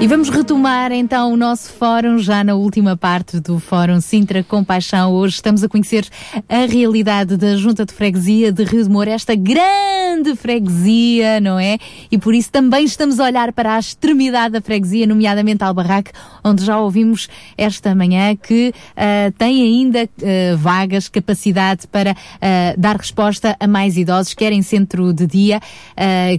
E 0.02 0.08
vamos 0.08 0.30
retomar 0.30 0.92
então 0.92 1.32
o 1.32 1.38
nosso 1.38 1.72
fórum, 1.72 2.20
já 2.20 2.44
na 2.44 2.54
última 2.54 2.98
parte 2.98 3.40
do 3.40 3.60
Fórum 3.60 4.02
Sintra 4.02 4.44
Compaixão. 4.44 5.14
Hoje 5.14 5.36
estamos 5.36 5.64
a 5.64 5.70
conhecer 5.70 6.06
a 6.50 6.66
realidade 6.66 7.38
da 7.38 7.56
Junta 7.56 7.86
de 7.86 7.94
Freguesia 7.94 8.52
de 8.52 8.66
Rio 8.66 8.84
de 8.84 8.90
Moura, 8.90 9.12
esta 9.12 9.36
grande 9.36 10.36
freguesia, 10.36 11.40
não 11.40 11.58
é? 11.58 11.78
E 12.12 12.18
por 12.18 12.34
isso 12.34 12.52
também 12.52 12.86
estamos 12.86 13.20
a 13.20 13.26
olhar 13.26 13.52
para 13.54 13.76
a 13.76 13.80
extremidade 13.80 14.54
da 14.54 14.62
freguesia, 14.62 15.06
nomeadamente 15.06 15.64
Albarraque, 15.64 16.12
onde 16.44 16.64
já 16.64 16.80
ouvimos 16.80 17.28
esta 17.58 17.94
manhã 17.94 18.36
que 18.36 18.74
ah, 18.96 19.32
tem 19.38 19.62
ainda 19.64 20.02
ah, 20.04 20.56
vagas, 20.58 21.10
capacidade 21.10 21.88
para 21.88 22.12
ah, 22.12 22.74
dar 22.78 22.96
resposta 22.96 23.56
a 23.60 23.68
mais 23.68 23.98
idosos, 23.98 24.34
quer 24.34 24.52
em 24.52 24.62
centro 24.62 25.14
de 25.14 25.28
dia, 25.28 25.60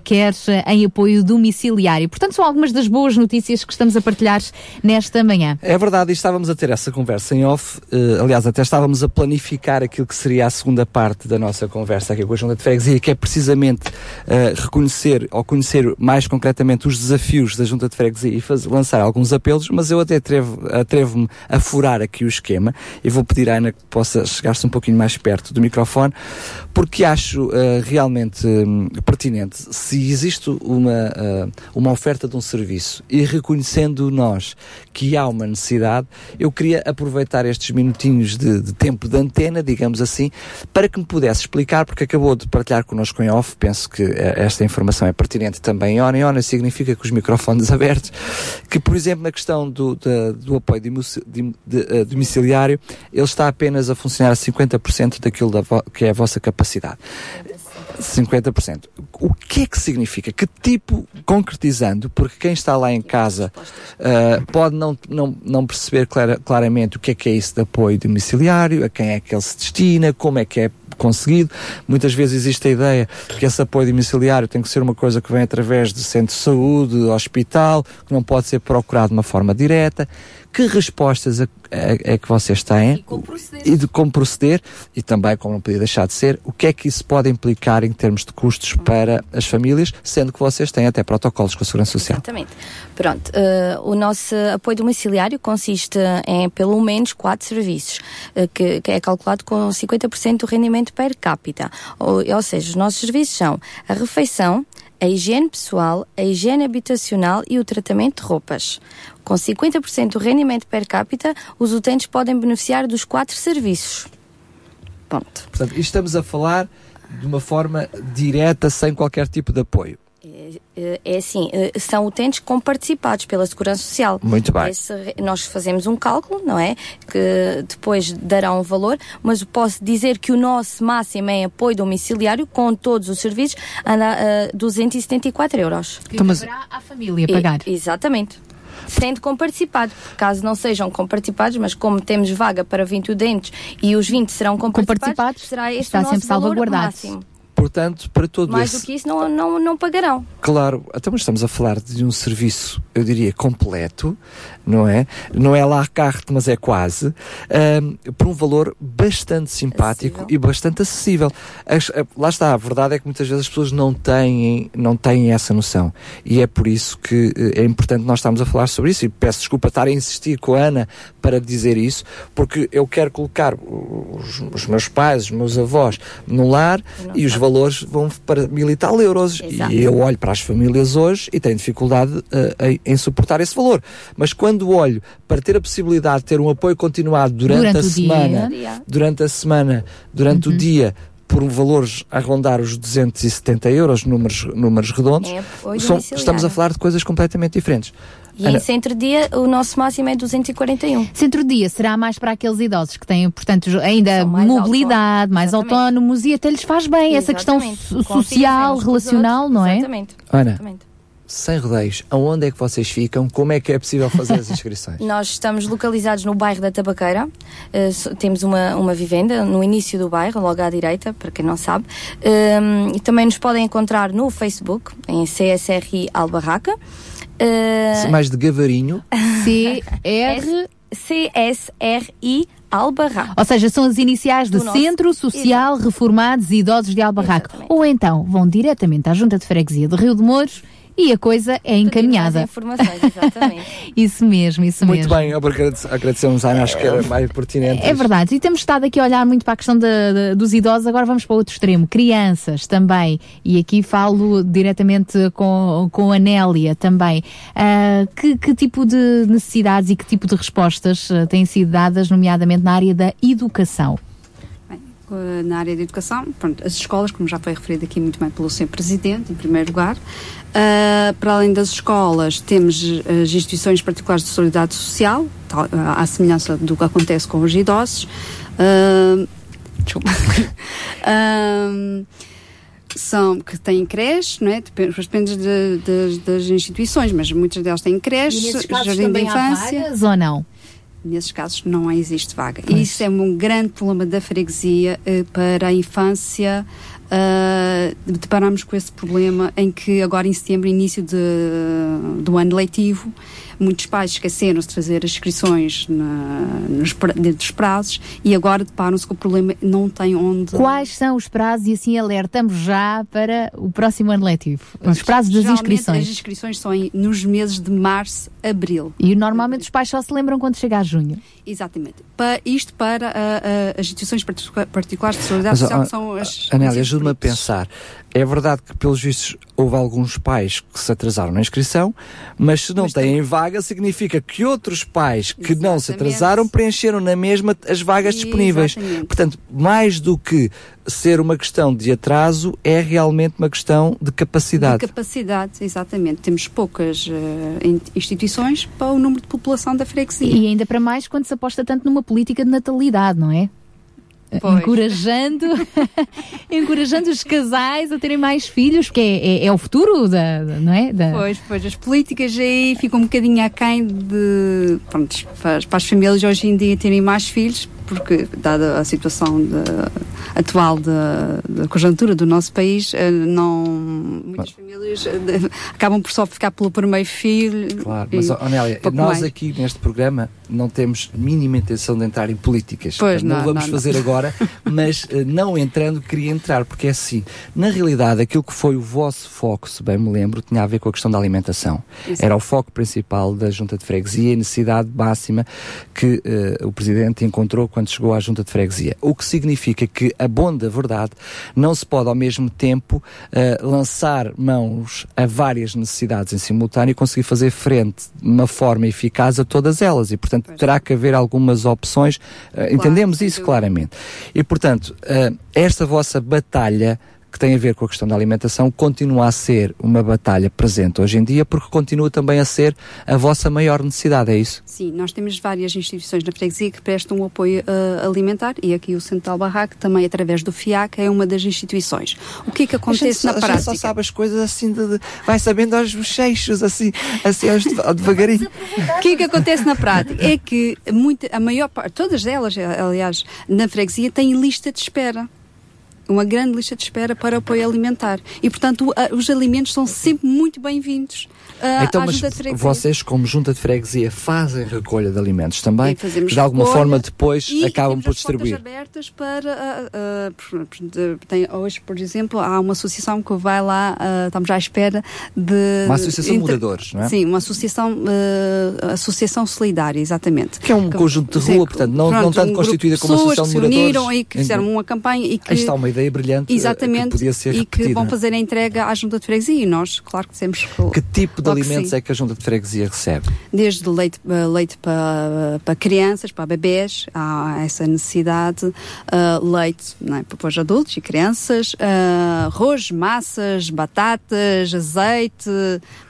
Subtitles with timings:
[0.05, 0.35] quer
[0.67, 2.09] em apoio domiciliário.
[2.09, 4.41] Portanto, são algumas das boas notícias que estamos a partilhar
[4.83, 5.59] nesta manhã.
[5.63, 7.81] É verdade, e estávamos a ter essa conversa em off.
[7.93, 12.13] eh, aliás, até estávamos a planificar aquilo que seria a segunda parte da nossa conversa
[12.13, 13.91] aqui com a Junta de Freguesia, que é precisamente
[14.27, 15.58] eh, reconhecer ou conhecer
[15.99, 20.01] mais concretamente os desafios da Junta de Freguesia e fazer, lançar alguns apelos, mas eu
[20.01, 24.25] até atrevo- atrevo-me a furar aqui o esquema e vou pedir à Ana que possa
[24.25, 26.13] chegar-se um pouquinho mais perto do microfone,
[26.73, 33.03] porque acho eh, realmente hum, pertinente se existe uma, eh, uma oferta de um serviço
[33.09, 34.55] e reconhecendo nós
[34.99, 36.09] que há uma necessidade,
[36.41, 40.29] eu queria aproveitar estes minutinhos de, de tempo de antena, digamos assim,
[40.73, 44.35] para que me pudesse explicar, porque acabou de partilhar connosco em off, penso que eh,
[44.39, 46.11] esta informação é pertinente também on.
[46.17, 48.11] Em on significa que os microfones abertos,
[48.69, 49.95] que por exemplo na questão do,
[50.35, 52.81] do apoio dimuci- dim- de- eh, domiciliário,
[53.13, 55.63] ele está apenas a funcionar a 50% daquilo da
[55.95, 56.99] que é a vossa capacidade.
[58.01, 58.85] 50%.
[59.21, 60.33] O que é que significa?
[60.33, 63.53] Que tipo, concretizando, porque quem está lá em casa
[63.99, 67.63] ah, pode não, não, não perceber clara- claramente o que é que é isso de
[67.63, 71.51] apoio domiciliário, a quem é que ele se destina, como é que é conseguido.
[71.87, 75.33] Muitas vezes existe a ideia que esse apoio domiciliário tem que ser uma coisa que
[75.33, 79.55] vem através de centro de saúde, hospital, que não pode ser procurado de uma forma
[79.55, 80.09] direta.
[80.59, 83.05] Que respostas é, é- é que vocês têm?
[83.65, 84.61] E de como proceder,
[84.97, 87.85] e também, como não podia deixar de ser, o que é que isso pode implicar
[87.85, 91.65] em termos de custos para as famílias, sendo que vocês têm até protocolos com a
[91.65, 92.17] Segurança Social.
[92.17, 92.51] Exatamente.
[92.97, 98.01] Pronto, eh, o nosso apoio domiciliário consiste em pelo menos quatro serviços,
[98.35, 101.71] eh, que, que é calculado com 50% do rendimento per capita.
[102.01, 104.67] Ou, ou seja, os nossos serviços são a refeição,
[105.01, 108.81] a higiene pessoal, a higiene habitacional e o tratamento de roupas.
[109.25, 114.07] Com 50% do rendimento per capita, os utentes podem beneficiar dos quatro serviços.
[115.09, 115.49] Ponto.
[115.51, 116.69] Portanto, estamos a falar
[117.21, 119.99] de uma forma direta, sem qualquer tipo de apoio.
[120.77, 124.21] Eh, É assim, eh, são utentes comparticipados pela Segurança Social.
[124.23, 124.69] Muito bem.
[124.71, 126.77] Esse nós fazemos um cálculo, não é?
[127.11, 132.47] Que depois dará um valor, mas posso dizer que o nosso máximo em apoio domiciliário,
[132.47, 136.01] com todos os serviços, anda a 274 euros.
[136.09, 137.61] Que caberá à família pagar.
[137.67, 138.39] E- exatamente.
[138.87, 139.93] Sendo comparticipado.
[140.17, 143.53] Caso não sejam comparticipados, mas como temos vaga para 20 utentes
[143.83, 146.85] e os 20 serão comparticipados, será este está o nosso sempre valor salvaguardado.
[146.87, 147.25] máximo.
[147.59, 150.25] Portanto, para todo Mais esse do que isso não, não, não pagarão.
[150.41, 154.17] Claro, então mas estamos a falar de um serviço, eu diria, completo,
[154.69, 155.07] não é?
[155.35, 157.15] Não é lá a carte, mas é quase,
[158.17, 161.31] por um valor bastante simpático e bastante acessível.
[161.67, 164.97] As- a- lá está, a verdade é que muitas vezes as pessoas não têm, não
[164.97, 165.93] têm essa noção.
[166.25, 169.05] E é por isso que eh, é importante nós estarmos a falar sobre isso.
[169.05, 170.89] E peço desculpa estar a insistir com a Ana
[171.23, 176.49] para dizer isso, porque eu quero colocar os, os meus pais, os meus avós no
[176.49, 176.83] lar
[177.15, 179.41] e os valores vão para mil e tal euros.
[179.43, 179.73] Exato.
[179.73, 183.55] E eu olho para as famílias hoje e tenho dificuldade eh, em, em suportar esse
[183.55, 183.83] valor.
[184.17, 187.83] Mas quando olho para ter a possibilidade de ter um apoio continuado durante, Durante a
[187.83, 188.83] semana, dia.
[188.89, 190.95] durante a semana, durante o dia,
[191.27, 195.43] por um valores a rondar os 270 euros, números, números redondos, É
[195.79, 197.93] são- estamos a falar de coisas completamente diferentes.
[198.41, 201.09] E Ana, em centro-dia, o nosso máximo é 241.
[201.13, 206.49] Centro-dia será mais para aqueles idosos que têm, portanto, ainda mobilidade, mais autónomos e até
[206.49, 207.83] lhes faz bem essa questão Exatamente.
[207.83, 209.55] so- Com social, relacional, outros.
[209.55, 209.73] não é?
[209.79, 210.17] Exatamente.
[210.33, 210.61] Ana,
[211.29, 213.29] sem rodeios, aonde é que vocês ficam?
[213.29, 214.99] Como é que é possível fazer as inscrições?
[214.99, 217.29] Nós estamos localizados no bairro da Tabaqueira.
[217.73, 221.45] Eh, so- temos uma, uma vivenda no início do bairro, logo à direita, para quem
[221.45, 221.85] não sabe.
[222.25, 226.75] Um, e também nos podem encontrar no Facebook, em CSRI Albarraca.
[226.75, 229.03] Uh, Mais de gavarinho.
[229.45, 230.69] CR...
[230.91, 233.33] CSRI Albarraca.
[233.37, 237.49] Ou seja, são as iniciais de Do nosso- Centro Social Reformados e Idosos de Albarraco.
[237.69, 240.63] Ou então vão diretamente à Junta de Freguesia de Rio de Mouros
[240.99, 242.43] e a coisa é encaminhada.
[242.43, 243.63] informações, exatamente.
[243.97, 245.15] isso mesmo, isso Muito mesmo.
[245.15, 247.87] bem, agrade- agradecemos, Ana, acho que era mais pertinente.
[247.87, 250.53] É verdade, e temos estado aqui a olhar muito para a questão da- da- dos
[250.53, 256.11] idosos, agora vamos para o outro extremo, crianças também, e aqui falo diretamente com, com
[256.11, 257.23] a Nélia também.
[257.55, 262.11] Ah, que, que tipo de necessidades e que tipo de respostas ah, têm sido dadas,
[262.11, 263.97] nomeadamente na área da educação?
[265.45, 266.27] Na área da educação.
[266.39, 268.67] Pronto, as escolas, como já foi referido aqui muito bem pelo Sr.
[268.67, 269.97] Presidente, em primeiro lugar.
[269.97, 275.69] Uh, para além das escolas, temos uh, as instituições particulares de solidariedade social, tal, uh,
[275.97, 278.05] à semelhança do que acontece com os idosos.
[278.59, 279.29] Uh,
[279.85, 280.11] desculpa.
[281.07, 282.05] Um,
[282.99, 284.61] são que têm creche, não é?
[284.61, 289.53] Depende, depende de- de- das instituições, mas muitas delas têm creche, jardim da também há
[289.53, 289.81] infância.
[289.83, 290.47] vagas ou não?
[291.09, 292.63] Nesses casos não existe vaga.
[292.69, 296.67] E isso é um grande problema da freguesia eh, para a infância.
[297.09, 301.17] Uh, deparamos com esse problema em que agora em setembro, início de,
[302.21, 303.11] do ano letivo,
[303.59, 306.05] muitos pais esqueceram-se de fazer as inscrições na,
[306.69, 310.53] nos, dentro dos prazos e agora deparam-se com o problema não tem onde.
[310.53, 314.63] Quais são os prazos e assim alertamos já para o próximo ano letivo?
[314.81, 316.05] Os prazos das inscrições.
[316.05, 318.93] As inscrições são em- nos meses de março, abril.
[318.99, 321.19] E normalmente os pais só se lembram quando chega a junho.
[321.47, 321.97] Exatamente.
[322.17, 326.13] Pa- isto para ah, ah, as instituições particu- particulares de solidariedade social, ó, que são
[326.17, 326.49] as.
[326.53, 327.69] Anélia, ajude-me a pensar.
[328.15, 331.95] É verdade que, pelos vistos, houve alguns pais que se atrasaram na inscrição,
[332.39, 337.15] mas se não têm vaga, significa que outros pais que não se atrasaram preencheram na
[337.15, 338.77] mesma as vagas disponíveis.
[338.77, 339.07] Exatamente.
[339.07, 340.51] Portanto, mais do que
[340.87, 344.79] ser uma questão de atraso, é realmente uma questão de capacidade.
[344.79, 346.23] De capacidade, exatamente.
[346.23, 347.07] Temos poucas
[347.63, 350.27] in- instituições para o número de população da freguesia.
[350.35, 353.51] E ainda para mais quando se aposta tanto numa política de natalidade, não é?
[354.41, 354.59] Pois.
[354.59, 355.47] Encorajando,
[356.51, 360.73] encorajando os casais a terem mais filhos, porque é, é- é o futuro da, não
[360.73, 360.93] é?
[360.93, 365.85] Da- Pois, pois, as políticas aí ficam um bocadinho aquém de, pronto, para, para as
[365.87, 369.55] famílias hoje em dia terem mais filhos, porque, dada a situação de-
[370.35, 373.65] atual da, conjuntura do nosso país, eh, não,
[374.25, 377.77] muitas famílias eh, de- acabam por só ficar pelo primeiro filho.
[377.83, 379.23] Claro, mas, Anélia, nós mais.
[379.23, 382.97] aqui neste programa não temos mínima intenção de entrar em políticas.
[382.97, 384.01] Pois, não, não, vamos não, fazer não.
[384.01, 384.35] agora,
[384.65, 388.81] mas eh, não entrando, queria entrar, porque é assim, na realidade, aquilo que foi o
[388.81, 391.83] vosso foco, se bem me lembro, tinha a ver com a questão da alimentação.
[392.07, 392.25] Exato.
[392.25, 395.47] Era o foco principal da Junta de Freguesia e a necessidade máxima
[395.95, 398.97] que eh, o Presidente encontrou quando chegou à Junta de Freguesia.
[399.01, 401.13] O que significa que, a bom da verdade,
[401.55, 403.01] não se pode ao mesmo tempo
[403.31, 408.89] eh, lançar mãos a várias necessidades em simultâneo e conseguir fazer frente de uma forma
[408.89, 410.11] eficaz a todas elas.
[410.11, 412.19] E, portanto, terá que haver algumas opções.
[412.53, 413.91] eh, entendemos isso claramente.
[414.35, 416.99] E, portanto, eh, esta vossa batalha
[417.31, 421.01] que tem a ver com a questão da alimentação continua a ser uma batalha presente
[421.01, 422.75] hoje em dia porque continua também a ser
[423.07, 424.63] a vossa maior necessidade, é isso?
[424.65, 428.95] Sim, nós temos várias instituições na freguesia que prestam o apoio eh, alimentar e aqui
[428.95, 432.17] o Central Barraco, também através do FIAC, é uma das instituições.
[432.47, 433.65] O que é que A gente acontece só- na a gente prática?
[433.65, 436.93] só sabe as coisas assim, de, de- vai sabendo aos bochechos, assim,
[437.25, 438.49] assim aos deva- devagarinho.
[438.97, 440.25] O que é que acontece na prática?
[440.25, 445.29] É que muita, a maior parte, todas elas, aliás, na freguesia, têm lista de espera.
[446.09, 448.19] Uma grande lista de espera para apoio alimentar.
[448.43, 451.29] E, portanto, os alimentos são sempre muito bem-vindos
[451.63, 452.69] ah, então, à mas junta de freguesia.
[452.69, 455.97] vocês, como junta de freguesia, fazem recolha de alimentos também?
[456.17, 458.55] E de alguma forma depois e acabam temos por as portas distribuir.
[458.57, 459.91] abertas para
[460.37, 463.97] por- de- tem, hoje por exemplo há uma associação que vai lá
[464.27, 465.03] estamos à espera
[465.37, 467.09] de Uma associação de moradores, não é?
[467.09, 467.97] sim uma associação
[468.93, 472.53] associação solidária exatamente Que é um conjunto de sim, rua, portanto, não, não pronto, tanto
[472.53, 473.85] um constituída como associação de que se moradores.
[473.85, 477.05] uniram e que fizeram uma campanha e que Aí está uma ideia brilhante eh, exatamente
[477.05, 477.95] que podia ser e que repetida.
[477.95, 481.43] vão fazer a entrega à junta de freguesia e nós claro que temos Que tipo
[481.43, 481.97] de logo que alimentos sim.
[481.97, 483.27] é que a junta de freguesia recebe?
[483.53, 488.73] desde leite, eh, leite para, para crianças, para bebés, há essa necessidade,
[489.11, 495.51] eh, leite não é, para os adultos e crianças, eh, arroz, massas, batatas, azeite,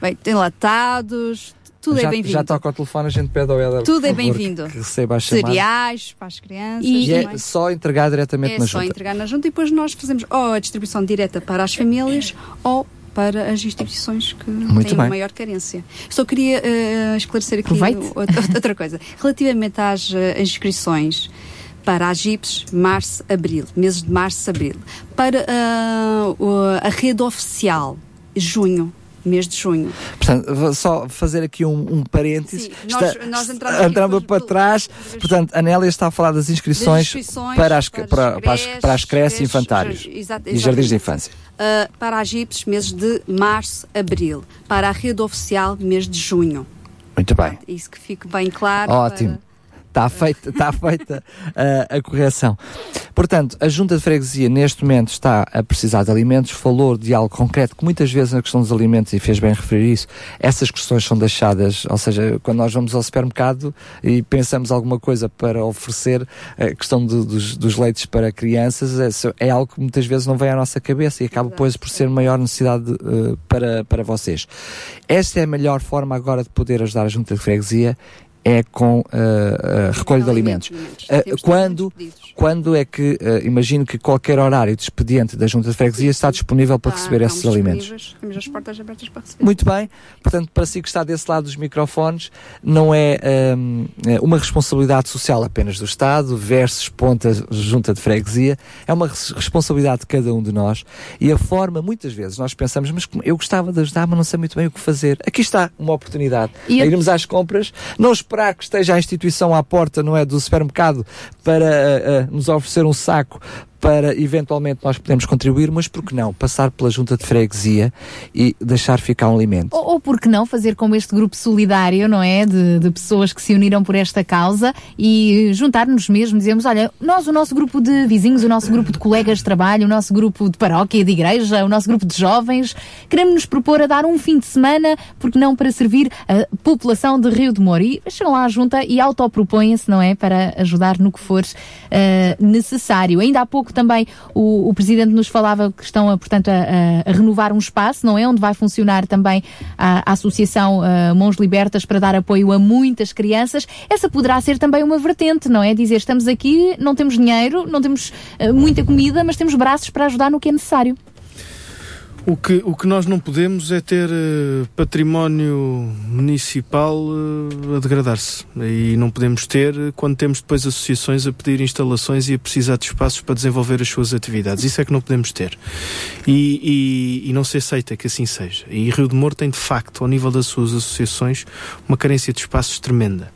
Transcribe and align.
bem, 0.00 0.16
enlatados, 0.26 1.54
tudo 1.80 2.00
já, 2.00 2.08
é 2.08 2.10
bem-vindo. 2.10 2.32
Já 2.32 2.44
toca 2.44 2.68
o 2.68 2.72
telefone, 2.72 3.06
a 3.06 3.10
gente 3.10 3.30
pede 3.30 3.50
ao 3.50 3.60
Eder. 3.60 3.82
Tudo 3.82 4.04
é 4.04 4.10
favor, 4.10 4.16
bem-vindo. 4.16 4.66
Que 4.66 4.78
receba 4.78 5.16
a 5.16 5.20
chamada. 5.20 5.46
Cereais 5.46 6.14
para 6.18 6.28
as 6.28 6.40
crianças. 6.40 6.84
E, 6.84 7.12
é 7.12 7.22
também. 7.22 7.38
só 7.38 7.70
entregar 7.70 8.10
diretamente 8.10 8.54
É 8.54 8.58
na 8.58 8.66
só 8.66 8.78
junta. 8.80 8.86
entregar 8.90 9.14
na 9.14 9.26
junta 9.26 9.46
e 9.46 9.50
depois 9.50 9.70
nós 9.70 9.92
fazemos 9.92 10.24
ou 10.28 10.52
a 10.52 10.58
distribuição 10.58 11.04
direta 11.04 11.40
para 11.40 11.62
as 11.62 11.74
famílias 11.74 12.34
ou 12.62 12.86
para 13.18 13.50
as 13.50 13.64
instituições 13.64 14.32
que 14.32 14.48
Muito 14.48 14.86
têm 14.90 14.96
bem. 14.96 15.08
maior 15.08 15.32
carência. 15.32 15.84
Só 16.08 16.24
queria 16.24 16.62
eh, 16.64 17.16
esclarecer 17.16 17.58
aqui 17.58 17.72
outra, 18.14 18.40
outra 18.54 18.74
coisa. 18.78 19.00
Relativamente 19.20 19.80
às 19.80 20.12
eh, 20.14 20.40
inscrições 20.40 21.28
para 21.84 22.10
as 22.10 22.18
GIPs, 22.18 22.66
março, 22.72 23.24
abril, 23.28 23.64
meses 23.74 24.02
de 24.04 24.12
março, 24.12 24.48
abril. 24.48 24.76
Para 25.16 25.44
o- 26.38 26.78
a 26.80 26.88
rede 26.90 27.20
oficial, 27.20 27.98
junho, 28.36 28.92
mês 29.24 29.48
de 29.48 29.56
junho. 29.56 29.90
Portanto, 30.16 30.74
só 30.74 31.08
fazer 31.08 31.42
aqui 31.42 31.64
um, 31.64 31.72
um 31.96 32.04
parênteses. 32.04 32.66
Sim, 32.66 32.70
nós- 32.88 33.16
nós 33.28 33.50
entramos 33.50 33.80
entramos 33.84 34.22
para 34.22 34.40
trás. 34.46 34.88
Portanto, 35.18 35.50
a 35.54 35.60
Nélia 35.60 35.88
está 35.88 36.06
a 36.06 36.10
falar 36.12 36.30
das 36.30 36.48
inscrições, 36.50 37.06
Das 37.12 37.16
inscrições 37.16 37.56
para, 37.56 37.78
as, 37.78 37.88
para 37.88 38.06
para, 38.06 38.40
para 38.40 38.52
as, 38.52 38.60
creches, 38.62 38.80
para 38.80 38.94
as 38.94 39.04
creches 39.04 39.38
creches, 39.38 39.40
infantários 39.40 40.08
e 40.46 40.56
jardins 40.56 40.88
de 40.88 40.94
infância. 40.94 41.32
Uh, 41.58 41.90
para 41.98 42.20
as 42.20 42.28
GIPs, 42.28 42.64
meses 42.66 42.92
de 42.92 43.20
março, 43.26 43.86
abril. 43.92 44.44
Para 44.68 44.88
a 44.88 44.92
rede 44.92 45.20
oficial, 45.20 45.76
mês 45.78 46.06
de 46.08 46.18
junho. 46.18 46.64
Muito 47.16 47.34
bem. 47.34 47.58
Isso 47.66 47.90
que 47.90 47.98
fique 47.98 48.28
bem 48.28 48.48
claro. 48.48 48.92
Ótimo. 48.92 49.30
para- 49.38 49.47
está 49.98 50.08
feita, 50.08 50.50
está 50.50 50.72
feita 50.72 51.24
uh, 51.48 51.96
a 51.96 52.00
correção. 52.00 52.56
Portanto, 53.14 53.56
a 53.60 53.68
Junta 53.68 53.96
de 53.96 54.02
Freguesia 54.02 54.48
neste 54.48 54.84
momento 54.84 55.08
está 55.08 55.44
a 55.52 55.62
precisar 55.62 56.04
de 56.04 56.10
alimentos, 56.10 56.52
falou 56.52 56.96
de 56.96 57.12
algo 57.12 57.28
concreto, 57.28 57.74
que 57.74 57.84
muitas 57.84 58.12
vezes 58.12 58.32
na 58.32 58.40
questão 58.40 58.60
dos 58.60 58.70
alimentos, 58.70 59.12
e 59.12 59.18
fez 59.18 59.40
bem 59.40 59.52
referir 59.52 59.92
isso, 59.92 60.06
essas 60.38 60.70
questões 60.70 61.04
são 61.04 61.18
deixadas, 61.18 61.84
ou 61.90 61.98
seja, 61.98 62.38
quando 62.44 62.58
nós 62.58 62.72
vamos 62.72 62.94
ao 62.94 63.02
supermercado 63.02 63.74
e 64.02 64.22
pensamos 64.22 64.70
alguma 64.70 65.00
coisa 65.00 65.28
para 65.28 65.64
oferecer, 65.64 66.26
a 66.56 66.74
questão 66.74 67.04
de, 67.04 67.24
dos, 67.26 67.56
dos 67.56 67.76
leites 67.76 68.06
para 68.06 68.30
crianças 68.30 69.24
é, 69.24 69.46
é, 69.46 69.50
algo 69.50 69.72
que 69.74 69.80
muitas 69.80 70.06
vezes 70.06 70.26
não 70.26 70.36
vem 70.36 70.50
à 70.50 70.56
nossa 70.56 70.80
cabeça 70.80 71.24
e 71.24 71.26
acaba 71.26 71.50
depois 71.50 71.76
por 71.76 71.88
ser 71.88 72.08
maior 72.08 72.38
necessidade 72.38 72.92
uh, 72.92 73.36
para, 73.48 73.84
para 73.84 74.04
vocês. 74.04 74.46
Esta 75.08 75.40
é 75.40 75.42
a 75.42 75.46
melhor 75.46 75.80
forma 75.80 76.14
agora 76.14 76.44
de 76.44 76.50
poder 76.50 76.82
ajudar 76.82 77.02
a 77.02 77.08
Junta 77.08 77.34
de 77.34 77.40
Freguesia 77.40 77.98
é 78.44 78.62
com 78.62 79.00
uh, 79.00 79.02
uh, 79.02 79.92
recolha 79.92 80.22
de 80.22 80.30
alimentos. 80.30 80.70
Uh, 80.70 81.40
quando, 81.42 81.92
quando 82.34 82.76
é 82.76 82.84
que, 82.84 83.18
imagino 83.44 83.84
que 83.84 83.98
qualquer 83.98 84.38
horário 84.38 84.74
de 84.76 84.82
expediente 84.82 85.36
da 85.36 85.46
Junta 85.46 85.70
de 85.70 85.76
Freguesia 85.76 86.10
está 86.10 86.30
disponível 86.30 86.78
para 86.78 86.92
receber 86.92 87.22
esses 87.22 87.44
alimentos? 87.44 88.16
Temos 88.20 88.36
as 88.36 88.48
portas 88.48 88.80
abertas 88.80 89.08
para 89.08 89.22
receber. 89.22 89.44
Muito 89.44 89.64
bem, 89.64 89.90
portanto, 90.22 90.50
para 90.52 90.66
si 90.66 90.80
que 90.80 90.88
está 90.88 91.04
desse 91.04 91.28
lado 91.28 91.44
dos 91.44 91.56
microfones, 91.56 92.30
não 92.62 92.94
é 92.94 93.18
um, 93.56 93.86
uma 94.22 94.38
responsabilidade 94.38 95.08
social 95.08 95.42
apenas 95.42 95.78
do 95.78 95.84
Estado 95.84 96.36
versus 96.36 96.88
ponta 96.88 97.32
Junta 97.50 97.92
de 97.92 98.00
Freguesia, 98.00 98.56
é 98.86 98.92
uma 98.92 99.08
responsabilidade 99.08 100.00
de 100.00 100.06
cada 100.06 100.32
um 100.32 100.42
de 100.42 100.52
nós 100.52 100.84
e 101.20 101.32
a 101.32 101.38
forma, 101.38 101.82
muitas 101.82 102.12
vezes, 102.12 102.38
nós 102.38 102.54
pensamos, 102.54 102.90
mas 102.90 103.08
eu 103.24 103.36
gostava 103.36 103.72
de 103.72 103.80
ajudar, 103.80 104.06
mas 104.06 104.16
não 104.16 104.24
sei 104.24 104.38
muito 104.38 104.56
bem 104.56 104.66
o 104.66 104.70
que 104.70 104.80
fazer. 104.80 105.18
Aqui 105.26 105.40
está 105.40 105.70
uma 105.78 105.92
oportunidade. 105.92 106.52
E 106.68 106.80
irmos 106.80 107.08
às 107.08 107.24
compras, 107.24 107.72
não 107.98 108.12
esperar 108.28 108.54
que 108.54 108.62
esteja 108.62 108.94
a 108.94 108.98
instituição 108.98 109.54
à 109.54 109.62
porta, 109.62 110.02
não 110.02 110.14
é, 110.14 110.24
do 110.24 110.38
supermercado 110.38 111.04
para 111.42 111.64
uh, 111.64 112.28
uh, 112.28 112.36
nos 112.36 112.48
oferecer 112.48 112.84
um 112.84 112.92
saco 112.92 113.40
para 113.80 114.14
eventualmente 114.20 114.80
nós 114.82 114.98
podermos 114.98 115.24
contribuir, 115.26 115.70
mas 115.70 115.88
por 115.88 116.02
que 116.02 116.14
não 116.14 116.32
passar 116.32 116.70
pela 116.70 116.90
junta 116.90 117.16
de 117.16 117.24
freguesia 117.24 117.92
e 118.34 118.54
deixar 118.60 119.00
ficar 119.00 119.28
um 119.28 119.34
alimento? 119.34 119.74
Ou, 119.74 119.92
ou 119.92 120.00
por 120.00 120.20
que 120.20 120.28
não 120.28 120.44
fazer 120.44 120.74
como 120.74 120.94
este 120.94 121.14
grupo 121.14 121.36
solidário, 121.36 122.08
não 122.08 122.22
é? 122.22 122.44
De, 122.44 122.78
de 122.78 122.90
pessoas 122.90 123.32
que 123.32 123.40
se 123.40 123.54
uniram 123.54 123.82
por 123.82 123.94
esta 123.94 124.24
causa 124.24 124.74
e 124.98 125.50
juntar-nos 125.52 126.08
mesmo, 126.08 126.38
dizemos, 126.38 126.64
olha, 126.64 126.90
nós, 127.00 127.26
o 127.26 127.32
nosso 127.32 127.54
grupo 127.54 127.80
de 127.80 128.06
vizinhos, 128.06 128.42
o 128.42 128.48
nosso 128.48 128.70
grupo 128.70 128.92
de 128.92 128.98
colegas 128.98 129.38
de 129.38 129.44
trabalho, 129.44 129.84
o 129.84 129.88
nosso 129.88 130.12
grupo 130.12 130.50
de 130.50 130.58
paróquia, 130.58 131.04
de 131.04 131.12
igreja, 131.12 131.64
o 131.64 131.68
nosso 131.68 131.88
grupo 131.88 132.04
de 132.04 132.16
jovens, 132.16 132.74
queremos 133.08 133.34
nos 133.34 133.46
propor 133.46 133.80
a 133.82 133.86
dar 133.86 134.04
um 134.04 134.18
fim 134.18 134.38
de 134.38 134.46
semana, 134.46 134.96
porque 135.18 135.38
não 135.38 135.54
para 135.54 135.70
servir 135.70 136.10
a 136.28 136.46
população 136.62 137.18
de 137.20 137.28
Rio 137.30 137.52
de 137.52 137.60
Moro. 137.60 137.82
E 137.82 138.02
chegam 138.08 138.32
lá 138.32 138.44
à 138.44 138.48
junta 138.48 138.84
e 138.84 139.00
autopropõem-se, 139.00 139.88
não 139.88 140.02
é? 140.02 140.14
Para 140.14 140.54
ajudar 140.58 140.98
no 140.98 141.12
que 141.12 141.20
for 141.20 141.42
uh, 141.42 142.44
necessário. 142.44 143.20
Ainda 143.20 143.40
há 143.40 143.46
pouco 143.46 143.67
pouco 143.68 143.72
também 143.72 144.06
o, 144.34 144.68
o 144.68 144.74
Presidente 144.74 145.12
nos 145.12 145.28
falava 145.28 145.70
que 145.70 145.84
estão, 145.84 146.16
portanto, 146.18 146.48
a, 146.48 147.08
a, 147.08 147.12
renovar 147.12 147.52
um 147.52 147.58
espaço, 147.58 148.04
não 148.06 148.18
é? 148.18 148.26
Onde 148.26 148.40
vai 148.40 148.54
funcionar 148.54 149.06
também 149.06 149.42
a, 149.76 150.10
a 150.10 150.12
Associação 150.12 150.80
uh, 150.80 151.14
Mãos 151.14 151.36
Libertas 151.36 151.84
para 151.84 151.98
dar 151.98 152.14
apoio 152.14 152.52
a 152.52 152.58
muitas 152.58 153.12
crianças. 153.12 153.66
Essa 153.88 154.08
poderá 154.08 154.40
ser 154.40 154.58
também 154.58 154.82
uma 154.82 154.98
vertente, 154.98 155.48
não 155.48 155.62
é? 155.62 155.74
Dizer, 155.74 155.96
estamos 155.96 156.26
aqui, 156.26 156.74
não 156.78 156.94
temos 156.94 157.14
dinheiro, 157.14 157.66
não 157.66 157.80
temos 157.80 158.12
uh, 158.40 158.54
muita 158.54 158.82
comida, 158.84 159.22
mas 159.22 159.36
temos 159.36 159.54
braços 159.54 159.90
para 159.90 160.06
ajudar 160.06 160.30
no 160.30 160.40
que 160.40 160.48
é 160.48 160.52
necessário. 160.52 160.96
O 162.26 162.36
que, 162.36 162.62
o 162.64 162.76
que 162.76 162.86
nós 162.86 163.06
não 163.06 163.18
podemos 163.18 163.72
é 163.72 163.80
ter 163.80 164.08
uh, 164.08 164.68
património 164.76 165.90
municipal 166.06 166.94
uh, 166.94 167.76
a 167.76 167.80
degradar-se. 167.80 168.44
E 168.56 168.96
não 168.98 169.10
podemos 169.10 169.46
ter 169.46 169.74
quando 169.96 170.16
temos 170.16 170.40
depois 170.40 170.66
associações 170.66 171.26
a 171.26 171.32
pedir 171.32 171.60
instalações 171.62 172.28
e 172.28 172.34
a 172.34 172.38
precisar 172.38 172.76
de 172.76 172.86
espaços 172.86 173.22
para 173.22 173.34
desenvolver 173.34 173.80
as 173.80 173.88
suas 173.88 174.12
atividades. 174.12 174.62
Isso 174.62 174.80
é 174.80 174.84
que 174.84 174.92
não 174.92 175.00
podemos 175.00 175.32
ter. 175.32 175.58
E, 176.26 177.22
e, 177.24 177.30
e 177.30 177.32
não 177.32 177.44
se 177.44 177.56
aceita 177.56 177.96
que 177.96 178.06
assim 178.06 178.26
seja. 178.26 178.66
E 178.68 178.90
Rio 178.90 179.08
de 179.08 179.14
Moro 179.14 179.34
tem, 179.34 179.48
de 179.48 179.58
facto, 179.58 180.04
ao 180.04 180.08
nível 180.08 180.30
das 180.30 180.46
suas 180.46 180.74
associações, 180.74 181.46
uma 181.88 181.96
carência 181.96 182.32
de 182.32 182.40
espaços 182.40 182.78
tremenda. 182.78 183.32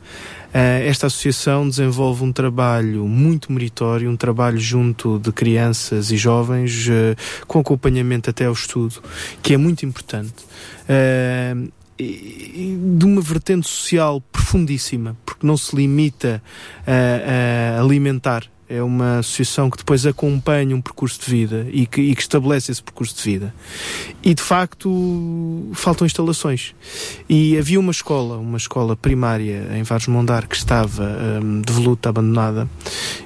Eh, 0.53 0.87
esta 0.87 1.07
associação 1.07 1.67
desenvolve 1.67 2.23
um 2.23 2.31
trabalho 2.31 3.07
muito 3.07 3.51
meritório, 3.51 4.09
um 4.09 4.15
trabalho 4.15 4.59
junto 4.59 5.17
de 5.17 5.31
crianças 5.31 6.11
e 6.11 6.17
jovens, 6.17 6.87
eh, 6.89 7.15
com 7.47 7.59
acompanhamento 7.59 8.29
até 8.29 8.45
ao 8.45 8.53
estudo, 8.53 9.01
que 9.41 9.53
é 9.53 9.57
muito 9.57 9.85
importante 9.85 10.45
eh, 10.87 11.55
de 11.97 13.05
uma 13.05 13.21
vertente 13.21 13.67
social 13.67 14.21
profundíssima, 14.31 15.15
porque 15.25 15.45
não 15.45 15.57
se 15.57 15.75
limita 15.75 16.41
a, 16.85 17.77
a 17.77 17.81
alimentar 17.81 18.43
é 18.73 18.81
uma 18.81 19.19
associação 19.19 19.69
que 19.69 19.77
depois 19.77 20.03
acompanha 20.03 20.75
um 20.75 20.81
percurso 20.81 21.19
de 21.23 21.29
vida 21.29 21.67
e 21.71 21.85
que, 21.85 22.01
e 22.01 22.15
que, 22.15 22.21
estabelece 22.21 22.71
esse 22.71 22.81
percurso 22.81 23.15
de 23.15 23.21
vida. 23.21 23.53
E 24.23 24.33
de 24.33 24.41
facto 24.41 25.69
faltam 25.73 26.07
instalações. 26.07 26.73
E 27.29 27.55
havia 27.57 27.79
uma 27.79 27.91
escola, 27.91 28.37
uma 28.37 28.57
escola 28.57 28.95
primária 28.95 29.69
em 29.77 29.83
Vares 29.83 30.07
Mondar 30.07 30.47
que 30.47 30.55
estava 30.55 31.03
um, 31.43 31.61
devoluta, 31.61 32.09
abandonada, 32.09 32.67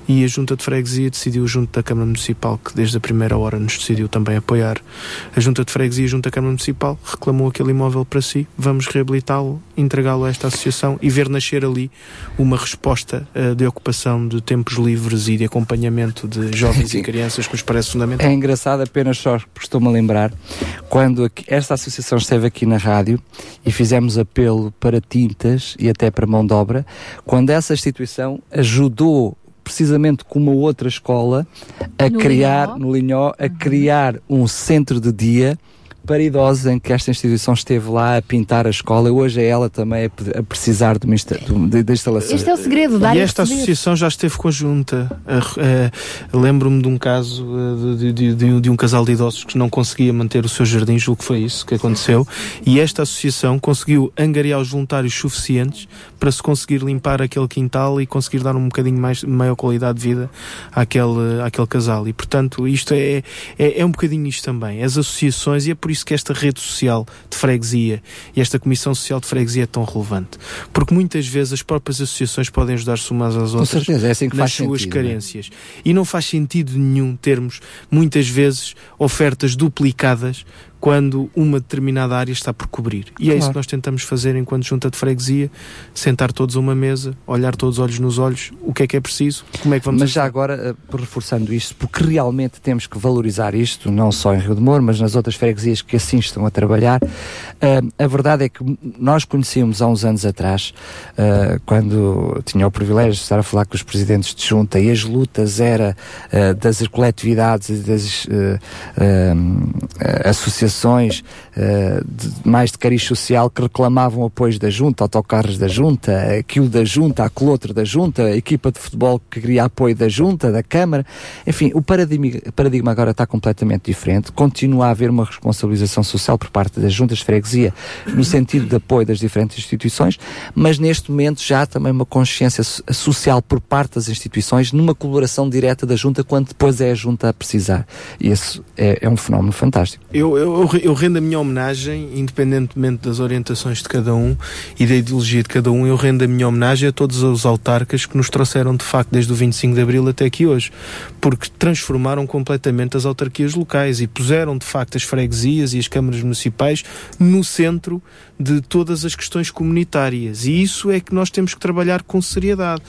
e 0.07 0.23
a 0.23 0.27
Junta 0.27 0.55
de 0.55 0.63
Freguesia 0.63 1.09
decidiu, 1.09 1.47
junto 1.47 1.71
da 1.71 1.83
Câmara 1.83 2.05
Municipal, 2.05 2.57
que 2.57 2.75
desde 2.75 2.97
a 2.97 2.99
primeira 2.99 3.37
hora 3.37 3.57
nos 3.57 3.77
decidiu 3.77 4.09
também 4.09 4.35
apoiar, 4.35 4.81
a 5.35 5.39
Junta 5.39 5.63
de 5.63 5.71
Freguesia 5.71 6.05
a 6.05 6.09
Junta 6.09 6.29
da 6.29 6.33
Câmara 6.33 6.51
Municipal 6.51 6.99
reclamou 7.05 7.47
aquele 7.47 7.71
imóvel 7.71 8.03
para 8.03 8.21
si, 8.21 8.47
vamos 8.57 8.87
reabilitá-lo, 8.87 9.61
entregá-lo 9.77 10.25
a 10.25 10.29
esta 10.29 10.47
associação 10.47 10.99
e 11.01 11.09
ver 11.09 11.29
nascer 11.29 11.63
ali 11.63 11.89
uma 12.37 12.57
resposta 12.57 13.27
uh, 13.33 13.55
de 13.55 13.65
ocupação 13.65 14.27
de 14.27 14.41
tempos 14.41 14.75
livres 14.75 15.27
e 15.27 15.36
de 15.37 15.45
acompanhamento 15.45 16.27
de 16.27 16.55
jovens 16.55 16.89
Sim. 16.91 16.99
e 16.99 17.03
crianças 17.03 17.45
que 17.47 17.53
nos 17.53 17.61
parece 17.61 17.91
fundamental. 17.91 18.29
É 18.29 18.33
engraçado, 18.33 18.81
apenas 18.81 19.17
só 19.17 19.39
estou-me 19.59 19.87
a 19.87 19.91
lembrar, 19.91 20.33
quando 20.89 21.31
esta 21.47 21.73
associação 21.73 22.17
esteve 22.17 22.47
aqui 22.47 22.65
na 22.65 22.77
rádio 22.77 23.19
e 23.65 23.71
fizemos 23.71 24.17
apelo 24.17 24.71
para 24.79 24.99
tintas 24.99 25.75
e 25.79 25.89
até 25.89 26.09
para 26.11 26.25
mão 26.25 26.45
de 26.45 26.53
obra, 26.53 26.85
quando 27.25 27.49
essa 27.49 27.73
instituição 27.73 28.39
ajudou 28.51 29.37
precisamente 29.63 30.23
com 30.23 30.39
uma 30.39 30.53
outra 30.53 30.87
escola 30.87 31.45
a 31.99 32.09
no 32.09 32.19
criar 32.19 32.67
Linhó. 32.67 32.77
no 32.77 32.95
Linhó 32.95 33.33
a 33.37 33.49
criar 33.49 34.15
um 34.29 34.47
centro 34.47 35.01
de 35.01 35.11
dia 35.11 35.59
para 36.07 36.23
idosos 36.23 36.65
em 36.65 36.79
que 36.79 36.93
esta 36.93 37.11
instituição 37.11 37.53
esteve 37.53 37.89
lá 37.89 38.17
a 38.17 38.21
pintar 38.21 38.65
a 38.65 38.69
escola 38.69 39.09
e 39.09 39.11
hoje 39.11 39.41
é 39.41 39.45
ela 39.45 39.69
também 39.69 40.05
a, 40.05 40.43
precisar 40.43 40.97
de 40.97 41.05
uma 41.05 41.13
insta 41.13 41.37
de, 41.37 41.83
de 41.83 41.93
instalação. 41.93 42.33
Este 42.33 42.49
é 42.49 42.53
o 42.53 42.57
segredo, 42.57 42.97
dar 42.97 43.15
E 43.15 43.19
esta 43.19 43.43
associação 43.43 43.93
já 43.95 44.07
esteve 44.07 44.37
conjunta. 44.37 45.11
Lembro-me 46.33 46.81
de 46.81 46.87
um 46.87 46.97
caso 46.97 47.45
de, 47.99 48.13
de, 48.13 48.35
de, 48.35 48.61
de, 48.61 48.69
um 48.69 48.77
casal 48.77 49.03
de 49.03 49.11
idosos 49.11 49.43
que 49.43 49.57
não 49.57 49.69
conseguia 49.69 50.13
manter 50.13 50.45
o 50.45 50.49
seu 50.49 50.65
jardim, 50.65 50.97
julgo 50.97 51.19
que 51.19 51.25
foi 51.25 51.39
isso 51.39 51.65
que 51.65 51.75
aconteceu, 51.75 52.25
e 52.65 52.79
esta 52.79 53.01
associação 53.03 53.59
conseguiu 53.59 54.11
angariar 54.17 54.61
os 54.61 54.69
voluntários 54.69 55.13
suficientes 55.13 55.89
para 56.17 56.31
se 56.31 56.41
conseguir 56.41 56.81
limpar 56.81 57.21
aquele 57.21 57.47
quintal 57.49 57.99
e 58.01 58.05
conseguir 58.05 58.39
dar 58.39 58.55
um 58.55 58.65
bocadinho 58.69 58.99
mais, 58.99 59.23
maior 59.23 59.55
qualidade 59.55 59.99
de 59.99 60.07
vida 60.07 60.29
àquele, 60.71 61.41
àquele 61.43 61.67
casal. 61.67 62.07
E 62.07 62.13
portanto, 62.13 62.65
isto 62.65 62.93
é, 62.93 63.23
é, 63.59 63.81
é 63.81 63.85
um 63.85 63.91
bocadinho 63.91 64.25
isto 64.25 64.45
também. 64.45 64.81
As 64.83 64.97
associações, 64.97 65.67
e 65.67 65.71
é 65.71 65.75
por 65.75 65.91
isso 65.91 65.96
isso 65.97 66.05
que 66.05 66.13
esta 66.13 66.33
rede 66.33 66.59
social 66.59 67.05
de 67.29 67.37
freguesia 67.37 68.01
e 68.35 68.41
esta 68.41 68.59
comissão 68.59 68.93
social 68.93 69.19
de 69.19 69.27
freguesia 69.27 69.63
é 69.63 69.65
tão 69.65 69.83
relevante. 69.83 70.37
Porque 70.71 70.93
muitas 70.93 71.27
vezes 71.27 71.53
as 71.53 71.61
próprias 71.61 71.99
associações 71.99 72.49
podem 72.49 72.75
ajudar-se 72.75 73.11
umas 73.11 73.35
às 73.35 73.53
outras 73.53 73.69
certeza, 73.69 74.07
é 74.07 74.11
assim 74.11 74.29
que 74.29 74.37
nas 74.37 74.53
suas 74.53 74.81
sentido, 74.81 74.93
carências. 74.93 75.49
É? 75.51 75.81
E 75.89 75.93
não 75.93 76.05
faz 76.05 76.25
sentido 76.25 76.77
nenhum 76.77 77.15
termos, 77.15 77.59
muitas 77.89 78.27
vezes, 78.27 78.75
ofertas 78.97 79.55
duplicadas 79.55 80.45
quando 80.87 81.29
uma 81.35 81.59
determinada 81.59 82.15
área 82.15 82.31
está 82.31 82.53
por 82.53 82.65
cobrir. 82.67 83.07
E 83.19 83.25
claro. 83.25 83.33
é 83.33 83.35
isso 83.37 83.49
que 83.49 83.55
nós 83.57 83.67
tentamos 83.67 84.03
fazer 84.03 84.37
enquanto 84.37 84.63
junta 84.63 84.89
de 84.89 84.97
freguesia, 84.97 85.51
sentar 85.93 86.31
todos 86.31 86.55
a 86.55 86.61
uma 86.61 86.73
mesa, 86.73 87.13
olhar 87.27 87.57
todos 87.57 87.77
olhos 87.77 87.99
nos 87.99 88.17
olhos, 88.17 88.53
o 88.61 88.73
que 88.73 88.83
é 88.83 88.87
que 88.87 88.95
é 88.95 89.01
preciso, 89.01 89.43
como 89.61 89.75
é 89.75 89.81
que 89.81 89.85
vamos 89.85 89.99
Mas 89.99 90.11
já 90.11 90.23
agora, 90.23 90.77
uh, 90.89 90.97
reforçando 90.97 91.53
isto, 91.53 91.75
porque 91.75 92.01
realmente 92.01 92.61
temos 92.61 92.87
que 92.87 92.97
valorizar 92.97 93.53
isto, 93.53 93.91
não 93.91 94.13
só 94.13 94.33
em 94.33 94.39
Rio 94.39 94.55
de 94.55 94.61
Moro, 94.61 94.81
mas 94.81 94.97
nas 94.97 95.13
outras 95.13 95.35
freguesias 95.35 95.81
que 95.81 95.97
assim 95.97 96.19
estão 96.19 96.45
a 96.45 96.49
trabalhar, 96.49 97.01
uh, 97.03 97.93
a 97.99 98.07
verdade 98.07 98.45
é 98.45 98.47
que 98.47 98.63
nós 98.97 99.25
conhecíamos 99.25 99.81
há 99.81 99.87
uns 99.87 100.05
anos 100.05 100.25
atrás, 100.25 100.73
uh, 101.17 101.59
quando 101.65 102.41
tinha 102.45 102.65
o 102.65 102.71
privilégio 102.71 103.11
de 103.11 103.19
estar 103.19 103.37
a 103.37 103.43
falar 103.43 103.65
com 103.65 103.75
os 103.75 103.83
presidentes 103.83 104.33
de 104.33 104.47
junta 104.47 104.79
e 104.79 104.89
as 104.89 105.03
lutas 105.03 105.59
era 105.59 105.97
das 106.61 106.87
coletividades 106.87 107.67
e 107.67 107.73
das 107.73 108.27
associações 110.23 110.76
instituições 110.77 111.23
eh, 111.55 112.01
de, 112.05 112.29
mais 112.47 112.71
de 112.71 112.77
cariz 112.77 113.03
social 113.03 113.49
que 113.49 113.61
reclamavam 113.61 114.25
apoios 114.25 114.59
da 114.59 114.69
junta, 114.69 115.03
autocarros 115.03 115.57
da 115.57 115.67
junta, 115.67 116.37
aquilo 116.39 116.69
da 116.69 116.85
junta, 116.85 117.23
aquele 117.25 117.49
outro 117.49 117.73
da 117.73 117.83
junta, 117.83 118.35
equipa 118.35 118.71
de 118.71 118.79
futebol 118.79 119.19
que 119.29 119.41
queria 119.41 119.65
apoio 119.65 119.95
da 119.95 120.07
junta, 120.07 120.51
da 120.51 120.61
Câmara. 120.61 121.05
Enfim, 121.45 121.71
o 121.73 121.81
paradigma, 121.81 122.27
paradigma 122.55 122.91
agora 122.91 123.11
está 123.11 123.25
completamente 123.25 123.85
diferente. 123.85 124.31
Continua 124.31 124.87
a 124.87 124.89
haver 124.91 125.09
uma 125.09 125.25
responsabilização 125.25 126.03
social 126.03 126.37
por 126.37 126.49
parte 126.49 126.79
das 126.79 126.93
juntas 126.93 127.19
de 127.19 127.25
freguesia 127.25 127.73
no 128.07 128.23
sentido 128.23 128.67
de 128.67 128.75
apoio 128.75 129.05
das 129.05 129.19
diferentes 129.19 129.57
instituições, 129.57 130.19
mas 130.53 130.77
neste 130.77 131.09
momento 131.11 131.41
já 131.41 131.63
há 131.63 131.65
também 131.65 131.91
uma 131.91 132.05
consciência 132.05 132.63
so- 132.63 132.83
social 132.91 133.41
por 133.41 133.59
parte 133.59 133.95
das 133.95 134.09
instituições 134.09 134.71
numa 134.71 134.93
colaboração 134.93 135.49
direta 135.49 135.85
da 135.85 135.95
junta 135.95 136.23
quando 136.23 136.49
depois 136.49 136.79
é 136.81 136.91
a 136.91 136.95
junta 136.95 137.29
a 137.29 137.33
precisar. 137.33 137.87
E 138.19 138.29
esse 138.29 138.61
é, 138.77 138.99
é 139.01 139.09
um 139.09 139.17
fenómeno 139.17 139.51
fantástico. 139.51 140.03
Eu, 140.13 140.37
eu, 140.37 140.56
eu 140.81 140.93
rendo 140.93 141.17
a 141.17 141.21
minha 141.21 141.39
homenagem, 141.39 142.11
independentemente 142.15 143.07
das 143.07 143.19
orientações 143.19 143.79
de 143.79 143.89
cada 143.89 144.15
um 144.15 144.35
e 144.79 144.85
da 144.85 144.95
ideologia 144.95 145.43
de 145.43 145.49
cada 145.49 145.71
um, 145.71 145.85
eu 145.85 145.95
rendo 145.95 146.23
a 146.23 146.27
minha 146.27 146.47
homenagem 146.47 146.89
a 146.89 146.91
todos 146.91 147.21
os 147.21 147.45
autarcas 147.45 148.05
que 148.05 148.15
nos 148.15 148.29
trouxeram 148.29 148.75
de 148.75 148.83
facto 148.83 149.09
desde 149.11 149.31
o 149.31 149.35
25 149.35 149.75
de 149.75 149.81
Abril 149.81 150.07
até 150.07 150.25
aqui 150.25 150.45
hoje, 150.45 150.71
porque 151.19 151.49
transformaram 151.59 152.25
completamente 152.25 152.97
as 152.97 153.05
autarquias 153.05 153.53
locais 153.53 153.99
e 153.99 154.07
puseram 154.07 154.57
de 154.57 154.65
facto 154.65 154.95
as 154.95 155.03
freguesias 155.03 155.73
e 155.73 155.79
as 155.79 155.87
câmaras 155.87 156.21
municipais 156.21 156.83
no 157.19 157.43
centro 157.43 158.01
de 158.39 158.61
todas 158.61 159.03
as 159.05 159.15
questões 159.15 159.51
comunitárias 159.51 160.45
e 160.45 160.61
isso 160.61 160.91
é 160.91 160.99
que 160.99 161.13
nós 161.13 161.29
temos 161.29 161.53
que 161.53 161.59
trabalhar 161.59 162.03
com 162.03 162.21
seriedade. 162.21 162.81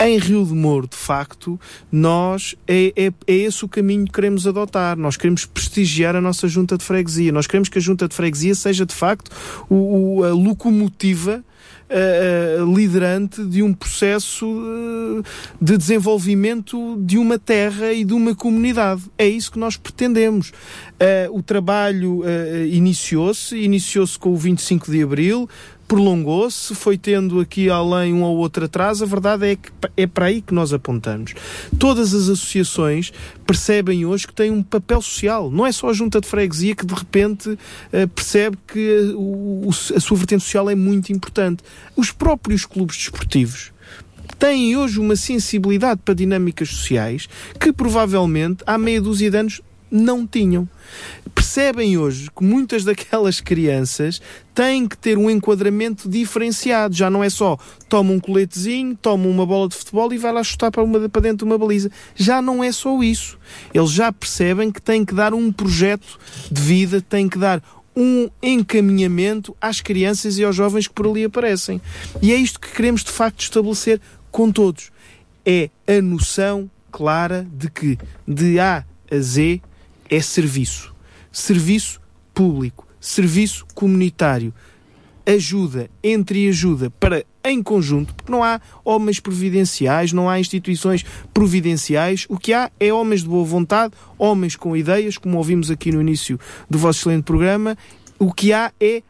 Em 0.00 0.18
Rio 0.18 0.44
de 0.44 0.52
Moro, 0.52 0.88
de 0.88 0.96
facto, 0.96 1.58
nós 1.90 2.54
é, 2.66 2.92
é, 2.96 3.12
é 3.26 3.34
esse 3.34 3.64
o 3.64 3.68
caminho 3.68 4.04
que 4.06 4.12
queremos 4.12 4.46
adotar. 4.46 4.96
Nós 4.98 5.16
queremos 5.16 5.46
prestigiar 5.46 6.14
a 6.16 6.20
nossa 6.20 6.48
junta 6.48 6.76
de 6.76 6.84
freguesia. 6.84 7.32
Nós 7.32 7.46
queremos 7.46 7.68
que 7.68 7.78
a 7.78 7.80
junta 7.80 8.08
de 8.08 8.14
freguesia 8.14 8.54
seja, 8.54 8.84
de 8.84 8.94
facto, 8.94 9.30
o, 9.70 10.18
o- 10.18 10.24
a 10.24 10.30
locomotiva 10.30 11.44
eh, 11.88 12.58
eh, 12.58 12.64
liderante 12.74 13.44
de 13.44 13.62
um 13.62 13.72
processo 13.72 14.46
eh, 14.46 15.22
de 15.60 15.76
desenvolvimento 15.78 16.96
de 17.00 17.16
uma 17.18 17.38
terra 17.38 17.92
e 17.92 18.04
de 18.04 18.12
uma 18.14 18.34
comunidade. 18.34 19.02
É 19.16 19.28
isso 19.28 19.52
que 19.52 19.58
nós 19.58 19.76
pretendemos. 19.76 20.50
Eh, 20.98 21.28
o 21.30 21.42
trabalho 21.42 22.22
iniciou-se, 22.70 23.56
iniciou-se 23.56 24.18
com 24.18 24.30
o 24.30 24.36
25 24.36 24.90
de 24.90 25.02
Abril, 25.02 25.48
prolongou-se, 25.86 26.74
foi 26.74 26.96
tendo 26.96 27.40
aqui 27.40 27.68
além 27.68 28.12
um 28.12 28.22
ou 28.22 28.36
outro 28.36 28.64
atraso, 28.64 29.04
a 29.04 29.06
verdade 29.06 29.46
é 29.46 29.56
que 29.56 29.70
é 29.96 30.06
para 30.06 30.26
aí 30.26 30.40
que 30.40 30.54
nós 30.54 30.72
apontamos. 30.72 31.34
Todas 31.78 32.14
as 32.14 32.28
associações 32.28 33.12
percebem 33.46 34.04
hoje 34.04 34.26
que 34.26 34.32
têm 34.32 34.50
um 34.50 34.62
papel 34.62 35.00
social. 35.02 35.50
Não 35.50 35.66
é 35.66 35.72
só 35.72 35.90
a 35.90 35.92
junta 35.92 36.20
de 36.20 36.26
freguesia 36.26 36.74
que 36.74 36.86
de 36.86 36.94
repente 36.94 37.58
eh, 37.92 38.06
percebe 38.06 38.56
que 38.66 38.80
eh, 38.80 39.96
a 39.96 40.00
sua 40.00 40.16
vertente 40.16 40.44
social 40.44 40.68
é 40.70 40.74
muito 40.74 41.12
importante. 41.12 41.62
Os 41.96 42.10
próprios 42.10 42.64
clubes 42.64 42.96
desportivos 42.96 43.72
têm 44.38 44.76
hoje 44.76 44.98
uma 44.98 45.16
sensibilidade 45.16 46.00
para 46.04 46.14
dinâmicas 46.14 46.68
sociais 46.68 47.28
que 47.60 47.72
provavelmente 47.72 48.64
há 48.66 48.76
meia 48.76 49.00
dúzia 49.00 49.30
de 49.30 49.36
anos 49.36 49.60
não 49.94 50.26
tinham. 50.26 50.68
Percebem 51.32 51.96
hoje 51.96 52.28
que 52.36 52.42
muitas 52.42 52.84
daquelas 52.84 53.40
crianças 53.40 54.20
têm 54.52 54.88
que 54.88 54.98
ter 54.98 55.16
um 55.16 55.30
enquadramento 55.30 56.08
diferenciado. 56.08 56.96
Já 56.96 57.08
não 57.08 57.22
é 57.22 57.30
só 57.30 57.56
toma 57.88 58.12
um 58.12 58.18
coletezinho, 58.18 58.96
toma 59.00 59.28
uma 59.28 59.46
bola 59.46 59.68
de 59.68 59.76
futebol 59.76 60.12
e 60.12 60.18
vai 60.18 60.32
lá 60.32 60.42
chutar 60.42 60.70
para, 60.72 60.82
uma, 60.82 61.08
para 61.08 61.22
dentro 61.22 61.38
de 61.38 61.44
uma 61.44 61.56
baliza. 61.56 61.90
Já 62.16 62.42
não 62.42 62.62
é 62.62 62.72
só 62.72 63.00
isso. 63.02 63.38
Eles 63.72 63.90
já 63.90 64.12
percebem 64.12 64.72
que 64.72 64.82
têm 64.82 65.04
que 65.04 65.14
dar 65.14 65.32
um 65.32 65.52
projeto 65.52 66.18
de 66.50 66.60
vida, 66.60 67.00
têm 67.00 67.28
que 67.28 67.38
dar 67.38 67.62
um 67.96 68.28
encaminhamento 68.42 69.56
às 69.60 69.80
crianças 69.80 70.38
e 70.38 70.44
aos 70.44 70.56
jovens 70.56 70.88
que 70.88 70.94
por 70.94 71.06
ali 71.06 71.24
aparecem. 71.24 71.80
E 72.20 72.32
é 72.32 72.36
isto 72.36 72.58
que 72.58 72.72
queremos 72.72 73.04
de 73.04 73.12
facto 73.12 73.42
estabelecer 73.42 74.00
com 74.32 74.50
todos. 74.50 74.90
É 75.46 75.70
a 75.86 76.02
noção 76.02 76.68
clara 76.90 77.46
de 77.52 77.70
que 77.70 77.96
de 78.26 78.58
A 78.58 78.84
a 79.10 79.18
Z 79.18 79.60
é 80.08 80.20
serviço. 80.20 80.94
Serviço 81.32 82.00
público, 82.32 82.86
serviço 83.00 83.66
comunitário. 83.74 84.52
Ajuda 85.26 85.88
entre 86.02 86.48
ajuda 86.48 86.90
para 86.90 87.24
em 87.44 87.62
conjunto, 87.62 88.14
porque 88.14 88.30
não 88.30 88.42
há 88.42 88.60
homens 88.84 89.20
providenciais, 89.20 90.12
não 90.12 90.28
há 90.28 90.40
instituições 90.40 91.04
providenciais. 91.32 92.26
O 92.28 92.38
que 92.38 92.52
há 92.52 92.70
é 92.80 92.92
homens 92.92 93.22
de 93.22 93.28
boa 93.28 93.44
vontade, 93.44 93.94
homens 94.18 94.56
com 94.56 94.76
ideias, 94.76 95.18
como 95.18 95.38
ouvimos 95.38 95.70
aqui 95.70 95.92
no 95.92 96.00
início 96.00 96.38
do 96.68 96.78
vosso 96.78 97.00
excelente 97.00 97.24
programa. 97.24 97.76
O 98.18 98.32
que 98.32 98.52
há 98.52 98.72
é 98.80 99.02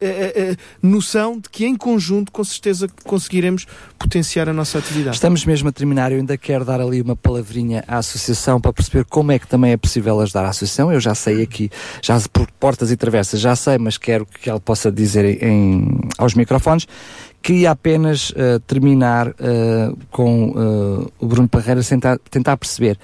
a, 0.00 0.06
a- 0.06 0.52
a 0.52 0.56
noção 0.82 1.38
de 1.38 1.48
que 1.50 1.66
em 1.66 1.76
conjunto, 1.76 2.30
com 2.32 2.44
certeza, 2.44 2.88
conseguiremos 3.04 3.66
potenciar 3.98 4.48
a 4.48 4.52
nossa 4.52 4.78
atividade. 4.78 5.16
Estamos 5.16 5.44
mesmo 5.44 5.68
a 5.68 5.72
terminar, 5.72 6.12
eu 6.12 6.18
ainda 6.18 6.36
quero 6.36 6.64
dar 6.64 6.80
ali 6.80 7.00
uma 7.02 7.16
palavrinha 7.16 7.84
à 7.88 7.98
associação 7.98 8.60
para 8.60 8.72
perceber 8.72 9.04
como 9.04 9.32
é 9.32 9.38
que 9.38 9.46
também 9.46 9.72
é 9.72 9.76
possível 9.76 10.20
ajudar 10.20 10.44
a 10.44 10.48
associação. 10.50 10.92
Eu 10.92 11.00
já 11.00 11.14
sei 11.14 11.42
aqui, 11.42 11.70
já 12.02 12.18
por 12.32 12.50
portas 12.52 12.90
e 12.90 12.96
travessas, 12.96 13.40
já 13.40 13.54
sei, 13.56 13.78
mas 13.78 13.96
quero 13.98 14.26
que 14.26 14.48
ela 14.48 14.60
possa 14.60 14.90
dizer 14.92 15.42
em, 15.42 16.00
aos 16.16 16.34
microfones. 16.34 16.86
Queria 17.40 17.70
apenas 17.70 18.32
eh, 18.36 18.58
terminar 18.66 19.28
eh, 19.38 19.92
com 20.10 20.52
eh, 20.56 21.10
o 21.20 21.26
Bruno 21.26 21.48
Parreira 21.48 21.82
tentar, 21.84 22.18
tentar 22.30 22.56
perceber 22.56 22.98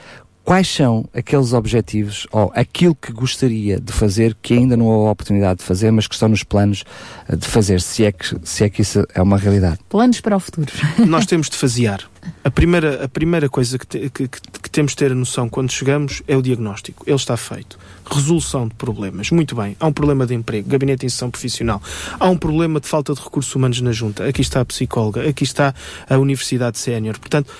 quais 0.45 0.69
são 0.69 1.09
aqueles 1.15 1.53
objetivos 1.53 2.27
ou 2.31 2.53
aquilo 2.55 2.95
que 2.95 3.11
gostaria 3.13 3.81
de 3.81 3.93
fazer 3.93 4.37
que 4.43 4.55
ainda 4.55 4.77
não 4.77 4.87
houve 4.87 5.09
a 5.09 5.13
oportunidade 5.13 5.61
de 5.61 5.65
fazer, 5.65 5.91
mas 5.91 6.07
que 6.07 6.15
estão 6.15 6.29
nos 6.29 6.43
planos 6.45 6.85
eh, 7.29 7.35
de 7.37 7.47
fazer, 7.47 7.81
se 7.81 8.05
é 8.05 8.13
que, 8.13 8.37
se 8.45 8.63
é 8.65 8.69
que 8.69 8.83
isso 8.83 9.07
é 9.15 9.23
uma 9.23 9.39
realidade. 9.39 9.79
Planos 9.89 10.21
para 10.21 10.37
o 10.37 10.41
futuro. 10.41 10.71
Nós 11.07 11.25
temos 11.27 11.49
de 11.49 11.57
fasear. 11.57 12.01
A 12.43 12.51
primeira, 12.51 13.05
a 13.05 13.09
primeira 13.09 13.49
coisa 13.49 13.79
que, 13.79 13.87
te- 13.87 14.11
que- 14.11 14.29
que- 14.29 14.41
que 14.63 14.71
temos 14.71 14.93
de 14.93 14.97
ter 14.97 15.13
a 15.13 15.15
noção 15.15 15.49
quando 15.49 15.71
chegamos 15.71 16.23
é 16.27 16.35
o 16.37 16.41
diagnóstico. 16.43 17.05
Ele 17.07 17.17
está 17.17 17.37
feito. 17.37 17.79
Resolução 18.11 18.67
de 18.69 18.75
problemas. 18.75 19.31
Muito 19.31 19.55
bem. 19.55 19.77
Há 19.79 19.87
um 19.87 19.93
problema 19.93 20.27
de 20.27 20.35
emprego, 20.35 20.69
gabinete 20.69 21.01
de 21.01 21.07
inserção 21.07 21.31
profissional. 21.31 21.83
Há 22.19 22.29
um 22.31 22.37
problema 22.37 22.81
de 22.81 22.89
falta 22.89 23.13
de 23.15 23.21
recursos 23.21 23.55
humanos 23.55 23.81
na 23.83 23.93
junta. 23.93 24.27
Aqui 24.27 24.41
está 24.41 24.61
a 24.61 24.65
psicóloga. 24.65 25.29
Aqui 25.29 25.45
está 25.45 25.75
a 26.09 26.17
Universidade 26.19 26.79
Sénior. 26.79 27.19
Portanto, 27.19 27.51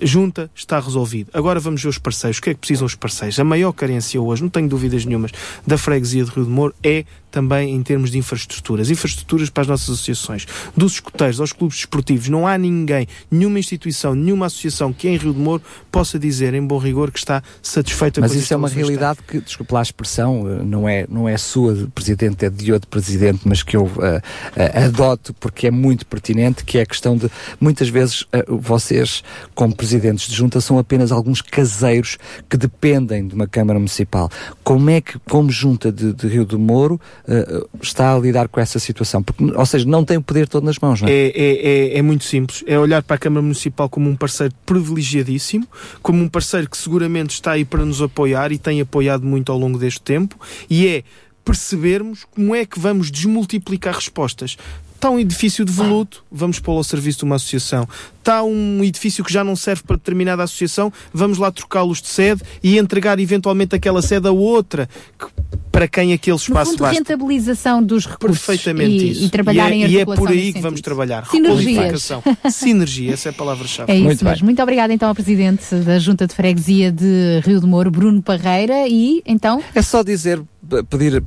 junta 0.00 0.50
está 0.54 0.78
resolvido. 0.80 1.30
Agora 1.32 1.60
vamos 1.60 1.82
ver 1.82 1.88
os 1.88 1.98
parceiros. 1.98 2.38
O 2.38 2.42
que 2.42 2.50
é 2.50 2.54
que 2.54 2.60
precisam 2.60 2.86
os 2.86 2.94
parceiros? 2.94 3.38
A 3.38 3.44
maior 3.44 3.72
carência 3.72 4.20
hoje, 4.20 4.42
não 4.42 4.48
tenho 4.48 4.68
dúvidas 4.68 5.04
nenhumas, 5.04 5.32
da 5.66 5.78
freguesia 5.78 6.24
de 6.24 6.30
Rio 6.30 6.44
de 6.44 6.50
Moro 6.50 6.74
é 6.82 7.04
também 7.30 7.74
em 7.74 7.82
termos 7.82 8.10
de 8.10 8.18
infraestruturas. 8.18 8.90
Infraestruturas 8.90 9.50
para 9.50 9.62
as 9.62 9.68
nossas 9.68 9.90
associações. 9.90 10.46
Dos 10.76 10.94
escuteiros 10.94 11.40
aos 11.40 11.52
clubes 11.52 11.76
desportivos, 11.76 12.28
não 12.28 12.46
há 12.46 12.56
ninguém, 12.56 13.06
nenhuma 13.30 13.58
instituição, 13.58 14.14
nenhuma 14.14 14.46
associação 14.46 14.92
que 14.92 15.08
em 15.08 15.16
Rio 15.16 15.32
de 15.32 15.38
Moro 15.38 15.62
possa 15.90 16.18
dizer, 16.18 16.54
em 16.54 16.66
bom 16.66 16.78
rigor, 16.78 17.10
que 17.10 17.18
está 17.18 17.42
satisfeita 17.62 18.20
Mas 18.20 18.32
com 18.32 18.38
as 18.38 18.44
isso 18.44 18.54
é 18.54 18.56
uma 18.56 18.68
realidade 18.68 19.18
que, 19.26 19.40
desculpa 19.40 19.74
lá 19.74 19.80
a 19.80 19.82
expressão, 19.82 20.48
eh, 20.48 20.64
não 20.64 20.88
é, 20.88 21.06
não 21.08 21.28
é 21.28 21.36
sua 21.36 21.74
de 21.74 21.86
presidente, 21.88 22.44
é 22.44 22.50
de 22.50 22.72
outro 22.72 22.88
presidente, 22.88 23.40
mas 23.44 23.62
que 23.62 23.76
eu 23.76 23.90
eh, 24.00 24.22
eh, 24.56 24.84
adoto 24.84 25.34
porque 25.34 25.66
é 25.66 25.70
muito 25.70 26.06
pertinente, 26.06 26.64
que 26.64 26.78
é 26.78 26.82
a 26.82 26.86
questão 26.86 27.16
de, 27.16 27.30
muitas 27.60 27.88
vezes, 27.88 28.24
eh, 28.32 28.44
vocês, 28.48 29.22
como 29.54 29.74
presidentes 29.88 30.28
de 30.28 30.36
junta, 30.36 30.60
são 30.60 30.78
apenas 30.78 31.10
alguns 31.10 31.40
caseiros 31.40 32.18
que 32.48 32.58
dependem 32.58 33.26
de 33.26 33.34
uma 33.34 33.46
Câmara 33.46 33.78
Municipal. 33.78 34.30
Como 34.62 34.90
é 34.90 35.00
que, 35.00 35.18
como 35.20 35.50
junta 35.50 35.90
de, 35.90 36.12
de 36.12 36.28
Rio 36.28 36.44
do 36.44 36.58
Moro, 36.58 37.00
eh, 37.26 37.64
está 37.80 38.14
a 38.14 38.18
lidar 38.18 38.48
com 38.48 38.60
essa 38.60 38.78
situação? 38.78 39.22
Porque, 39.22 39.42
ou 39.44 39.66
seja, 39.66 39.86
não 39.86 40.04
tem 40.04 40.18
o 40.18 40.22
poder 40.22 40.46
todo 40.46 40.64
nas 40.64 40.78
mãos, 40.78 41.00
não 41.00 41.08
é? 41.08 41.12
É, 41.12 41.26
é, 41.28 41.94
é, 41.94 41.98
é 41.98 42.02
muito 42.02 42.24
simples. 42.24 42.62
É 42.66 42.78
olhar 42.78 43.02
para 43.02 43.16
a 43.16 43.18
Câmara 43.18 43.40
Municipal 43.40 43.88
como 43.88 44.10
um 44.10 44.16
parceiro 44.16 44.52
privilegiadíssimo, 44.66 45.66
como 46.02 46.22
um 46.22 46.28
parceiro 46.28 46.68
que 46.68 46.76
seguramente 46.76 47.30
está 47.30 47.52
aí 47.52 47.64
para 47.64 47.84
nos 47.84 48.02
apoiar 48.02 48.52
e 48.52 48.58
tem 48.58 48.82
apoiado 48.82 49.24
muito 49.24 49.50
ao 49.50 49.58
longo 49.58 49.78
deste 49.78 50.02
tempo, 50.02 50.38
e 50.68 50.86
é 50.86 51.02
percebermos 51.42 52.24
como 52.24 52.54
é 52.54 52.66
que 52.66 52.78
vamos 52.78 53.10
desmultiplicar 53.10 53.94
respostas. 53.94 54.58
Está 54.98 55.10
um 55.10 55.18
edifício 55.20 55.64
de 55.64 55.70
voluto, 55.70 56.24
vamos 56.30 56.58
pô-lo 56.58 56.78
ao 56.78 56.82
serviço 56.84 57.18
de 57.20 57.24
uma 57.24 57.36
associação. 57.36 57.88
Está 58.18 58.42
um 58.42 58.82
edifício 58.82 59.22
que 59.22 59.32
já 59.32 59.44
não 59.44 59.54
serve 59.54 59.84
para 59.86 59.94
determinada 59.94 60.42
associação, 60.42 60.92
vamos 61.14 61.38
lá 61.38 61.52
trocá-los 61.52 62.02
de 62.02 62.08
sede 62.08 62.42
e 62.64 62.76
entregar 62.78 63.20
eventualmente 63.20 63.76
aquela 63.76 64.02
sede 64.02 64.26
a 64.26 64.32
outra, 64.32 64.88
que- 65.16 65.26
para 65.70 65.86
quem 65.86 66.12
aquele 66.12 66.34
No 66.34 66.40
espaço 66.42 66.72
fundo, 66.72 66.80
basta. 66.80 66.96
rentabilização 66.96 67.80
dos 67.80 68.06
recursos 68.06 68.44
Perfeitamente 68.44 69.04
e, 69.06 69.10
isso. 69.12 69.24
e 69.26 69.28
trabalharem 69.30 69.82
e 69.82 69.84
é, 69.84 69.86
a 69.86 69.90
e 69.90 69.96
é 70.00 70.04
por 70.04 70.28
aí 70.28 70.52
que 70.52 70.60
vamos 70.60 70.80
trabalhar. 70.80 71.24
Sinergias. 71.30 71.64
Requalificação. 71.64 72.22
Sinergia, 72.50 73.12
essa 73.14 73.28
é 73.28 73.30
a 73.30 73.32
palavra-chave. 73.32 73.92
É 73.92 73.96
isso 73.96 74.24
mesmo. 74.24 74.44
Muito 74.46 74.60
obrigada 74.60 74.92
então 74.92 75.08
ao 75.08 75.14
Presidente 75.14 75.72
da 75.76 76.00
Junta 76.00 76.26
de 76.26 76.34
Freguesia 76.34 76.90
de 76.90 77.40
Rio 77.44 77.60
de 77.60 77.66
Moro, 77.68 77.88
Bruno 77.92 78.20
Parreira, 78.20 78.88
e 78.88 79.22
então... 79.24 79.62
É 79.72 79.80
só 79.80 80.02
dizer 80.02 80.42
pedir, 80.88 81.22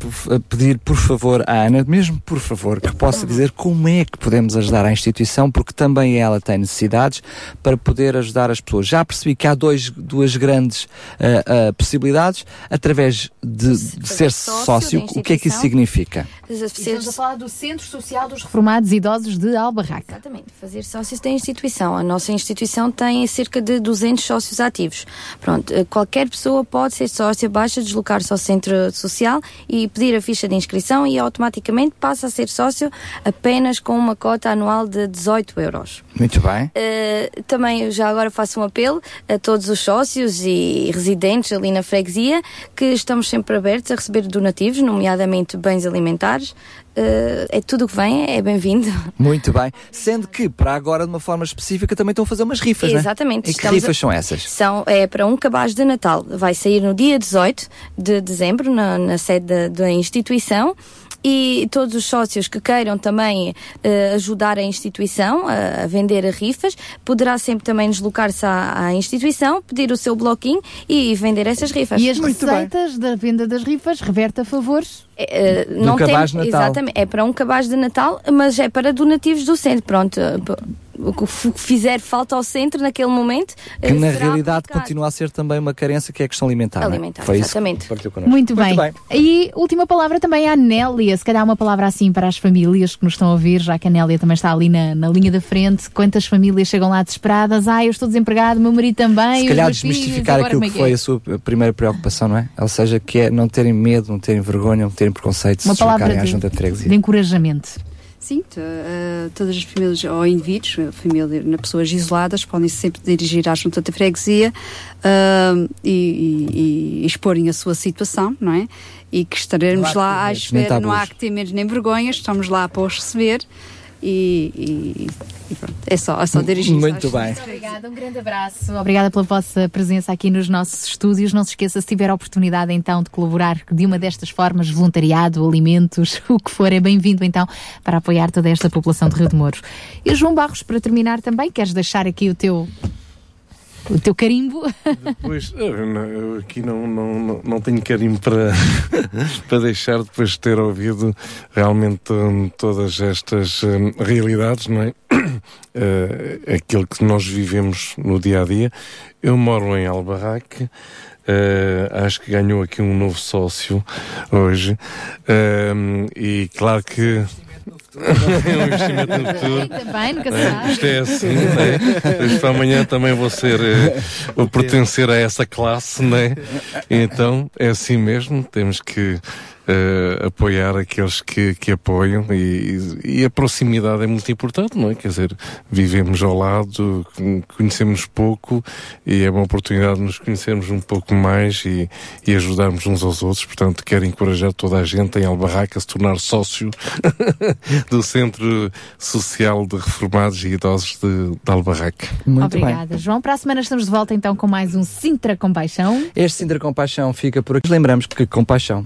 pedir, 0.47 0.77
por 0.79 0.95
favor, 0.95 1.43
à 1.47 1.65
Ana, 1.65 1.83
mesmo 1.87 2.21
por 2.21 2.39
favor, 2.39 2.79
que 2.79 2.93
possa 2.95 3.25
dizer 3.25 3.51
como 3.51 3.87
é 3.87 4.05
que 4.05 4.17
podemos 4.17 4.55
ajudar 4.55 4.85
a 4.85 4.91
instituição, 4.91 5.51
porque 5.51 5.73
também 5.73 6.17
ela 6.17 6.39
tem 6.39 6.57
necessidades 6.57 7.23
para 7.63 7.75
poder 7.75 8.15
ajudar 8.17 8.51
as 8.51 8.61
pessoas. 8.61 8.87
Já 8.87 9.03
percebi 9.03 9.35
que 9.35 9.47
há 9.47 9.55
dois, 9.55 9.89
duas 9.89 10.35
grandes 10.35 10.87
ah, 11.19 11.69
ah, 11.69 11.73
possibilidades 11.73 12.45
através 12.69 13.29
de, 13.43 13.75
de 13.75 14.07
ser 14.07 14.31
sócio 14.31 15.05
O 15.15 15.23
que 15.23 15.33
é 15.33 15.37
que 15.37 15.47
isso 15.47 15.59
significa? 15.59 16.27
Estamos 16.49 17.07
a 17.07 17.11
falar 17.11 17.35
do 17.35 17.49
Centro 17.49 17.85
Social 17.85 18.27
dos 18.27 18.43
Reformados 18.43 18.91
Idosos 18.91 19.37
de 19.37 19.55
Albarraca. 19.55 20.13
Exatamente, 20.13 20.45
fazer 20.59 20.83
sócios 20.83 21.19
da 21.19 21.29
instituição. 21.29 21.95
A 21.95 22.03
nossa 22.03 22.31
instituição 22.31 22.91
tem 22.91 23.25
cerca 23.25 23.61
de 23.61 23.79
200 23.79 24.23
sócios 24.23 24.59
ativos. 24.59 25.05
Pronto, 25.39 25.73
eh, 25.73 25.85
qualquer 25.85 26.29
pessoa 26.29 26.63
pode 26.63 26.93
ser 26.93 27.07
sócia, 27.07 27.49
basta 27.49 27.81
deslocar-se 27.81 28.31
ao 28.31 28.37
centro 28.37 28.91
social 28.91 29.30
e 29.69 29.87
pedir 29.87 30.15
a 30.15 30.21
ficha 30.21 30.47
de 30.47 30.55
inscrição 30.55 31.05
e 31.05 31.19
automaticamente 31.19 31.95
passa 31.99 32.27
a 32.27 32.29
ser 32.29 32.49
sócio 32.49 32.89
apenas 33.23 33.79
com 33.79 33.97
uma 33.97 34.15
cota 34.15 34.49
anual 34.49 34.87
de 34.87 35.07
18 35.07 35.59
euros. 35.59 36.03
Muito 36.17 36.41
bem. 36.41 36.65
Uh, 36.65 37.43
também 37.43 37.91
já 37.91 38.09
agora 38.09 38.31
faço 38.31 38.59
um 38.59 38.63
apelo 38.63 39.01
a 39.29 39.37
todos 39.37 39.69
os 39.69 39.79
sócios 39.79 40.43
e 40.43 40.91
residentes 40.93 41.51
ali 41.51 41.71
na 41.71 41.83
freguesia 41.83 42.41
que 42.75 42.85
estamos 42.85 43.29
sempre 43.29 43.55
abertos 43.55 43.91
a 43.91 43.95
receber 43.95 44.23
donativos, 44.23 44.81
nomeadamente 44.81 45.55
bens 45.57 45.85
alimentares. 45.85 46.55
Uh, 46.91 47.47
é 47.49 47.61
tudo 47.61 47.85
o 47.85 47.87
que 47.87 47.95
vem, 47.95 48.29
é 48.35 48.41
bem-vindo. 48.41 48.87
Muito 49.17 49.53
bem. 49.53 49.71
Sendo 49.91 50.27
que, 50.27 50.49
para 50.49 50.73
agora, 50.73 51.05
de 51.05 51.09
uma 51.09 51.21
forma 51.21 51.43
específica, 51.45 51.95
também 51.95 52.11
estão 52.11 52.23
a 52.23 52.27
fazer 52.27 52.43
umas 52.43 52.59
rifas, 52.59 52.91
Exatamente. 52.91 53.47
Né? 53.47 53.53
E 53.53 53.57
que 53.57 53.67
rifas 53.69 53.89
a- 53.95 53.99
são 53.99 54.11
essas? 54.11 54.49
São, 54.49 54.83
é 54.85 55.07
para 55.07 55.25
um 55.25 55.37
cabaz 55.37 55.73
de 55.73 55.85
Natal. 55.85 56.25
Vai 56.27 56.53
sair 56.53 56.81
no 56.81 56.93
dia 56.93 57.17
18 57.17 57.69
de 57.97 58.19
dezembro, 58.19 58.69
na, 58.73 58.97
na 58.97 59.17
sede 59.17 59.45
da, 59.45 59.67
da 59.69 59.89
instituição. 59.89 60.75
E 61.23 61.67
todos 61.71 61.93
os 61.95 62.05
sócios 62.05 62.47
que 62.47 62.59
queiram 62.59 62.97
também 62.97 63.53
eh, 63.83 64.13
ajudar 64.15 64.57
a 64.57 64.63
instituição 64.63 65.47
a, 65.47 65.83
a 65.83 65.87
vender 65.87 66.25
rifas, 66.31 66.75
poderá 67.05 67.37
sempre 67.37 67.63
também 67.63 67.89
deslocar-se 67.89 68.45
à, 68.45 68.85
à 68.85 68.93
instituição, 68.93 69.61
pedir 69.61 69.91
o 69.91 69.97
seu 69.97 70.15
bloquinho 70.15 70.61
e 70.89 71.13
vender 71.15 71.45
essas 71.47 71.71
rifas. 71.71 72.01
E 72.01 72.09
as 72.09 72.19
receitas 72.19 72.97
da 72.97 73.15
venda 73.15 73.47
das 73.47 73.63
rifas 73.63 74.01
reverte 74.01 74.41
a 74.41 74.45
favor 74.45 74.83
Eh, 75.17 75.65
Do 75.65 75.85
não 75.85 75.95
cabaz 75.95 76.31
tem, 76.31 76.41
de 76.41 76.49
Natal. 76.49 76.61
Exatamente, 76.61 76.93
é 76.97 77.05
para 77.05 77.23
um 77.23 77.33
cabaz 77.33 77.67
de 77.67 77.75
Natal, 77.75 78.21
mas 78.31 78.57
é 78.57 78.69
para 78.69 78.91
donativos 78.91 79.45
do 79.45 79.55
centro. 79.55 79.83
Pronto, 79.83 80.19
eh, 80.19 80.37
o 81.03 81.13
que 81.13 81.25
fizer 81.55 81.99
falta 81.99 82.35
ao 82.35 82.43
centro 82.43 82.81
naquele 82.81 83.09
momento. 83.09 83.55
Que 83.81 83.87
eh, 83.87 83.93
na 83.93 84.09
realidade 84.09 84.59
aplicado. 84.59 84.81
continua 84.81 85.07
a 85.07 85.11
ser 85.11 85.29
também 85.29 85.59
uma 85.59 85.73
carência 85.73 86.13
que 86.13 86.21
é 86.23 86.25
a 86.25 86.29
questão 86.29 86.47
alimentar. 86.47 86.81
é? 86.81 86.85
Alimentar, 86.85 87.23
Foi 87.23 87.37
isso 87.37 87.45
exatamente. 87.49 87.81
que 87.81 87.87
partilhou 87.87 88.11
connosco. 88.11 88.29
Muito, 88.29 88.55
bem. 88.55 88.75
E 89.11 89.51
última 89.55 89.85
palavra 89.87 90.19
também 90.19 90.47
à 90.49 90.55
Nélia. 90.55 91.15
Se 91.17 91.23
calhar 91.25 91.43
uma 91.43 91.55
palavra 91.55 91.87
assim 91.87 92.11
para 92.11 92.27
as 92.27 92.37
famílias 92.37 92.95
que 92.95 93.03
nos 93.03 93.13
estão 93.13 93.29
a 93.29 93.31
ouvir, 93.31 93.61
já 93.61 93.77
que 93.79 93.87
a 93.87 93.91
Nélia 93.91 94.17
também 94.19 94.35
está 94.35 94.51
ali 94.51 94.69
na, 94.69 94.95
na 94.95 95.09
linha 95.09 95.31
da 95.31 95.41
frente. 95.41 95.89
Quantas 95.89 96.25
famílias 96.25 96.67
chegam 96.67 96.89
lá 96.89 97.03
desesperadas? 97.03 97.67
Ah, 97.67 97.83
eu 97.85 97.91
estou 97.91 98.07
desempregado, 98.07 98.59
meu 98.59 98.71
marido 98.71 98.95
também. 98.95 99.41
Se 99.41 99.47
calhar 99.47 99.65
filhos, 99.67 99.81
desmistificar 99.81 100.35
agora 100.35 100.47
aquilo 100.49 100.63
é 100.65 100.69
que 100.69 100.77
foi 100.77 100.91
é? 100.91 100.93
a 100.93 100.97
sua 100.97 101.21
primeira 101.43 101.73
preocupação, 101.73 102.27
não 102.27 102.37
é? 102.37 102.49
Ou 102.59 102.67
seja, 102.67 102.99
que 102.99 103.19
é 103.19 103.29
não 103.29 103.47
terem 103.47 103.73
medo, 103.73 104.11
não 104.11 104.19
terem 104.19 104.41
vergonha, 104.41 104.83
não 104.83 104.91
terem 104.91 105.11
preconceito 105.11 105.65
Uma 105.65 105.73
se 105.75 105.79
deslocarem 105.79 105.99
palavra 105.99 106.21
à 106.21 106.25
de, 106.25 106.31
junta 106.31 106.49
de 106.49 106.57
freguesia. 106.57 106.89
de 106.89 106.95
encorajamento. 106.95 107.69
Sim, 108.31 108.43
eh, 108.55 109.29
todas 109.35 109.57
as 109.57 109.63
famílias 109.63 110.01
ou 110.05 110.25
indivíduos, 110.25 110.77
família, 110.93 111.43
na- 111.43 111.57
pessoas 111.57 111.91
isoladas, 111.91 112.45
podem 112.45 112.69
sempre 112.69 113.01
dirigir 113.03 113.49
à 113.49 113.53
junta 113.55 113.81
de 113.81 113.91
freguesia 113.91 114.53
ah, 115.03 115.53
e, 115.83 115.89
e- 116.53 117.01
e 117.03 117.05
exporem 117.05 117.49
a 117.49 117.53
sua 117.53 117.75
situação, 117.75 118.33
não 118.39 118.53
é? 118.53 118.69
E 119.11 119.25
que 119.25 119.35
estaremos 119.35 119.89
lá 119.97 120.23
à 120.27 120.31
espera, 120.31 120.79
não 120.79 120.91
há 120.93 121.05
que 121.07 121.15
ter 121.15 121.29
medo 121.29 121.51
nem 121.53 121.67
vergonhas, 121.67 122.15
estamos 122.15 122.47
lá 122.47 122.69
para 122.69 122.83
os 122.83 122.95
receber 122.95 123.41
e, 124.01 124.51
e- 124.55 125.07
e 125.51 125.55
pronto, 125.55 125.73
é 125.85 125.97
só, 125.97 126.21
é 126.21 126.25
só 126.25 126.41
dirigir 126.41 126.73
Muito 126.75 127.09
bem. 127.09 127.33
Obrigada, 127.43 127.89
um 127.89 127.93
grande 127.93 128.17
abraço. 128.19 128.73
Obrigada 128.73 129.11
pela 129.11 129.23
vossa 129.23 129.67
presença 129.67 130.11
aqui 130.11 130.29
nos 130.29 130.47
nossos 130.47 130.85
estúdios. 130.87 131.33
Não 131.33 131.43
se 131.43 131.51
esqueça, 131.51 131.81
se 131.81 131.87
tiver 131.87 132.09
a 132.09 132.13
oportunidade 132.13 132.71
então 132.73 133.03
de 133.03 133.09
colaborar 133.09 133.59
de 133.71 133.85
uma 133.85 133.99
destas 133.99 134.29
formas, 134.29 134.69
voluntariado, 134.69 135.45
alimentos, 135.47 136.21
o 136.29 136.37
que 136.37 136.49
for, 136.51 136.71
é 136.71 136.79
bem-vindo 136.79 137.23
então 137.25 137.45
para 137.83 137.97
apoiar 137.97 138.31
toda 138.31 138.49
esta 138.49 138.69
população 138.69 139.09
de 139.09 139.15
Rio 139.15 139.27
de 139.29 139.35
Mouros. 139.35 139.61
E 140.05 140.15
João 140.15 140.33
Barros, 140.33 140.63
para 140.63 140.79
terminar 140.79 141.21
também, 141.21 141.51
queres 141.51 141.73
deixar 141.73 142.07
aqui 142.07 142.29
o 142.29 142.35
teu, 142.35 142.67
o 143.89 143.99
teu 143.99 144.13
carimbo? 144.13 144.61
Pois, 145.21 145.53
eu, 145.55 146.37
aqui 146.39 146.61
não, 146.61 146.87
não, 146.87 147.41
não, 147.43 147.61
tenho 147.61 147.81
carinho 147.81 148.19
para, 148.19 148.51
para 149.47 149.59
deixar 149.59 150.03
depois 150.03 150.31
de 150.31 150.39
ter 150.39 150.59
ouvido 150.59 151.15
realmente 151.51 152.11
hum, 152.11 152.49
todas 152.57 152.99
estas 152.99 153.63
hum, 153.63 153.91
realidades, 153.99 154.67
não 154.67 154.81
é? 154.83 154.93
Eh, 155.73 156.55
aquilo 156.55 156.85
que 156.85 157.01
nós 157.01 157.25
vivemos 157.25 157.93
no 157.97 158.19
dia 158.19 158.41
a 158.41 158.45
dia. 158.45 158.69
Eu 159.23 159.37
moro 159.37 159.77
em 159.77 159.87
Albarraque. 159.87 160.69
eh, 161.25 161.89
acho 161.93 162.19
que 162.19 162.29
ganhou 162.29 162.61
aqui 162.61 162.81
um 162.81 162.93
novo 162.93 163.17
sócio 163.17 163.81
hoje. 164.29 164.77
Hum, 165.73 166.07
e 166.13 166.49
claro 166.57 166.83
que. 166.83 167.23
é 167.99 168.57
um 168.57 168.67
investimento 168.67 169.17
no 169.17 169.33
futuro. 169.33 169.67
Também, 169.67 170.13
nunca 170.13 170.31
se 170.31 170.37
É, 170.37 170.49
sabe. 170.51 170.71
Isto 170.71 170.85
é 170.85 170.99
assim, 170.99 171.35
né? 171.35 172.39
Para 172.39 172.49
amanhã 172.49 172.85
também 172.85 173.13
vou 173.13 173.29
ser, 173.29 173.59
eh, 173.59 174.01
vou 174.35 174.47
pertencer 174.47 175.09
a 175.09 175.15
essa 175.15 175.45
classe, 175.45 176.01
né? 176.01 176.35
Então 176.89 177.49
é 177.59 177.67
assim 177.67 177.97
mesmo, 177.97 178.43
temos 178.43 178.81
que 178.81 179.19
eh, 179.71 180.25
apoiar 180.27 180.75
aqueles 180.75 181.21
que, 181.21 181.55
que 181.55 181.71
apoiam 181.71 182.25
e, 182.31 182.99
e 183.03 183.25
a 183.25 183.29
proximidade 183.29 184.03
é 184.03 184.07
muito 184.07 184.29
importante, 184.31 184.77
não 184.77 184.91
é? 184.91 184.95
Quer 184.95 185.07
dizer, 185.07 185.37
vivemos 185.71 186.21
ao 186.21 186.37
lado, 186.37 187.05
con- 187.15 187.41
conhecemos 187.55 188.05
pouco 188.05 188.63
e 189.05 189.23
é 189.23 189.29
uma 189.31 189.43
oportunidade 189.43 189.95
de 189.95 190.01
nos 190.01 190.19
conhecermos 190.19 190.69
um 190.69 190.79
pouco 190.81 191.13
mais 191.15 191.63
e, 191.65 191.89
e 192.27 192.35
ajudarmos 192.35 192.85
uns 192.85 193.01
aos 193.03 193.23
outros. 193.23 193.45
Portanto, 193.45 193.83
quero 193.85 194.03
encorajar 194.05 194.51
toda 194.53 194.77
a 194.77 194.83
gente 194.83 195.17
em 195.19 195.25
Albarraca 195.25 195.77
a 195.79 195.81
se 195.81 195.87
tornar 195.87 196.19
sócio 196.19 196.69
do 197.89 198.03
Centro 198.03 198.71
Social 198.97 199.65
de 199.65 199.75
Reformados 199.77 200.43
e 200.43 200.49
Idosos 200.49 200.97
de, 201.01 201.31
de 201.31 201.51
Albarraca. 201.51 202.07
Obrigada, 202.27 202.97
João. 202.97 203.21
Para 203.21 203.33
a 203.33 203.37
semana 203.37 203.61
estamos 203.61 203.85
de 203.85 203.91
volta 203.91 204.13
então 204.13 204.35
com 204.35 204.47
mais 204.47 204.75
um 204.75 204.83
Sintra 204.83 205.37
Compaixão. 205.37 206.05
Este 206.15 206.39
Sintra 206.39 206.59
Compaixão 206.59 207.13
fica 207.13 207.41
por 207.41 207.57
aqui. 207.57 207.69
Lembramos 207.69 208.05
que 208.05 208.25
compaixão 208.25 208.85